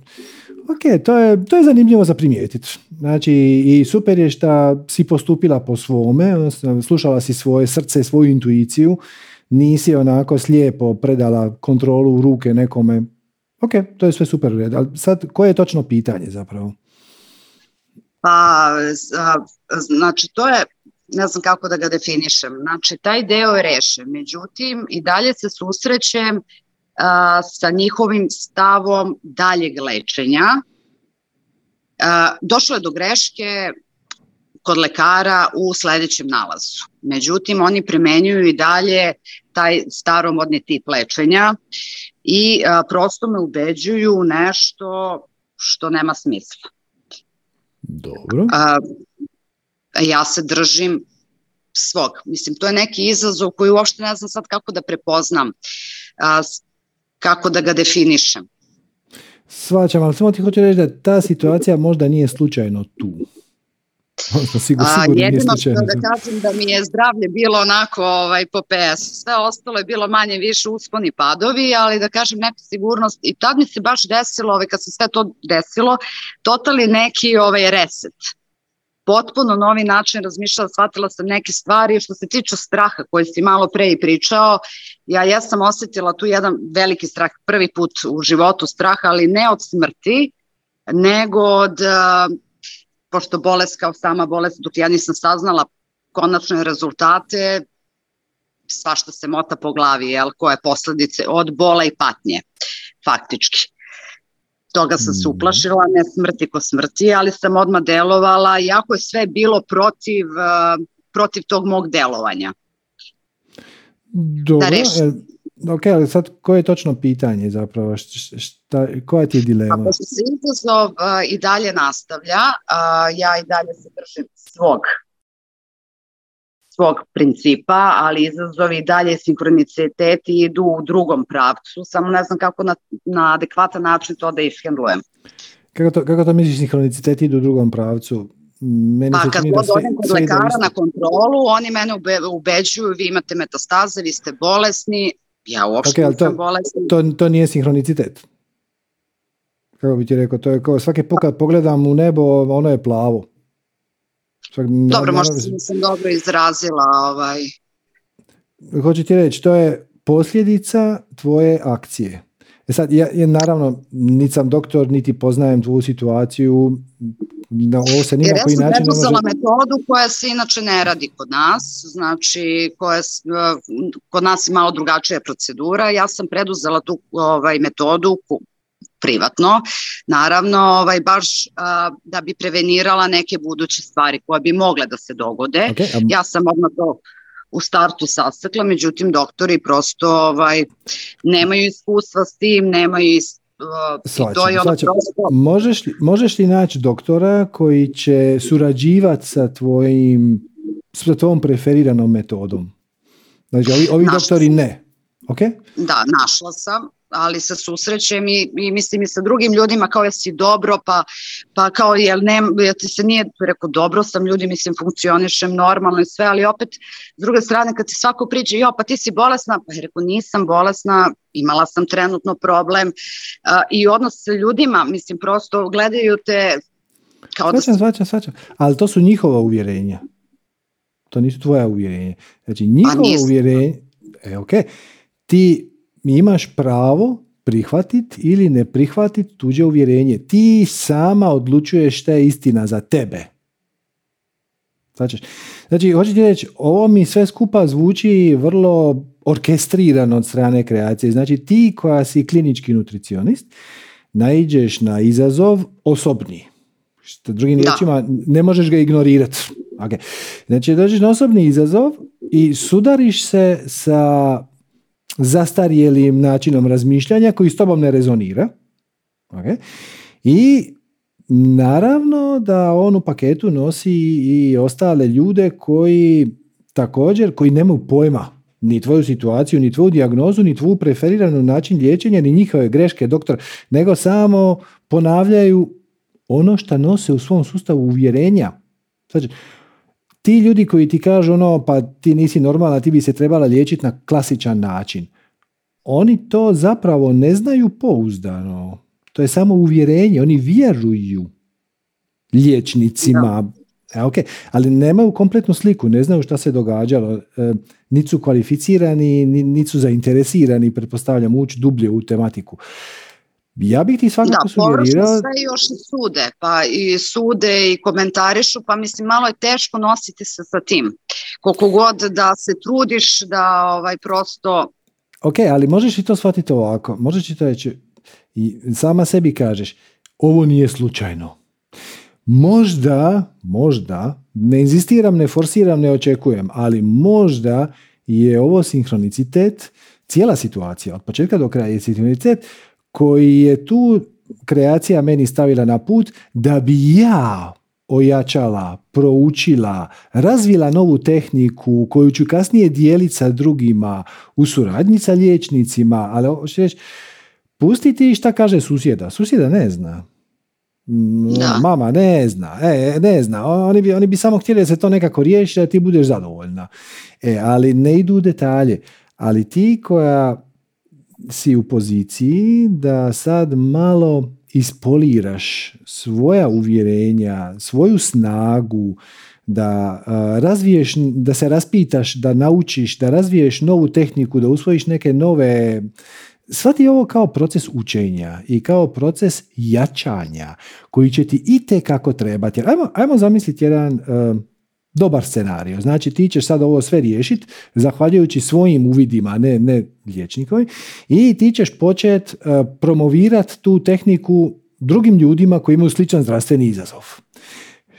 Ok, 0.70 1.04
to 1.06 1.18
je, 1.18 1.46
to 1.46 1.58
je 1.58 1.64
zanimljivo 1.64 2.06
za 2.06 2.14
primijetiti. 2.14 2.80
Znači, 3.00 3.34
i 3.66 3.86
super 3.86 4.20
je 4.20 4.30
što 4.30 4.86
si 4.90 5.04
postupila 5.04 5.60
po 5.60 5.78
svome, 5.78 6.34
slušala 6.88 7.22
si 7.22 7.34
svoje 7.34 7.68
srce, 7.68 8.04
svoju 8.04 8.32
intuiciju, 8.32 8.98
nisi 9.50 9.96
onako 9.96 10.38
slijepo 10.38 10.94
predala 10.94 11.56
kontrolu 11.56 12.16
u 12.16 12.22
ruke 12.22 12.54
nekome. 12.54 13.02
Ok, 13.62 13.72
to 13.98 14.06
je 14.06 14.12
sve 14.12 14.26
super 14.26 14.56
red. 14.56 14.74
Ali 14.74 14.98
sad, 14.98 15.26
koje 15.34 15.50
je 15.50 15.54
točno 15.54 15.84
pitanje 15.84 16.30
zapravo? 16.30 16.74
Pa, 18.22 18.70
znači, 19.98 20.28
to 20.34 20.48
je, 20.48 20.64
ne 21.08 21.28
znam 21.28 21.42
kako 21.42 21.68
da 21.68 21.78
ga 21.78 21.90
definišem, 21.90 22.54
znači, 22.62 22.98
taj 22.98 23.24
deo 23.24 23.56
je 23.56 23.64
rešen, 23.64 24.06
međutim, 24.08 24.86
i 24.90 25.02
dalje 25.02 25.34
se 25.34 25.50
susrećem 25.50 26.42
sa 27.52 27.70
njihovim 27.72 28.28
stavom 28.30 29.20
daljeg 29.24 29.82
lečenja. 29.82 30.48
Došlo 32.42 32.76
je 32.76 32.80
do 32.80 32.92
greške 32.92 33.70
kod 34.62 34.78
lekara 34.78 35.48
u 35.56 35.74
sledećem 35.74 36.28
nalazu. 36.28 36.86
Međutim, 37.02 37.62
oni 37.62 37.86
primenjuju 37.86 38.48
i 38.48 38.54
dalje 38.54 39.14
taj 39.54 39.84
staromodni 39.92 40.64
tip 40.64 40.88
lečenja 40.88 41.56
i 42.24 42.64
prosto 42.90 43.28
me 43.28 43.40
ubeđuju 43.40 44.24
nešto 44.24 45.22
što 45.56 45.90
nema 45.90 46.14
smisla. 46.14 46.70
Dobro. 47.82 48.48
Ja 50.02 50.26
se 50.26 50.42
držim 50.42 51.06
svog. 51.74 52.12
Mislim, 52.26 52.56
to 52.56 52.68
je 52.68 52.74
neki 52.74 53.10
izazov 53.10 53.52
koji 53.52 53.72
uopšte 53.72 54.04
ne 54.04 54.16
znam 54.16 54.30
sad 54.30 54.48
kako 54.48 54.72
da 54.72 54.82
prepoznam, 54.82 55.52
kako 57.20 57.50
da 57.50 57.62
ga 57.62 57.74
definišem. 57.74 58.48
Svačam, 59.48 60.04
ali 60.04 60.14
samo 60.14 60.32
ti 60.32 60.42
hoću 60.42 60.62
reći 60.62 60.78
da 60.78 61.02
ta 61.02 61.22
situacija 61.22 61.78
možda 61.78 62.08
nije 62.08 62.28
slučajno 62.28 62.84
tu. 62.84 63.12
Odnosno, 64.36 64.60
sigur, 64.60 64.86
sigurno 64.86 65.24
jedino 65.24 65.58
što 65.58 65.70
da 65.70 66.10
kažem 66.10 66.40
da 66.40 66.52
mi 66.54 66.72
je 66.72 66.84
zdravlje 66.84 67.28
bilo 67.30 67.60
onako 67.60 68.04
ovaj, 68.04 68.46
po 68.46 68.62
PS. 68.62 69.02
Sve 69.24 69.36
ostalo 69.36 69.78
je 69.78 69.84
bilo 69.84 70.08
manje 70.08 70.38
više 70.38 70.70
usponi 70.70 71.12
padovi, 71.12 71.76
ali 71.76 72.00
da 72.00 72.10
kažem 72.10 72.40
neka 72.40 72.60
sigurnost. 72.70 73.20
I 73.22 73.36
tad 73.36 73.58
mi 73.58 73.66
se 73.66 73.82
baš 73.82 74.08
desilo, 74.08 74.54
ovaj, 74.54 74.68
kad 74.68 74.84
se 74.84 74.92
sve 74.92 75.08
to 75.14 75.34
desilo, 75.50 75.98
totali 76.42 76.88
neki 76.88 77.38
ovaj, 77.38 77.72
reset 77.72 78.14
potpuno 79.10 79.56
novi 79.56 79.84
način 79.84 80.24
razmišljala, 80.24 80.70
shvatila 80.70 81.10
sam 81.10 81.26
neke 81.26 81.52
stvari 81.52 82.00
što 82.02 82.14
se 82.14 82.28
tiče 82.28 82.56
straha 82.56 83.04
koji 83.12 83.26
si 83.26 83.42
malo 83.42 83.68
pre 83.74 83.92
i 83.92 84.00
pričao. 84.00 84.60
Ja 85.06 85.24
ja 85.24 85.42
sam 85.42 85.62
osetila 85.62 86.14
tu 86.14 86.26
jedan 86.26 86.58
veliki 86.76 87.08
strah, 87.08 87.32
prvi 87.46 87.68
put 87.76 87.92
u 88.10 88.22
životu 88.22 88.68
straha, 88.68 89.08
ali 89.08 89.28
ne 89.28 89.50
od 89.50 89.58
smrti, 89.62 90.32
nego 90.94 91.42
od 91.42 91.80
pošto 93.10 93.38
bolest 93.38 93.80
kao 93.80 93.94
sama 93.94 94.26
bolest, 94.26 94.60
dok 94.60 94.78
ja 94.78 94.88
nisam 94.88 95.16
saznala 95.16 95.66
konačne 96.12 96.64
rezultate, 96.64 97.62
svašta 98.68 99.12
se 99.12 99.28
mota 99.28 99.56
po 99.56 99.74
glavi, 99.74 100.12
jel, 100.12 100.30
koje 100.38 100.58
posledice 100.64 101.26
od 101.28 101.56
bola 101.56 101.84
i 101.84 101.96
patnje, 101.96 102.42
faktički. 103.06 103.79
Toga 104.74 104.98
sam 104.98 105.14
se 105.14 105.30
mhm. 105.30 105.36
uplašila, 105.36 105.84
ne 105.96 106.04
smrti 106.14 106.50
ko 106.50 106.60
smrti, 106.62 107.14
ali 107.14 107.32
sam 107.32 107.58
odmah 107.58 107.82
delovala, 107.82 108.60
iako 108.60 108.94
je 108.94 109.00
sve 109.00 109.28
bilo 109.28 109.62
protiv, 109.62 110.26
uh, 110.26 110.86
protiv 111.14 111.44
tog 111.48 111.66
mog 111.66 111.90
delovanja. 111.90 112.54
Dobro, 114.46 114.66
da 114.66 114.70
rešim. 114.70 115.26
Ok, 115.70 115.86
ali 115.86 116.08
sad 116.08 116.30
koje 116.42 116.60
je 116.60 116.64
točno 116.64 116.96
pitanje 116.96 117.50
zapravo? 117.50 117.98
Šta, 118.38 118.88
koja 119.06 119.28
ti 119.28 119.38
je 119.38 119.42
dilema? 119.42 119.78
Pa 119.78 119.84
pošto 119.84 120.04
se 120.04 120.22
izazov 120.34 120.86
uh, 120.86 120.94
i 121.30 121.38
dalje 121.38 121.74
nastavlja, 121.74 122.44
uh, 122.48 123.18
ja 123.18 123.32
i 123.40 123.44
dalje 123.48 123.74
se 123.74 123.90
držim 123.98 124.28
svog 124.36 124.82
svog 126.80 126.96
principa, 127.14 127.92
ali 127.96 128.24
izazovi 128.24 128.78
i 128.78 128.86
dalje 128.86 129.18
sinhroniciteti 129.18 130.42
idu 130.42 130.64
u 130.64 130.82
drugom 130.82 131.26
pravcu, 131.30 131.82
samo 131.86 132.08
ne 132.08 132.24
znam 132.24 132.40
kako 132.40 132.64
na, 132.64 132.76
na 133.06 133.34
adekvatan 133.34 133.82
način 133.82 134.16
to 134.16 134.32
da 134.32 134.42
ishendlujem. 134.42 135.02
Kako 135.74 135.92
to, 135.92 136.06
kako 136.06 136.24
to 136.24 136.34
misliš 136.34 136.58
sinhroniciteti 136.58 137.26
idu 137.26 137.38
u 137.38 137.40
drugom 137.40 137.72
pravcu? 137.72 138.30
Meni 139.00 139.12
pa 139.12 139.30
kad 139.32 139.44
god 139.56 139.66
odem 139.76 139.96
kod 139.96 140.12
lekara 140.12 140.58
na 140.62 140.70
kontrolu, 140.70 141.40
oni 141.58 141.72
mene 141.72 141.94
ube, 141.94 142.18
ubeđuju, 142.32 142.94
vi 142.98 143.08
imate 143.08 143.36
metastaze, 143.36 144.02
vi 144.02 144.12
ste 144.12 144.32
bolesni, 144.40 145.12
ja 145.46 145.68
uopšte 145.68 146.02
okay, 146.02 146.10
nisam 146.10 146.38
bolesni. 146.38 146.88
To, 146.90 147.02
to 147.18 147.30
nije 147.30 147.48
sinhronicitet. 147.48 148.28
Kako 149.78 149.96
bi 149.96 150.06
ti 150.06 150.16
rekao, 150.16 150.40
to 150.40 150.52
je 150.52 150.64
kao 150.64 150.80
svaki 150.80 151.04
put 151.04 151.20
kad 151.22 151.38
pogledam 151.38 151.88
u 151.88 151.94
nebo, 151.94 152.22
ono 152.42 152.70
je 152.70 152.84
plavo. 152.84 153.26
Svak, 154.54 154.68
dobro, 154.70 155.12
možda 155.12 155.34
se 155.34 155.52
nisam 155.52 155.80
dobro 155.80 156.10
izrazila. 156.10 156.84
Ovaj. 157.12 157.40
Hoću 158.82 159.04
ti 159.04 159.16
reći, 159.16 159.42
to 159.42 159.56
je 159.56 159.90
posljedica 160.04 161.02
tvoje 161.16 161.60
akcije. 161.64 162.24
E 162.68 162.74
sad, 162.74 162.92
ja, 162.92 163.08
ja 163.14 163.28
naravno, 163.28 163.84
niti 163.92 164.34
sam 164.34 164.50
doktor, 164.50 164.92
niti 164.92 165.20
poznajem 165.20 165.64
tvoju 165.64 165.82
situaciju, 165.82 166.78
na 167.50 167.80
ovo 167.80 168.04
se 168.04 168.18
ni 168.18 168.24
na 168.24 168.44
koji 168.44 168.56
način 168.56 168.86
ne 168.86 168.96
može... 168.96 169.10
metodu 169.24 169.86
koja 169.88 170.10
se 170.10 170.28
inače 170.28 170.62
ne 170.62 170.84
radi 170.84 171.12
kod 171.18 171.30
nas, 171.30 171.86
znači 171.86 172.72
koja, 172.78 173.02
kod 174.10 174.24
nas 174.24 174.48
je 174.48 174.54
malo 174.54 174.72
drugačija 174.72 175.20
procedura. 175.20 175.90
Ja 175.90 176.08
sam 176.08 176.28
preduzela 176.28 176.82
tu 176.82 177.00
ovaj, 177.12 177.60
metodu 177.60 178.18
privatno, 179.02 179.62
naravno 180.08 180.58
ovaj, 180.58 181.00
baš 181.00 181.48
a, 181.56 181.90
da 182.04 182.22
bi 182.22 182.34
prevenirala 182.34 183.08
neke 183.08 183.38
buduće 183.38 183.82
stvari 183.82 184.22
koje 184.26 184.40
bi 184.42 184.54
mogle 184.54 184.88
da 184.88 184.98
se 184.98 185.14
dogode. 185.14 185.70
Okay, 185.72 185.98
um... 185.98 186.04
Ja 186.08 186.24
sam 186.24 186.44
odmah 186.52 186.72
to 186.78 187.00
u 187.52 187.60
startu 187.60 188.08
sastakla, 188.08 188.64
međutim 188.64 189.12
doktori 189.12 189.60
prosto 189.60 190.10
ovaj, 190.10 190.66
nemaju 191.24 191.66
iskustva 191.66 192.26
s 192.26 192.38
tim, 192.38 192.70
nemaju 192.70 193.06
is, 193.06 193.40
uh, 194.18 194.34
to 194.34 194.50
je 194.50 194.62
ono 194.62 194.70
prosto... 194.70 195.28
možeš, 195.32 195.86
li, 195.86 195.94
možeš 196.00 196.40
li 196.40 196.48
naći 196.48 196.80
doktora 196.80 197.46
koji 197.52 197.94
će 197.94 198.38
surađivati 198.50 199.28
sa 199.28 199.54
tvojim 199.54 200.50
sa 200.94 201.16
tvojom 201.16 201.42
preferiranom 201.42 202.12
metodom? 202.12 202.72
Znači, 203.50 203.72
ovi, 203.72 203.88
ovi 203.92 204.06
doktori 204.14 204.50
ne. 204.50 204.84
Okay? 205.28 205.52
Da, 205.76 206.04
našla 206.22 206.52
sam 206.52 206.90
ali 207.10 207.40
se 207.40 207.56
susrećem 207.56 208.28
i, 208.28 208.52
i 208.58 208.72
mislim 208.72 209.02
i 209.02 209.08
sa 209.08 209.22
drugim 209.22 209.54
ljudima 209.54 209.88
kao 209.88 210.04
jesi 210.04 210.32
dobro, 210.32 210.78
pa, 210.86 211.04
pa 211.54 211.70
kao 211.70 211.96
jel 211.96 212.20
ne, 212.22 212.66
ja 212.66 212.74
ti 212.74 212.88
se 212.88 213.04
nije 213.04 213.26
rekao 213.48 213.70
dobro 213.70 214.04
sam 214.04 214.28
ljudi, 214.28 214.48
mislim 214.48 214.76
funkcionišem 214.80 215.56
normalno 215.56 216.00
i 216.00 216.06
sve, 216.06 216.26
ali 216.26 216.46
opet 216.46 216.70
s 217.18 217.22
druge 217.22 217.42
strane 217.42 217.74
kad 217.78 217.88
ti 217.88 217.96
svako 217.96 218.28
priđe, 218.28 218.58
jo 218.58 218.72
pa 218.78 218.84
ti 218.84 218.98
si 218.98 219.12
bolesna, 219.12 219.60
pa 219.68 219.74
je 219.74 219.82
rekao 219.82 220.02
nisam 220.02 220.46
bolesna, 220.46 221.12
imala 221.34 221.66
sam 221.66 221.86
trenutno 221.86 222.36
problem 222.36 222.88
uh, 222.88 223.62
i 223.72 223.88
odnos 223.88 224.14
sa 224.16 224.32
ljudima, 224.32 224.84
mislim 224.84 225.20
prosto 225.20 225.70
gledaju 225.70 226.18
te 226.26 226.58
kao 227.38 227.52
svačam, 227.52 227.74
da... 227.74 227.78
Svačam, 227.78 228.06
svačam, 228.06 228.34
ali 228.58 228.78
to 228.78 228.88
su 228.88 229.02
njihova 229.02 229.40
uvjerenja. 229.40 230.00
To 231.10 231.22
nisu 231.22 231.40
tvoja 231.40 231.68
uvjerenja. 231.68 232.16
Znači 232.46 232.68
njihova 232.68 233.04
uvjerenja, 233.24 233.74
e, 234.24 234.38
ok, 234.38 234.50
ti 235.26 235.70
imaš 236.04 236.56
pravo 236.56 237.24
prihvatiti 237.44 238.22
ili 238.22 238.50
ne 238.50 238.66
prihvatiti 238.66 239.38
tuđe 239.38 239.66
uvjerenje. 239.66 240.18
Ti 240.18 240.66
sama 240.68 241.30
odlučuješ 241.30 242.02
šta 242.02 242.14
je 242.14 242.28
istina 242.28 242.68
za 242.68 242.82
tebe. 242.82 243.26
Znači, 244.98 245.18
znači 245.70 246.14
ti 246.14 246.22
reći, 246.22 246.48
ovo 246.56 246.88
mi 246.88 247.06
sve 247.06 247.26
skupa 247.26 247.68
zvuči 247.68 248.36
vrlo 248.36 249.06
orkestrirano 249.26 250.18
od 250.18 250.26
strane 250.26 250.64
kreacije. 250.66 251.12
Znači, 251.12 251.38
ti 251.38 251.74
koja 251.76 252.06
si 252.06 252.28
klinički 252.28 252.74
nutricionist, 252.74 253.46
naiđeš 254.14 254.82
na 254.82 255.02
izazov 255.02 255.64
osobni. 255.84 256.46
Što 257.02 257.34
drugim 257.34 257.60
riječima, 257.60 258.04
ne 258.28 258.44
možeš 258.44 258.70
ga 258.70 258.78
ignorirati. 258.78 259.38
Okay. 259.78 259.98
Znači, 260.48 260.76
dođeš 260.76 261.00
na 261.00 261.10
osobni 261.10 261.46
izazov 261.46 261.92
i 262.32 262.54
sudariš 262.54 263.26
se 263.26 263.60
sa 263.68 264.44
zastarjelim 265.20 266.22
načinom 266.22 266.68
razmišljanja 266.68 267.32
koji 267.32 267.50
s 267.50 267.56
tobom 267.56 267.80
ne 267.80 267.92
rezonira. 267.92 268.50
Okay. 269.30 269.56
I 270.24 270.70
naravno 271.30 272.40
da 272.40 272.74
on 272.74 272.96
u 272.96 273.02
paketu 273.02 273.52
nosi 273.52 273.92
i 274.24 274.58
ostale 274.58 275.08
ljude 275.08 275.50
koji 275.50 276.28
također, 276.74 277.36
koji 277.36 277.52
nemaju 277.52 277.88
pojma 277.88 278.40
ni 278.62 278.80
tvoju 278.80 279.04
situaciju, 279.04 279.60
ni 279.60 279.72
tvoju 279.72 279.90
dijagnozu, 279.90 280.44
ni 280.44 280.56
tvoju 280.56 280.76
preferiranu 280.76 281.44
način 281.44 281.78
liječenja, 281.78 282.22
ni 282.22 282.32
njihove 282.32 282.70
greške, 282.70 283.08
doktor, 283.08 283.42
nego 283.70 283.96
samo 283.96 284.60
ponavljaju 284.88 285.70
ono 286.28 286.58
što 286.58 286.78
nose 286.78 287.14
u 287.14 287.20
svom 287.20 287.44
sustavu 287.44 287.84
uvjerenja. 287.84 288.52
Znači, 289.12 289.30
ti 290.22 290.40
ljudi 290.40 290.66
koji 290.66 290.88
ti 290.88 291.02
kažu 291.02 291.34
ono 291.34 291.66
pa 291.66 291.82
ti 291.82 292.16
nisi 292.16 292.40
normalna, 292.40 292.80
ti 292.80 292.92
bi 292.92 293.02
se 293.02 293.14
trebala 293.14 293.46
liječiti 293.46 293.86
na 293.86 294.00
klasičan 294.06 294.60
način. 294.60 295.08
Oni 295.84 296.30
to 296.30 296.54
zapravo 296.54 297.14
ne 297.14 297.36
znaju 297.36 297.70
pouzdano. 297.70 298.78
To 299.14 299.22
je 299.22 299.28
samo 299.28 299.56
uvjerenje. 299.56 300.22
Oni 300.22 300.38
vjeruju 300.38 301.26
liječnicima. 302.34 303.52
E, 303.96 304.00
okay. 304.00 304.24
Ali 304.52 304.70
nemaju 304.70 305.12
kompletnu 305.12 305.54
sliku, 305.54 305.90
ne 305.90 306.04
znaju 306.04 306.24
šta 306.24 306.38
se 306.38 306.52
događalo. 306.52 307.14
E, 307.38 307.54
niti 307.90 308.08
su 308.08 308.22
kvalificirani, 308.22 309.26
niti 309.26 309.70
su 309.70 309.80
zainteresirani, 309.80 310.74
pretpostavljam, 310.74 311.36
ući 311.36 311.60
dublje 311.60 311.90
u 311.90 312.02
tematiku. 312.02 312.58
Ja 313.56 313.84
bih 313.84 314.00
ti 314.00 314.10
svakako 314.10 314.48
da, 314.48 314.50
sugerirao... 314.50 315.12
Da, 315.12 315.18
sve 315.20 315.44
još 315.52 315.62
i 315.62 315.78
sude, 315.90 316.30
pa 316.40 316.64
i 316.64 317.00
sude 317.00 317.72
i 317.72 317.82
komentarišu, 317.82 318.62
pa 318.68 318.76
mislim 318.76 319.08
malo 319.08 319.28
je 319.28 319.34
teško 319.40 319.78
nositi 319.78 320.26
se 320.26 320.44
sa 320.44 320.60
tim. 320.66 320.98
Koliko 321.42 321.70
god 321.70 321.96
da 321.96 322.36
se 322.36 322.54
trudiš 322.64 323.22
da 323.22 323.74
ovaj 323.80 323.98
prosto... 323.98 324.72
Ok, 325.22 325.40
ali 325.52 325.68
možeš 325.68 325.98
i 325.98 326.04
to 326.04 326.16
shvatiti 326.16 326.54
ovako. 326.54 326.96
Možeš 327.00 327.30
i 327.30 327.36
to 327.36 327.46
reći 327.46 327.80
i 328.36 328.60
sama 328.76 329.06
sebi 329.06 329.34
kažeš 329.34 329.76
ovo 330.18 330.46
nije 330.46 330.68
slučajno. 330.68 331.38
Možda, 332.26 333.34
možda, 333.44 334.24
ne 334.34 334.62
inzistiram, 334.62 335.18
ne 335.18 335.28
forsiram, 335.28 335.80
ne 335.80 335.92
očekujem, 335.92 336.50
ali 336.54 336.82
možda 336.82 337.74
je 338.08 338.42
ovo 338.42 338.64
sinhronicitet, 338.64 339.72
cijela 340.08 340.36
situacija 340.36 340.96
od 340.96 341.04
početka 341.04 341.38
do 341.38 341.50
kraja 341.50 341.68
je 341.68 341.80
sinhronicitet 341.80 342.46
koji 342.92 343.40
je 343.40 343.66
tu 343.66 344.02
kreacija 344.46 345.02
meni 345.02 345.26
stavila 345.26 345.66
na 345.66 345.78
put 345.78 346.12
da 346.34 346.60
bi 346.60 346.96
ja 346.96 347.54
ojačala, 347.88 348.78
proučila, 348.92 349.88
razvila 350.14 350.72
novu 350.72 350.98
tehniku 350.98 351.88
koju 351.90 352.12
ću 352.12 352.26
kasnije 352.30 352.70
dijeliti 352.70 353.14
sa 353.14 353.30
drugima 353.30 354.04
u 354.36 354.46
suradnji 354.46 355.00
sa 355.00 355.14
liječnicima, 355.14 356.10
ali 356.14 356.28
reći, 356.58 356.78
pustiti 357.58 358.16
šta 358.16 358.32
kaže 358.32 358.62
susjeda. 358.62 359.10
Susjeda 359.10 359.50
ne 359.50 359.70
zna. 359.70 360.04
Da. 361.40 361.58
Mama 361.62 361.92
ne 361.92 362.30
zna, 362.30 362.58
e, 362.62 363.00
ne 363.00 363.24
zna. 363.24 363.46
Oni 363.46 363.82
bi, 363.82 363.94
oni 363.94 364.08
bi 364.08 364.18
samo 364.18 364.38
htjeli 364.38 364.62
da 364.62 364.66
se 364.66 364.76
to 364.76 364.90
nekako 364.90 365.24
riješi 365.24 365.60
da 365.60 365.66
ti 365.66 365.80
budeš 365.80 366.08
zadovoljna. 366.08 366.68
E, 367.22 367.38
ali 367.44 367.74
ne 367.74 368.00
idu 368.00 368.16
u 368.16 368.22
detalje. 368.22 368.82
Ali 369.18 369.44
ti 369.44 369.82
koja 369.84 370.49
si 371.30 371.56
u 371.56 371.64
poziciji 371.64 372.68
da 372.70 373.14
sad 373.14 373.58
malo 373.58 374.32
ispoliraš 374.54 375.74
svoja 375.86 376.48
uvjerenja, 376.48 377.60
svoju 377.60 377.98
snagu, 377.98 378.96
da 379.46 380.04
razviješ, 380.42 380.96
da 380.96 381.34
se 381.34 381.50
raspitaš, 381.50 382.16
da 382.16 382.34
naučiš, 382.34 383.00
da 383.00 383.10
razviješ 383.10 383.62
novu 383.62 383.88
tehniku, 383.88 384.40
da 384.40 384.48
usvojiš 384.48 384.88
neke 384.88 385.14
nove 385.14 385.82
Svati 386.52 386.88
ovo 386.88 387.06
kao 387.06 387.28
proces 387.28 387.70
učenja 387.74 388.42
i 388.48 388.64
kao 388.64 388.88
proces 388.88 389.44
jačanja 389.56 390.56
koji 390.92 391.12
će 391.12 391.24
ti 391.24 391.44
i 391.46 391.82
kako 391.82 392.14
trebati. 392.14 392.62
Ajmo, 392.66 392.92
ajmo 392.94 393.18
zamisliti 393.18 393.66
jedan 393.66 394.00
dobar 395.00 395.26
scenario. 395.26 395.82
Znači 395.82 396.12
ti 396.12 396.30
ćeš 396.30 396.46
sad 396.46 396.62
ovo 396.62 396.82
sve 396.82 397.02
riješiti 397.02 397.48
zahvaljujući 397.76 398.42
svojim 398.42 398.86
uvidima, 398.86 399.38
ne, 399.38 399.60
ne 399.60 399.84
liječnikovim, 400.06 400.68
i 401.08 401.38
ti 401.38 401.52
ćeš 401.52 401.78
početi 401.80 402.36
uh, 402.36 402.68
promovirati 402.82 403.60
tu 403.62 403.84
tehniku 403.84 404.54
drugim 404.80 405.18
ljudima 405.18 405.60
koji 405.60 405.74
imaju 405.74 405.90
sličan 405.90 406.24
zdravstveni 406.24 406.68
izazov. 406.68 407.04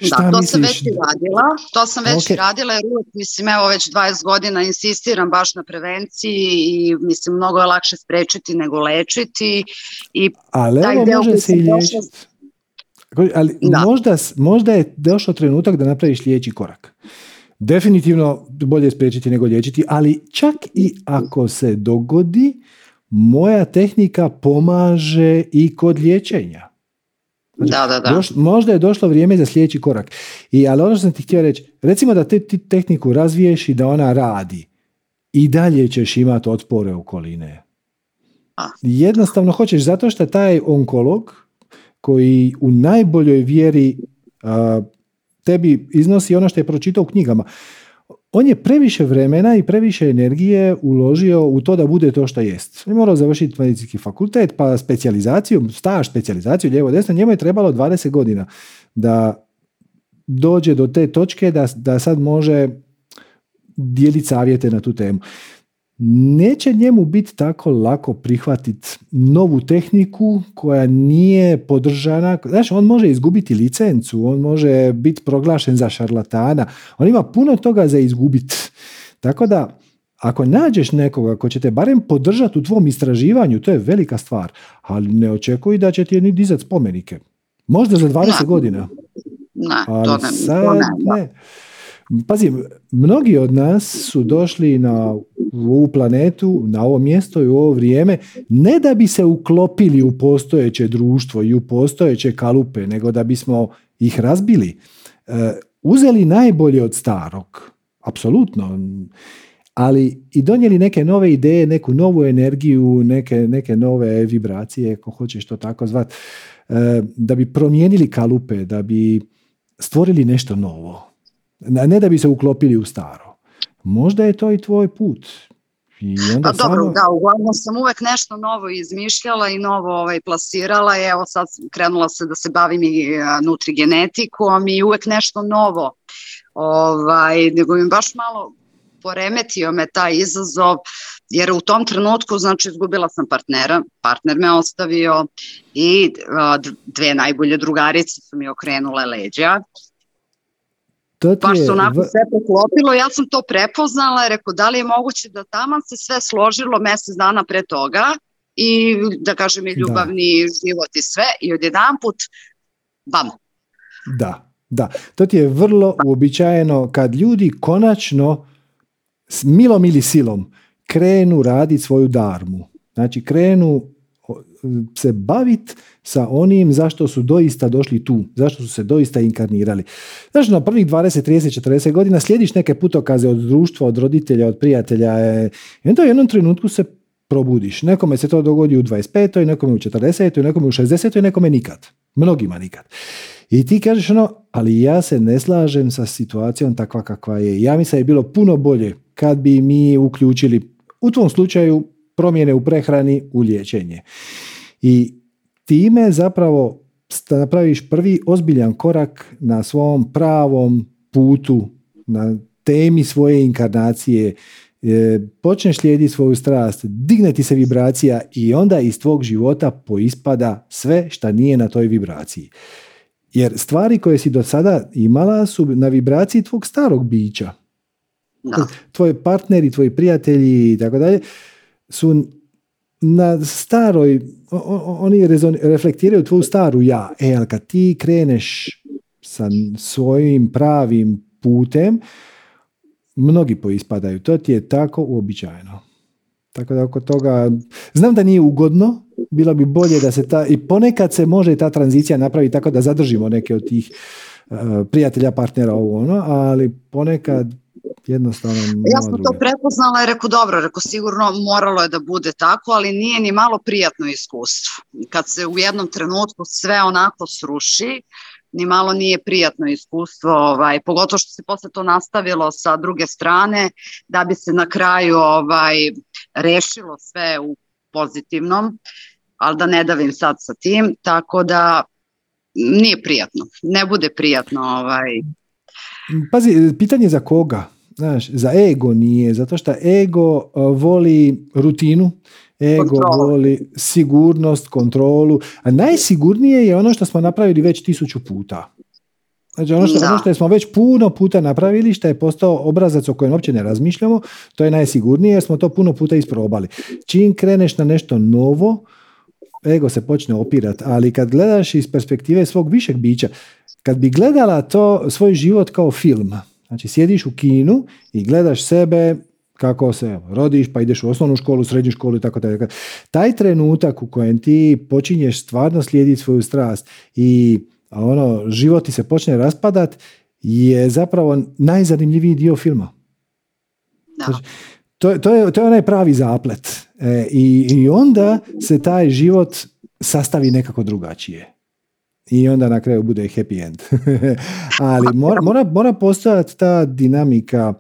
Šta 0.01 0.22
da, 0.22 0.31
to 0.31 0.39
misliš? 0.39 0.51
sam 0.51 0.62
već 0.62 0.82
i 0.82 0.90
radila, 0.90 1.43
to 1.72 1.86
sam 1.86 2.05
već 2.05 2.14
okay. 2.14 2.36
radila 2.36 2.72
jer 2.72 2.82
uvijek, 2.85 3.06
mislim, 3.14 3.48
evo 3.48 3.68
već 3.68 3.90
20 3.90 4.24
godina 4.24 4.62
insistiram 4.62 5.31
baš 5.31 5.55
na 5.55 5.62
prevenciji 5.64 6.47
i 6.66 6.97
mislim, 7.01 7.36
mnogo 7.36 7.59
je 7.59 7.66
lakše 7.66 7.97
sprečiti 7.97 8.55
nego 8.55 8.81
lečiti. 8.81 9.64
I 10.12 10.31
Ali 10.51 10.81
evo 10.81 11.05
može 11.16 11.39
se 11.39 11.52
i 11.52 11.56
liječiti. 11.56 12.30
Ali 13.35 13.59
možda, 13.85 14.16
možda 14.37 14.73
je 14.73 14.95
došao 14.97 15.35
trenutak 15.35 15.77
da 15.77 15.85
napraviš 15.85 16.23
sljedeći 16.23 16.51
korak. 16.51 16.95
definitivno 17.59 18.47
bolje 18.49 18.91
spriječiti 18.91 19.31
nego 19.31 19.47
liječiti, 19.47 19.85
ali 19.89 20.20
čak 20.32 20.55
i 20.74 20.95
ako 21.05 21.49
se 21.49 21.77
dogodi, 21.77 22.62
moja 23.11 23.65
tehnika 23.65 24.28
pomaže 24.28 25.43
i 25.53 25.77
kod 25.77 25.99
liječenja. 25.99 26.69
Znači, 27.57 27.73
da, 27.73 27.87
da, 27.87 28.01
da. 28.01 28.23
možda 28.35 28.73
je 28.73 28.78
došlo 28.78 29.09
vrijeme 29.09 29.37
za 29.37 29.47
sljedeći 29.47 29.81
korak. 29.81 30.11
I, 30.51 30.69
ali 30.69 30.82
ono 30.82 30.97
što 30.97 31.03
sam 31.03 31.12
ti 31.12 31.23
htio 31.23 31.43
reći, 31.43 31.73
recimo 31.82 32.15
da 32.15 32.24
ti 32.24 32.59
tehniku 32.59 33.12
razviješ 33.12 33.69
i 33.69 33.74
da 33.74 33.87
ona 33.87 34.12
radi 34.12 34.66
i 35.32 35.49
dalje 35.49 35.89
ćeš 35.89 36.16
imati 36.16 36.49
otpore 36.49 36.95
okoline. 36.95 37.62
Jednostavno 38.82 39.53
hoćeš 39.53 39.82
zato 39.82 40.11
što 40.11 40.27
taj 40.27 40.61
onkolog 40.66 41.47
koji 42.01 42.55
u 42.60 42.70
najboljoj 42.70 43.39
vjeri 43.39 43.97
tebi 45.44 45.89
iznosi 45.93 46.36
ono 46.36 46.48
što 46.48 46.60
je 46.60 46.64
pročitao 46.64 47.02
u 47.02 47.06
knjigama. 47.06 47.44
On 48.32 48.47
je 48.47 48.55
previše 48.55 49.05
vremena 49.05 49.56
i 49.56 49.62
previše 49.62 50.10
energije 50.10 50.77
uložio 50.82 51.47
u 51.47 51.60
to 51.60 51.77
da 51.77 51.86
bude 51.86 52.12
to 52.12 52.27
što 52.27 52.40
jest. 52.40 52.82
On 52.86 52.93
je 52.93 52.97
morao 52.97 53.16
završiti 53.16 53.55
medicinski 53.59 53.98
fakultet, 53.98 54.55
pa 54.56 54.78
specijalizaciju, 54.78 55.68
staž, 55.70 56.09
specijalizaciju, 56.09 56.70
lijevo 56.70 56.90
desno, 56.90 57.14
njemu 57.14 57.32
je 57.32 57.36
trebalo 57.36 57.72
20 57.72 58.10
godina 58.10 58.47
da 58.94 59.47
dođe 60.27 60.74
do 60.74 60.86
te 60.86 61.06
točke 61.06 61.51
da, 61.51 61.66
da 61.77 61.98
sad 61.98 62.20
može 62.20 62.68
dijeliti 63.77 64.27
savjete 64.27 64.70
na 64.70 64.81
tu 64.81 64.93
temu 64.93 65.20
neće 66.02 66.72
njemu 66.72 67.05
biti 67.05 67.36
tako 67.36 67.70
lako 67.70 68.14
prihvatiti 68.14 68.89
novu 69.10 69.60
tehniku 69.60 70.43
koja 70.55 70.86
nije 70.86 71.59
podržana. 71.66 72.39
Znaš, 72.44 72.72
on 72.72 72.85
može 72.85 73.10
izgubiti 73.10 73.55
licencu, 73.55 74.27
on 74.27 74.40
može 74.40 74.93
biti 74.93 75.22
proglašen 75.22 75.77
za 75.77 75.89
šarlatana, 75.89 76.66
on 76.98 77.09
ima 77.09 77.22
puno 77.22 77.56
toga 77.56 77.89
za 77.89 77.98
izgubiti. 77.98 78.56
Tako 79.20 79.47
da, 79.47 79.78
ako 80.16 80.44
nađeš 80.44 80.93
nekoga 80.93 81.36
ko 81.36 81.48
će 81.48 81.60
te 81.60 81.70
barem 81.70 82.01
podržati 82.01 82.59
u 82.59 82.62
tvom 82.62 82.86
istraživanju, 82.86 83.60
to 83.60 83.70
je 83.70 83.78
velika 83.78 84.18
stvar, 84.18 84.52
ali 84.82 85.09
ne 85.09 85.31
očekuj 85.31 85.78
da 85.78 85.93
će 85.93 86.05
ti 86.05 86.20
ni 86.20 86.32
dizati 86.32 86.62
spomenike. 86.62 87.18
Možda 87.66 87.97
za 87.97 88.09
20 88.09 88.44
godina. 88.44 88.89
Ne, 89.55 89.74
to 89.86 90.18
ne, 90.74 91.16
ne. 91.16 91.32
Pazi, 92.27 92.53
mnogi 92.91 93.39
od 93.39 93.53
nas 93.53 94.09
su 94.12 94.23
došli 94.23 94.78
na 94.78 95.15
ovu 95.53 95.89
planetu, 95.89 96.65
na 96.66 96.85
ovo 96.85 96.99
mjesto 96.99 97.43
i 97.43 97.49
u 97.49 97.57
ovo 97.57 97.73
vrijeme, 97.73 98.19
ne 98.49 98.81
da 98.81 98.95
bi 98.95 99.07
se 99.07 99.24
uklopili 99.24 100.03
u 100.03 100.19
postojeće 100.19 100.89
društvo 100.89 101.43
i 101.43 101.55
u 101.55 101.61
postojeće 101.61 102.37
kalupe, 102.37 102.87
nego 102.87 103.12
da 103.12 103.24
bismo 103.24 103.69
ih 103.99 104.20
razbili. 104.20 104.78
E, 105.27 105.32
uzeli 105.82 106.24
najbolje 106.24 106.82
od 106.82 106.95
starog, 106.95 107.73
apsolutno, 108.01 108.78
ali 109.74 110.23
i 110.32 110.43
donijeli 110.43 110.78
neke 110.78 111.05
nove 111.05 111.32
ideje, 111.32 111.66
neku 111.66 111.95
novu 111.95 112.24
energiju, 112.24 113.03
neke, 113.05 113.49
neke 113.49 113.77
nove 113.77 114.27
vibracije, 114.27 114.93
ako 114.93 115.11
hoćeš 115.11 115.47
to 115.47 115.57
tako 115.57 115.87
zvat, 115.87 116.12
e, 116.69 117.03
da 117.16 117.35
bi 117.35 117.53
promijenili 117.53 118.11
kalupe, 118.11 118.65
da 118.65 118.82
bi 118.82 119.20
stvorili 119.78 120.24
nešto 120.24 120.57
novo 120.57 121.10
ne 121.61 122.01
da 122.01 122.09
bi 122.09 122.19
se 122.19 122.28
uklopili 122.28 122.77
u 122.77 122.85
staro. 122.85 123.37
Možda 123.82 124.24
je 124.24 124.37
to 124.37 124.53
i 124.53 124.61
tvoj 124.61 124.95
put. 124.95 125.27
I 126.01 126.16
onda 126.37 126.49
pa 126.49 126.69
dobro, 126.69 126.85
da, 126.85 127.11
uglavnom 127.11 127.55
sam 127.55 127.77
uvek 127.77 128.01
nešto 128.01 128.37
novo 128.37 128.69
izmišljala 128.69 129.49
i 129.49 129.59
novo 129.59 130.01
ovaj, 130.01 130.20
plasirala 130.20 130.97
evo 130.97 131.27
sad 131.27 131.47
krenula 131.73 132.09
se 132.09 132.27
da 132.27 132.35
se 132.35 132.51
bavim 132.51 132.82
i 132.82 133.09
nutrigenetikom 133.43 134.69
i 134.69 134.82
uvek 134.82 135.07
nešto 135.07 135.43
novo. 135.43 135.93
Ovaj, 136.55 137.51
nego 137.51 137.74
mi 137.74 137.89
baš 137.89 138.15
malo 138.15 138.55
poremetio 139.03 139.73
me 139.73 139.87
taj 139.87 140.15
izazov, 140.15 140.77
jer 141.31 141.53
u 141.53 141.61
tom 141.61 141.87
trenutku, 141.87 142.39
znači, 142.39 142.69
izgubila 142.69 143.09
sam 143.09 143.27
partnera, 143.28 143.82
partner 144.01 144.37
me 144.39 144.53
ostavio 144.53 145.27
i 145.74 146.12
dve 146.87 147.15
najbolje 147.15 147.57
drugarice 147.57 148.20
su 148.20 148.37
mi 148.37 148.49
okrenule 148.49 149.07
leđa 149.07 149.61
to 151.20 151.34
ti 151.34 151.47
Baš 151.47 151.59
se 151.59 151.72
onako 151.72 152.02
sve 152.02 152.22
poklopilo, 152.30 152.92
ja 152.94 153.09
sam 153.10 153.28
to 153.28 153.42
prepoznala 153.48 154.26
i 154.26 154.28
rekao 154.28 154.52
da 154.55 154.70
li 154.70 154.78
je 154.78 154.84
moguće 154.84 155.28
da 155.28 155.44
tamo 155.44 155.76
se 155.88 155.97
sve 155.97 156.20
složilo 156.20 156.78
mjesec 156.78 157.14
dana 157.16 157.44
pre 157.44 157.62
toga 157.66 158.06
i 158.56 158.97
da 159.20 159.34
kažem 159.34 159.66
i 159.66 159.72
ljubavni 159.72 160.47
život 160.60 160.90
i 160.94 161.02
sve 161.02 161.24
i 161.40 161.55
odjedan 161.55 161.97
put 162.02 162.16
bam. 163.06 163.28
Da, 164.18 164.52
da. 164.70 164.88
To 165.14 165.26
ti 165.26 165.36
je 165.36 165.48
vrlo 165.48 165.97
uobičajeno 166.05 166.92
kad 166.92 167.14
ljudi 167.14 167.51
konačno 167.60 168.47
s 169.28 169.44
milom 169.44 169.84
ili 169.84 170.02
silom 170.02 170.52
krenu 170.86 171.42
raditi 171.42 171.82
svoju 171.82 172.09
darmu. 172.09 172.68
Znači 172.94 173.24
krenu 173.24 173.82
se 174.99 175.12
baviti 175.12 175.74
sa 176.03 176.28
onim 176.28 176.73
zašto 176.73 177.09
su 177.09 177.23
doista 177.23 177.69
došli 177.69 178.05
tu, 178.05 178.24
zašto 178.37 178.62
su 178.62 178.69
se 178.69 178.82
doista 178.82 179.20
inkarnirali. 179.20 179.85
Znači, 180.32 180.51
na 180.51 180.61
prvih 180.61 180.87
20, 180.87 181.31
30, 181.31 181.61
40 181.61 181.93
godina 181.93 182.20
slijediš 182.20 182.55
neke 182.55 182.74
putokaze 182.74 183.28
od 183.28 183.37
društva, 183.37 183.87
od 183.87 183.99
roditelja, 183.99 184.47
od 184.47 184.59
prijatelja 184.59 185.19
e, 185.19 185.51
i 185.85 185.89
onda 185.89 186.03
u 186.03 186.07
jednom 186.07 186.27
trenutku 186.27 186.69
se 186.69 186.85
probudiš. 187.28 187.82
Nekome 187.82 188.16
se 188.16 188.28
to 188.28 188.43
dogodi 188.43 188.77
u 188.77 188.82
25. 188.82 189.45
nekome 189.45 189.73
u 189.73 189.78
40. 189.78 190.43
nekome 190.43 190.66
u 190.66 190.73
60. 190.73 191.20
nekome 191.20 191.51
nikad. 191.51 191.87
Mnogima 192.15 192.59
nikad. 192.59 192.85
I 193.51 193.66
ti 193.66 193.81
kažeš 193.81 194.11
ono, 194.11 194.35
ali 194.51 194.82
ja 194.82 195.03
se 195.03 195.20
ne 195.20 195.41
slažem 195.41 195.91
sa 195.91 196.07
situacijom 196.07 196.77
takva 196.77 197.03
kakva 197.03 197.39
je. 197.39 197.62
Ja 197.62 197.77
mislim 197.77 197.97
da 197.97 198.01
je 198.01 198.05
bilo 198.05 198.23
puno 198.23 198.57
bolje 198.57 198.95
kad 199.15 199.39
bi 199.39 199.62
mi 199.62 199.99
uključili 199.99 200.61
u 201.01 201.11
tvom 201.11 201.31
slučaju 201.31 201.85
promjene 202.16 202.55
u 202.55 202.65
prehrani 202.65 203.23
u 203.32 203.41
liječenje. 203.41 204.01
I 204.82 205.15
time 205.65 206.12
zapravo 206.12 206.81
napraviš 207.31 207.90
prvi 207.90 208.20
ozbiljan 208.27 208.74
korak 208.74 209.36
na 209.40 209.62
svom 209.62 210.12
pravom 210.12 210.86
putu, 211.11 211.69
na 212.07 212.36
temi 212.65 213.05
svoje 213.05 213.44
inkarnacije, 213.44 214.35
e, 214.82 215.20
počneš 215.43 215.77
slijediti 215.77 216.12
svoju 216.12 216.36
strast, 216.36 216.81
digne 216.85 217.32
ti 217.32 217.43
se 217.43 217.55
vibracija 217.55 218.20
i 218.35 218.55
onda 218.55 218.81
iz 218.81 218.98
tvog 218.98 219.23
života 219.23 219.70
poispada 219.70 220.66
sve 220.69 221.11
šta 221.11 221.32
nije 221.32 221.57
na 221.57 221.69
toj 221.69 221.86
vibraciji. 221.86 222.51
Jer 223.32 223.59
stvari 223.59 223.98
koje 223.98 224.19
si 224.19 224.31
do 224.31 224.43
sada 224.43 224.90
imala 224.94 225.47
su 225.47 225.66
na 225.66 225.89
vibraciji 225.89 226.43
tvog 226.43 226.66
starog 226.66 227.07
bića. 227.09 227.52
Tvoji 228.93 229.15
partneri, 229.15 229.70
tvoji 229.70 229.90
prijatelji 229.90 230.73
i 230.73 230.78
tako 230.78 230.98
dalje 230.98 231.20
su 231.89 232.27
na 233.01 233.44
staroj, 233.44 234.20
oni 234.86 235.27
reflektiraju 235.62 236.24
tvoju 236.24 236.43
staru 236.43 236.82
ja. 236.82 237.12
E, 237.20 237.35
ali 237.35 237.47
kad 237.47 237.66
ti 237.66 237.97
kreneš 238.01 238.68
sa 239.22 239.48
svojim 239.78 240.52
pravim 240.52 241.24
putem, 241.40 242.01
mnogi 243.16 243.56
poispadaju. 243.56 244.20
To 244.20 244.39
ti 244.39 244.52
je 244.52 244.68
tako 244.68 245.02
uobičajeno. 245.02 245.81
Tako 246.52 246.74
da 246.74 246.85
oko 246.85 247.01
toga, 247.01 247.51
znam 247.94 248.14
da 248.14 248.22
nije 248.22 248.40
ugodno, 248.40 249.02
bilo 249.31 249.55
bi 249.55 249.64
bolje 249.64 250.01
da 250.01 250.10
se 250.10 250.28
ta, 250.28 250.47
i 250.47 250.56
ponekad 250.56 251.12
se 251.12 251.27
može 251.27 251.56
ta 251.56 251.70
tranzicija 251.70 252.18
napraviti 252.18 252.52
tako 252.52 252.70
da 252.70 252.81
zadržimo 252.81 253.28
neke 253.28 253.55
od 253.55 253.68
tih 253.68 253.90
uh, 254.51 254.59
prijatelja, 254.90 255.31
partnera, 255.31 255.74
ovo 255.74 255.98
ono, 255.98 256.14
ali 256.14 256.70
ponekad 256.90 257.55
jednostavno 258.11 258.62
Ja 258.95 259.03
sam 259.03 259.23
to 259.24 259.32
prepoznala 259.39 260.03
i 260.03 260.07
rekao 260.07 260.28
dobro, 260.28 260.61
rekao 260.61 260.81
sigurno 260.81 261.32
moralo 261.53 261.82
je 261.82 261.89
da 261.89 261.99
bude 261.99 262.32
tako, 262.32 262.73
ali 262.73 262.93
nije 262.93 263.20
ni 263.20 263.32
malo 263.32 263.59
prijatno 263.59 264.07
iskustvo. 264.07 264.85
Kad 265.11 265.28
se 265.28 265.47
u 265.47 265.59
jednom 265.59 265.87
trenutku 265.87 266.43
sve 266.45 266.82
onako 266.82 267.27
sruši, 267.27 268.03
ni 268.53 268.66
malo 268.66 268.93
nije 268.93 269.19
prijatno 269.19 269.66
iskustvo, 269.66 270.31
ovaj, 270.31 270.81
pogotovo 270.81 271.19
što 271.19 271.31
se 271.31 271.43
posle 271.43 271.70
to 271.70 271.82
nastavilo 271.82 272.53
sa 272.53 272.77
druge 272.77 273.07
strane, 273.07 273.70
da 274.09 274.24
bi 274.24 274.35
se 274.35 274.53
na 274.53 274.69
kraju 274.69 275.16
ovaj, 275.16 275.77
rešilo 276.35 276.97
sve 276.99 277.39
u 277.39 277.57
pozitivnom, 277.93 278.78
ali 279.37 279.57
da 279.57 279.66
ne 279.66 279.85
davim 279.85 280.12
sad 280.12 280.37
sa 280.39 280.55
tim, 280.55 280.95
tako 281.03 281.43
da 281.43 281.85
nije 282.55 283.03
prijatno, 283.03 283.45
ne 283.62 283.87
bude 283.87 284.09
prijatno. 284.16 284.61
Ovaj. 284.61 285.23
Pazi, 286.32 286.74
pitanje 286.78 287.09
za 287.09 287.20
koga? 287.20 287.80
Znaš, 287.96 288.30
za 288.30 288.52
ego 288.52 288.94
nije, 288.94 289.34
zato 289.34 289.56
što 289.56 289.74
ego 289.84 290.36
uh, 290.36 290.82
voli 290.82 291.46
rutinu, 291.54 292.10
ego 292.60 293.00
voli 293.16 293.70
sigurnost, 293.76 294.68
kontrolu, 294.68 295.40
a 295.62 295.70
najsigurnije 295.70 296.66
je 296.66 296.76
ono 296.76 296.94
što 296.94 297.04
smo 297.04 297.20
napravili 297.20 297.62
već 297.62 297.82
tisuću 297.82 298.24
puta. 298.24 298.72
Znači 299.54 299.74
ono 299.74 299.86
što, 299.86 300.06
ono 300.06 300.18
što 300.18 300.34
smo 300.34 300.48
već 300.48 300.66
puno 300.74 301.10
puta 301.10 301.40
napravili, 301.40 301.94
što 301.94 302.08
je 302.08 302.18
postao 302.18 302.68
obrazac 302.68 303.08
o 303.08 303.14
kojem 303.14 303.32
uopće 303.32 303.52
ne 303.52 303.62
razmišljamo, 303.62 304.20
to 304.54 304.64
je 304.64 304.70
najsigurnije 304.70 305.32
jer 305.32 305.42
smo 305.42 305.56
to 305.56 305.68
puno 305.68 305.92
puta 305.92 306.16
isprobali. 306.16 306.68
Čim 307.06 307.34
kreneš 307.34 307.78
na 307.78 307.84
nešto 307.84 308.18
novo, 308.18 308.84
ego 309.66 309.88
se 309.88 310.06
počne 310.06 310.34
opirati, 310.34 310.84
ali 310.86 311.12
kad 311.12 311.30
gledaš 311.30 311.74
iz 311.74 311.92
perspektive 311.92 312.46
svog 312.46 312.70
višeg 312.70 312.96
bića, 312.96 313.28
kad 313.82 313.98
bi 313.98 314.10
gledala 314.10 314.62
to 314.62 315.10
svoj 315.10 315.34
život 315.34 315.70
kao 315.70 315.90
film, 315.90 316.32
Znači, 316.70 316.88
sjediš 316.88 317.26
u 317.26 317.30
kinu 317.36 317.86
i 318.12 318.24
gledaš 318.24 318.64
sebe 318.64 319.16
kako 319.55 319.92
se 319.92 320.20
rodiš, 320.28 320.72
pa 320.72 320.80
ideš 320.80 321.02
u 321.02 321.10
osnovnu 321.10 321.36
školu, 321.36 321.64
srednju 321.64 321.90
školu 321.90 322.16
i 322.16 322.20
tako 322.20 322.40
dalje. 322.40 322.68
Taj 323.10 323.36
trenutak 323.36 324.02
u 324.02 324.06
kojem 324.06 324.38
ti 324.38 324.86
počinješ 324.90 325.42
stvarno 325.42 325.82
slijediti 325.82 326.22
svoju 326.22 326.42
strast 326.42 326.88
i 327.14 327.60
ono, 327.90 328.51
život 328.51 328.84
ti 328.84 328.92
se 328.92 329.02
počne 329.02 329.36
raspadat, 329.36 329.98
je 330.42 330.90
zapravo 330.90 331.42
najzanimljiviji 331.59 332.34
dio 332.34 332.56
filma. 332.56 332.92
Znači, 334.16 334.42
to, 334.98 335.18
to, 335.18 335.34
je, 335.34 335.52
to 335.52 335.60
je 335.60 335.66
onaj 335.66 335.82
pravi 335.82 336.14
zaplet. 336.14 336.86
E, 336.98 337.26
i, 337.30 337.66
I 337.70 337.88
onda 337.88 338.38
se 338.60 338.82
taj 338.82 339.10
život 339.10 339.56
sastavi 340.01 340.51
nekako 340.51 340.82
drugačije. 340.82 341.55
I 342.30 342.48
onda 342.48 342.68
na 342.68 342.80
kraju 342.80 343.02
bude 343.02 343.22
happy 343.22 343.64
end. 343.66 343.82
Ali 344.78 345.06
mora, 345.14 345.40
mora, 345.40 345.64
mora 345.64 345.92
postojati 345.92 346.56
ta 346.56 346.84
dinamika 346.84 347.74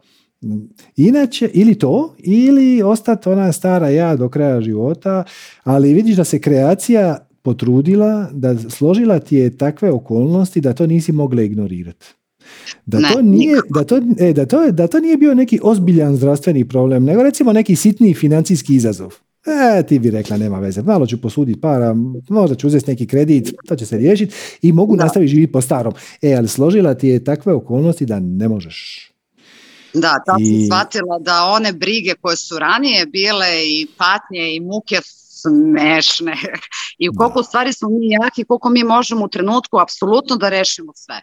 Inače, 0.96 1.50
ili 1.54 1.74
to, 1.74 2.14
ili 2.18 2.82
ostati 2.82 3.28
ona 3.28 3.52
stara 3.52 3.88
ja 3.88 4.16
do 4.16 4.28
kraja 4.28 4.60
života, 4.60 5.24
ali 5.64 5.94
vidiš 5.94 6.16
da 6.16 6.24
se 6.24 6.40
kreacija 6.40 7.26
potrudila, 7.42 8.30
da 8.32 8.58
složila 8.58 9.18
ti 9.18 9.36
je 9.36 9.56
takve 9.56 9.90
okolnosti 9.90 10.60
da 10.60 10.72
to 10.72 10.86
nisi 10.86 11.12
mogla 11.12 11.42
ignorirati. 11.42 12.06
Da, 12.86 12.98
to 13.12 13.22
nije, 13.22 13.56
da, 13.74 13.84
to, 13.84 14.00
e, 14.18 14.32
da, 14.32 14.46
to, 14.46 14.70
da 14.70 14.86
to 14.86 15.00
nije 15.00 15.16
bio 15.16 15.34
neki 15.34 15.60
ozbiljan 15.62 16.16
zdravstveni 16.16 16.68
problem, 16.68 17.04
nego 17.04 17.22
recimo 17.22 17.52
neki 17.52 17.76
sitni 17.76 18.14
financijski 18.14 18.74
izazov. 18.74 19.14
E, 19.46 19.82
ti 19.82 19.98
bi 19.98 20.10
rekla, 20.10 20.36
nema 20.36 20.58
veze, 20.58 20.82
malo 20.82 21.06
ću 21.06 21.20
posuditi 21.20 21.60
para, 21.60 21.94
možda 22.28 22.56
ću 22.56 22.66
uzeti 22.66 22.90
neki 22.90 23.06
kredit, 23.06 23.54
to 23.68 23.76
će 23.76 23.86
se 23.86 23.96
riješiti 23.96 24.34
i 24.62 24.72
mogu 24.72 24.96
nastaviti 24.96 25.30
živjeti 25.30 25.52
po 25.52 25.60
starom. 25.60 25.92
E, 26.22 26.34
ali 26.34 26.48
složila 26.48 26.94
ti 26.94 27.08
je 27.08 27.24
takve 27.24 27.52
okolnosti 27.52 28.06
da 28.06 28.20
ne 28.20 28.48
možeš. 28.48 29.10
Da, 29.94 30.22
tad 30.26 30.40
I... 30.40 30.44
sam 30.44 30.66
shvatila 30.66 31.18
da 31.18 31.44
one 31.44 31.72
brige 31.72 32.14
koje 32.20 32.36
su 32.36 32.58
ranije 32.58 33.06
bile 33.06 33.66
i 33.66 33.86
patnje 33.96 34.54
i 34.56 34.60
muke 34.60 35.00
smešne 35.04 36.36
i 37.02 37.08
u 37.08 37.12
koliko 37.16 37.42
stvari 37.42 37.72
smo 37.72 37.88
mi 37.88 38.10
jaki, 38.10 38.44
koliko 38.44 38.68
mi 38.68 38.84
možemo 38.84 39.24
u 39.24 39.28
trenutku 39.28 39.78
apsolutno 39.78 40.36
da 40.36 40.48
rešimo 40.48 40.92
sve. 40.94 41.22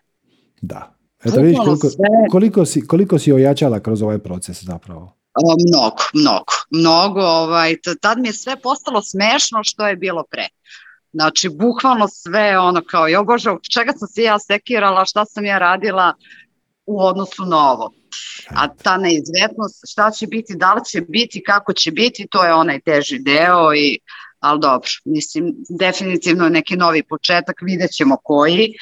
Da. 0.61 0.98
Eto 1.23 1.41
vidiš 1.41 1.57
koliko, 1.57 1.88
koliko, 2.31 2.65
si, 2.65 2.88
koliko 2.88 3.19
si 3.19 3.34
ojačala 3.34 3.80
kroz 3.80 4.02
ovaj 4.02 4.19
proces 4.19 4.64
zapravo? 4.64 5.16
Mnogo, 5.43 6.03
mnogo, 6.14 6.53
mnogo. 6.72 7.22
Ovaj, 7.22 7.76
tad 8.01 8.19
mi 8.19 8.27
je 8.27 8.34
sve 8.34 8.55
postalo 8.61 9.01
smešno 9.01 9.64
što 9.64 9.88
je 9.88 9.95
bilo 9.95 10.23
pre. 10.31 10.47
Znači, 11.14 11.49
bukvalno 11.49 12.07
sve 12.07 12.59
ono 12.59 12.81
kao, 12.89 13.07
jo 13.07 13.23
Bože, 13.23 13.49
čega 13.73 13.91
sam 13.97 14.07
se 14.07 14.23
ja 14.23 14.39
sekirala, 14.39 15.05
šta 15.05 15.26
sam 15.26 15.45
ja 15.45 15.57
radila 15.57 16.14
u 16.85 17.01
odnosu 17.01 17.45
na 17.45 17.72
ovo. 17.72 17.91
A 18.49 18.68
ta 18.68 18.97
neizvjetnost, 18.97 19.81
šta 19.89 20.11
će 20.11 20.27
biti, 20.27 20.55
da 20.55 20.73
li 20.73 20.81
će 20.85 21.01
biti, 21.01 21.43
kako 21.43 21.73
će 21.73 21.91
biti, 21.91 22.27
to 22.31 22.43
je 22.43 22.53
onaj 22.53 22.80
teži 22.81 23.19
deo 23.19 23.73
i 23.73 23.99
ali 24.39 24.59
dobro, 24.59 24.89
mislim, 25.05 25.55
definitivno 25.80 26.49
neki 26.49 26.76
novi 26.76 27.03
početak, 27.03 27.55
vidjet 27.61 27.91
ćemo 27.91 28.18
koji, 28.23 28.73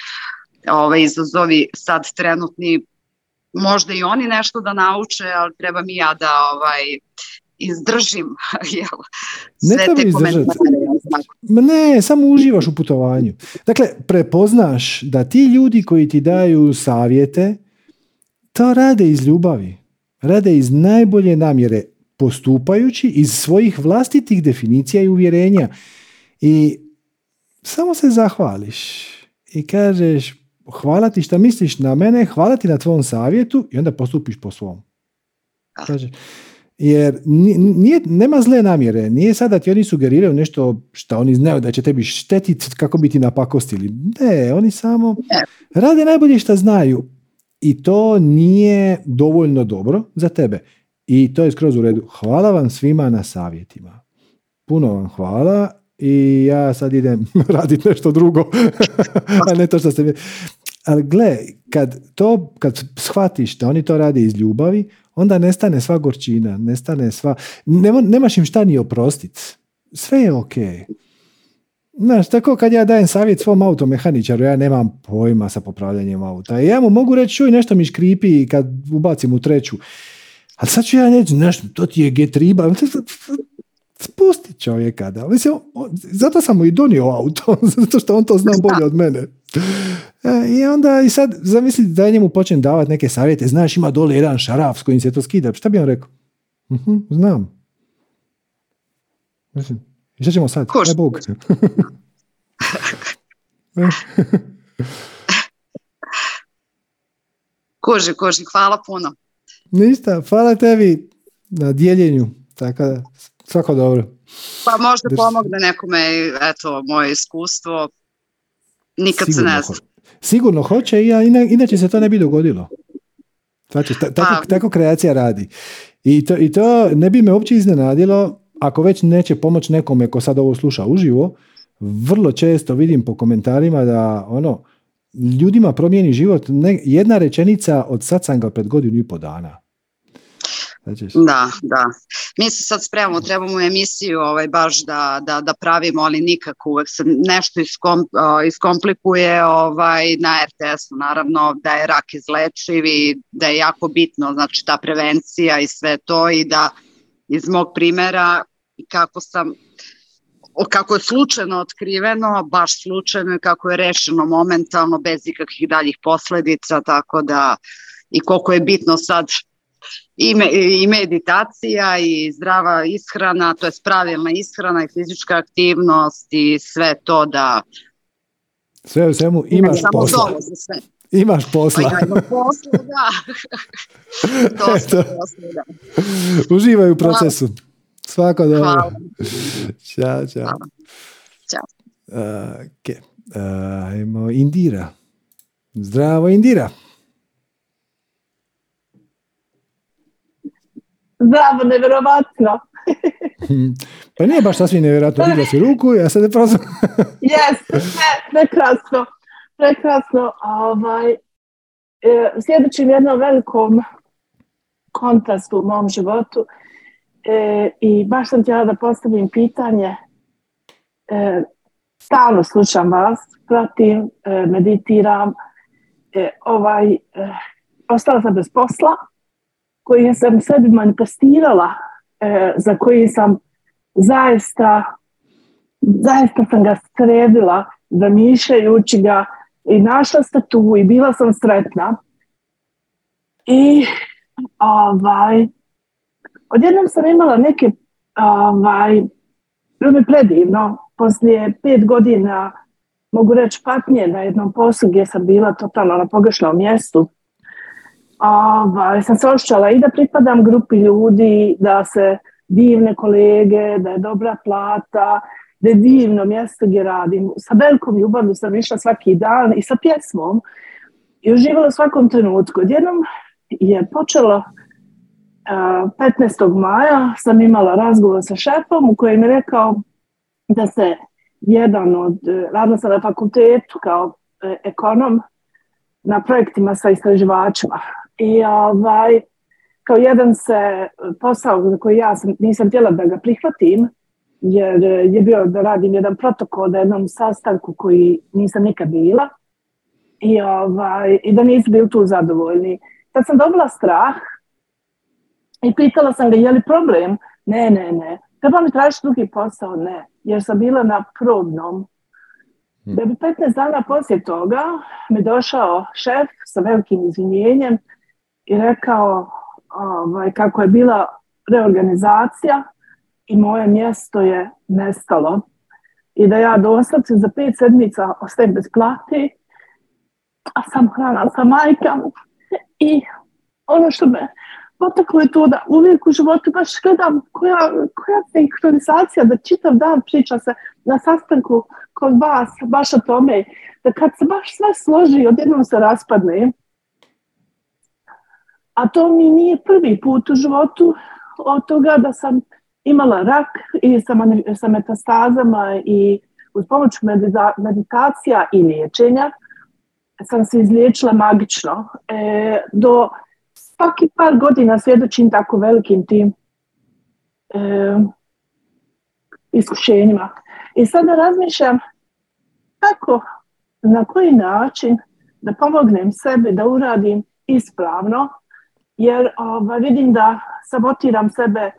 ovaj, 0.72 1.02
izazovi 1.02 1.70
sad 1.76 2.14
trenutni, 2.16 2.86
možda 3.56 3.94
i 3.94 4.04
oni 4.04 4.28
nešto 4.28 4.62
da 4.62 4.74
nauče, 4.74 5.24
ali 5.36 5.56
treba 5.58 5.82
mi 5.82 5.96
ja 5.96 6.14
da 6.14 6.30
ovaj, 6.54 6.82
izdržim 7.58 8.26
jel, 8.76 9.00
sve 9.58 9.76
ne 9.76 10.04
te 10.04 10.12
komentare. 10.12 10.46
Ne, 11.42 12.02
samo 12.02 12.28
uživaš 12.28 12.68
u 12.68 12.76
putovanju. 12.76 13.34
Dakle, 13.66 13.88
prepoznaš 14.08 15.02
da 15.02 15.24
ti 15.24 15.46
ljudi 15.46 15.84
koji 15.84 16.10
ti 16.10 16.22
daju 16.22 16.74
savjete, 16.74 17.58
to 18.54 18.74
rade 18.74 19.10
iz 19.10 19.28
ljubavi. 19.28 19.78
Rade 20.22 20.58
iz 20.58 20.72
najbolje 20.72 21.36
namjere, 21.36 21.84
postupajući 22.18 23.08
iz 23.08 23.34
svojih 23.34 23.80
vlastitih 23.80 24.44
definicija 24.44 25.04
i 25.04 25.08
uvjerenja. 25.08 25.70
I 26.42 26.80
samo 27.64 27.94
se 27.94 28.10
zahvališ 28.10 29.08
i 29.54 29.68
kažeš 29.68 30.45
hvala 30.72 31.10
ti 31.10 31.22
što 31.22 31.38
misliš 31.38 31.80
na 31.80 31.96
mene, 31.96 32.26
hvala 32.26 32.58
ti 32.58 32.68
na 32.68 32.78
tvom 32.78 33.04
savjetu 33.04 33.68
i 33.72 33.78
onda 33.78 33.92
postupiš 33.92 34.42
po 34.42 34.52
svom. 34.52 34.82
Kažeš, 35.74 36.12
jer 36.78 37.22
nije, 37.26 38.02
nema 38.06 38.42
zle 38.42 38.64
namjere. 38.64 39.10
Nije 39.10 39.34
sad 39.34 39.52
da 39.52 39.60
ti 39.60 39.72
oni 39.72 39.84
sugeriraju 39.84 40.34
nešto 40.34 40.82
što 40.92 41.18
oni 41.18 41.36
znaju 41.36 41.60
da 41.60 41.72
će 41.72 41.82
tebi 41.82 42.04
štetiti 42.04 42.66
kako 42.78 42.98
bi 42.98 43.10
ti 43.10 43.20
napakostili. 43.20 43.94
Ne, 44.20 44.54
oni 44.54 44.72
samo 44.72 45.16
rade 45.76 46.06
najbolje 46.06 46.40
što 46.40 46.56
znaju 46.56 47.06
i 47.62 47.84
to 47.84 48.20
nije 48.20 49.02
dovoljno 49.06 49.64
dobro 49.64 50.04
za 50.16 50.30
tebe. 50.30 50.60
I 51.08 51.34
to 51.34 51.44
je 51.44 51.52
skroz 51.52 51.76
u 51.76 51.82
redu. 51.82 52.08
Hvala 52.20 52.52
vam 52.52 52.70
svima 52.70 53.10
na 53.10 53.24
savjetima. 53.24 54.02
Puno 54.68 54.94
vam 54.94 55.08
hvala 55.08 55.85
i 55.98 56.46
ja 56.46 56.74
sad 56.74 56.94
idem 56.94 57.26
raditi 57.48 57.90
nešto 57.90 58.12
drugo. 58.12 58.50
A 59.50 59.54
ne 59.54 59.68
to 59.68 59.80
što 59.80 60.04
mi... 60.04 60.14
Ali 60.86 61.04
gle, 61.04 61.38
kad 61.70 62.14
to, 62.16 62.54
kad 62.60 62.84
shvatiš 62.98 63.58
da 63.58 63.70
oni 63.70 63.84
to 63.84 63.98
rade 63.98 64.22
iz 64.22 64.36
ljubavi, 64.36 64.90
onda 65.16 65.38
nestane 65.38 65.82
sva 65.82 65.98
gorčina, 65.98 66.58
nestane 66.58 67.12
sva... 67.12 67.36
nemaš 68.04 68.38
im 68.38 68.46
šta 68.46 68.64
ni 68.64 68.78
oprostiti. 68.78 69.42
Sve 69.94 70.20
je 70.20 70.34
ok. 70.34 70.54
Znaš, 72.00 72.30
tako 72.30 72.56
kad 72.56 72.74
ja 72.74 72.86
dajem 72.86 73.08
savjet 73.08 73.40
svom 73.40 73.62
automehaničaru, 73.62 74.44
ja 74.44 74.56
nemam 74.56 75.02
pojma 75.04 75.50
sa 75.50 75.62
popravljanjem 75.62 76.24
auta. 76.24 76.62
I 76.62 76.68
ja 76.68 76.82
mu 76.82 76.90
mogu 76.90 77.16
reći, 77.16 77.36
čuj, 77.36 77.52
nešto 77.52 77.76
mi 77.76 77.86
škripi 77.86 78.48
kad 78.48 78.66
ubacim 78.92 79.34
u 79.34 79.40
treću. 79.40 79.78
Ali 80.56 80.70
sad 80.70 80.86
ću 80.86 80.98
ja 80.98 81.10
reći, 81.10 81.36
nešto, 81.36 81.68
to 81.74 81.86
ti 81.86 82.02
je 82.02 82.12
G3, 82.12 82.54
spusti 84.06 84.54
čovjeka. 84.54 85.12
Da. 85.12 85.28
Mislim, 85.28 85.54
zato 85.94 86.42
sam 86.42 86.58
mu 86.58 86.66
i 86.66 86.72
donio 86.72 87.04
auto, 87.04 87.58
zato 87.76 88.00
što 88.00 88.18
on 88.18 88.24
to 88.24 88.38
zna 88.38 88.52
bolje 88.62 88.86
od 88.86 88.94
mene. 88.94 89.20
E, 89.20 89.28
I 90.50 90.66
onda 90.66 91.02
i 91.06 91.10
sad 91.10 91.36
zamisli 91.42 91.86
da 91.86 92.10
njemu 92.10 92.30
počnem 92.30 92.62
davati 92.62 92.90
neke 92.90 93.10
savjete, 93.10 93.48
znaš 93.48 93.78
ima 93.78 93.92
dole 93.92 94.16
jedan 94.16 94.38
šaraf 94.38 94.80
s 94.80 94.84
kojim 94.84 95.02
se 95.02 95.12
to 95.12 95.22
skida. 95.22 95.54
Šta 95.54 95.70
bi 95.70 95.78
on 95.78 95.86
rekao? 95.86 96.10
uh 96.70 96.80
znam. 97.10 97.56
Mislim, 99.54 99.80
šta 100.22 100.32
ćemo 100.32 100.48
sad? 100.48 100.68
Koš. 100.68 100.96
Bog. 100.96 101.20
koži, 107.80 108.14
koži, 108.14 108.44
hvala 108.52 108.82
puno. 108.86 109.16
Ništa, 109.72 110.22
hvala 110.30 110.56
tebi 110.56 111.10
na 111.50 111.72
dijeljenju. 111.72 112.28
Tako 112.56 112.84
da, 112.84 113.04
svako 113.48 113.76
dobro. 113.76 114.04
Pa 114.66 114.72
možda 114.78 115.10
Drž... 115.10 115.18
pomogne 115.18 115.58
nekome, 115.60 116.00
eto, 116.42 116.84
moje 116.88 117.12
iskustvo. 117.12 117.90
Nikad 118.98 119.28
Sigurno 119.28 119.50
se 119.50 119.56
ne 119.56 119.62
zna. 119.62 119.76
Sigurno 120.22 120.62
hoće, 120.62 121.04
i 121.04 121.10
inače 121.50 121.78
se 121.78 121.88
to 121.88 122.00
ne 122.00 122.10
bi 122.10 122.20
dogodilo. 122.20 122.68
Znači, 123.72 123.94
tako, 124.00 124.14
pa. 124.16 124.46
tako 124.48 124.70
kreacija 124.70 125.14
radi. 125.14 125.50
I 126.04 126.26
to, 126.26 126.38
I 126.38 126.52
to 126.52 126.90
ne 126.90 127.10
bi 127.10 127.22
me 127.22 127.34
uopće 127.34 127.56
iznenadilo 127.56 128.42
ako 128.62 128.82
već 128.82 129.02
neće 129.02 129.36
pomoći 129.36 129.74
nekome 129.74 130.08
ko 130.08 130.22
sad 130.22 130.40
ovo 130.40 130.56
sluša 130.56 130.86
uživo, 130.86 131.36
vrlo 131.80 132.32
često 132.32 132.74
vidim 132.76 133.06
po 133.06 133.16
komentarima 133.16 133.86
da 133.86 134.26
ono, 134.30 134.64
ljudima 135.42 135.74
promijeni 135.74 136.14
život 136.14 136.46
ne, 136.48 136.80
jedna 136.84 137.18
rečenica 137.18 137.86
od 137.88 138.04
satsanga 138.04 138.50
pred 138.50 138.68
godinu 138.68 138.98
i 138.98 139.08
po 139.08 139.18
dana. 139.18 139.58
Da, 141.26 141.52
da. 141.62 141.86
Mi 142.38 142.50
se 142.50 142.64
sad 142.64 142.84
spremamo, 142.84 143.22
trebamo 143.22 143.62
emisiju 143.62 144.20
ovaj, 144.20 144.48
baš 144.48 144.86
da, 144.86 145.20
da, 145.22 145.42
da 145.42 145.54
pravimo, 145.54 146.02
ali 146.02 146.22
nikako 146.22 146.70
uvek 146.70 146.88
se 146.90 147.04
nešto 147.06 147.60
iskom, 147.60 148.00
uh, 148.00 148.48
iskomplikuje 148.48 149.46
ovaj, 149.46 150.16
na 150.20 150.38
RTS-u. 150.46 150.96
Naravno 150.96 151.56
da 151.64 151.72
je 151.72 151.88
rak 151.88 152.14
izlečiv 152.14 152.86
i 152.86 153.18
da 153.32 153.48
je 153.48 153.58
jako 153.58 153.88
bitno 153.88 154.34
znači, 154.34 154.66
ta 154.66 154.78
prevencija 154.78 155.60
i 155.60 155.68
sve 155.68 155.98
to 155.98 156.30
i 156.30 156.46
da 156.46 156.70
iz 157.28 157.50
mog 157.50 157.72
primera 157.76 158.44
kako 158.90 159.22
sam 159.22 159.54
kako 160.70 160.94
je 160.94 161.00
slučajno 161.00 161.60
otkriveno, 161.60 162.44
baš 162.52 162.84
slučajno 162.84 163.36
i 163.36 163.40
kako 163.40 163.70
je 163.70 163.78
rešeno 163.78 164.26
momentalno 164.26 165.00
bez 165.00 165.28
ikakvih 165.28 165.70
daljih 165.70 165.98
posledica, 166.04 166.82
tako 166.82 167.22
da 167.22 167.56
i 168.10 168.20
koliko 168.20 168.54
je 168.54 168.60
bitno 168.60 168.98
sad 168.98 169.26
i, 170.16 170.36
me, 170.36 170.50
i 170.52 170.88
meditacija 170.88 172.00
i 172.00 172.32
zdrava 172.32 172.86
ishrana, 172.86 173.54
to 173.54 173.66
je 173.66 173.72
pravilna 173.84 174.32
ishrana 174.32 174.84
i 174.84 174.88
fizička 174.94 175.38
aktivnost 175.38 176.28
i 176.32 176.60
sve 176.60 176.96
to 177.04 177.26
da 177.26 177.62
sve 178.86 179.08
u 179.08 179.14
svemu 179.14 179.44
imaš 179.48 179.80
posla. 179.92 180.32
Sve. 180.56 180.76
Imaš 181.12 181.52
posla. 181.52 181.90
Pa 181.90 181.96
ja 181.96 182.00
imam 182.06 182.22
posla, 182.30 182.72
da. 182.72 183.10
Dosta 184.66 185.04
posla, 185.04 185.48
da. 185.54 186.56
Uživaj 186.56 186.92
u 186.92 186.96
procesu. 186.96 187.50
Svako 188.08 188.44
dobro. 188.44 188.60
Hvala. 188.60 188.92
Ćao, 189.84 190.28
čao. 190.28 190.44
Hvala. 190.44 190.66
Ćao. 191.52 191.66
Uh, 192.08 192.18
okay. 192.18 192.98
uh, 193.36 193.92
ajmo 193.92 194.32
Indira. 194.32 194.88
Zdravo 195.74 196.30
Indira. 196.30 196.70
Zdravo, 201.26 201.64
nevjerovatno. 201.64 202.60
pa 204.18 204.26
nije 204.26 204.42
baš 204.42 204.58
sasvim 204.58 204.84
nevjerojatno, 204.84 205.26
vidio 205.26 205.46
si 205.46 205.60
ruku, 205.60 205.94
ja 205.94 206.10
sad 206.10 206.22
ne 206.22 206.30
prozvam. 206.30 206.62
Jes, 207.32 207.60
prekrasno, 208.32 209.06
prekrasno. 209.58 210.32
Ovaj, 210.44 211.12
e, 211.12 211.18
sljedećim 212.46 212.90
jednom 212.90 213.20
velikom 213.20 213.82
kontrastu 214.92 215.60
u 215.60 215.68
mom 215.68 215.90
životu 215.90 216.46
e, 217.24 217.70
i 217.82 218.06
baš 218.06 218.30
sam 218.30 218.42
htjela 218.42 218.66
da 218.66 218.76
postavim 218.76 219.30
pitanje. 219.30 219.96
E, 221.08 221.44
stalno 222.02 222.44
slušam 222.44 222.92
vas, 222.92 223.20
pratim, 223.48 224.10
e, 224.24 224.46
meditiram. 224.46 225.34
E, 226.14 226.30
ovaj, 226.46 226.94
e, 226.94 226.98
ostala 227.90 228.22
sam 228.22 228.34
bez 228.34 228.50
posla 228.54 229.15
koji 229.86 230.14
sam 230.14 230.42
sebi 230.42 230.70
manifestirala, 230.70 231.70
e, 232.20 232.54
za 232.58 232.78
koji 232.78 233.08
sam 233.08 233.38
zaista 233.96 234.84
zaista 235.82 236.46
sam 236.50 236.64
ga 236.64 236.76
sredila 236.98 237.66
zamišljajući 237.90 239.02
ga 239.02 239.26
i 239.64 239.82
našla 239.82 240.24
ste 240.24 240.42
tu 240.50 240.74
i 240.78 240.84
bila 240.84 241.14
sam 241.14 241.34
sretna. 241.34 241.98
I 243.46 243.86
ovaj, 244.60 245.48
odjednom 246.50 246.88
sam 246.88 247.06
imala 247.06 247.38
neke 247.38 247.72
ovaj, 248.18 249.04
bilo 249.80 249.92
mi 249.92 250.06
predivno, 250.06 250.78
poslije 250.98 251.54
pet 251.64 251.86
godina 251.86 252.52
mogu 253.12 253.34
reći 253.34 253.62
patnje 253.64 254.08
na 254.08 254.22
jednom 254.22 254.54
poslu 254.54 254.90
gdje 254.90 255.06
sam 255.06 255.26
bila 255.26 255.54
totalno 255.54 255.98
na 255.98 256.08
pogrešnom 256.08 256.58
mjestu. 256.58 257.10
Ovaj, 258.20 259.02
sam 259.02 259.16
se 259.16 259.28
osjećala 259.28 259.70
i 259.70 259.80
da 259.80 259.90
pripadam 259.90 260.44
grupi 260.44 260.76
ljudi, 260.76 261.56
da 261.60 261.84
se 261.86 262.18
divne 262.48 262.96
kolege, 262.96 263.78
da 263.80 263.90
je 263.90 263.98
dobra 263.98 264.36
plata, 264.44 265.22
da 265.60 265.70
je 265.70 265.76
divno 265.76 266.26
mjesto 266.26 266.66
gdje 266.66 266.84
radim. 266.84 267.32
Sa 267.38 267.54
velikom 267.54 267.98
ljubavlju 267.98 268.36
sam 268.36 268.56
išla 268.56 268.78
svaki 268.78 269.16
dan 269.16 269.54
i 269.56 269.62
sa 269.62 269.76
pjesmom 269.82 270.42
i 271.22 271.34
uživala 271.34 271.68
u 271.68 271.72
svakom 271.72 272.10
trenutku. 272.10 272.62
Odjednom 272.62 272.96
je 273.50 273.90
počelo 273.92 274.44
15. 275.48 276.56
maja 276.56 277.14
sam 277.18 277.42
imala 277.42 277.76
razgovor 277.76 278.20
sa 278.24 278.36
šefom 278.36 278.90
u 278.90 278.96
kojem 278.96 279.24
je 279.24 279.30
rekao 279.30 279.76
da 280.48 280.68
se 280.68 280.96
jedan 281.42 281.96
od, 281.96 282.20
radila 282.54 282.78
sam 282.78 282.92
na 282.92 283.02
fakultetu 283.02 283.80
kao 283.84 284.14
e, 284.44 284.58
ekonom 284.64 285.22
na 286.04 286.24
projektima 286.24 286.76
sa 286.76 286.90
istraživačima. 286.90 287.80
I 288.18 288.44
ovaj, 288.44 289.22
kao 289.84 289.98
jedan 289.98 290.36
se 290.36 290.88
posao 291.20 291.70
za 291.70 291.78
koji 291.78 291.98
ja 291.98 292.16
sam, 292.16 292.36
nisam 292.40 292.68
htjela 292.68 292.92
da 292.92 293.06
ga 293.06 293.18
prihvatim, 293.18 293.90
jer 294.42 294.84
je 294.84 295.22
bio 295.22 295.46
da 295.46 295.62
radim 295.62 295.94
jedan 295.94 296.16
protokol 296.16 296.70
na 296.72 296.80
jednom 296.80 297.08
sastanku 297.08 297.74
koji 297.78 298.20
nisam 298.34 298.64
nikad 298.64 298.88
bila 298.88 299.30
i, 300.20 300.42
ovaj, 300.42 301.20
i 301.24 301.34
da 301.34 301.44
nisu 301.44 301.72
bili 301.72 301.90
tu 301.90 302.06
zadovoljni. 302.06 302.80
Tad 303.12 303.24
sam 303.28 303.38
dobila 303.38 303.68
strah 303.70 304.16
i 305.62 305.74
pitala 305.76 306.14
sam 306.14 306.32
ga 306.32 306.38
je 306.38 306.52
li 306.52 306.62
problem? 306.66 307.18
Ne, 307.46 307.70
ne, 307.70 307.92
ne. 307.92 308.18
Treba 308.40 308.62
mi 308.62 308.72
tražiti 308.72 309.08
drugi 309.08 309.28
posao? 309.32 309.76
Ne. 309.76 310.06
Jer 310.24 310.44
sam 310.44 310.60
bila 310.60 310.84
na 310.84 311.04
probnom. 311.20 311.88
Da 312.86 313.06
bi 313.06 313.14
15 313.14 313.56
dana 313.56 313.84
poslije 313.88 314.24
toga 314.24 314.62
mi 315.10 315.24
došao 315.24 315.86
šef 315.94 316.28
sa 316.46 316.62
velikim 316.62 317.08
izvinjenjem 317.08 317.78
i 318.46 318.58
rekao 318.58 319.30
ovaj, 319.70 320.32
kako 320.32 320.62
je 320.62 320.68
bila 320.68 321.06
reorganizacija 321.52 322.64
i 323.28 323.38
moje 323.38 323.68
mjesto 323.68 324.22
je 324.22 324.52
nestalo. 324.68 325.42
I 326.16 326.28
da 326.28 326.38
ja 326.38 326.58
doslovce 326.58 327.16
za 327.16 327.30
pet 327.36 327.58
sedmica 327.58 328.14
ostajem 328.22 328.54
bez 328.54 328.66
plati, 328.74 329.30
a 330.56 330.62
sam 330.74 330.90
hrana 330.96 331.30
sa 331.36 331.44
majkama. 331.44 332.04
I 332.80 333.02
ono 333.68 333.92
što 333.92 334.06
me 334.06 334.28
potaklo 334.80 335.20
je 335.20 335.32
to 335.32 335.48
da 335.48 335.64
uvijek 335.68 336.08
u 336.08 336.12
životu 336.12 336.52
baš 336.52 336.82
gledam 336.84 337.22
koja, 337.32 337.58
koja 337.96 338.22
sinkronizacija, 338.32 339.24
da 339.24 339.38
čitav 339.38 339.74
dan 339.74 340.02
priča 340.12 340.40
se 340.40 340.54
na 340.86 341.00
sastanku 341.00 341.64
kod 341.94 342.14
vas, 342.22 342.50
baš 342.66 342.94
o 342.94 343.00
tome, 343.00 343.44
da 343.84 343.92
kad 343.92 344.12
se 344.18 344.26
baš 344.26 344.58
sve 344.58 344.74
složi, 344.74 345.28
odjednom 345.28 345.64
se 345.64 345.80
raspadne. 345.80 346.52
A 348.76 348.88
to 348.88 349.10
mi 349.10 349.30
nije 349.30 349.58
prvi 349.66 350.00
put 350.02 350.30
u 350.30 350.36
životu 350.36 350.96
od 351.38 351.68
toga 351.68 351.96
da 351.98 352.14
sam 352.14 352.42
imala 352.84 353.22
rak 353.22 353.48
i 353.82 354.02
sa, 354.56 354.68
metastazama 354.68 355.82
i 355.86 356.20
uz 356.54 356.66
pomoć 356.70 356.92
meditacija 357.58 358.46
i 358.54 358.64
liječenja 358.64 359.32
sam 360.24 360.46
se 360.46 360.60
izliječila 360.60 361.14
magično. 361.14 361.88
E, 362.08 362.64
do 362.74 363.10
svaki 363.54 364.10
par 364.16 364.38
godina 364.38 364.80
svjedočim 364.80 365.30
tako 365.30 365.58
velikim 365.58 366.06
tim 366.06 366.34
e, 367.50 367.60
iskušenjima. 369.52 370.30
I 370.76 370.86
sada 370.86 371.16
razmišljam 371.16 371.80
kako, 372.80 373.22
na 373.82 374.06
koji 374.06 374.32
način 374.32 374.98
da 375.42 375.54
pomognem 375.54 376.12
sebi 376.12 376.52
da 376.52 376.68
uradim 376.68 377.24
ispravno, 377.48 378.30
jer 378.98 379.30
ovaj, 379.38 379.80
vidim 379.80 380.14
da 380.14 380.40
sabotiram 380.64 381.30
sebe 381.30 381.72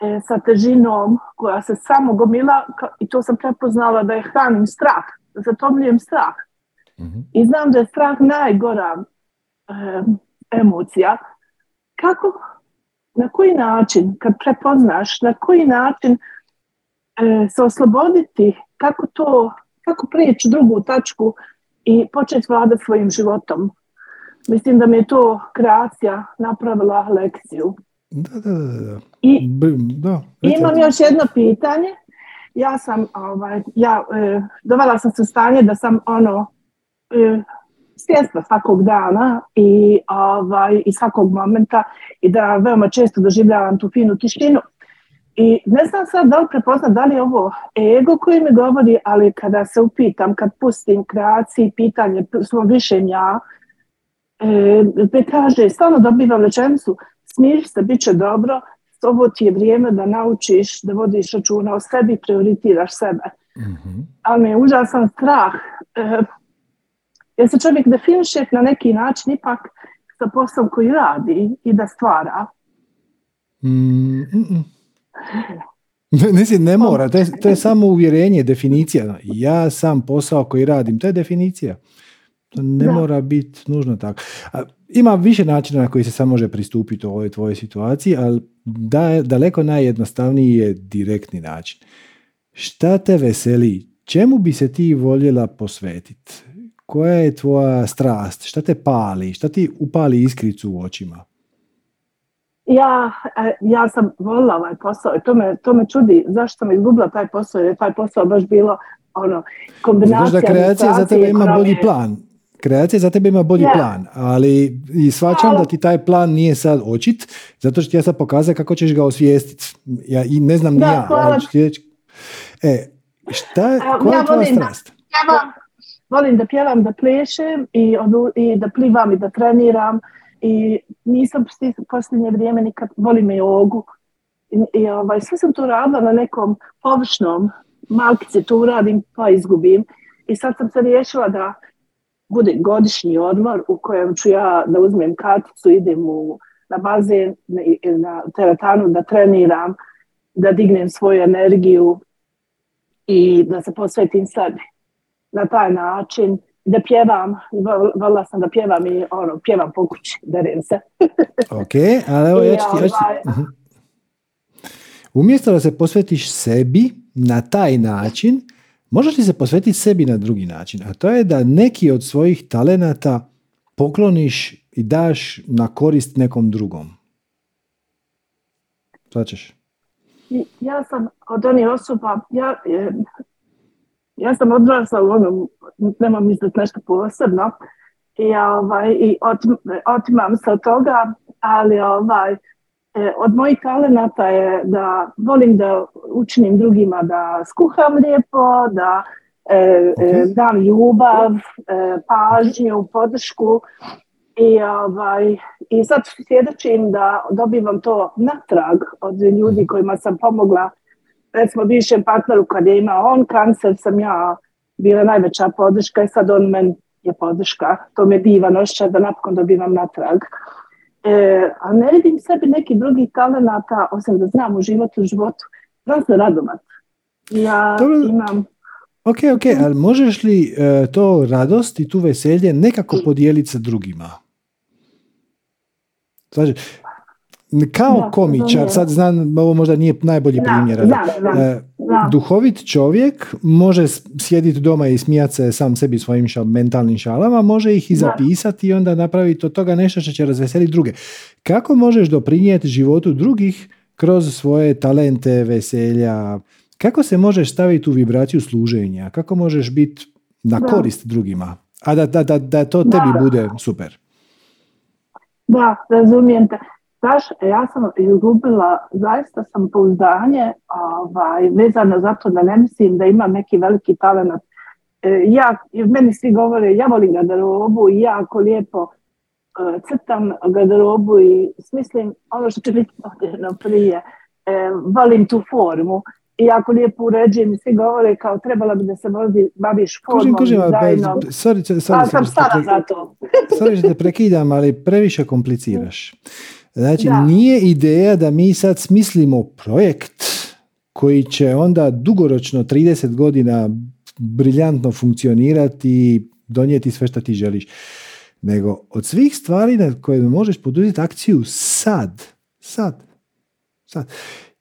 e, 0.00 0.20
sa 0.28 0.38
težinom 0.38 1.18
koja 1.36 1.62
se 1.62 1.76
samo 1.76 2.14
gomila 2.14 2.66
i 3.00 3.08
to 3.08 3.22
sam 3.22 3.36
prepoznala 3.36 4.02
da 4.02 4.14
je 4.14 4.22
hranim 4.22 4.66
strah, 4.66 5.04
zatomljujem 5.34 5.98
strah. 5.98 6.34
mm 7.00 7.20
I 7.32 7.46
znam 7.46 7.70
da 7.70 7.78
je 7.78 7.86
strah 7.86 8.20
najgora 8.20 9.04
e, 9.68 9.72
emocija. 10.50 11.16
Kako, 12.00 12.40
na 13.14 13.28
koji 13.28 13.54
način, 13.54 14.16
kad 14.20 14.32
prepoznaš, 14.44 15.22
na 15.22 15.34
koji 15.34 15.66
način 15.66 16.12
e, 16.12 17.48
se 17.48 17.62
osloboditi, 17.62 18.56
kako 18.76 19.06
to, 19.06 19.52
kako 19.84 20.06
prijeći 20.06 20.48
drugu 20.48 20.80
tačku 20.80 21.34
i 21.84 22.06
početi 22.12 22.46
vladati 22.48 22.84
svojim 22.84 23.10
životom. 23.10 23.70
Mislim 24.48 24.78
da 24.78 24.86
mi 24.86 24.96
je 24.96 25.06
to 25.06 25.40
kreacija 25.54 26.24
napravila 26.38 27.08
lekciju. 27.08 27.74
Da, 28.10 28.40
da, 28.40 28.50
da. 28.50 29.00
I 29.22 29.48
da, 29.48 30.20
imam 30.42 30.78
još 30.78 31.00
jedno 31.00 31.24
pitanje. 31.34 31.88
Ja 32.54 32.78
sam, 32.78 33.06
ovaj, 33.14 33.62
ja, 33.74 34.04
e, 34.14 34.42
dovela 34.62 34.98
sam 34.98 35.10
se 35.10 35.22
u 35.22 35.24
stanje 35.24 35.62
da 35.62 35.74
sam 35.74 35.98
ono, 36.06 36.46
e, 37.10 37.42
svjesna 37.96 38.42
svakog 38.42 38.82
dana 38.82 39.40
i, 39.54 39.98
ovaj, 40.08 40.82
i 40.86 40.92
svakog 40.92 41.32
momenta 41.32 41.82
i 42.20 42.28
da 42.28 42.56
veoma 42.56 42.88
često 42.88 43.20
doživljavam 43.20 43.78
tu 43.78 43.90
finu 43.90 44.16
tišinu. 44.16 44.60
I 45.36 45.60
ne 45.66 45.84
znam 45.84 46.06
sad 46.06 46.28
da 46.28 46.38
li 46.38 46.46
prepoznam 46.50 46.94
da 46.94 47.04
li 47.04 47.14
je 47.14 47.22
ovo 47.22 47.52
ego 47.98 48.18
koji 48.18 48.40
mi 48.40 48.52
govori, 48.52 48.98
ali 49.04 49.32
kada 49.32 49.64
se 49.64 49.80
upitam, 49.80 50.34
kad 50.34 50.50
pustim 50.60 51.04
kreaciji, 51.04 51.72
pitanje 51.76 52.24
svom 52.42 52.66
višem 52.66 53.08
ja, 53.08 53.40
e, 54.40 54.84
me 55.12 55.24
kaže, 55.24 55.70
stvarno 55.70 55.98
dobivam 55.98 56.42
rečenicu, 56.42 56.96
smiriš 57.24 57.72
se, 57.72 57.82
bit 57.82 58.00
će 58.00 58.12
dobro, 58.12 58.60
ovo 59.02 59.28
ti 59.28 59.44
je 59.44 59.50
vrijeme 59.50 59.90
da 59.90 60.06
naučiš, 60.06 60.82
da 60.82 60.92
vodiš 60.92 61.32
računa 61.32 61.74
o 61.74 61.80
sebi, 61.80 62.16
prioritiraš 62.16 62.90
sebe. 62.98 63.30
Mm-hmm. 63.58 64.06
Ali 64.22 64.42
mi 64.42 64.48
je 64.48 64.56
užasan 64.56 65.08
strah. 65.08 65.52
E, 65.94 66.22
jer 67.36 67.48
se 67.48 67.58
čovjek 67.58 67.88
definiše 67.88 68.44
na 68.52 68.62
neki 68.62 68.92
način 68.92 69.32
ipak 69.32 69.60
sa 70.18 70.30
poslom 70.34 70.68
koji 70.72 70.88
radi 70.88 71.56
i 71.64 71.72
da 71.72 71.86
stvara. 71.86 72.46
Mm, 73.62 74.22
ne 76.58 76.76
mora, 76.76 77.08
to 77.08 77.18
je, 77.18 77.40
to 77.42 77.48
je 77.48 77.56
samo 77.66 77.86
uvjerenje, 77.86 78.42
definicija. 78.42 79.18
Ja 79.22 79.70
sam 79.70 80.06
posao 80.06 80.44
koji 80.44 80.64
radim, 80.64 80.98
to 80.98 81.06
je 81.06 81.12
definicija. 81.12 81.76
To 82.48 82.62
ne 82.62 82.92
mora 82.92 83.20
biti 83.20 83.60
nužno 83.66 83.96
tako. 83.96 84.22
Ima 84.88 85.14
više 85.14 85.44
načina 85.44 85.82
na 85.82 85.88
koji 85.88 86.04
se 86.04 86.10
samo 86.10 86.30
može 86.30 86.48
pristupiti 86.48 87.06
u 87.06 87.10
ovoj 87.10 87.28
tvojoj 87.30 87.54
situaciji, 87.54 88.16
ali 88.16 88.40
da, 88.64 89.22
daleko 89.22 89.62
najjednostavniji 89.62 90.54
je 90.54 90.74
direktni 90.74 91.40
način. 91.40 91.80
Šta 92.52 92.98
te 92.98 93.16
veseli? 93.16 93.88
Čemu 94.04 94.38
bi 94.38 94.52
se 94.52 94.72
ti 94.72 94.94
voljela 94.94 95.46
posvetiti? 95.46 96.32
Koja 96.86 97.14
je 97.14 97.34
tvoja 97.34 97.86
strast? 97.86 98.44
Šta 98.44 98.60
te 98.60 98.74
pali? 98.74 99.32
Šta 99.32 99.48
ti 99.48 99.70
upali 99.78 100.22
iskricu 100.22 100.72
u 100.72 100.80
očima? 100.80 101.24
Ja, 102.64 103.10
e, 103.36 103.56
ja 103.60 103.88
sam 103.88 104.10
volila 104.18 104.56
ovaj 104.56 104.74
posao 104.82 105.16
i 105.16 105.20
to 105.24 105.34
me, 105.34 105.56
to 105.56 105.72
me 105.72 105.86
čudi 105.88 106.24
zašto 106.28 106.58
sam 106.58 106.72
izgubila 106.72 107.08
taj 107.08 107.28
posao 107.28 107.60
jer 107.60 107.68
je 107.68 107.76
taj 107.76 107.94
posao 107.94 108.24
baš 108.24 108.46
bilo 108.46 108.78
ono, 109.14 109.42
kombinacija... 109.82 110.30
Znaš 110.30 110.42
da 110.42 110.52
kreacija 110.52 110.92
za 110.92 111.06
tebe 111.06 111.28
ima 111.28 111.46
bolji 111.56 111.76
plan 111.82 112.16
kreacija 112.58 113.00
za 113.00 113.10
tebe 113.10 113.28
ima 113.28 113.42
bolji 113.42 113.62
Da. 113.62 113.70
plan, 113.74 114.06
ali 114.14 114.80
i 114.94 115.10
shvaćam 115.10 115.50
da 115.52 115.64
ti 115.64 115.78
taj 115.78 115.98
plan 115.98 116.30
nije 116.30 116.54
sad 116.54 116.80
očit, 116.84 117.26
zato 117.58 117.82
što 117.82 117.90
ti 117.90 117.96
ja 117.96 118.02
sad 118.02 118.16
pokazati 118.16 118.56
kako 118.56 118.74
ćeš 118.74 118.94
ga 118.94 119.04
osvijestiti. 119.04 119.64
Ja 120.08 120.24
i 120.24 120.40
ne 120.40 120.56
znam 120.56 120.74
ni 120.74 120.80
ja, 120.82 121.06
ali 121.10 121.40
ću 121.40 121.48
ti 121.48 121.62
reći- 121.62 121.88
E, 122.62 122.86
šta, 123.30 123.62
koja 124.00 124.12
ja 124.12 124.18
je 124.18 124.26
tvoja 124.26 124.36
volim 124.38 124.48
da- 124.48 124.62
strast? 124.64 124.92
pjevam, 125.08 125.48
volim 126.10 126.36
da 126.36 126.46
pjevam, 126.46 126.82
da 126.82 126.92
plešem 126.92 127.66
i, 127.72 127.96
odu- 127.96 128.32
i 128.36 128.56
da 128.56 128.68
plivam 128.68 129.12
i 129.12 129.16
da 129.16 129.30
treniram 129.30 130.00
i 130.40 130.78
nisam 131.04 131.44
posljednje 131.90 132.30
vrijeme 132.30 132.62
nikad, 132.62 132.88
volim 132.96 133.30
jogu 133.30 133.84
i, 134.50 134.58
i 134.74 134.88
ovaj, 134.88 135.20
sve 135.20 135.38
sam 135.38 135.52
to 135.52 135.66
radila 135.66 136.00
na 136.00 136.12
nekom 136.12 136.56
površnom, 136.82 137.50
malkice 137.88 138.42
to 138.42 138.58
uradim 138.58 139.02
pa 139.14 139.30
izgubim 139.30 139.84
i 140.26 140.36
sad 140.36 140.54
sam 140.58 140.70
se 140.70 140.80
riješila 140.80 141.28
da 141.28 141.54
bude 142.28 142.56
godišnji 142.60 143.18
odmor 143.18 143.62
u 143.68 143.78
kojem 143.78 144.14
ću 144.14 144.28
ja 144.28 144.64
da 144.66 144.80
uzmem 144.80 145.14
karticu, 145.16 145.70
idem 145.70 146.08
u, 146.08 146.38
na 146.68 146.78
bazen 146.78 147.34
ili 147.82 147.98
na 147.98 148.22
teretanu 148.36 148.88
da 148.88 149.02
treniram, 149.02 149.74
da 150.34 150.52
dignem 150.52 150.88
svoju 150.88 151.22
energiju 151.22 152.00
i 153.06 153.42
da 153.42 153.62
se 153.62 153.74
posvetim 153.74 154.26
sebi 154.26 154.60
na 155.32 155.46
taj 155.46 155.72
način, 155.72 156.38
da 156.64 156.80
pjevam, 156.86 157.34
voljela 157.94 158.24
sam 158.24 158.40
da 158.40 158.48
pjevam 158.48 158.86
i 158.86 159.04
ono, 159.10 159.38
pjevam 159.44 159.72
po 159.74 159.86
kući, 159.86 160.20
derim 160.22 160.62
se. 160.62 160.80
Ok, 161.60 161.74
ali 162.08 162.30
evo 162.30 162.42
ja 162.42 162.56
ću 162.56 162.76
ti, 162.76 162.82
ja 162.82 162.88
ću 162.88 162.94
ovaj, 163.04 163.20
Mhm. 163.26 163.42
Umjesto 165.14 165.52
da 165.52 165.60
se 165.60 165.78
posvetiš 165.78 166.32
sebi 166.32 166.90
na 167.14 167.42
taj 167.42 167.78
način, 167.78 168.40
možeš 168.90 169.18
li 169.18 169.24
se 169.24 169.38
posvetiti 169.38 169.72
sebi 169.72 170.06
na 170.06 170.16
drugi 170.16 170.46
način, 170.46 170.80
a 170.82 170.94
to 170.94 171.10
je 171.10 171.24
da 171.24 171.44
neki 171.44 171.90
od 171.90 172.04
svojih 172.04 172.48
talenata 172.48 173.30
pokloniš 173.74 174.64
i 174.72 174.82
daš 174.82 175.40
na 175.46 175.68
korist 175.74 176.16
nekom 176.16 176.50
drugom. 176.50 176.90
Svačeš? 179.12 179.54
I 180.30 180.44
Ja 180.60 180.84
sam 180.84 181.06
od 181.28 181.44
onih 181.44 181.68
osoba, 181.68 182.20
ja, 182.30 182.60
e, 182.66 182.90
ja 184.16 184.34
sam 184.34 184.52
odrasla 184.52 185.02
u 185.02 185.10
onom, 185.10 185.48
nemam 186.00 186.26
misliti 186.26 186.58
nešto 186.58 186.80
posebno, 186.86 187.50
i, 188.18 188.34
ovaj, 188.34 188.92
i 188.92 189.16
otim, 189.20 189.56
otimam 189.86 190.36
se 190.36 190.50
od 190.50 190.62
toga, 190.62 191.14
ali 191.40 191.80
ovaj, 191.80 192.36
od 193.16 193.34
mojih 193.34 193.58
talenata 193.62 194.28
je 194.28 194.60
da 194.64 195.10
volim 195.16 195.56
da 195.56 195.84
učinim 196.12 196.58
drugima 196.58 197.02
da 197.02 197.44
skuham 197.44 197.94
lijepo, 198.04 198.68
da 198.72 199.02
e, 199.50 199.56
e, 199.56 200.22
Ok. 200.22 200.34
dam 200.34 200.62
ljubav, 200.62 201.32
e, 201.32 201.98
pažnju, 202.08 202.88
podršku 202.92 203.60
i, 204.36 204.62
ovaj, 204.62 205.36
i 205.70 205.84
sad 205.84 206.00
svjedočim 206.26 206.90
da 206.90 207.24
dobivam 207.30 207.80
to 207.80 208.12
natrag 208.16 208.78
od 209.00 209.22
ljudi 209.22 209.66
kojima 209.66 209.96
sam 209.96 210.18
pomogla. 210.18 210.70
Recimo, 211.32 211.64
bivšem 211.64 212.02
partneru 212.02 212.44
kad 212.44 212.66
je 212.66 212.78
imao 212.78 213.12
on 213.12 213.24
kancer, 213.26 213.74
sam 213.78 214.00
ja 214.00 214.36
bila 214.76 215.04
najveća 215.04 215.48
podrška 215.56 216.02
i 216.02 216.08
sad 216.08 216.30
on 216.30 216.50
meni 216.50 216.74
je 217.02 217.12
podrška. 217.12 217.76
To 217.94 218.06
me 218.06 218.18
divan 218.18 218.56
osjećaj 218.56 218.90
da 218.90 218.98
napokon 218.98 219.34
dobivam 219.34 219.74
natrag. 219.74 220.18
E, 221.08 221.50
a 221.60 221.72
ne 221.72 221.90
vidim 221.92 222.20
sebi 222.20 222.46
neki 222.46 222.74
drugi 222.74 223.10
talenata, 223.14 223.88
osim 223.92 224.18
da 224.18 224.26
znam 224.26 224.56
u 224.56 224.62
životu, 224.62 225.00
u 225.00 225.04
životu. 225.04 225.44
Znam 225.84 226.04
se 226.04 226.16
radovat. 226.16 226.60
Ja 227.30 227.76
Dobro. 227.78 227.96
imam 228.08 228.46
Ok, 229.04 229.18
ok, 229.34 229.42
ali 229.64 229.74
možeš 229.74 230.22
li 230.22 230.54
e, 230.56 230.86
to 230.92 231.26
radost 231.30 231.80
i 231.80 231.88
tu 231.88 231.98
veselje 231.98 232.52
nekako 232.52 233.00
podijeliti 233.04 233.48
sa 233.48 233.58
drugima? 233.58 234.10
Znači, 236.34 236.54
kao 237.68 238.00
Da, 238.00 238.10
komičar, 238.10 238.70
sad 238.70 238.88
znam, 238.88 239.38
ovo 239.38 239.54
možda 239.54 239.76
nije 239.76 239.94
najbolji 240.02 240.36
Da, 240.36 240.42
primjer, 240.46 240.86
znam, 240.86 241.04
znam, 241.20 241.38
e, 241.38 241.60
duhovit 242.10 242.66
čovjek 242.66 243.34
može 243.42 243.86
sjediti 244.18 244.60
doma 244.60 244.88
i 244.88 244.98
smijati 244.98 245.34
se 245.34 245.52
sam 245.52 245.76
sebi 245.76 245.98
svojim 245.98 246.24
ša- 246.26 246.44
mentalnim 246.44 246.98
šalama, 246.98 247.42
može 247.42 247.74
ih 247.74 247.90
i 247.90 247.94
Da. 247.94 247.98
zapisati 247.98 248.66
i 248.66 248.72
onda 248.72 248.94
napraviti 248.94 249.46
od 249.46 249.52
toga 249.52 249.74
nešto 249.74 250.00
što 250.00 250.12
će 250.12 250.26
razveseliti 250.26 250.72
druge. 250.72 250.92
Kako 251.42 251.74
možeš 251.74 252.08
doprinijeti 252.08 252.68
životu 252.68 253.12
drugih 253.12 253.68
kroz 253.96 254.34
svoje 254.34 254.74
talente, 254.74 255.44
veselja? 255.44 256.38
Kako 256.78 257.02
se 257.02 257.16
možeš 257.16 257.52
staviti 257.52 257.90
u 257.90 257.92
vibraciju 257.92 258.40
služenja? 258.40 259.10
Kako 259.10 259.34
možeš 259.34 259.70
biti 259.70 260.06
na 260.42 260.60
Da. 260.60 260.66
korist 260.66 261.06
drugima? 261.06 261.56
A 261.84 261.94
da, 261.94 262.06
da, 262.06 262.22
da, 262.22 262.38
da 262.38 262.64
to 262.64 262.84
Da, 262.84 262.90
tebi 262.90 263.12
da. 263.14 263.20
bude 263.20 263.48
super. 263.58 263.98
Da, 265.48 265.76
razumijem 265.90 266.48
te. 266.48 266.56
Znaš, 266.98 267.24
ja 267.42 267.66
sam 267.72 267.90
izgubila, 267.98 268.78
zaista 268.92 269.44
sam 269.44 269.68
pouzdanje 269.70 270.52
ovaj, 270.68 271.50
vezano 271.50 272.00
za 272.00 272.14
to 272.14 272.30
da 272.30 272.42
ne 272.42 272.56
mislim 272.56 272.98
da 272.98 273.04
imam 273.06 273.32
neki 273.32 273.58
veliki 273.58 273.96
talent. 273.96 274.32
E, 275.02 275.22
ja, 275.26 275.56
meni 275.72 276.14
svi 276.14 276.32
govore, 276.32 276.76
ja 276.76 276.86
volim 276.86 277.12
garderobu 277.12 277.88
i 277.88 278.00
jako 278.00 278.38
lijepo 278.38 278.86
e, 279.76 279.80
crtam 279.88 280.32
garderobu 280.48 281.20
i 281.20 281.52
smislim 281.60 282.14
ono 282.30 282.50
što 282.50 282.60
će 282.60 282.72
biti 282.72 282.92
moderno 283.04 283.48
prije. 283.54 284.02
E, 284.46 284.52
volim 284.94 285.26
tu 285.26 285.42
formu 285.50 286.02
i 286.38 286.44
jako 286.44 286.72
lijepo 286.72 287.04
uređujem 287.04 287.52
i 287.52 287.58
svi 287.58 287.74
govore 287.74 288.16
kao 288.16 288.38
trebala 288.38 288.74
bi 288.74 288.84
da 288.84 288.96
se 288.96 289.08
vozi, 289.08 289.50
baviš 289.54 290.02
formom, 290.06 290.36
kužim, 290.36 290.60
ali 290.60 290.72
bez- 290.72 290.94
dizajnom. 290.94 291.20
sorry, 291.20 291.62
sorry, 291.62 291.92
Ja 291.92 292.00
sorry, 292.00 292.10
sam 292.10 292.24
stara 292.24 292.52
te- 292.52 292.62
za 292.62 292.80
to. 292.80 293.14
Sorry 293.50 293.78
što 293.78 293.88
te 293.88 293.94
prekidam, 293.94 294.52
ali 294.52 294.84
previše 294.84 295.26
kompliciraš. 295.26 296.14
Znači, 296.78 297.06
Da. 297.06 297.20
nije 297.24 297.60
ideja 297.60 298.16
da 298.16 298.30
mi 298.30 298.54
sad 298.54 298.78
smislimo 298.78 299.44
projekt 299.44 300.22
koji 300.92 301.24
će 301.24 301.54
onda 301.54 301.90
dugoročno 301.90 302.64
30 302.64 303.14
godina 303.14 303.70
briljantno 304.18 304.92
funkcionirati 304.92 305.90
i 305.90 306.20
donijeti 306.48 306.90
sve 306.90 307.06
što 307.06 307.20
ti 307.20 307.34
želiš. 307.34 307.66
Nego 308.42 308.86
od 308.90 309.06
svih 309.06 309.36
stvari 309.36 309.76
na 309.76 310.00
koje 310.00 310.22
možeš 310.22 310.62
poduzeti 310.62 311.00
akciju 311.00 311.42
sad, 311.46 312.22
sad, 312.60 313.02
sad. 313.86 314.08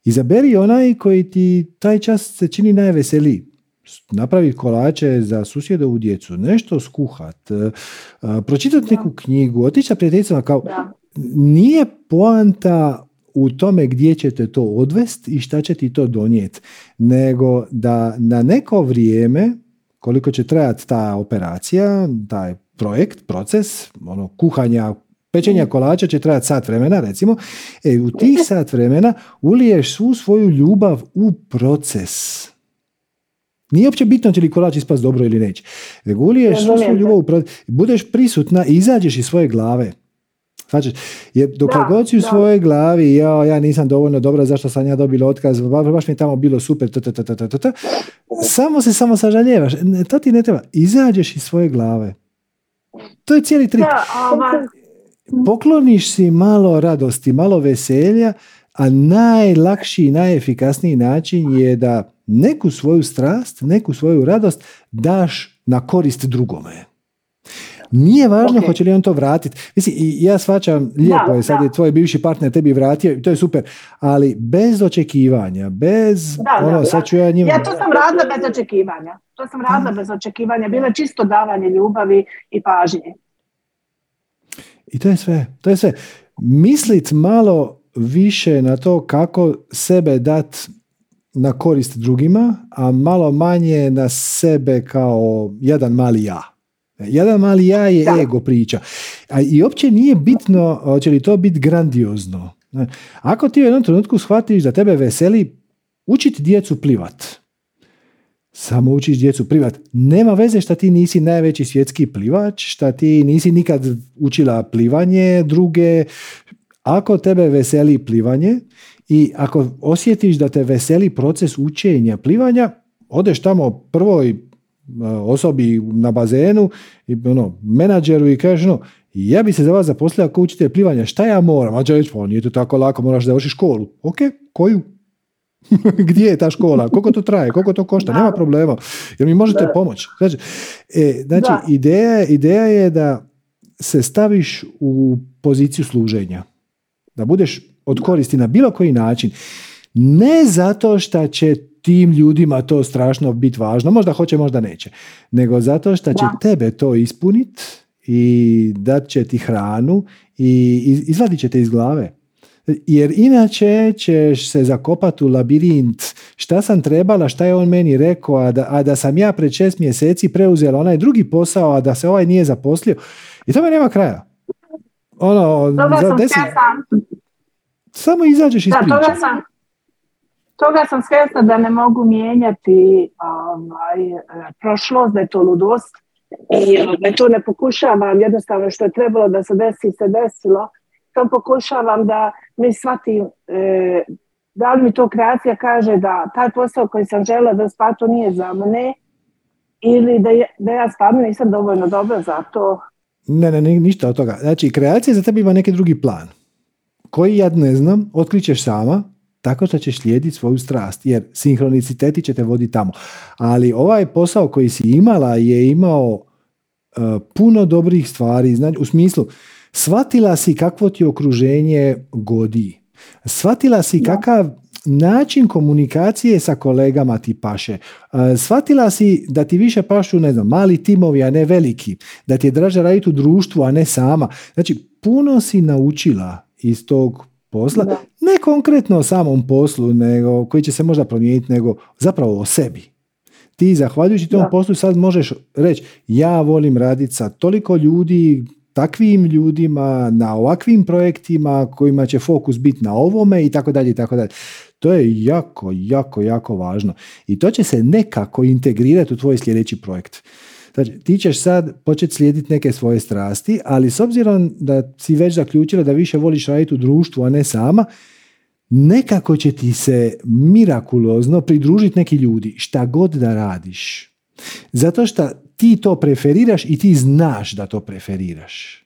Izaberi 0.03 0.56
onaj 0.56 0.94
koji 0.94 1.31
ti 1.31 1.65
taj 1.80 1.99
čas 1.99 2.35
se 2.35 2.48
čini 2.48 2.73
najveseliji. 2.73 3.45
Napraviti 4.11 4.57
kolače 4.57 5.22
za 5.22 5.45
susjedovu 5.45 5.98
djecu, 5.98 6.38
nešto 6.38 6.80
skuhat, 6.80 7.52
pročitati 8.45 8.95
neku 8.95 9.11
knjigu, 9.15 9.65
otići 9.65 9.88
sa 9.88 9.95
prijateljicama 9.95 10.41
kao 10.41 10.61
Da. 10.61 10.94
Nije 11.35 11.85
poanta 12.10 13.07
u 13.34 13.49
tome 13.49 13.88
gdje 13.88 14.15
ćete 14.15 14.48
to 14.52 14.64
odvesti 14.64 15.31
i 15.31 15.39
šta 15.39 15.61
će 15.61 15.73
ti 15.73 15.94
to 15.94 16.07
donijeti, 16.07 16.60
nego 16.98 17.65
da 17.72 18.15
na 18.18 18.44
neko 18.44 18.81
vrijeme, 18.81 19.52
koliko 19.99 20.31
će 20.31 20.44
trajati 20.44 20.88
ta 20.88 21.15
operacija, 21.15 22.10
taj 22.30 22.56
projekt, 22.77 23.27
proces, 23.27 23.91
ono, 24.06 24.27
kuhanja, 24.27 24.95
pečenja 25.31 25.65
kolača 25.65 26.07
će 26.07 26.19
trajati 26.19 26.45
sat 26.45 26.68
vremena, 26.68 26.99
recimo, 26.99 27.35
e, 27.84 27.99
u 27.99 28.11
tih 28.11 28.39
sat 28.44 28.73
vremena 28.73 29.14
uliješ 29.41 29.95
svu 29.95 30.14
svoju 30.14 30.49
ljubav 30.49 31.02
u 31.14 31.31
proces. 31.31 32.48
Nije 33.72 33.88
uopće 33.88 34.06
bitno 34.06 34.31
će 34.31 34.41
li 34.41 34.52
kolač 34.52 34.76
ispast 34.76 35.03
dobro 35.03 35.26
ili 35.26 35.39
neće. 35.39 35.64
Nego 36.06 36.23
uliješ 36.23 36.65
svu 36.65 36.77
svoju 36.77 36.98
ljubav 36.98 37.18
u 37.18 37.23
proces. 37.23 37.49
Budeš 37.68 38.11
prisutna 38.11 38.65
i 38.65 38.76
izađeš 38.76 39.18
iz 39.18 39.26
svoje 39.26 39.48
glave. 39.48 39.94
Znači, 40.69 40.94
jer 41.34 41.49
dok 41.57 41.73
Da, 41.73 41.85
god 41.89 42.10
si 42.10 42.18
u 42.18 42.22
svojoj 42.22 42.60
glavi, 42.60 43.15
ja, 43.15 43.45
ja 43.45 43.60
nisam 43.60 43.88
dovoljno 43.88 44.19
dobra, 44.19 44.45
zašto 44.45 44.69
sam 44.69 44.88
ja 44.88 44.95
dobila 44.95 45.27
otkaz, 45.27 45.61
ba- 45.61 45.91
baš 45.91 46.07
mi 46.07 46.11
je 46.11 46.18
tamo 46.18 46.35
bilo 46.35 46.60
super, 46.60 46.89
t, 46.89 47.02
t, 47.02 47.11
t, 47.14 47.72
samo 48.44 48.81
se 48.81 48.94
samo 48.94 49.18
sažaljevaš. 49.18 49.73
Ne, 49.81 50.03
to 50.03 50.19
ti 50.19 50.31
ne 50.31 50.44
treba. 50.44 50.61
Izađeš 50.73 51.35
iz 51.35 51.44
svoje 51.44 51.69
glave. 51.69 52.15
To 53.26 53.35
je 53.35 53.41
cijeli 53.41 53.68
trik. 53.68 53.85
Pokloniš 55.45 56.11
si 56.11 56.31
malo 56.31 56.80
radosti, 56.80 57.34
malo 57.34 57.60
veselja, 57.60 58.34
a 58.73 58.89
najlakši 58.89 60.06
i 60.06 60.11
najefikasniji 60.11 60.95
način 60.95 61.57
je 61.60 61.76
da 61.76 62.11
neku 62.27 62.72
svoju 62.72 63.03
strast, 63.03 63.61
neku 63.61 63.94
svoju 63.94 64.26
radost 64.26 64.64
daš 64.91 65.61
na 65.65 65.88
korist 65.88 66.26
drugome. 66.26 66.85
Nije 67.91 68.27
važno 68.27 68.59
Ok. 68.59 68.65
hoće 68.65 68.84
li 68.84 68.91
on 68.93 69.01
to 69.01 69.14
vratiti. 69.14 69.57
Mislim, 69.76 69.95
i 69.97 70.23
ja 70.23 70.38
svačam, 70.38 70.91
lijepo 70.97 71.27
Da, 71.27 71.34
je, 71.34 71.43
sad 71.43 71.57
da. 71.59 71.64
je 71.64 71.72
tvoj 71.72 71.91
bivši 71.91 72.22
partner 72.22 72.51
tebi 72.51 72.73
vratio, 72.73 73.11
i 73.11 73.22
to 73.22 73.30
je 73.30 73.35
super, 73.35 73.64
ali 73.99 74.35
bez 74.39 74.81
očekivanja, 74.81 75.69
bez, 75.69 76.38
Da, 76.38 76.43
da, 76.59 76.68
ono, 76.68 76.80
da. 76.80 76.85
sad 76.85 77.05
ću 77.05 77.18
ja 77.18 77.31
njima... 77.31 77.49
Ja 77.49 77.64
to 77.64 77.72
sam 77.72 77.91
radila 77.91 78.35
bez 78.35 78.49
očekivanja. 78.49 79.19
To 79.35 79.47
sam 79.47 79.61
radila 79.61 79.91
bez 79.91 80.09
očekivanja. 80.09 80.68
Bilo 80.68 80.85
je 80.85 80.93
čisto 80.93 81.23
davanje 81.23 81.69
ljubavi 81.69 82.26
i 82.51 82.61
pažnje. 82.61 83.14
I 84.88 84.99
to 84.99 85.09
je 85.09 85.18
sve. 85.18 85.45
To 85.61 85.69
je 85.69 85.77
sve. 85.77 85.93
Mislit 86.41 87.11
malo 87.11 87.80
više 87.95 88.61
na 88.61 88.77
to 88.77 89.05
kako 89.05 89.53
sebe 89.72 90.19
dat 90.19 90.57
na 91.34 91.53
korist 91.53 91.97
drugima, 91.97 92.55
a 92.69 92.91
malo 92.91 93.31
manje 93.31 93.91
na 93.91 94.09
sebe 94.09 94.85
kao 94.85 95.51
jedan 95.61 95.91
mali 95.91 96.23
ja. 96.23 96.41
Jedan 96.99 97.40
mali 97.40 97.68
ja 97.68 97.88
je 97.88 98.06
ego 98.22 98.40
priča. 98.40 98.80
A 99.30 99.41
I 99.41 99.64
uopće 99.64 99.91
nije 99.91 100.15
bitno 100.15 100.80
hoće 100.84 101.10
li 101.10 101.19
to 101.19 101.38
biti 101.38 101.60
grandiozno. 101.60 102.53
Ako 103.22 103.49
ti 103.49 103.61
u 103.61 103.64
jednom 103.64 103.84
trenutku 103.84 104.18
shvatiš 104.18 104.64
da 104.64 104.72
tebe 104.72 104.95
veseli 104.95 105.57
učiti 106.06 106.44
djecu 106.44 106.82
plivat, 106.82 107.24
samo 108.52 108.91
učiš 108.91 109.19
djecu 109.19 109.49
plivat. 109.49 109.80
Nema 109.94 110.34
veze 110.34 110.61
šta 110.61 110.76
ti 110.76 110.91
nisi 110.91 111.19
najveći 111.19 111.65
svjetski 111.65 112.06
plivač, 112.06 112.65
šta 112.65 112.91
ti 112.91 113.24
nisi 113.24 113.52
nikad 113.52 113.86
učila 114.15 114.64
plivanje 114.64 115.44
druge. 115.44 116.03
Ako 116.84 117.18
tebe 117.18 117.49
veseli 117.49 117.98
plivanje 117.98 118.60
i 119.10 119.32
ako 119.36 119.68
osjetiš 119.82 120.36
da 120.36 120.49
te 120.49 120.64
veseli 120.64 121.10
proces 121.10 121.57
učenja 121.57 122.18
plivanja, 122.18 122.69
odeš 123.10 123.41
tamo 123.41 123.80
prvoj 123.91 124.47
osobi 125.26 125.81
na 125.93 126.11
bazenu 126.11 126.69
i 127.07 127.18
ono, 127.26 127.57
menadžeru 127.64 128.27
i 128.27 128.38
kažeš 128.38 128.65
no, 128.65 128.80
ja 129.14 129.43
bi 129.43 129.53
se 129.53 129.64
za 129.64 129.72
vas 129.72 129.85
zaposlio 129.85 130.26
ako 130.26 130.41
učite 130.41 130.69
plivanja, 130.69 131.05
šta 131.05 131.26
ja 131.26 131.41
moram? 131.41 131.76
A 131.76 131.84
reći, 131.88 132.11
pa 132.14 132.27
nije 132.27 132.41
to 132.41 132.49
tako 132.49 132.77
lako, 132.77 133.01
moraš 133.01 133.26
završiti 133.26 133.49
školu. 133.49 133.88
Ok, 134.01 134.18
koju? 134.53 134.81
Gdje 136.09 136.26
je 136.26 136.38
ta 136.38 136.49
škola? 136.49 136.89
Koliko 136.89 137.11
to 137.11 137.22
traje? 137.22 137.51
Koliko 137.51 137.73
to 137.73 137.84
košta? 137.84 138.14
Nema 138.14 138.31
problema. 138.31 138.76
Jel 139.19 139.27
mi 139.27 139.34
možete 139.34 139.68
pomoći? 139.73 140.07
Znači, 140.18 140.38
e, 140.95 141.23
znači 141.26 141.51
ideja, 141.68 142.23
ideja 142.26 142.65
je 142.65 142.89
da 142.89 143.30
se 143.81 144.03
staviš 144.03 144.64
u 144.80 145.18
poziciju 145.41 145.85
služenja. 145.85 146.43
Da 147.15 147.26
budeš 147.26 147.61
od 147.85 147.99
koristi 147.99 148.38
na 148.38 148.47
bilo 148.47 148.72
koji 148.72 148.91
način. 148.91 149.31
Ne 149.93 150.45
zato 150.45 150.99
što 150.99 151.27
će 151.27 151.55
tim 151.88 152.11
ljudima 152.11 152.61
to 152.61 152.84
strašno 152.84 153.34
biti 153.34 153.59
važno, 153.59 153.91
možda 153.91 154.14
hoće, 154.14 154.38
možda 154.38 154.59
neće, 154.59 154.89
nego 155.31 155.61
zato 155.61 155.95
što 155.95 156.14
će 156.14 156.26
tebe 156.41 156.72
to 156.72 156.95
ispuniti 156.95 157.64
i 158.05 158.73
dat 158.77 159.07
će 159.07 159.23
ti 159.23 159.38
hranu 159.38 160.05
i 160.38 161.03
izvadit 161.07 161.39
će 161.39 161.49
te 161.49 161.61
iz 161.61 161.69
glave. 161.69 162.14
Jer 162.88 163.14
inače 163.15 163.93
ćeš 163.97 164.51
se 164.51 164.64
zakopati 164.64 165.23
u 165.23 165.27
labirint 165.27 166.03
šta 166.35 166.61
sam 166.61 166.81
trebala, 166.81 167.30
šta 167.30 167.45
je 167.45 167.55
on 167.55 167.69
meni 167.69 167.97
rekao, 167.97 168.35
a 168.35 168.51
da, 168.51 168.68
a 168.69 168.84
da 168.84 168.95
sam 168.95 169.18
ja 169.18 169.31
pred 169.31 169.51
šest 169.51 169.80
mjeseci 169.80 170.30
preuzela 170.30 170.80
onaj 170.80 170.97
drugi 170.97 171.23
posao, 171.23 171.72
a 171.72 171.81
da 171.81 171.95
se 171.95 172.09
ovaj 172.09 172.26
nije 172.26 172.45
zaposlio. 172.45 172.95
I 173.45 173.53
tome 173.53 173.72
nema 173.72 173.89
kraja. 173.89 174.26
Ono, 175.19 175.72
za 176.01 176.15
deset... 176.15 176.38
Samo 177.91 178.26
izađeš 178.26 178.68
iz 178.68 178.72
da, 178.72 178.80
Toga 178.80 179.15
sam, 179.19 179.41
toga 180.57 180.85
sam 180.89 181.01
svjesna 181.01 181.41
da 181.41 181.57
ne 181.57 181.69
mogu 181.69 182.05
mijenjati 182.05 183.09
ovaj, 183.19 183.99
prošlost, 184.61 185.13
da 185.13 185.19
je 185.19 185.27
to 185.27 185.41
ludost. 185.41 185.95
I 186.67 186.81
ovaj, 186.81 187.15
to 187.17 187.27
ne 187.27 187.41
pokušavam, 187.41 188.21
jednostavno 188.21 188.69
što 188.69 188.85
je 188.85 188.91
trebalo 188.91 189.27
da 189.27 189.43
se 189.43 189.55
desi, 189.55 189.91
se 189.91 190.07
desilo 190.07 190.69
to 191.17 191.29
pokušavam 191.29 192.07
da 192.07 192.31
mi 192.57 192.73
shvatim 192.73 193.23
e, 193.47 194.03
da 194.55 194.73
li 194.73 194.84
mi 194.84 194.91
to 194.91 195.09
kreacija 195.09 195.55
kaže 195.55 195.97
da 195.97 196.29
taj 196.35 196.49
posao 196.49 196.88
koji 196.88 197.05
sam 197.05 197.25
žela 197.25 197.53
da 197.53 197.69
spato 197.69 198.07
nije 198.07 198.31
za 198.31 198.53
mene 198.53 198.93
ili 199.81 200.19
da, 200.19 200.29
je, 200.29 200.45
da 200.59 200.71
ja 200.71 200.89
stvarno 200.91 201.21
nisam 201.21 201.51
dovoljno 201.51 201.88
dobra 201.88 202.21
za 202.21 202.43
to. 202.53 202.81
Ne, 203.27 203.51
ne, 203.51 203.61
ništa 203.61 204.09
od 204.09 204.15
toga. 204.15 204.38
Znači, 204.41 204.71
kreacija 204.71 205.13
za 205.13 205.21
tebe 205.21 205.41
ima 205.41 205.53
neki 205.53 205.71
drugi 205.71 206.01
plan. 206.01 206.27
Koji 207.09 207.38
ja 207.38 207.49
ne 207.49 207.75
znam, 207.75 208.11
otkrićeš 208.13 208.63
sama, 208.63 209.03
tako 209.48 209.68
što 209.68 209.78
ćeš 209.78 209.99
slijediti 209.99 210.36
svoju 210.36 210.57
strast, 210.57 211.06
jer 211.06 211.24
sinhroniciteti 211.34 212.22
će 212.22 212.34
te 212.34 212.44
voditi 212.44 212.72
tamo. 212.72 212.91
Ali 213.38 213.74
ovaj 213.74 214.06
posao 214.06 214.48
koji 214.48 214.69
si 214.69 214.84
imala 214.90 215.36
je 215.36 215.68
imao 215.68 216.22
e, 216.22 216.99
puno 217.36 217.65
dobrih 217.65 218.10
stvari, 218.10 218.56
znači, 218.56 218.78
u 218.80 218.86
smislu, 218.86 219.28
Shvatila 219.78 220.36
si 220.36 220.56
kakvo 220.56 220.90
ti 220.90 221.06
okruženje 221.06 221.95
godi. 222.11 222.80
Shvatila 223.26 223.84
si 223.84 224.03
kakav 224.03 224.49
način 224.86 225.48
komunikacije 225.48 226.40
sa 226.40 226.56
kolegama 226.56 227.18
ti 227.18 227.34
paše. 227.34 227.74
E, 227.74 228.38
shvatila 228.38 228.90
si 228.90 229.26
da 229.30 229.44
ti 229.44 229.57
više 229.57 229.82
pašu, 229.82 230.19
ne 230.19 230.34
znam, 230.34 230.48
mali 230.48 230.84
timovi, 230.84 231.24
a 231.24 231.30
ne 231.30 231.45
veliki. 231.45 231.98
Da 232.28 232.38
ti 232.38 232.48
je 232.48 232.52
draže 232.52 232.82
raditi 232.82 233.10
u 233.10 233.11
društvu, 233.11 233.64
a 233.64 233.72
ne 233.72 233.86
sama. 233.86 234.30
Znači, 234.53 234.88
puno 235.02 235.41
si 235.41 235.61
naučila 235.61 236.38
iz 236.57 236.86
tog 236.86 237.26
posla. 237.49 237.86
Ne 238.22 238.38
konkretno 238.44 238.98
o 238.98 239.03
samom 239.03 239.48
poslu, 239.48 239.94
nego 239.94 240.45
koji 240.45 240.64
će 240.64 240.72
se 240.72 240.84
možda 240.84 241.06
promijeniti, 241.06 241.52
nego 241.52 241.76
zapravo 241.99 242.40
o 242.40 242.45
sebi. 242.45 242.84
Ti 243.56 243.76
zahvaljujući 243.76 244.28
tom 244.28 244.45
poslu 244.52 244.76
sad 244.76 244.98
možeš 244.98 245.34
reći 245.56 245.84
ja 246.07 246.41
volim 246.41 246.78
raditi 246.78 247.14
sa 247.14 247.30
toliko 247.30 247.76
ljudi 247.76 248.45
takvim 248.74 249.26
ljudima, 249.26 250.10
na 250.10 250.36
ovakvim 250.36 250.86
projektima 250.86 251.68
kojima 251.76 252.06
će 252.06 252.19
fokus 252.19 252.57
biti 252.57 252.84
na 252.84 252.94
ovome 252.94 253.45
i 253.45 253.49
tako 253.52 253.72
dalje 253.72 253.90
i 253.90 253.94
tako 253.94 254.15
dalje. 254.15 254.30
To 254.80 254.94
je 254.94 255.24
jako, 255.24 255.72
jako, 255.76 256.22
jako 256.22 256.56
važno. 256.56 256.94
I 257.28 257.40
to 257.40 257.52
će 257.52 257.64
se 257.64 257.84
nekako 257.84 258.44
integrirati 258.44 259.14
u 259.14 259.18
tvoj 259.18 259.38
sljedeći 259.38 259.82
projekt. 259.82 260.24
Znači, 260.78 260.99
ti 260.99 261.18
ćeš 261.18 261.41
sad 261.41 261.84
početi 261.84 262.16
slijediti 262.16 262.54
neke 262.54 262.72
svoje 262.72 262.99
strasti, 262.99 263.60
ali 263.66 263.91
s 263.91 263.99
obzirom 263.99 264.56
da 264.60 264.94
si 264.98 265.16
već 265.16 265.34
zaključila 265.34 265.84
da 265.84 265.91
više 265.91 266.18
voliš 266.18 266.45
raditi 266.45 266.74
u 266.74 266.78
društvu, 266.78 267.24
a 267.24 267.30
ne 267.30 267.44
sama, 267.44 267.86
nekako 268.70 269.38
će 269.38 269.52
ti 269.52 269.74
se 269.74 270.18
mirakulozno 270.24 271.41
pridružiti 271.41 271.99
neki 271.99 272.16
ljudi, 272.16 272.56
šta 272.58 272.86
god 272.86 273.12
da 273.12 273.34
radiš. 273.34 274.12
Zato 274.72 275.08
što 275.08 275.30
ti 275.56 275.78
to 275.78 275.95
preferiraš 275.95 276.66
i 276.66 276.78
ti 276.78 276.95
znaš 276.95 277.52
da 277.52 277.66
to 277.66 277.80
preferiraš. 277.80 278.86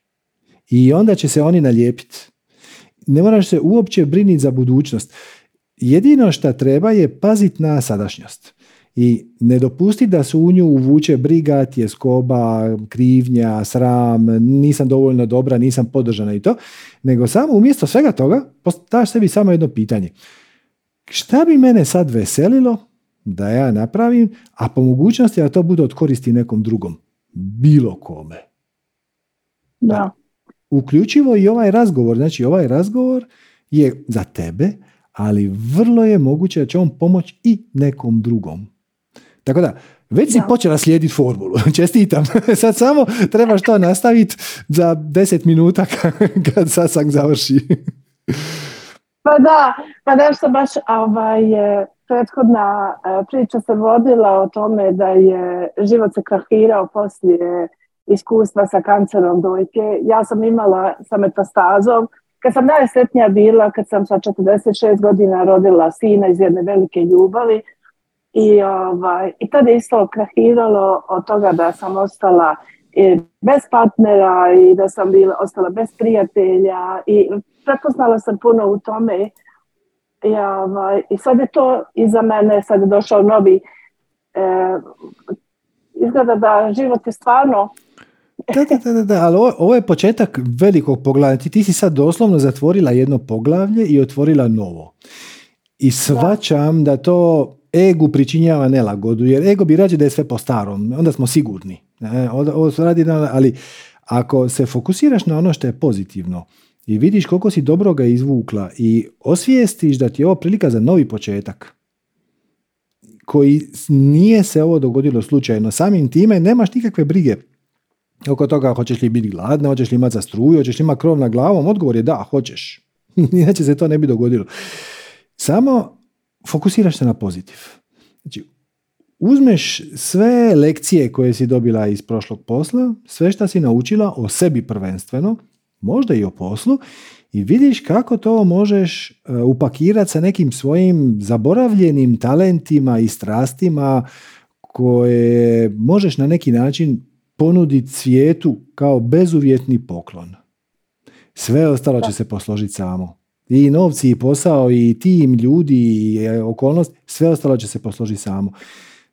I 0.70 0.94
onda 0.94 1.16
će 1.16 1.28
se 1.28 1.42
oni 1.42 1.62
nalijepiti. 1.62 2.18
Ne 3.08 3.22
moraš 3.22 3.48
se 3.48 3.60
uopće 3.60 4.06
briniti 4.06 4.40
za 4.40 4.52
budućnost. 4.52 5.14
Jedino 5.78 6.32
što 6.32 6.54
treba 6.54 6.92
je 6.92 7.20
paziti 7.20 7.64
na 7.64 7.82
sadašnjost. 7.82 8.61
I 8.96 9.26
ne 9.40 9.60
dopustiti 9.60 10.12
da 10.12 10.24
se 10.24 10.38
u 10.38 10.52
nju 10.52 10.66
uvuče 10.66 11.18
briga, 11.18 11.66
tjeskoba, 11.66 12.78
krivnja, 12.90 13.66
sram, 13.66 14.26
nisam 14.40 14.88
dovoljno 14.88 15.26
dobra, 15.26 15.58
nisam 15.58 15.86
podržana 15.94 16.34
i 16.34 16.40
to. 16.40 16.56
Nego 17.04 17.28
samo 17.28 17.54
umjesto 17.54 17.88
svega 17.88 18.12
toga 18.12 18.54
postaviš 18.64 19.10
sebi 19.10 19.28
samo 19.28 19.52
jedno 19.52 19.68
pitanje. 19.68 20.10
Šta 21.10 21.46
bi 21.46 21.58
mene 21.58 21.86
sad 21.86 22.12
veselilo 22.12 22.78
da 23.26 23.50
ja 23.50 23.72
napravim, 23.72 24.30
a 24.54 24.70
po 24.70 24.84
mogućnosti 24.84 25.42
da 25.42 25.50
to 25.50 25.64
bude 25.64 25.84
od 25.84 25.94
koristi 25.94 26.34
nekom 26.34 26.64
drugom. 26.64 26.98
Bilo 27.34 28.00
kome. 28.00 28.38
Da. 29.80 30.12
Uključivo 30.70 31.36
i 31.36 31.48
ovaj 31.48 31.72
razgovor. 31.72 32.18
Znači 32.18 32.44
ovaj 32.46 32.68
razgovor 32.68 33.26
je 33.72 34.04
za 34.08 34.24
tebe, 34.24 34.72
ali 35.12 35.48
vrlo 35.48 36.04
je 36.06 36.18
moguće 36.18 36.60
da 36.60 36.66
će 36.66 36.78
on 36.78 36.98
pomoći 36.98 37.40
i 37.44 37.64
nekom 37.74 38.22
drugom. 38.22 38.68
Tako 39.44 39.62
da, 39.62 39.74
već 40.10 40.32
si 40.32 40.42
počela 40.48 40.78
slijediti 40.78 41.14
formulu. 41.14 41.56
Čestitam. 41.78 42.24
Sad 42.62 42.76
samo 42.76 43.06
trebaš 43.32 43.62
to 43.62 43.78
nastaviti 43.78 44.36
za 44.68 44.96
deset 44.96 45.46
minuta 45.46 45.86
kad 46.56 46.72
sam 46.72 47.12
završi. 47.12 47.60
Pa 49.24 49.38
da, 49.40 49.74
pa 50.04 50.16
nešto 50.16 50.50
baš 50.50 50.70
ovaj, 50.88 51.42
prethodna 52.08 52.96
e, 53.06 53.24
priča 53.32 53.60
se 53.60 53.74
vodila 53.74 54.42
o 54.42 54.48
tome 54.48 54.92
da 54.92 55.08
je 55.08 55.68
život 55.78 56.14
se 56.14 56.22
krahirao 56.26 56.88
poslije 56.88 57.68
iskustva 58.08 58.68
sa 58.68 58.82
kancerom 58.82 59.42
dojke. 59.42 60.00
Ja 60.02 60.26
sam 60.26 60.44
imala 60.44 60.94
sa 61.10 61.18
metastazom. 61.18 62.08
Kad 62.40 62.54
sam 62.54 62.66
najsretnija 62.66 63.30
bila, 63.30 63.72
kad 63.72 63.88
sam 63.88 64.06
sa 64.06 64.16
46 64.16 65.02
godina 65.02 65.44
rodila 65.44 65.92
sina 65.92 66.28
iz 66.28 66.40
jedne 66.40 66.62
velike 66.62 67.00
ljubavi, 67.00 67.62
i, 68.34 68.64
ovaj, 68.64 69.32
i 69.40 69.50
tada 69.50 69.70
je 69.70 69.78
isto 69.78 70.08
krahiralo 70.08 71.02
od 71.10 71.26
toga 71.26 71.52
da 71.52 71.72
sam 71.72 71.98
ostala 71.98 72.56
bez 73.42 73.62
partnera 73.72 74.54
i 74.54 74.76
da 74.76 74.90
sam 74.90 75.12
bila, 75.12 75.36
ostala 75.40 75.70
bez 75.70 75.90
prijatelja 75.98 77.02
i 77.06 77.30
prepoznala 77.66 78.20
sam 78.20 78.38
puno 78.38 78.68
u 78.68 78.80
tome 78.80 79.30
i, 80.24 80.36
ovaj, 80.36 81.02
I 81.10 81.18
sad 81.18 81.40
je 81.40 81.48
to 81.54 81.84
iza 81.94 82.22
mene, 82.22 82.64
sad 82.64 82.82
je 82.82 82.88
došao 82.88 83.22
novi, 83.22 83.60
e, 84.34 84.42
izgleda 85.94 86.36
da 86.36 86.74
život 86.74 87.08
je 87.08 87.12
stvarno 87.12 87.70
da, 88.54 88.78
da, 88.84 88.94
da, 88.94 89.04
da, 89.04 89.26
ali 89.26 89.36
ovo, 89.36 89.54
ovo, 89.58 89.76
je 89.76 89.82
početak 89.82 90.40
velikog 90.62 91.00
poglavlja. 91.04 91.38
Ti, 91.38 91.50
ti 91.50 91.64
si 91.64 91.74
sad 91.74 91.94
doslovno 91.94 92.40
zatvorila 92.40 92.92
jedno 92.92 93.18
poglavlje 93.18 93.86
i 93.86 94.02
otvorila 94.02 94.48
novo. 94.48 94.94
I 95.80 95.92
svačam 95.92 96.84
da, 96.84 96.96
da 96.96 97.02
to 97.02 97.50
egu 97.74 98.08
pričinjava 98.08 98.68
nelagodu, 98.68 99.26
jer 99.26 99.48
ego 99.48 99.66
bi 99.66 99.76
rađe 99.76 99.98
da 99.98 100.06
je 100.06 100.10
sve 100.10 100.28
po 100.28 100.38
starom, 100.38 100.94
onda 100.98 101.12
smo 101.12 101.28
sigurni. 101.28 101.78
Ovo 102.32 102.72
se 102.72 102.84
radi, 102.84 103.06
ali 103.10 103.56
ako 104.06 104.50
se 104.50 104.66
fokusiraš 104.66 105.26
na 105.26 105.38
ono 105.38 105.54
što 105.54 105.68
je 105.68 105.80
pozitivno, 105.80 106.46
i 106.86 106.98
vidiš 106.98 107.26
koliko 107.26 107.50
si 107.50 107.62
dobroga 107.62 108.06
izvukla 108.06 108.70
i 108.78 109.08
osvijestiš 109.20 109.98
da 109.98 110.10
ti 110.10 110.22
je 110.22 110.26
ovo 110.26 110.36
prilika 110.36 110.70
za 110.70 110.80
novi 110.80 111.08
početak 111.08 111.76
koji 113.26 113.62
nije 113.90 114.44
se 114.44 114.64
ovo 114.64 114.80
dogodilo 114.80 115.22
slučajno. 115.22 115.72
Samim 115.72 116.08
time 116.08 116.40
nemaš 116.40 116.74
nikakve 116.74 117.06
brige 117.06 117.36
oko 118.30 118.48
toga 118.48 118.74
hoćeš 118.74 119.02
li 119.02 119.10
biti 119.10 119.30
gladna, 119.30 119.70
hoćeš 119.70 119.92
li 119.92 119.96
imati 119.96 120.14
za 120.14 120.22
struju, 120.22 120.58
hoćeš 120.58 120.80
li 120.80 120.84
imati 120.84 121.00
krov 121.00 121.20
na 121.20 121.30
glavom, 121.30 121.68
odgovor 121.68 121.96
je 121.96 122.02
da, 122.02 122.26
hoćeš. 122.30 122.82
Inače 123.42 123.64
se 123.64 123.76
to 123.76 123.88
ne 123.88 123.98
bi 123.98 124.08
dogodilo. 124.08 124.46
Samo 125.38 126.01
fokusiraš 126.48 126.98
se 126.98 127.06
na 127.06 127.14
pozitiv. 127.14 127.58
Znači, 128.22 128.44
uzmeš 129.20 129.82
sve 129.96 130.56
lekcije 130.56 131.12
koje 131.12 131.34
si 131.34 131.48
dobila 131.48 131.88
iz 131.88 132.02
prošlog 132.02 132.46
posla, 132.46 132.94
sve 133.06 133.32
što 133.32 133.48
si 133.48 133.60
naučila 133.60 134.14
o 134.18 134.30
sebi 134.30 134.62
prvenstveno, 134.68 135.36
možda 135.82 136.14
i 136.14 136.24
o 136.24 136.30
poslu, 136.30 136.78
i 137.34 137.44
vidiš 137.44 137.80
kako 137.80 138.18
to 138.18 138.44
možeš 138.44 139.12
e, 139.12 139.34
upakirati 139.36 140.12
sa 140.12 140.20
nekim 140.20 140.52
svojim 140.52 141.18
zaboravljenim 141.22 142.18
talentima 142.18 143.00
i 143.00 143.08
strastima 143.08 144.08
koje 144.62 145.70
možeš 145.70 146.18
na 146.18 146.28
neki 146.28 146.52
način 146.52 147.06
ponuditi 147.38 147.88
svijetu 147.88 148.58
kao 148.76 149.00
bezuvjetni 149.00 149.88
poklon. 149.88 150.36
Sve 151.34 151.68
ostalo 151.68 152.02
će 152.02 152.12
se 152.12 152.28
posložiti 152.28 152.74
samo. 152.74 153.21
I 153.54 153.70
novci, 153.70 154.10
i 154.10 154.20
posao, 154.20 154.72
i 154.72 155.00
tim, 155.00 155.34
ljudi, 155.34 155.76
i 155.76 156.26
e, 156.26 156.44
okolnost, 156.44 156.96
sve 157.06 157.30
ostalo 157.30 157.58
će 157.58 157.68
se 157.68 157.82
posložiti 157.82 158.22
samo. 158.22 158.52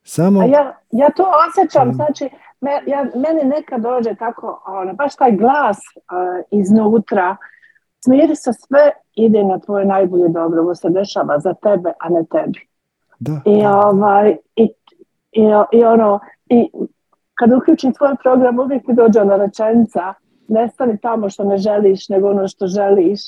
Samo... 0.02 0.40
A 0.40 0.44
ja, 0.44 0.78
ja 0.90 1.10
to 1.16 1.24
osjećam, 1.48 1.92
znači, 1.94 2.28
me, 2.60 2.70
ja, 2.86 3.04
meni 3.14 3.44
nekad 3.44 3.80
dođe 3.80 4.14
tako, 4.14 4.62
ono, 4.66 4.92
baš 4.94 5.16
taj 5.16 5.36
glas 5.36 5.76
uh, 5.76 6.60
iznutra, 6.60 7.36
smiri 8.04 8.36
se 8.36 8.52
sve, 8.52 8.90
ide 9.14 9.44
na 9.44 9.58
tvoje 9.58 9.84
najbolje 9.84 10.28
dobro, 10.28 10.62
ovo 10.62 10.74
se 10.74 10.88
dešava 10.90 11.38
za 11.38 11.54
tebe, 11.54 11.92
a 12.00 12.08
ne 12.08 12.24
tebi. 12.30 12.60
Da. 13.18 13.40
I, 13.44 13.66
ovaj, 13.66 14.36
i, 14.56 14.68
i, 15.32 15.42
i 15.72 15.84
ono, 15.84 16.20
i 16.48 16.70
kad 17.34 17.52
uključim 17.52 17.92
tvoj 17.94 18.14
program, 18.22 18.58
uvijek 18.58 18.86
mi 18.86 18.94
dođe 18.94 19.20
ona 19.20 19.36
rečenica, 19.36 20.14
ne 20.48 20.68
stani 20.68 20.98
tamo 20.98 21.30
što 21.30 21.44
ne 21.44 21.56
želiš, 21.56 22.08
nego 22.08 22.30
ono 22.30 22.48
što 22.48 22.66
želiš 22.66 23.20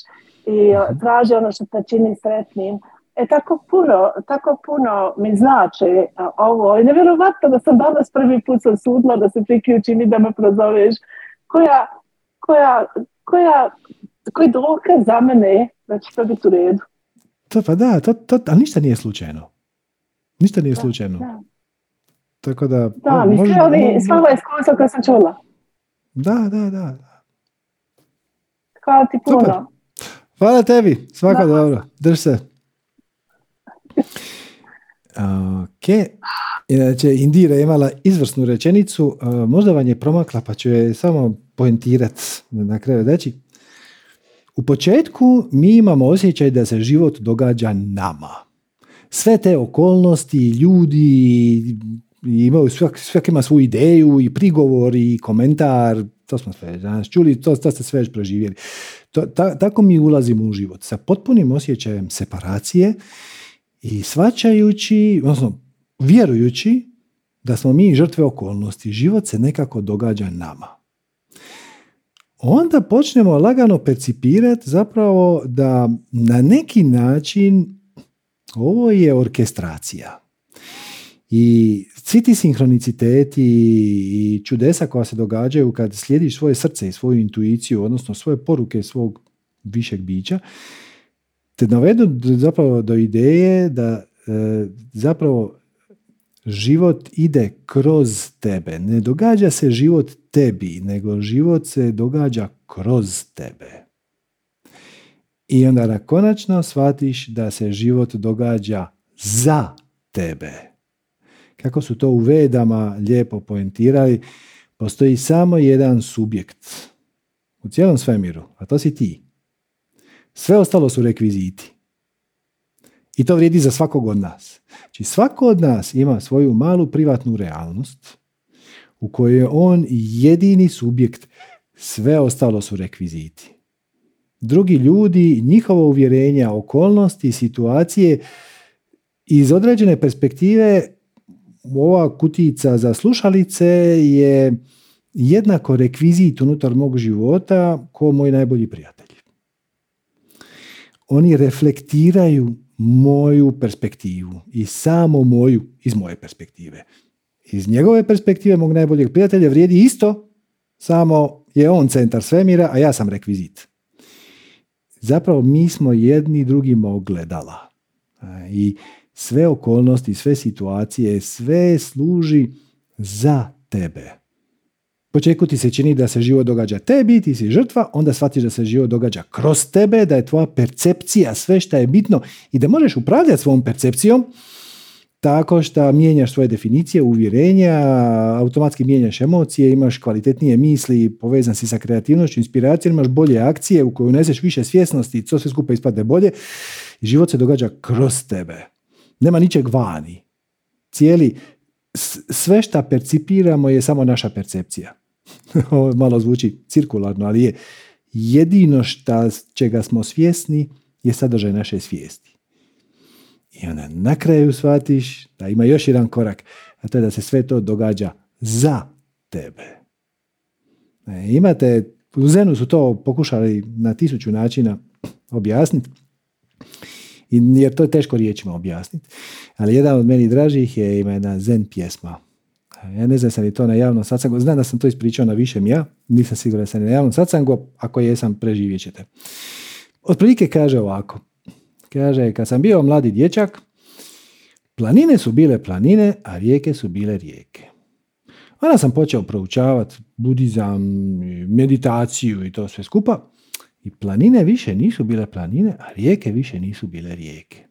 i 0.51 0.73
Mhm. 0.89 0.99
traži 0.99 1.33
ono 1.33 1.51
što 1.51 1.65
te 1.65 1.83
čini 1.87 2.15
sretnim. 2.15 2.79
E 3.15 3.27
tako 3.27 3.63
puno, 3.69 4.11
tako 4.27 4.57
puno 4.65 5.13
mi 5.17 5.35
znači 5.35 6.07
a, 6.15 6.29
ovo. 6.37 6.77
I 6.77 6.83
nevjerovatno 6.83 7.49
da 7.49 7.59
sam 7.59 7.77
danas 7.77 8.11
prvi 8.11 8.41
put 8.41 8.61
sam 8.61 8.77
sudla 8.77 9.15
da 9.15 9.29
se 9.29 9.43
priključim 9.47 10.01
i 10.01 10.05
da 10.05 10.19
me 10.19 10.31
prozoveš. 10.31 10.95
Koja, 11.47 11.87
koja, 12.39 12.85
koja, 13.23 13.69
koji 14.33 14.47
dokaz 14.49 15.05
za 15.05 15.19
mene 15.21 15.69
da 15.87 15.99
će 15.99 16.15
to 16.15 16.25
biti 16.25 16.47
u 16.47 16.51
redu. 16.51 16.83
To, 17.49 17.61
pa 17.65 17.75
da, 17.75 17.99
to, 17.99 18.13
to, 18.13 18.39
ali 18.47 18.59
ništa 18.59 18.79
nije 18.79 18.95
slučajno. 18.95 19.49
Ništa 20.39 20.61
nije 20.61 20.75
slučajno. 20.75 21.19
Da, 21.19 21.39
Tako 22.41 22.67
da... 22.67 22.89
da 22.95 23.25
mi 23.25 23.37
sve 23.37 23.63
ovi, 23.63 23.99
sva 24.07 24.17
ova 24.17 24.29
iskustva 24.29 24.75
koja 24.75 24.87
sam 24.87 25.03
čula. 25.03 25.35
Da, 26.13 26.33
da, 26.51 26.69
da. 26.69 26.93
Hvala 28.85 29.05
ti 29.05 29.19
puno. 29.25 29.39
Super. 29.39 29.53
Hvala 30.41 30.63
tebi, 30.63 31.07
svako 31.13 31.45
Da. 31.45 31.53
dobro, 31.53 31.83
drž 31.99 32.19
se. 32.19 32.39
Ok, 35.63 36.09
inače 36.67 37.15
Indira 37.15 37.55
je 37.55 37.63
imala 37.63 37.89
izvrsnu 38.03 38.45
rečenicu, 38.45 39.17
a, 39.21 39.29
možda 39.29 39.71
vam 39.71 39.87
je 39.87 39.99
promakla 39.99 40.41
pa 40.41 40.53
ću 40.53 40.69
je 40.69 40.93
samo 40.93 41.37
poentirat 41.55 42.13
na 42.51 42.79
kraju 42.79 43.05
reći. 43.05 43.33
U 44.55 44.63
početku 44.63 45.47
mi 45.51 45.77
imamo 45.77 46.07
osjećaj 46.07 46.51
da 46.51 46.65
se 46.65 46.79
život 46.79 47.19
događa 47.19 47.73
nama. 47.73 48.35
Sve 49.09 49.37
te 49.37 49.57
okolnosti, 49.57 50.49
ljudi, 50.49 51.77
imaju 52.23 52.69
svak, 52.69 52.97
svak 52.97 53.27
ima 53.27 53.41
svoju 53.41 53.63
ideju 53.63 54.21
i 54.21 54.33
prigovor 54.33 54.95
i 54.95 55.17
komentar, 55.21 56.03
to 56.25 56.37
smo 56.37 56.53
sve 56.53 56.77
danas 56.77 57.09
čuli, 57.09 57.41
to, 57.41 57.55
to 57.55 57.71
ste 57.71 57.83
sve 57.83 57.99
već 57.99 58.11
proživjeli. 58.11 58.55
To, 59.11 59.21
ta- 59.25 59.57
tako 59.57 59.81
mi 59.81 59.99
ulazimo 59.99 60.43
u 60.43 60.53
život 60.53 60.83
sa 60.83 60.97
potpunim 60.97 61.51
osjećajem 61.51 62.09
separacije 62.09 62.93
i 63.81 64.03
svačajući, 64.03 65.21
odnosno 65.23 65.59
vjerujući 65.99 66.91
da 67.43 67.57
smo 67.57 67.73
mi 67.73 67.95
žrtve 67.95 68.23
okolnosti. 68.23 68.91
Život 68.91 69.27
se 69.27 69.39
nekako 69.39 69.81
događa 69.81 70.29
nama. 70.29 70.67
Onda 72.37 72.81
počnemo 72.81 73.37
lagano 73.37 73.77
percipirati 73.77 74.69
zapravo 74.69 75.43
da 75.45 75.89
na 76.11 76.41
neki 76.41 76.83
način 76.83 77.79
ovo 78.55 78.91
je 78.91 79.13
orkestracija. 79.13 80.20
I 81.33 81.85
svi 81.95 82.23
ti 82.23 82.35
sinhroniciteti 82.35 83.43
i 84.13 84.41
čudesa 84.45 84.87
koja 84.87 85.05
se 85.05 85.15
događaju 85.15 85.71
kad 85.71 85.93
slijediš 85.93 86.37
svoje 86.37 86.55
srce 86.55 86.87
i 86.87 86.91
svoju 86.91 87.19
intuiciju, 87.19 87.83
odnosno 87.83 88.15
svoje 88.15 88.45
poruke 88.45 88.83
svog 88.83 89.21
višeg 89.63 90.01
bića, 90.01 90.39
te 91.55 91.67
navedu 91.67 92.19
zapravo 92.23 92.81
do 92.81 92.95
ideje 92.95 93.69
da 93.69 94.03
e, 94.27 94.67
zapravo 94.93 95.55
život 96.45 97.09
ide 97.11 97.53
kroz 97.65 98.29
tebe. 98.39 98.79
Ne 98.79 98.99
događa 98.99 99.49
se 99.49 99.71
život 99.71 100.11
tebi, 100.31 100.81
nego 100.83 101.21
život 101.21 101.67
se 101.67 101.91
događa 101.91 102.49
kroz 102.65 103.23
tebe. 103.33 103.85
I 105.47 105.65
onda 105.65 105.87
da 105.87 105.99
konačno 105.99 106.63
shvatiš 106.63 107.27
da 107.27 107.51
se 107.51 107.71
život 107.71 108.15
događa 108.15 108.87
za 109.23 109.75
tebe. 110.11 110.70
Kako 111.61 111.81
su 111.81 111.95
to 111.95 112.09
u 112.09 112.17
vedama 112.17 112.97
lijepo 112.99 113.39
poentirali, 113.39 114.21
postoji 114.77 115.17
samo 115.17 115.57
jedan 115.57 116.01
subjekt 116.01 116.91
u 117.63 117.69
cijelom 117.69 117.97
svemiru, 117.97 118.41
a 118.57 118.65
to 118.65 118.79
si 118.79 118.95
ti. 118.95 119.23
Sve 120.33 120.57
ostalo 120.57 120.89
su 120.89 121.01
rekviziti. 121.01 121.71
I 123.17 123.23
to 123.23 123.35
vrijedi 123.35 123.59
za 123.59 123.71
svakog 123.71 124.07
od 124.07 124.17
nas. 124.17 124.61
Znači 124.79 125.03
svako 125.03 125.47
od 125.47 125.61
nas 125.61 125.93
ima 125.93 126.19
svoju 126.19 126.53
malu 126.53 126.91
privatnu 126.91 127.37
realnost 127.37 128.17
u 128.99 129.09
kojoj 129.09 129.37
je 129.37 129.47
on 129.51 129.85
jedini 129.89 130.69
subjekt, 130.69 131.27
sve 131.75 132.19
ostalo 132.19 132.61
su 132.61 132.75
rekviziti. 132.75 133.53
Drugi 134.41 134.73
ljudi, 134.73 135.41
njihova 135.41 135.81
uvjerenja, 135.81 136.51
okolnosti, 136.51 137.31
situacije 137.31 138.19
iz 139.25 139.51
određene 139.51 139.99
perspektive 139.99 140.87
ova 141.63 142.17
kutijica 142.17 142.77
za 142.77 142.93
slušalice 142.93 143.65
je 144.05 144.53
jednako 145.13 145.75
rekvizit 145.75 146.41
unutar 146.41 146.75
mog 146.75 146.97
života 146.97 147.87
ko 147.91 148.11
moj 148.11 148.31
najbolji 148.31 148.67
prijatelj. 148.67 149.07
Oni 151.07 151.37
reflektiraju 151.37 152.55
moju 152.77 153.59
perspektivu 153.59 154.41
i 154.53 154.65
samo 154.65 155.23
moju 155.23 155.61
iz 155.83 155.95
moje 155.95 156.15
perspektive. 156.15 156.83
Iz 157.51 157.67
njegove 157.67 158.07
perspektive 158.07 158.57
mog 158.57 158.73
najboljeg 158.73 159.11
prijatelja 159.13 159.49
vrijedi 159.49 159.83
isto, 159.83 160.29
samo 160.77 161.45
je 161.53 161.69
on 161.69 161.87
centar 161.87 162.23
svemira, 162.23 162.69
a 162.73 162.77
ja 162.77 162.93
sam 162.93 163.09
rekvizit. 163.09 163.67
Zapravo 165.01 165.41
mi 165.41 165.69
smo 165.69 165.93
jedni 165.93 166.45
drugima 166.45 166.89
ogledala. 166.89 167.69
I 168.49 168.75
sve 169.21 169.47
okolnosti, 169.47 170.13
sve 170.13 170.35
situacije, 170.35 171.21
sve 171.21 171.79
služi 171.79 172.47
za 172.97 173.49
tebe. 173.69 174.11
Početku 175.11 175.45
ti 175.45 175.57
se 175.57 175.71
čini 175.71 175.95
da 175.95 176.07
se 176.07 176.21
život 176.21 176.45
događa 176.45 176.79
tebi, 176.79 177.21
ti 177.21 177.35
si 177.35 177.51
žrtva, 177.51 177.89
onda 177.93 178.13
shvatiš 178.13 178.43
da 178.43 178.49
se 178.49 178.65
život 178.65 178.89
događa 178.89 179.23
kroz 179.31 179.65
tebe, 179.71 180.05
da 180.05 180.15
je 180.15 180.25
tvoja 180.25 180.47
percepcija 180.47 181.35
sve 181.35 181.59
što 181.59 181.77
je 181.77 181.87
bitno 181.87 182.21
i 182.51 182.59
da 182.59 182.67
možeš 182.67 182.97
upravljati 182.97 183.41
svojom 183.41 183.63
percepcijom 183.63 184.25
tako 185.19 185.61
što 185.61 185.91
mijenjaš 185.91 186.33
svoje 186.33 186.47
definicije, 186.47 187.01
uvjerenja, 187.01 187.79
automatski 188.39 188.83
mijenjaš 188.83 189.21
emocije, 189.21 189.71
imaš 189.71 189.97
kvalitetnije 189.97 190.57
misli, 190.57 191.17
povezan 191.19 191.55
si 191.55 191.67
sa 191.67 191.77
kreativnošću, 191.77 192.39
inspiracijom, 192.39 192.93
imaš 192.93 193.07
bolje 193.07 193.39
akcije 193.39 193.83
u 193.83 193.93
koju 193.93 194.07
uneseš 194.07 194.43
više 194.43 194.63
svjesnosti 194.63 195.17
i 195.17 195.25
to 195.25 195.39
sve 195.39 195.51
skupa 195.51 195.73
ispadne 195.73 196.03
bolje 196.03 196.31
život 197.01 197.31
se 197.31 197.37
događa 197.37 197.69
kroz 197.81 198.23
tebe. 198.27 198.80
Nema 199.21 199.39
ničeg 199.39 199.67
vani. 199.69 200.23
Cijeli, 200.91 201.35
sve 202.29 202.61
što 202.61 202.83
percipiramo 202.89 203.69
je 203.69 203.81
samo 203.81 204.03
naša 204.03 204.29
percepcija. 204.29 204.93
Ovo 205.71 205.95
malo 205.95 206.19
zvuči 206.19 206.57
cirkularno, 206.67 207.25
ali 207.25 207.43
je 207.43 207.55
jedino 208.13 208.83
šta, 208.83 209.29
čega 209.53 209.83
smo 209.83 210.03
svjesni 210.03 210.69
je 211.03 211.13
sadržaj 211.13 211.53
naše 211.53 211.79
svijesti. 211.79 212.37
I 213.51 213.67
onda 213.67 213.87
na 213.87 214.15
kraju 214.15 214.53
shvatiš 214.53 215.27
da 215.39 215.47
ima 215.47 215.65
još 215.65 215.87
jedan 215.87 216.07
korak, 216.07 216.43
a 216.81 216.87
to 216.87 216.97
je 216.97 217.01
da 217.01 217.11
se 217.11 217.21
sve 217.21 217.47
to 217.47 217.59
događa 217.59 218.11
za 218.39 218.81
tebe. 219.29 219.63
E, 221.07 221.25
imate, 221.27 221.93
u 222.15 222.27
Zenu 222.27 222.55
su 222.55 222.65
to 222.65 223.01
pokušali 223.05 223.63
na 223.65 223.93
tisuću 223.93 224.31
načina 224.31 224.77
objasniti, 225.31 225.89
i- 227.31 227.41
jer 227.61 227.75
to 227.75 227.83
je 227.83 227.91
teško 227.91 228.17
riječima 228.17 228.55
objasniti. 228.55 229.07
Ali 229.57 229.75
jedan 229.75 229.99
od 229.99 230.05
meni 230.05 230.27
dražih 230.27 230.77
je 230.77 230.99
ima 230.99 231.11
jedna 231.13 231.39
zen 231.39 231.65
pjesma. 231.65 232.15
Ja 232.97 233.07
ne 233.07 233.17
znam 233.17 233.31
sam 233.31 233.43
li 233.43 233.53
to 233.53 233.67
na 233.67 233.73
javnom 233.73 234.03
sacangu, 234.03 234.39
znam 234.39 234.57
da 234.57 234.63
sam 234.63 234.79
to 234.79 234.87
ispričao 234.87 235.25
na 235.25 235.33
višem 235.33 235.67
ja, 235.67 235.85
nisam 236.07 236.37
siguran 236.37 236.61
da 236.61 236.65
sam 236.65 236.83
na 236.83 236.89
javnom 236.91 237.13
sacangu, 237.13 237.67
ako 237.77 237.99
jesam, 237.99 238.33
preživjet 238.33 238.81
ćete. 238.81 239.05
Otprilike 240.01 240.47
kaže 240.47 240.79
ovako, 240.79 241.19
kaže, 241.89 242.33
kad 242.33 242.47
sam 242.47 242.61
bio 242.61 242.81
mladi 242.81 243.11
dječak, 243.11 243.61
planine 244.75 245.17
su 245.17 245.31
bile 245.31 245.63
planine, 245.63 246.13
a 246.23 246.37
rijeke 246.37 246.73
su 246.73 246.87
bile 246.87 247.17
rijeke. 247.17 247.63
Onda 248.61 248.77
sam 248.77 248.91
počeo 248.91 249.21
proučavati 249.21 249.95
budizam, 250.17 250.81
meditaciju 251.47 252.45
i 252.45 252.51
to 252.51 252.67
sve 252.67 252.83
skupa. 252.83 253.30
I 253.83 253.91
planine 253.91 254.43
više 254.43 254.75
nisu 254.75 255.03
bile 255.03 255.25
planine, 255.25 255.75
a 255.79 255.93
rijeke 255.95 256.31
više 256.31 256.59
nisu 256.59 256.87
bile 256.87 257.15
rijeke. 257.15 257.65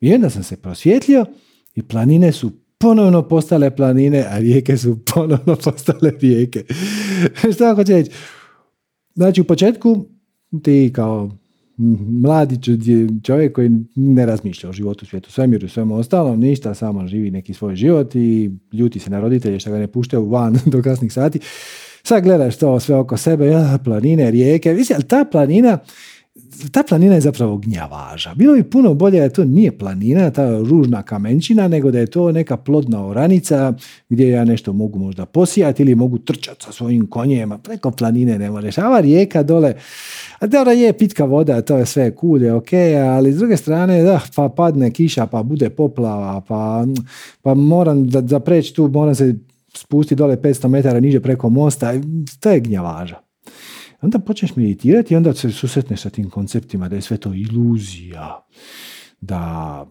I 0.00 0.14
onda 0.14 0.30
sam 0.30 0.42
se 0.42 0.56
prosvjetlio 0.56 1.26
i 1.74 1.82
planine 1.82 2.32
su 2.32 2.52
ponovno 2.78 3.28
postale 3.28 3.76
planine, 3.76 4.24
a 4.30 4.38
rijeke 4.38 4.76
su 4.76 4.98
ponovno 5.14 5.56
postale 5.64 6.10
rijeke. 6.20 6.64
Što 7.54 7.74
hoće 7.74 7.92
reći? 7.92 8.10
Znači 9.14 9.40
u 9.40 9.44
početku 9.44 10.06
ti 10.62 10.90
kao 10.94 11.30
mladi 12.22 12.58
čovjek 13.22 13.54
koji 13.54 13.70
ne 13.94 14.26
razmišlja 14.26 14.70
o 14.70 14.72
životu, 14.72 15.06
svijetu, 15.06 15.32
svemiru 15.32 15.68
svemu 15.68 15.96
ostalom, 15.96 16.40
ništa, 16.40 16.74
samo 16.74 17.06
živi 17.06 17.30
neki 17.30 17.54
svoj 17.54 17.76
život 17.76 18.14
i 18.14 18.50
ljuti 18.72 18.98
se 18.98 19.10
na 19.10 19.20
roditelje 19.20 19.60
što 19.60 19.70
ga 19.70 19.78
ne 19.78 19.86
puštaju 19.86 20.28
van 20.28 20.58
do 20.72 20.82
kasnih 20.82 21.12
sati. 21.12 21.40
Sad 22.06 22.22
gledaš 22.22 22.56
to 22.56 22.80
sve 22.80 22.96
oko 22.96 23.16
sebe, 23.16 23.46
ja, 23.46 23.78
planine, 23.84 24.30
rijeke, 24.30 24.72
visi, 24.72 24.94
ali 24.94 25.04
ta 25.04 25.24
planina, 25.32 25.78
ta 26.72 26.82
planina 26.88 27.14
je 27.14 27.20
zapravo 27.20 27.56
gnjavaža. 27.56 28.34
Bilo 28.34 28.54
bi 28.54 28.62
puno 28.62 28.94
bolje 28.94 29.20
da 29.20 29.28
to 29.28 29.44
nije 29.44 29.78
planina, 29.78 30.30
ta 30.30 30.58
ružna 30.58 31.02
kamenčina, 31.02 31.68
nego 31.68 31.90
da 31.90 31.98
je 31.98 32.06
to 32.06 32.32
neka 32.32 32.56
plodna 32.56 33.06
oranica 33.06 33.74
gdje 34.08 34.28
ja 34.28 34.44
nešto 34.44 34.72
mogu 34.72 34.98
možda 34.98 35.26
posijati 35.26 35.82
ili 35.82 35.94
mogu 35.94 36.18
trčati 36.18 36.64
sa 36.64 36.72
svojim 36.72 37.06
konjema. 37.06 37.58
Preko 37.58 37.90
planine 37.90 38.38
ne 38.38 38.50
možeš. 38.50 38.78
A 38.78 38.88
ova 38.88 39.00
rijeka 39.00 39.42
dole, 39.42 39.74
a 40.38 40.46
dobro 40.46 40.72
je 40.72 40.92
pitka 40.92 41.24
voda, 41.24 41.62
to 41.62 41.76
je 41.76 41.86
sve 41.86 42.12
cool, 42.20 42.42
je 42.42 42.52
ok, 42.52 42.72
ali 43.16 43.32
s 43.32 43.36
druge 43.36 43.56
strane, 43.56 44.02
da, 44.02 44.20
pa 44.36 44.48
padne 44.48 44.90
kiša, 44.90 45.26
pa 45.26 45.42
bude 45.42 45.70
poplava, 45.70 46.40
pa, 46.40 46.86
pa 47.42 47.54
moram 47.54 48.08
da, 48.08 48.20
da 48.20 48.40
preći 48.40 48.74
tu, 48.74 48.88
moram 48.88 49.14
se 49.14 49.34
spustiti 49.76 50.14
dole 50.14 50.36
500 50.36 50.68
metara 50.68 51.00
niže 51.00 51.20
preko 51.20 51.48
mosta, 51.48 51.92
to 52.40 52.50
je 52.50 52.60
gnjavaža. 52.60 53.20
Onda 54.02 54.18
počneš 54.18 54.56
meditirati 54.56 55.14
i 55.14 55.16
onda 55.16 55.34
se 55.34 55.52
susretneš 55.52 56.00
sa 56.00 56.10
tim 56.10 56.30
konceptima 56.30 56.88
da 56.88 56.96
je 56.96 57.02
sve 57.02 57.16
to 57.16 57.34
iluzija, 57.34 58.46
da, 59.20 59.86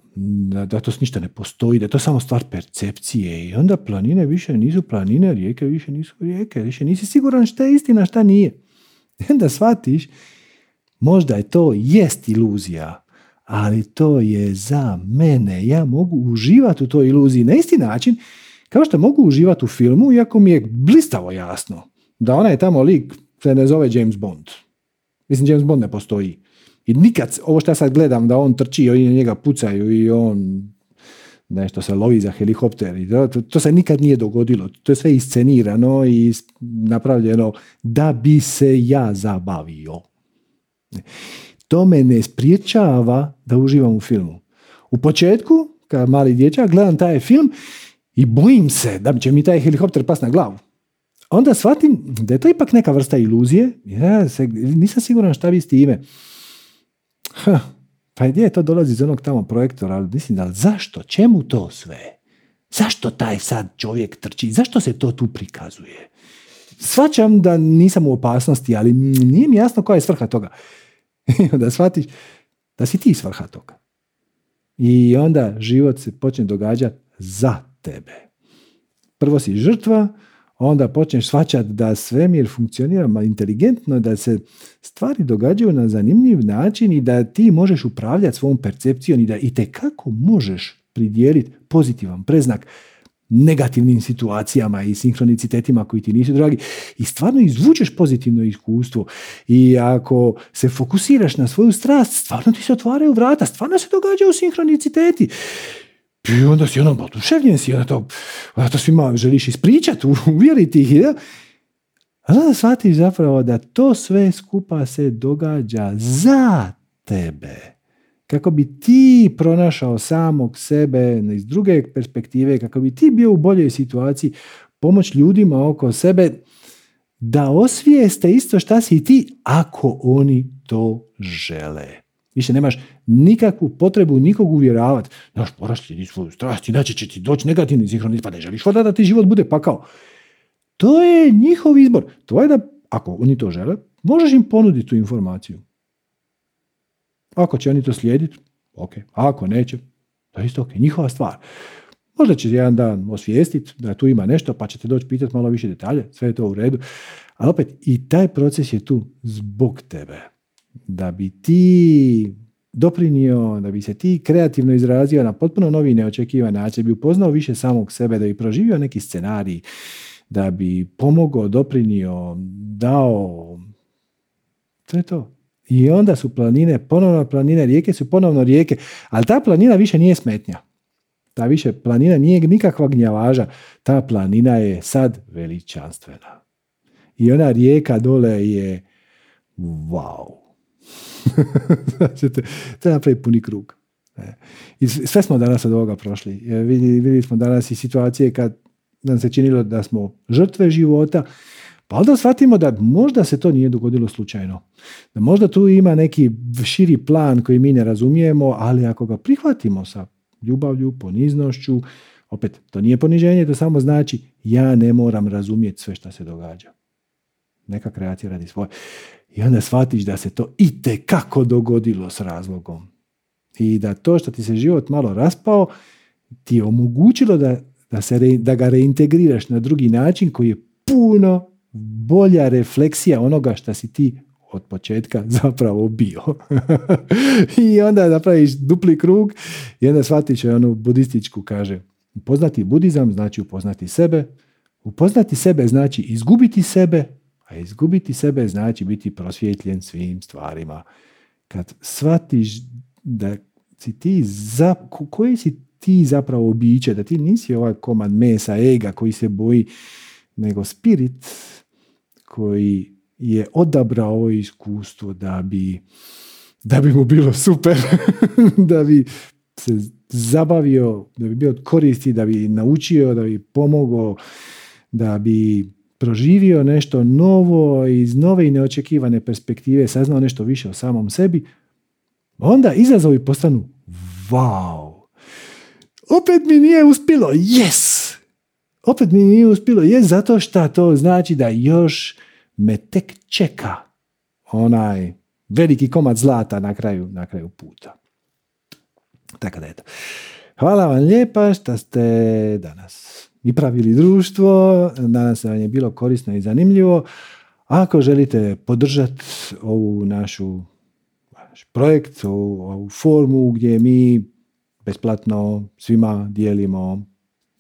da 0.66 0.80
to 0.80 0.92
ništa 1.02 1.20
ne 1.20 1.28
postoji, 1.28 1.80
da 1.80 1.86
je 1.86 1.90
to 1.90 2.00
samo 2.00 2.20
stvar 2.20 2.44
percepcije 2.52 3.50
i 3.50 3.56
onda 3.56 3.78
planine 3.78 4.26
više 4.26 4.58
nisu 4.58 4.82
planine, 4.82 5.34
rijeke 5.34 5.66
više 5.66 5.92
nisu 5.92 6.16
rijeke, 6.20 6.62
više 6.62 6.86
nisi 6.86 7.06
siguran 7.06 7.46
šta 7.46 7.66
je 7.66 7.76
istina, 7.76 8.06
šta 8.06 8.24
nije. 8.24 8.52
I 9.20 9.24
onda 9.32 9.50
shvatiš, 9.50 10.08
možda 11.00 11.36
je 11.36 11.44
to 11.44 11.74
jest 11.76 12.30
iluzija, 12.30 13.06
ali 13.46 13.84
to 13.84 14.20
je 14.20 14.54
za 14.54 15.00
mene. 15.06 15.68
Ja 15.68 15.86
mogu 15.86 16.18
uživati 16.18 16.84
u 16.84 16.88
toj 16.88 17.08
iluziji 17.08 17.44
na 17.44 17.54
isti 17.54 17.78
način 17.78 18.16
kao 18.74 18.86
što 18.86 18.98
mogu 18.98 19.24
uživati 19.24 19.66
u 19.66 19.68
filmu, 19.68 20.12
iako 20.12 20.40
mi 20.40 20.52
je 20.52 20.62
blistavo 20.72 21.32
jasno 21.32 21.82
da 22.20 22.36
onaj 22.36 22.58
tamo 22.58 22.84
lik 22.84 23.14
se 23.44 23.56
ne 23.56 23.68
zove 23.68 23.90
James 23.92 24.18
Bond. 24.18 24.50
Mislim, 25.28 25.50
James 25.50 25.64
Bond 25.64 25.82
ne 25.82 25.92
postoji. 25.92 26.40
I 26.86 26.94
nikad, 26.94 27.40
ovo 27.46 27.60
što 27.60 27.72
ja 27.72 27.76
sad 27.76 27.94
gledam, 27.94 28.28
da 28.28 28.38
on 28.38 28.54
trči 28.54 28.84
i 28.84 28.90
oni 28.90 29.14
njega 29.14 29.36
pucaju 29.36 29.92
i 29.92 30.10
on 30.10 30.64
nešto 31.50 31.82
se 31.82 31.96
lovi 31.96 32.20
za 32.20 32.32
helikopter. 32.32 32.98
I 32.98 33.10
to, 33.10 33.28
to 33.28 33.60
se 33.60 33.72
nikad 33.72 34.02
nije 34.02 34.16
dogodilo. 34.16 34.70
To 34.84 34.92
je 34.92 34.96
sve 34.96 35.16
iscenirano 35.16 36.06
i 36.06 36.34
napravljeno 36.90 37.54
da 37.84 38.14
bi 38.14 38.40
se 38.40 38.88
ja 38.88 39.14
zabavio. 39.14 40.02
To 41.68 41.86
me 41.86 42.04
ne 42.04 42.22
spriječava 42.22 43.34
da 43.46 43.58
uživam 43.58 43.96
u 43.96 44.00
filmu. 44.00 44.40
U 44.92 44.98
početku, 44.98 45.54
kao 45.88 46.08
mali 46.08 46.34
dječak, 46.34 46.72
gledam 46.72 46.98
taj 46.98 47.20
film 47.20 47.52
i 48.16 48.26
bojim 48.26 48.70
se 48.70 49.00
da 49.00 49.20
će 49.20 49.32
mi 49.32 49.44
taj 49.44 49.60
helikopter 49.60 50.06
pas 50.06 50.22
na 50.22 50.30
glavu 50.30 50.58
onda 51.38 51.54
shvatim 51.54 52.00
da 52.06 52.34
je 52.34 52.38
to 52.38 52.50
ipak 52.50 52.74
neka 52.74 52.92
vrsta 52.92 53.18
iluzije. 53.18 53.72
Ja 53.86 54.30
se, 54.30 54.48
nisam 54.48 55.02
siguran 55.02 55.34
šta 55.34 55.52
bi 55.52 55.62
s 55.62 55.68
time. 55.68 56.02
Ha, 57.34 57.60
pa 58.14 58.28
gdje 58.28 58.50
to 58.50 58.62
dolazi 58.62 58.92
iz 58.92 59.02
onog 59.02 59.22
tamo 59.22 59.44
projektora, 59.44 59.96
ali 59.96 60.10
mislim 60.14 60.36
da 60.36 60.52
zašto, 60.52 61.04
čemu 61.04 61.44
to 61.44 61.70
sve? 61.70 62.20
Zašto 62.70 63.10
taj 63.10 63.40
sad 63.40 63.68
čovjek 63.78 64.20
trči? 64.20 64.52
Zašto 64.52 64.80
se 64.80 65.00
to 65.00 65.12
tu 65.12 65.28
prikazuje? 65.28 66.10
Svačam 66.80 67.42
da 67.42 67.58
nisam 67.58 68.08
u 68.08 68.14
opasnosti, 68.14 68.76
ali 68.76 68.94
nije 68.94 69.48
mi 69.48 69.56
jasno 69.56 69.84
koja 69.84 69.96
je 69.96 70.02
svrha 70.02 70.28
toga. 70.28 70.50
da 71.62 71.72
shvatiš 71.72 72.06
da 72.78 72.86
si 72.86 72.98
ti 72.98 73.14
svrha 73.14 73.48
toga. 73.48 73.80
I 74.78 75.18
onda 75.18 75.56
život 75.60 76.00
se 76.00 76.20
počne 76.20 76.46
događati 76.46 76.98
za 77.18 77.73
tebe. 77.84 78.12
Prvo 79.18 79.40
si 79.40 79.56
žrtva, 79.56 80.08
onda 80.58 80.88
počneš 80.88 81.28
shvaćati 81.28 81.70
da 81.70 81.96
svemir 81.96 82.48
funkcionira 82.48 83.10
inteligentno, 83.26 84.00
da 84.00 84.16
se 84.16 84.40
stvari 84.82 85.24
događaju 85.24 85.72
na 85.72 85.88
zanimljiv 85.88 86.46
način 86.46 86.92
i 86.92 87.02
da 87.02 87.24
ti 87.24 87.52
možeš 87.52 87.86
upravljati 87.86 88.38
svom 88.38 88.58
percepcijom 88.58 89.20
i 89.20 89.26
da 89.26 89.38
i 89.38 89.52
kako 89.72 90.10
možeš 90.10 90.84
pridijeliti 90.94 91.52
pozitivan 91.68 92.24
preznak 92.24 92.68
negativnim 93.30 94.02
situacijama 94.02 94.84
i 94.84 94.96
sinhronicitetima 94.96 95.86
koji 95.86 96.02
ti 96.02 96.14
nisu 96.14 96.34
dragi 96.34 96.58
i 96.98 97.06
stvarno 97.06 97.42
izvučeš 97.42 97.96
pozitivno 97.96 98.44
iskustvo 98.44 99.06
i 99.48 99.78
ako 99.78 100.36
se 100.54 100.70
fokusiraš 100.70 101.38
na 101.38 101.48
svoju 101.48 101.72
strast, 101.72 102.14
stvarno 102.14 102.52
ti 102.52 102.64
se 102.64 102.74
otvaraju 102.74 103.14
vrata, 103.14 103.46
stvarno 103.46 103.80
se 103.80 103.88
događaju 103.92 104.34
sinhroniciteti 104.34 105.30
i 106.30 106.46
onda 106.46 106.68
si 106.68 106.80
ono 106.80 106.92
oduševljen 106.92 107.58
si, 107.58 107.74
onda 107.74 107.86
to, 107.86 108.08
onda 108.56 108.70
to 108.70 108.78
svima 108.78 109.16
želiš 109.16 109.48
ispričati, 109.48 110.08
uvjeriti 110.28 110.82
ih. 110.82 110.92
Ja? 110.96 111.14
A 112.22 112.34
onda 112.34 112.54
shvatiš 112.54 112.96
zapravo 112.96 113.44
da 113.44 113.58
to 113.58 113.96
sve 113.96 114.32
skupa 114.32 114.86
se 114.86 115.10
događa 115.10 115.92
za 115.96 116.72
tebe. 117.06 117.56
Kako 118.28 118.52
bi 118.52 118.80
ti 118.80 119.36
pronašao 119.38 119.98
samog 119.98 120.58
sebe 120.58 121.22
iz 121.34 121.46
druge 121.46 121.94
perspektive, 121.94 122.58
kako 122.58 122.80
bi 122.80 122.96
ti 122.96 123.12
bio 123.12 123.32
u 123.32 123.38
boljoj 123.38 123.70
situaciji, 123.70 124.34
pomoć 124.80 125.16
ljudima 125.16 125.68
oko 125.68 125.92
sebe 125.92 126.32
da 127.20 127.50
osvijeste 127.50 128.32
isto 128.32 128.60
šta 128.60 128.82
si 128.82 129.04
ti 129.04 129.40
ako 129.44 130.00
oni 130.04 130.46
to 130.68 131.06
žele. 131.20 132.03
Više 132.36 132.54
nemaš 132.54 132.80
nikakvu 133.06 133.70
potrebu 133.78 134.20
nikog 134.20 134.52
uvjeravati. 134.52 135.10
Znaš, 135.34 135.52
porašljeni 135.52 136.06
svoju 136.06 136.32
strast, 136.32 136.70
inače 136.70 136.94
će 136.94 137.08
ti 137.08 137.20
doći 137.20 137.48
negativni 137.48 137.88
sinhronizam, 137.88 138.24
pa 138.24 138.30
ne 138.30 138.42
želiš 138.42 138.64
da 138.64 138.92
ti 138.92 139.04
život 139.04 139.26
bude 139.26 139.50
pakao. 139.50 139.86
To 140.78 141.04
je 141.04 141.32
njihov 141.32 141.78
izbor. 141.78 142.06
To 142.26 142.42
je 142.42 142.48
da, 142.48 142.60
ako 142.90 143.14
oni 143.14 143.38
to 143.38 143.52
žele, 143.52 143.76
možeš 144.04 144.34
im 144.34 144.44
ponuditi 144.44 144.88
tu 144.88 144.96
informaciju. 144.96 145.62
Ako 147.36 147.58
će 147.58 147.70
oni 147.70 147.82
to 147.82 147.94
slijediti, 147.94 148.38
ok. 148.74 148.94
Ako 149.12 149.48
neće, 149.48 149.78
to 150.32 150.40
je 150.40 150.46
isto 150.46 150.62
ok. 150.62 150.76
Njihova 150.76 151.10
stvar. 151.10 151.38
Možda 152.18 152.36
će 152.36 152.52
jedan 152.52 152.76
dan 152.76 153.10
osvijestiti 153.12 153.72
da 153.78 153.94
tu 153.94 154.08
ima 154.08 154.26
nešto, 154.26 154.54
pa 154.54 154.68
ćete 154.68 154.88
doći 154.88 155.08
pitati 155.08 155.36
malo 155.36 155.50
više 155.50 155.68
detalje, 155.68 156.08
sve 156.12 156.28
je 156.28 156.36
to 156.36 156.48
u 156.48 156.54
redu. 156.54 156.80
Ali 157.38 157.50
opet, 157.50 157.78
i 157.82 158.10
taj 158.10 158.28
proces 158.28 158.74
je 158.74 158.86
tu 158.86 159.06
zbog 159.24 159.82
tebe 159.82 160.33
da 160.74 161.12
bi 161.12 161.42
ti 161.42 162.34
doprinio, 162.74 163.60
da 163.60 163.72
bi 163.72 163.82
se 163.82 163.94
ti 163.94 164.22
kreativno 164.24 164.74
izrazio 164.74 165.24
na 165.24 165.34
potpuno 165.34 165.70
novi 165.70 165.94
neočekivan 165.94 166.54
način, 166.54 166.86
bi 166.86 166.92
upoznao 166.92 167.32
više 167.32 167.56
samog 167.56 167.92
sebe, 167.92 168.20
da 168.20 168.26
bi 168.26 168.38
proživio 168.38 168.78
neki 168.78 169.00
scenarij, 169.00 169.62
da 170.30 170.52
bi 170.52 170.86
pomogao, 170.98 171.48
doprinio, 171.48 172.36
dao, 172.78 173.60
sve 174.86 175.04
to. 175.04 175.36
I 175.70 175.90
onda 175.90 176.16
su 176.16 176.36
planine, 176.36 176.88
ponovno 176.88 177.26
planine, 177.26 177.66
rijeke 177.66 177.94
su 177.94 178.10
ponovno 178.10 178.44
rijeke, 178.44 178.78
ali 179.10 179.26
ta 179.26 179.42
planina 179.46 179.76
više 179.76 180.00
nije 180.00 180.16
smetnja. 180.16 180.58
Ta 181.34 181.46
više 181.46 181.72
planina 181.72 182.18
nije 182.18 182.40
nikakva 182.40 182.88
gnjavaža, 182.88 183.48
ta 183.84 184.02
planina 184.02 184.56
je 184.56 184.82
sad 184.82 185.20
veličanstvena. 185.32 186.42
I 187.18 187.32
ona 187.32 187.52
rijeka 187.52 188.00
dole 188.00 188.50
je 188.50 188.84
wow 189.58 190.43
Treba 192.80 192.94
napraviti 192.96 193.22
puni 193.22 193.42
krug. 193.42 193.76
E. 194.18 194.34
I 194.80 194.88
sve 194.88 195.22
smo 195.22 195.38
danas 195.38 195.66
od 195.66 195.74
ovoga 195.74 195.96
prošli. 195.96 196.34
E, 196.34 196.56
vidjeli, 196.56 196.94
vidjeli 196.94 197.22
smo 197.22 197.38
danas 197.38 197.72
i 197.72 197.76
situacije 197.76 198.34
kad 198.34 198.58
nam 199.04 199.20
se 199.20 199.30
činilo 199.30 199.64
da 199.64 199.84
smo 199.84 200.16
žrtve 200.30 200.70
života, 200.70 201.24
pa 201.88 201.98
onda 201.98 202.18
shvatimo 202.18 202.58
da 202.58 202.76
možda 202.80 203.24
se 203.24 203.40
to 203.40 203.52
nije 203.52 203.70
dogodilo 203.70 204.08
slučajno. 204.08 204.62
Da 205.14 205.20
možda 205.20 205.48
tu 205.48 205.68
ima 205.68 205.96
neki 205.96 206.32
širi 206.66 206.98
plan 206.98 207.42
koji 207.42 207.60
mi 207.60 207.74
ne 207.74 207.84
razumijemo, 207.84 208.56
ali 208.60 208.86
ako 208.86 209.06
ga 209.06 209.18
prihvatimo 209.18 209.86
sa 209.86 210.06
ljubavlju, 210.42 211.00
poniznošću, 211.00 211.82
opet, 212.30 212.62
to 212.72 212.82
nije 212.82 212.98
poniženje, 212.98 213.46
to 213.46 213.56
samo 213.56 213.80
znači 213.80 214.22
Ja 214.44 214.76
ne 214.76 214.94
moram 214.94 215.28
razumjeti 215.28 215.82
sve 215.82 215.96
što 215.96 216.12
se 216.12 216.24
događa. 216.24 216.72
Neka 217.68 217.92
kreacija 217.92 218.30
radi 218.30 218.48
svoje. 218.48 218.70
I 219.36 219.42
onda 219.42 219.62
shvatiš 219.62 220.04
da 220.04 220.18
se 220.18 220.30
to 220.30 220.54
i 220.58 220.82
kako 221.06 221.44
dogodilo 221.44 222.10
s 222.10 222.22
razlogom. 222.22 222.88
I 223.60 223.80
da 223.80 223.94
to 223.94 224.20
što 224.20 224.32
ti 224.32 224.44
se 224.44 224.56
život 224.56 224.90
malo 224.90 225.14
raspao, 225.14 225.68
ti 226.44 226.56
je 226.56 226.64
omogućilo 226.64 227.38
da, 227.38 227.60
da, 227.92 228.02
se 228.02 228.38
da 228.38 228.56
ga 228.56 228.70
reintegriraš 228.70 229.50
na 229.50 229.60
drugi 229.60 229.90
način 229.90 230.32
koji 230.32 230.50
je 230.50 230.62
puno 230.86 231.48
bolja 232.08 232.50
refleksija 232.50 233.22
onoga 233.22 233.56
što 233.56 233.74
si 233.74 233.94
ti 233.94 234.20
od 234.52 234.64
početka 234.64 235.24
zapravo 235.42 235.88
bio. 235.88 236.22
I 237.72 237.82
onda 237.82 238.10
napraviš 238.10 238.52
dupli 238.52 238.98
krug 238.98 239.34
i 239.80 239.88
onda 239.88 240.04
shvatiš 240.04 240.46
onu 240.46 240.76
budističku 240.76 241.42
kaže 241.42 241.82
upoznati 242.16 242.64
budizam 242.64 243.12
znači 243.12 243.42
upoznati 243.42 243.88
sebe, 243.88 244.26
upoznati 244.84 245.36
sebe 245.36 245.68
znači 245.68 246.02
izgubiti 246.02 246.64
sebe, 246.64 247.23
a 247.54 247.58
izgubiti 247.58 248.14
sebe 248.14 248.48
znači 248.48 248.86
biti 248.86 249.16
prosvjetljen 249.16 249.82
svim 249.82 250.22
stvarima. 250.22 250.84
Kad 251.48 251.74
shvatiš 251.82 252.50
da 253.04 253.36
si 253.78 254.00
ti 254.00 254.24
za, 254.24 254.76
koji 255.10 255.38
si 255.38 255.60
ti 255.80 256.06
zapravo 256.06 256.54
biće, 256.54 256.94
da 256.94 257.04
ti 257.04 257.18
nisi 257.18 257.56
ovaj 257.56 257.74
komad 257.74 258.12
mesa, 258.12 258.58
ega 258.58 258.92
koji 258.92 259.12
se 259.12 259.30
boji, 259.30 259.66
nego 260.36 260.64
spirit 260.64 261.26
koji 262.26 262.94
je 263.18 263.46
odabrao 263.54 264.14
ovo 264.14 264.30
iskustvo 264.30 265.14
da 265.14 265.42
bi, 265.42 265.82
da 266.64 266.82
bi 266.82 266.94
mu 266.94 267.06
bilo 267.06 267.34
super, 267.34 267.78
da 268.72 268.84
bi 268.84 269.06
se 269.60 269.78
zabavio, 270.10 271.06
da 271.18 271.28
bi 271.28 271.36
bio 271.36 271.56
koristi, 271.64 272.14
da 272.14 272.26
bi 272.26 272.48
naučio, 272.48 273.14
da 273.14 273.24
bi 273.24 273.40
pomogao, 273.40 274.16
da 274.92 275.20
bi 275.20 275.70
proživio 276.04 276.64
nešto 276.64 277.04
novo 277.04 277.88
iz 277.88 278.16
nove 278.16 278.48
i 278.48 278.52
neočekivane 278.52 279.20
perspektive, 279.20 279.88
saznao 279.88 280.20
nešto 280.20 280.44
više 280.44 280.70
o 280.70 280.74
samom 280.74 281.10
sebi, 281.10 281.46
onda 282.38 282.74
izazovi 282.74 283.26
postanu 283.26 283.70
wow. 284.30 284.94
Opet 286.10 286.42
mi 286.46 286.60
nije 286.60 286.84
uspjelo, 286.84 287.28
yes! 287.34 288.14
Opet 288.84 289.12
mi 289.12 289.24
nije 289.24 289.48
uspjelo, 289.48 289.82
yes, 289.82 290.02
zato 290.02 290.40
što 290.40 290.68
to 290.68 290.96
znači 290.96 291.36
da 291.36 291.48
još 291.48 292.18
me 292.58 292.78
tek 292.78 293.14
čeka 293.28 293.76
onaj 294.52 295.14
veliki 295.50 295.90
komad 295.90 296.18
zlata 296.18 296.60
na 296.60 296.74
kraju, 296.74 297.08
na 297.12 297.26
kraju 297.26 297.50
puta. 297.50 297.96
Tako 299.40 299.60
da 299.60 299.68
eto. 299.68 299.84
Hvala 300.60 300.86
vam 300.86 301.04
lijepa 301.04 301.54
što 301.54 301.78
ste 301.78 302.58
danas 302.58 303.24
i 303.44 303.54
pravili 303.54 303.94
društvo. 303.94 304.92
Nadam 304.98 305.36
se 305.36 305.50
vam 305.50 305.58
je 305.58 305.68
bilo 305.68 305.92
korisno 305.92 306.36
i 306.36 306.42
zanimljivo. 306.42 307.04
Ako 307.68 308.02
želite 308.02 308.56
podržati 308.56 309.24
ovu 309.62 310.06
našu 310.06 310.62
naš 311.32 311.64
projekt, 311.64 312.26
ovu, 312.26 312.62
ovu 312.62 312.90
formu 312.90 313.52
gdje 313.52 313.80
mi 313.80 314.26
besplatno 314.86 315.68
svima 315.78 316.28
dijelimo 316.32 317.06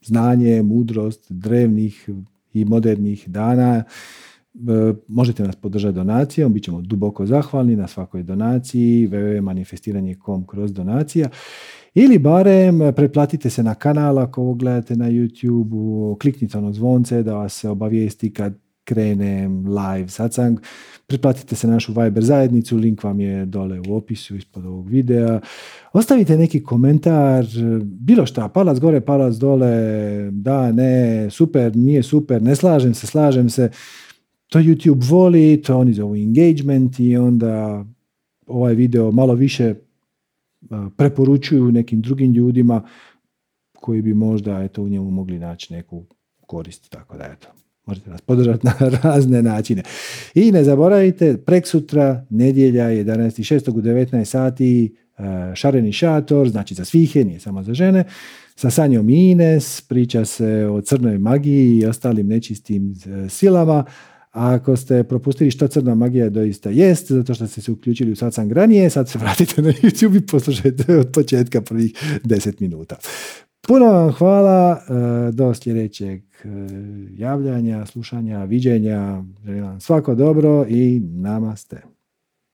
znanje, 0.06 0.62
mudrost 0.62 1.32
drevnih 1.32 2.10
i 2.54 2.66
modernih 2.66 3.30
dana, 3.30 3.84
E, 4.56 4.94
možete 5.08 5.44
nas 5.44 5.56
podržati 5.56 5.96
donacijom, 5.96 6.54
bit 6.54 6.64
ćemo 6.64 6.82
duboko 6.82 7.26
zahvalni 7.26 7.76
na 7.76 7.88
svakoj 7.88 8.24
donaciji, 8.24 9.08
www.manifestiranje.com 9.08 10.48
kroz 10.48 10.74
donacija. 10.74 11.30
Ili 11.96 12.20
barem 12.20 12.80
pretplatite 12.96 13.50
se 13.50 13.64
na 13.64 13.76
kanal 13.76 14.20
ako 14.20 14.42
ovo 14.42 14.54
gledate 14.54 14.96
na 14.96 15.10
YouTube, 15.10 16.20
kliknite 16.22 16.58
ono 16.58 16.74
zvonce 16.74 17.24
da 17.24 17.36
vas 17.36 17.54
se 17.54 17.70
obavijesti 17.70 18.34
kad 18.34 18.54
krenem 18.84 19.66
live 19.68 20.10
satsang. 20.10 20.60
Pretplatite 21.08 21.56
se 21.56 21.68
na 21.68 21.74
našu 21.74 21.94
Viber 21.94 22.24
zajednicu, 22.24 22.78
link 22.78 23.04
vam 23.04 23.20
je 23.20 23.46
dole 23.46 23.80
u 23.90 23.96
opisu 23.96 24.36
ispod 24.36 24.66
ovog 24.66 24.90
videa. 24.90 25.40
Ostavite 25.94 26.38
neki 26.38 26.64
komentar, 26.64 27.46
bilo 27.84 28.26
šta, 28.26 28.50
palac 28.50 28.80
gore, 28.80 29.02
palac 29.02 29.36
dole, 29.36 29.72
da, 30.32 30.72
ne, 30.72 31.28
super, 31.30 31.76
nije 31.76 32.04
super, 32.04 32.42
ne 32.42 32.56
slažem 32.56 32.94
se, 32.94 33.08
slažem 33.08 33.50
se 33.50 33.70
to 34.48 34.60
YouTube 34.60 35.10
voli, 35.10 35.62
to 35.62 35.78
oni 35.78 35.94
zovu 35.94 36.16
engagement 36.16 37.00
i 37.00 37.18
onda 37.18 37.86
ovaj 38.48 38.76
video 38.76 39.12
malo 39.12 39.34
više 39.34 39.76
preporučuju 40.98 41.72
nekim 41.72 42.02
drugim 42.02 42.34
ljudima 42.34 42.84
koji 43.74 44.02
bi 44.02 44.14
možda 44.14 44.64
eto, 44.64 44.84
u 44.84 44.90
njemu 44.90 45.12
mogli 45.12 45.40
naći 45.40 45.74
neku 45.74 46.06
korist. 46.48 46.90
Tako 46.90 47.18
da 47.18 47.24
eto, 47.24 47.48
možete 47.86 48.10
nas 48.10 48.22
podržati 48.22 48.68
na 48.68 48.74
razne 49.04 49.42
načine. 49.42 49.84
I 50.36 50.52
ne 50.52 50.64
zaboravite, 50.64 51.38
prek 51.38 51.68
sutra, 51.68 52.26
nedjelja 52.30 52.86
11.6. 52.86 53.78
u 53.78 53.82
19 53.82 54.26
sati, 54.26 54.96
šareni 55.56 55.92
šator, 55.92 56.50
znači 56.50 56.74
za 56.74 56.86
svihe, 56.86 57.24
nije 57.24 57.40
samo 57.40 57.64
za 57.64 57.74
žene, 57.74 58.04
sa 58.56 58.70
Sanjom 58.70 59.10
Ines, 59.10 59.82
priča 59.82 60.26
se 60.26 60.68
o 60.68 60.82
crnoj 60.82 61.18
magiji 61.18 61.78
i 61.78 61.86
ostalim 61.86 62.28
nečistim 62.28 62.94
e, 63.06 63.30
silama, 63.30 63.86
a 64.34 64.54
ako 64.54 64.76
ste 64.76 65.04
propustili 65.04 65.52
što 65.52 65.68
crna 65.68 65.96
magija 65.96 66.30
doista 66.30 66.70
jest, 66.70 67.12
zato 67.12 67.34
što 67.34 67.48
ste 67.48 67.62
se 67.62 67.72
uključili 67.72 68.12
u 68.12 68.16
satsang 68.16 68.52
ranije, 68.52 68.90
sad 68.90 69.10
se 69.10 69.20
vratite 69.20 69.62
na 69.62 69.70
YouTube 69.70 70.18
i 70.18 70.26
poslušajte 70.26 70.98
od 70.98 71.12
početka 71.14 71.62
prvih 71.62 71.94
10 72.24 72.62
minuta. 72.62 72.96
Puno 73.68 73.86
vam 73.86 74.12
hvala, 74.12 74.82
e, 74.90 75.32
do 75.32 75.54
sljedećeg 75.54 76.22
e, 76.22 76.48
javljanja, 77.10 77.86
slušanja, 77.86 78.44
viđenja. 78.44 79.24
Želim 79.46 79.80
svako 79.80 80.16
dobro 80.16 80.66
i 80.70 81.00
namaste. 81.00 81.93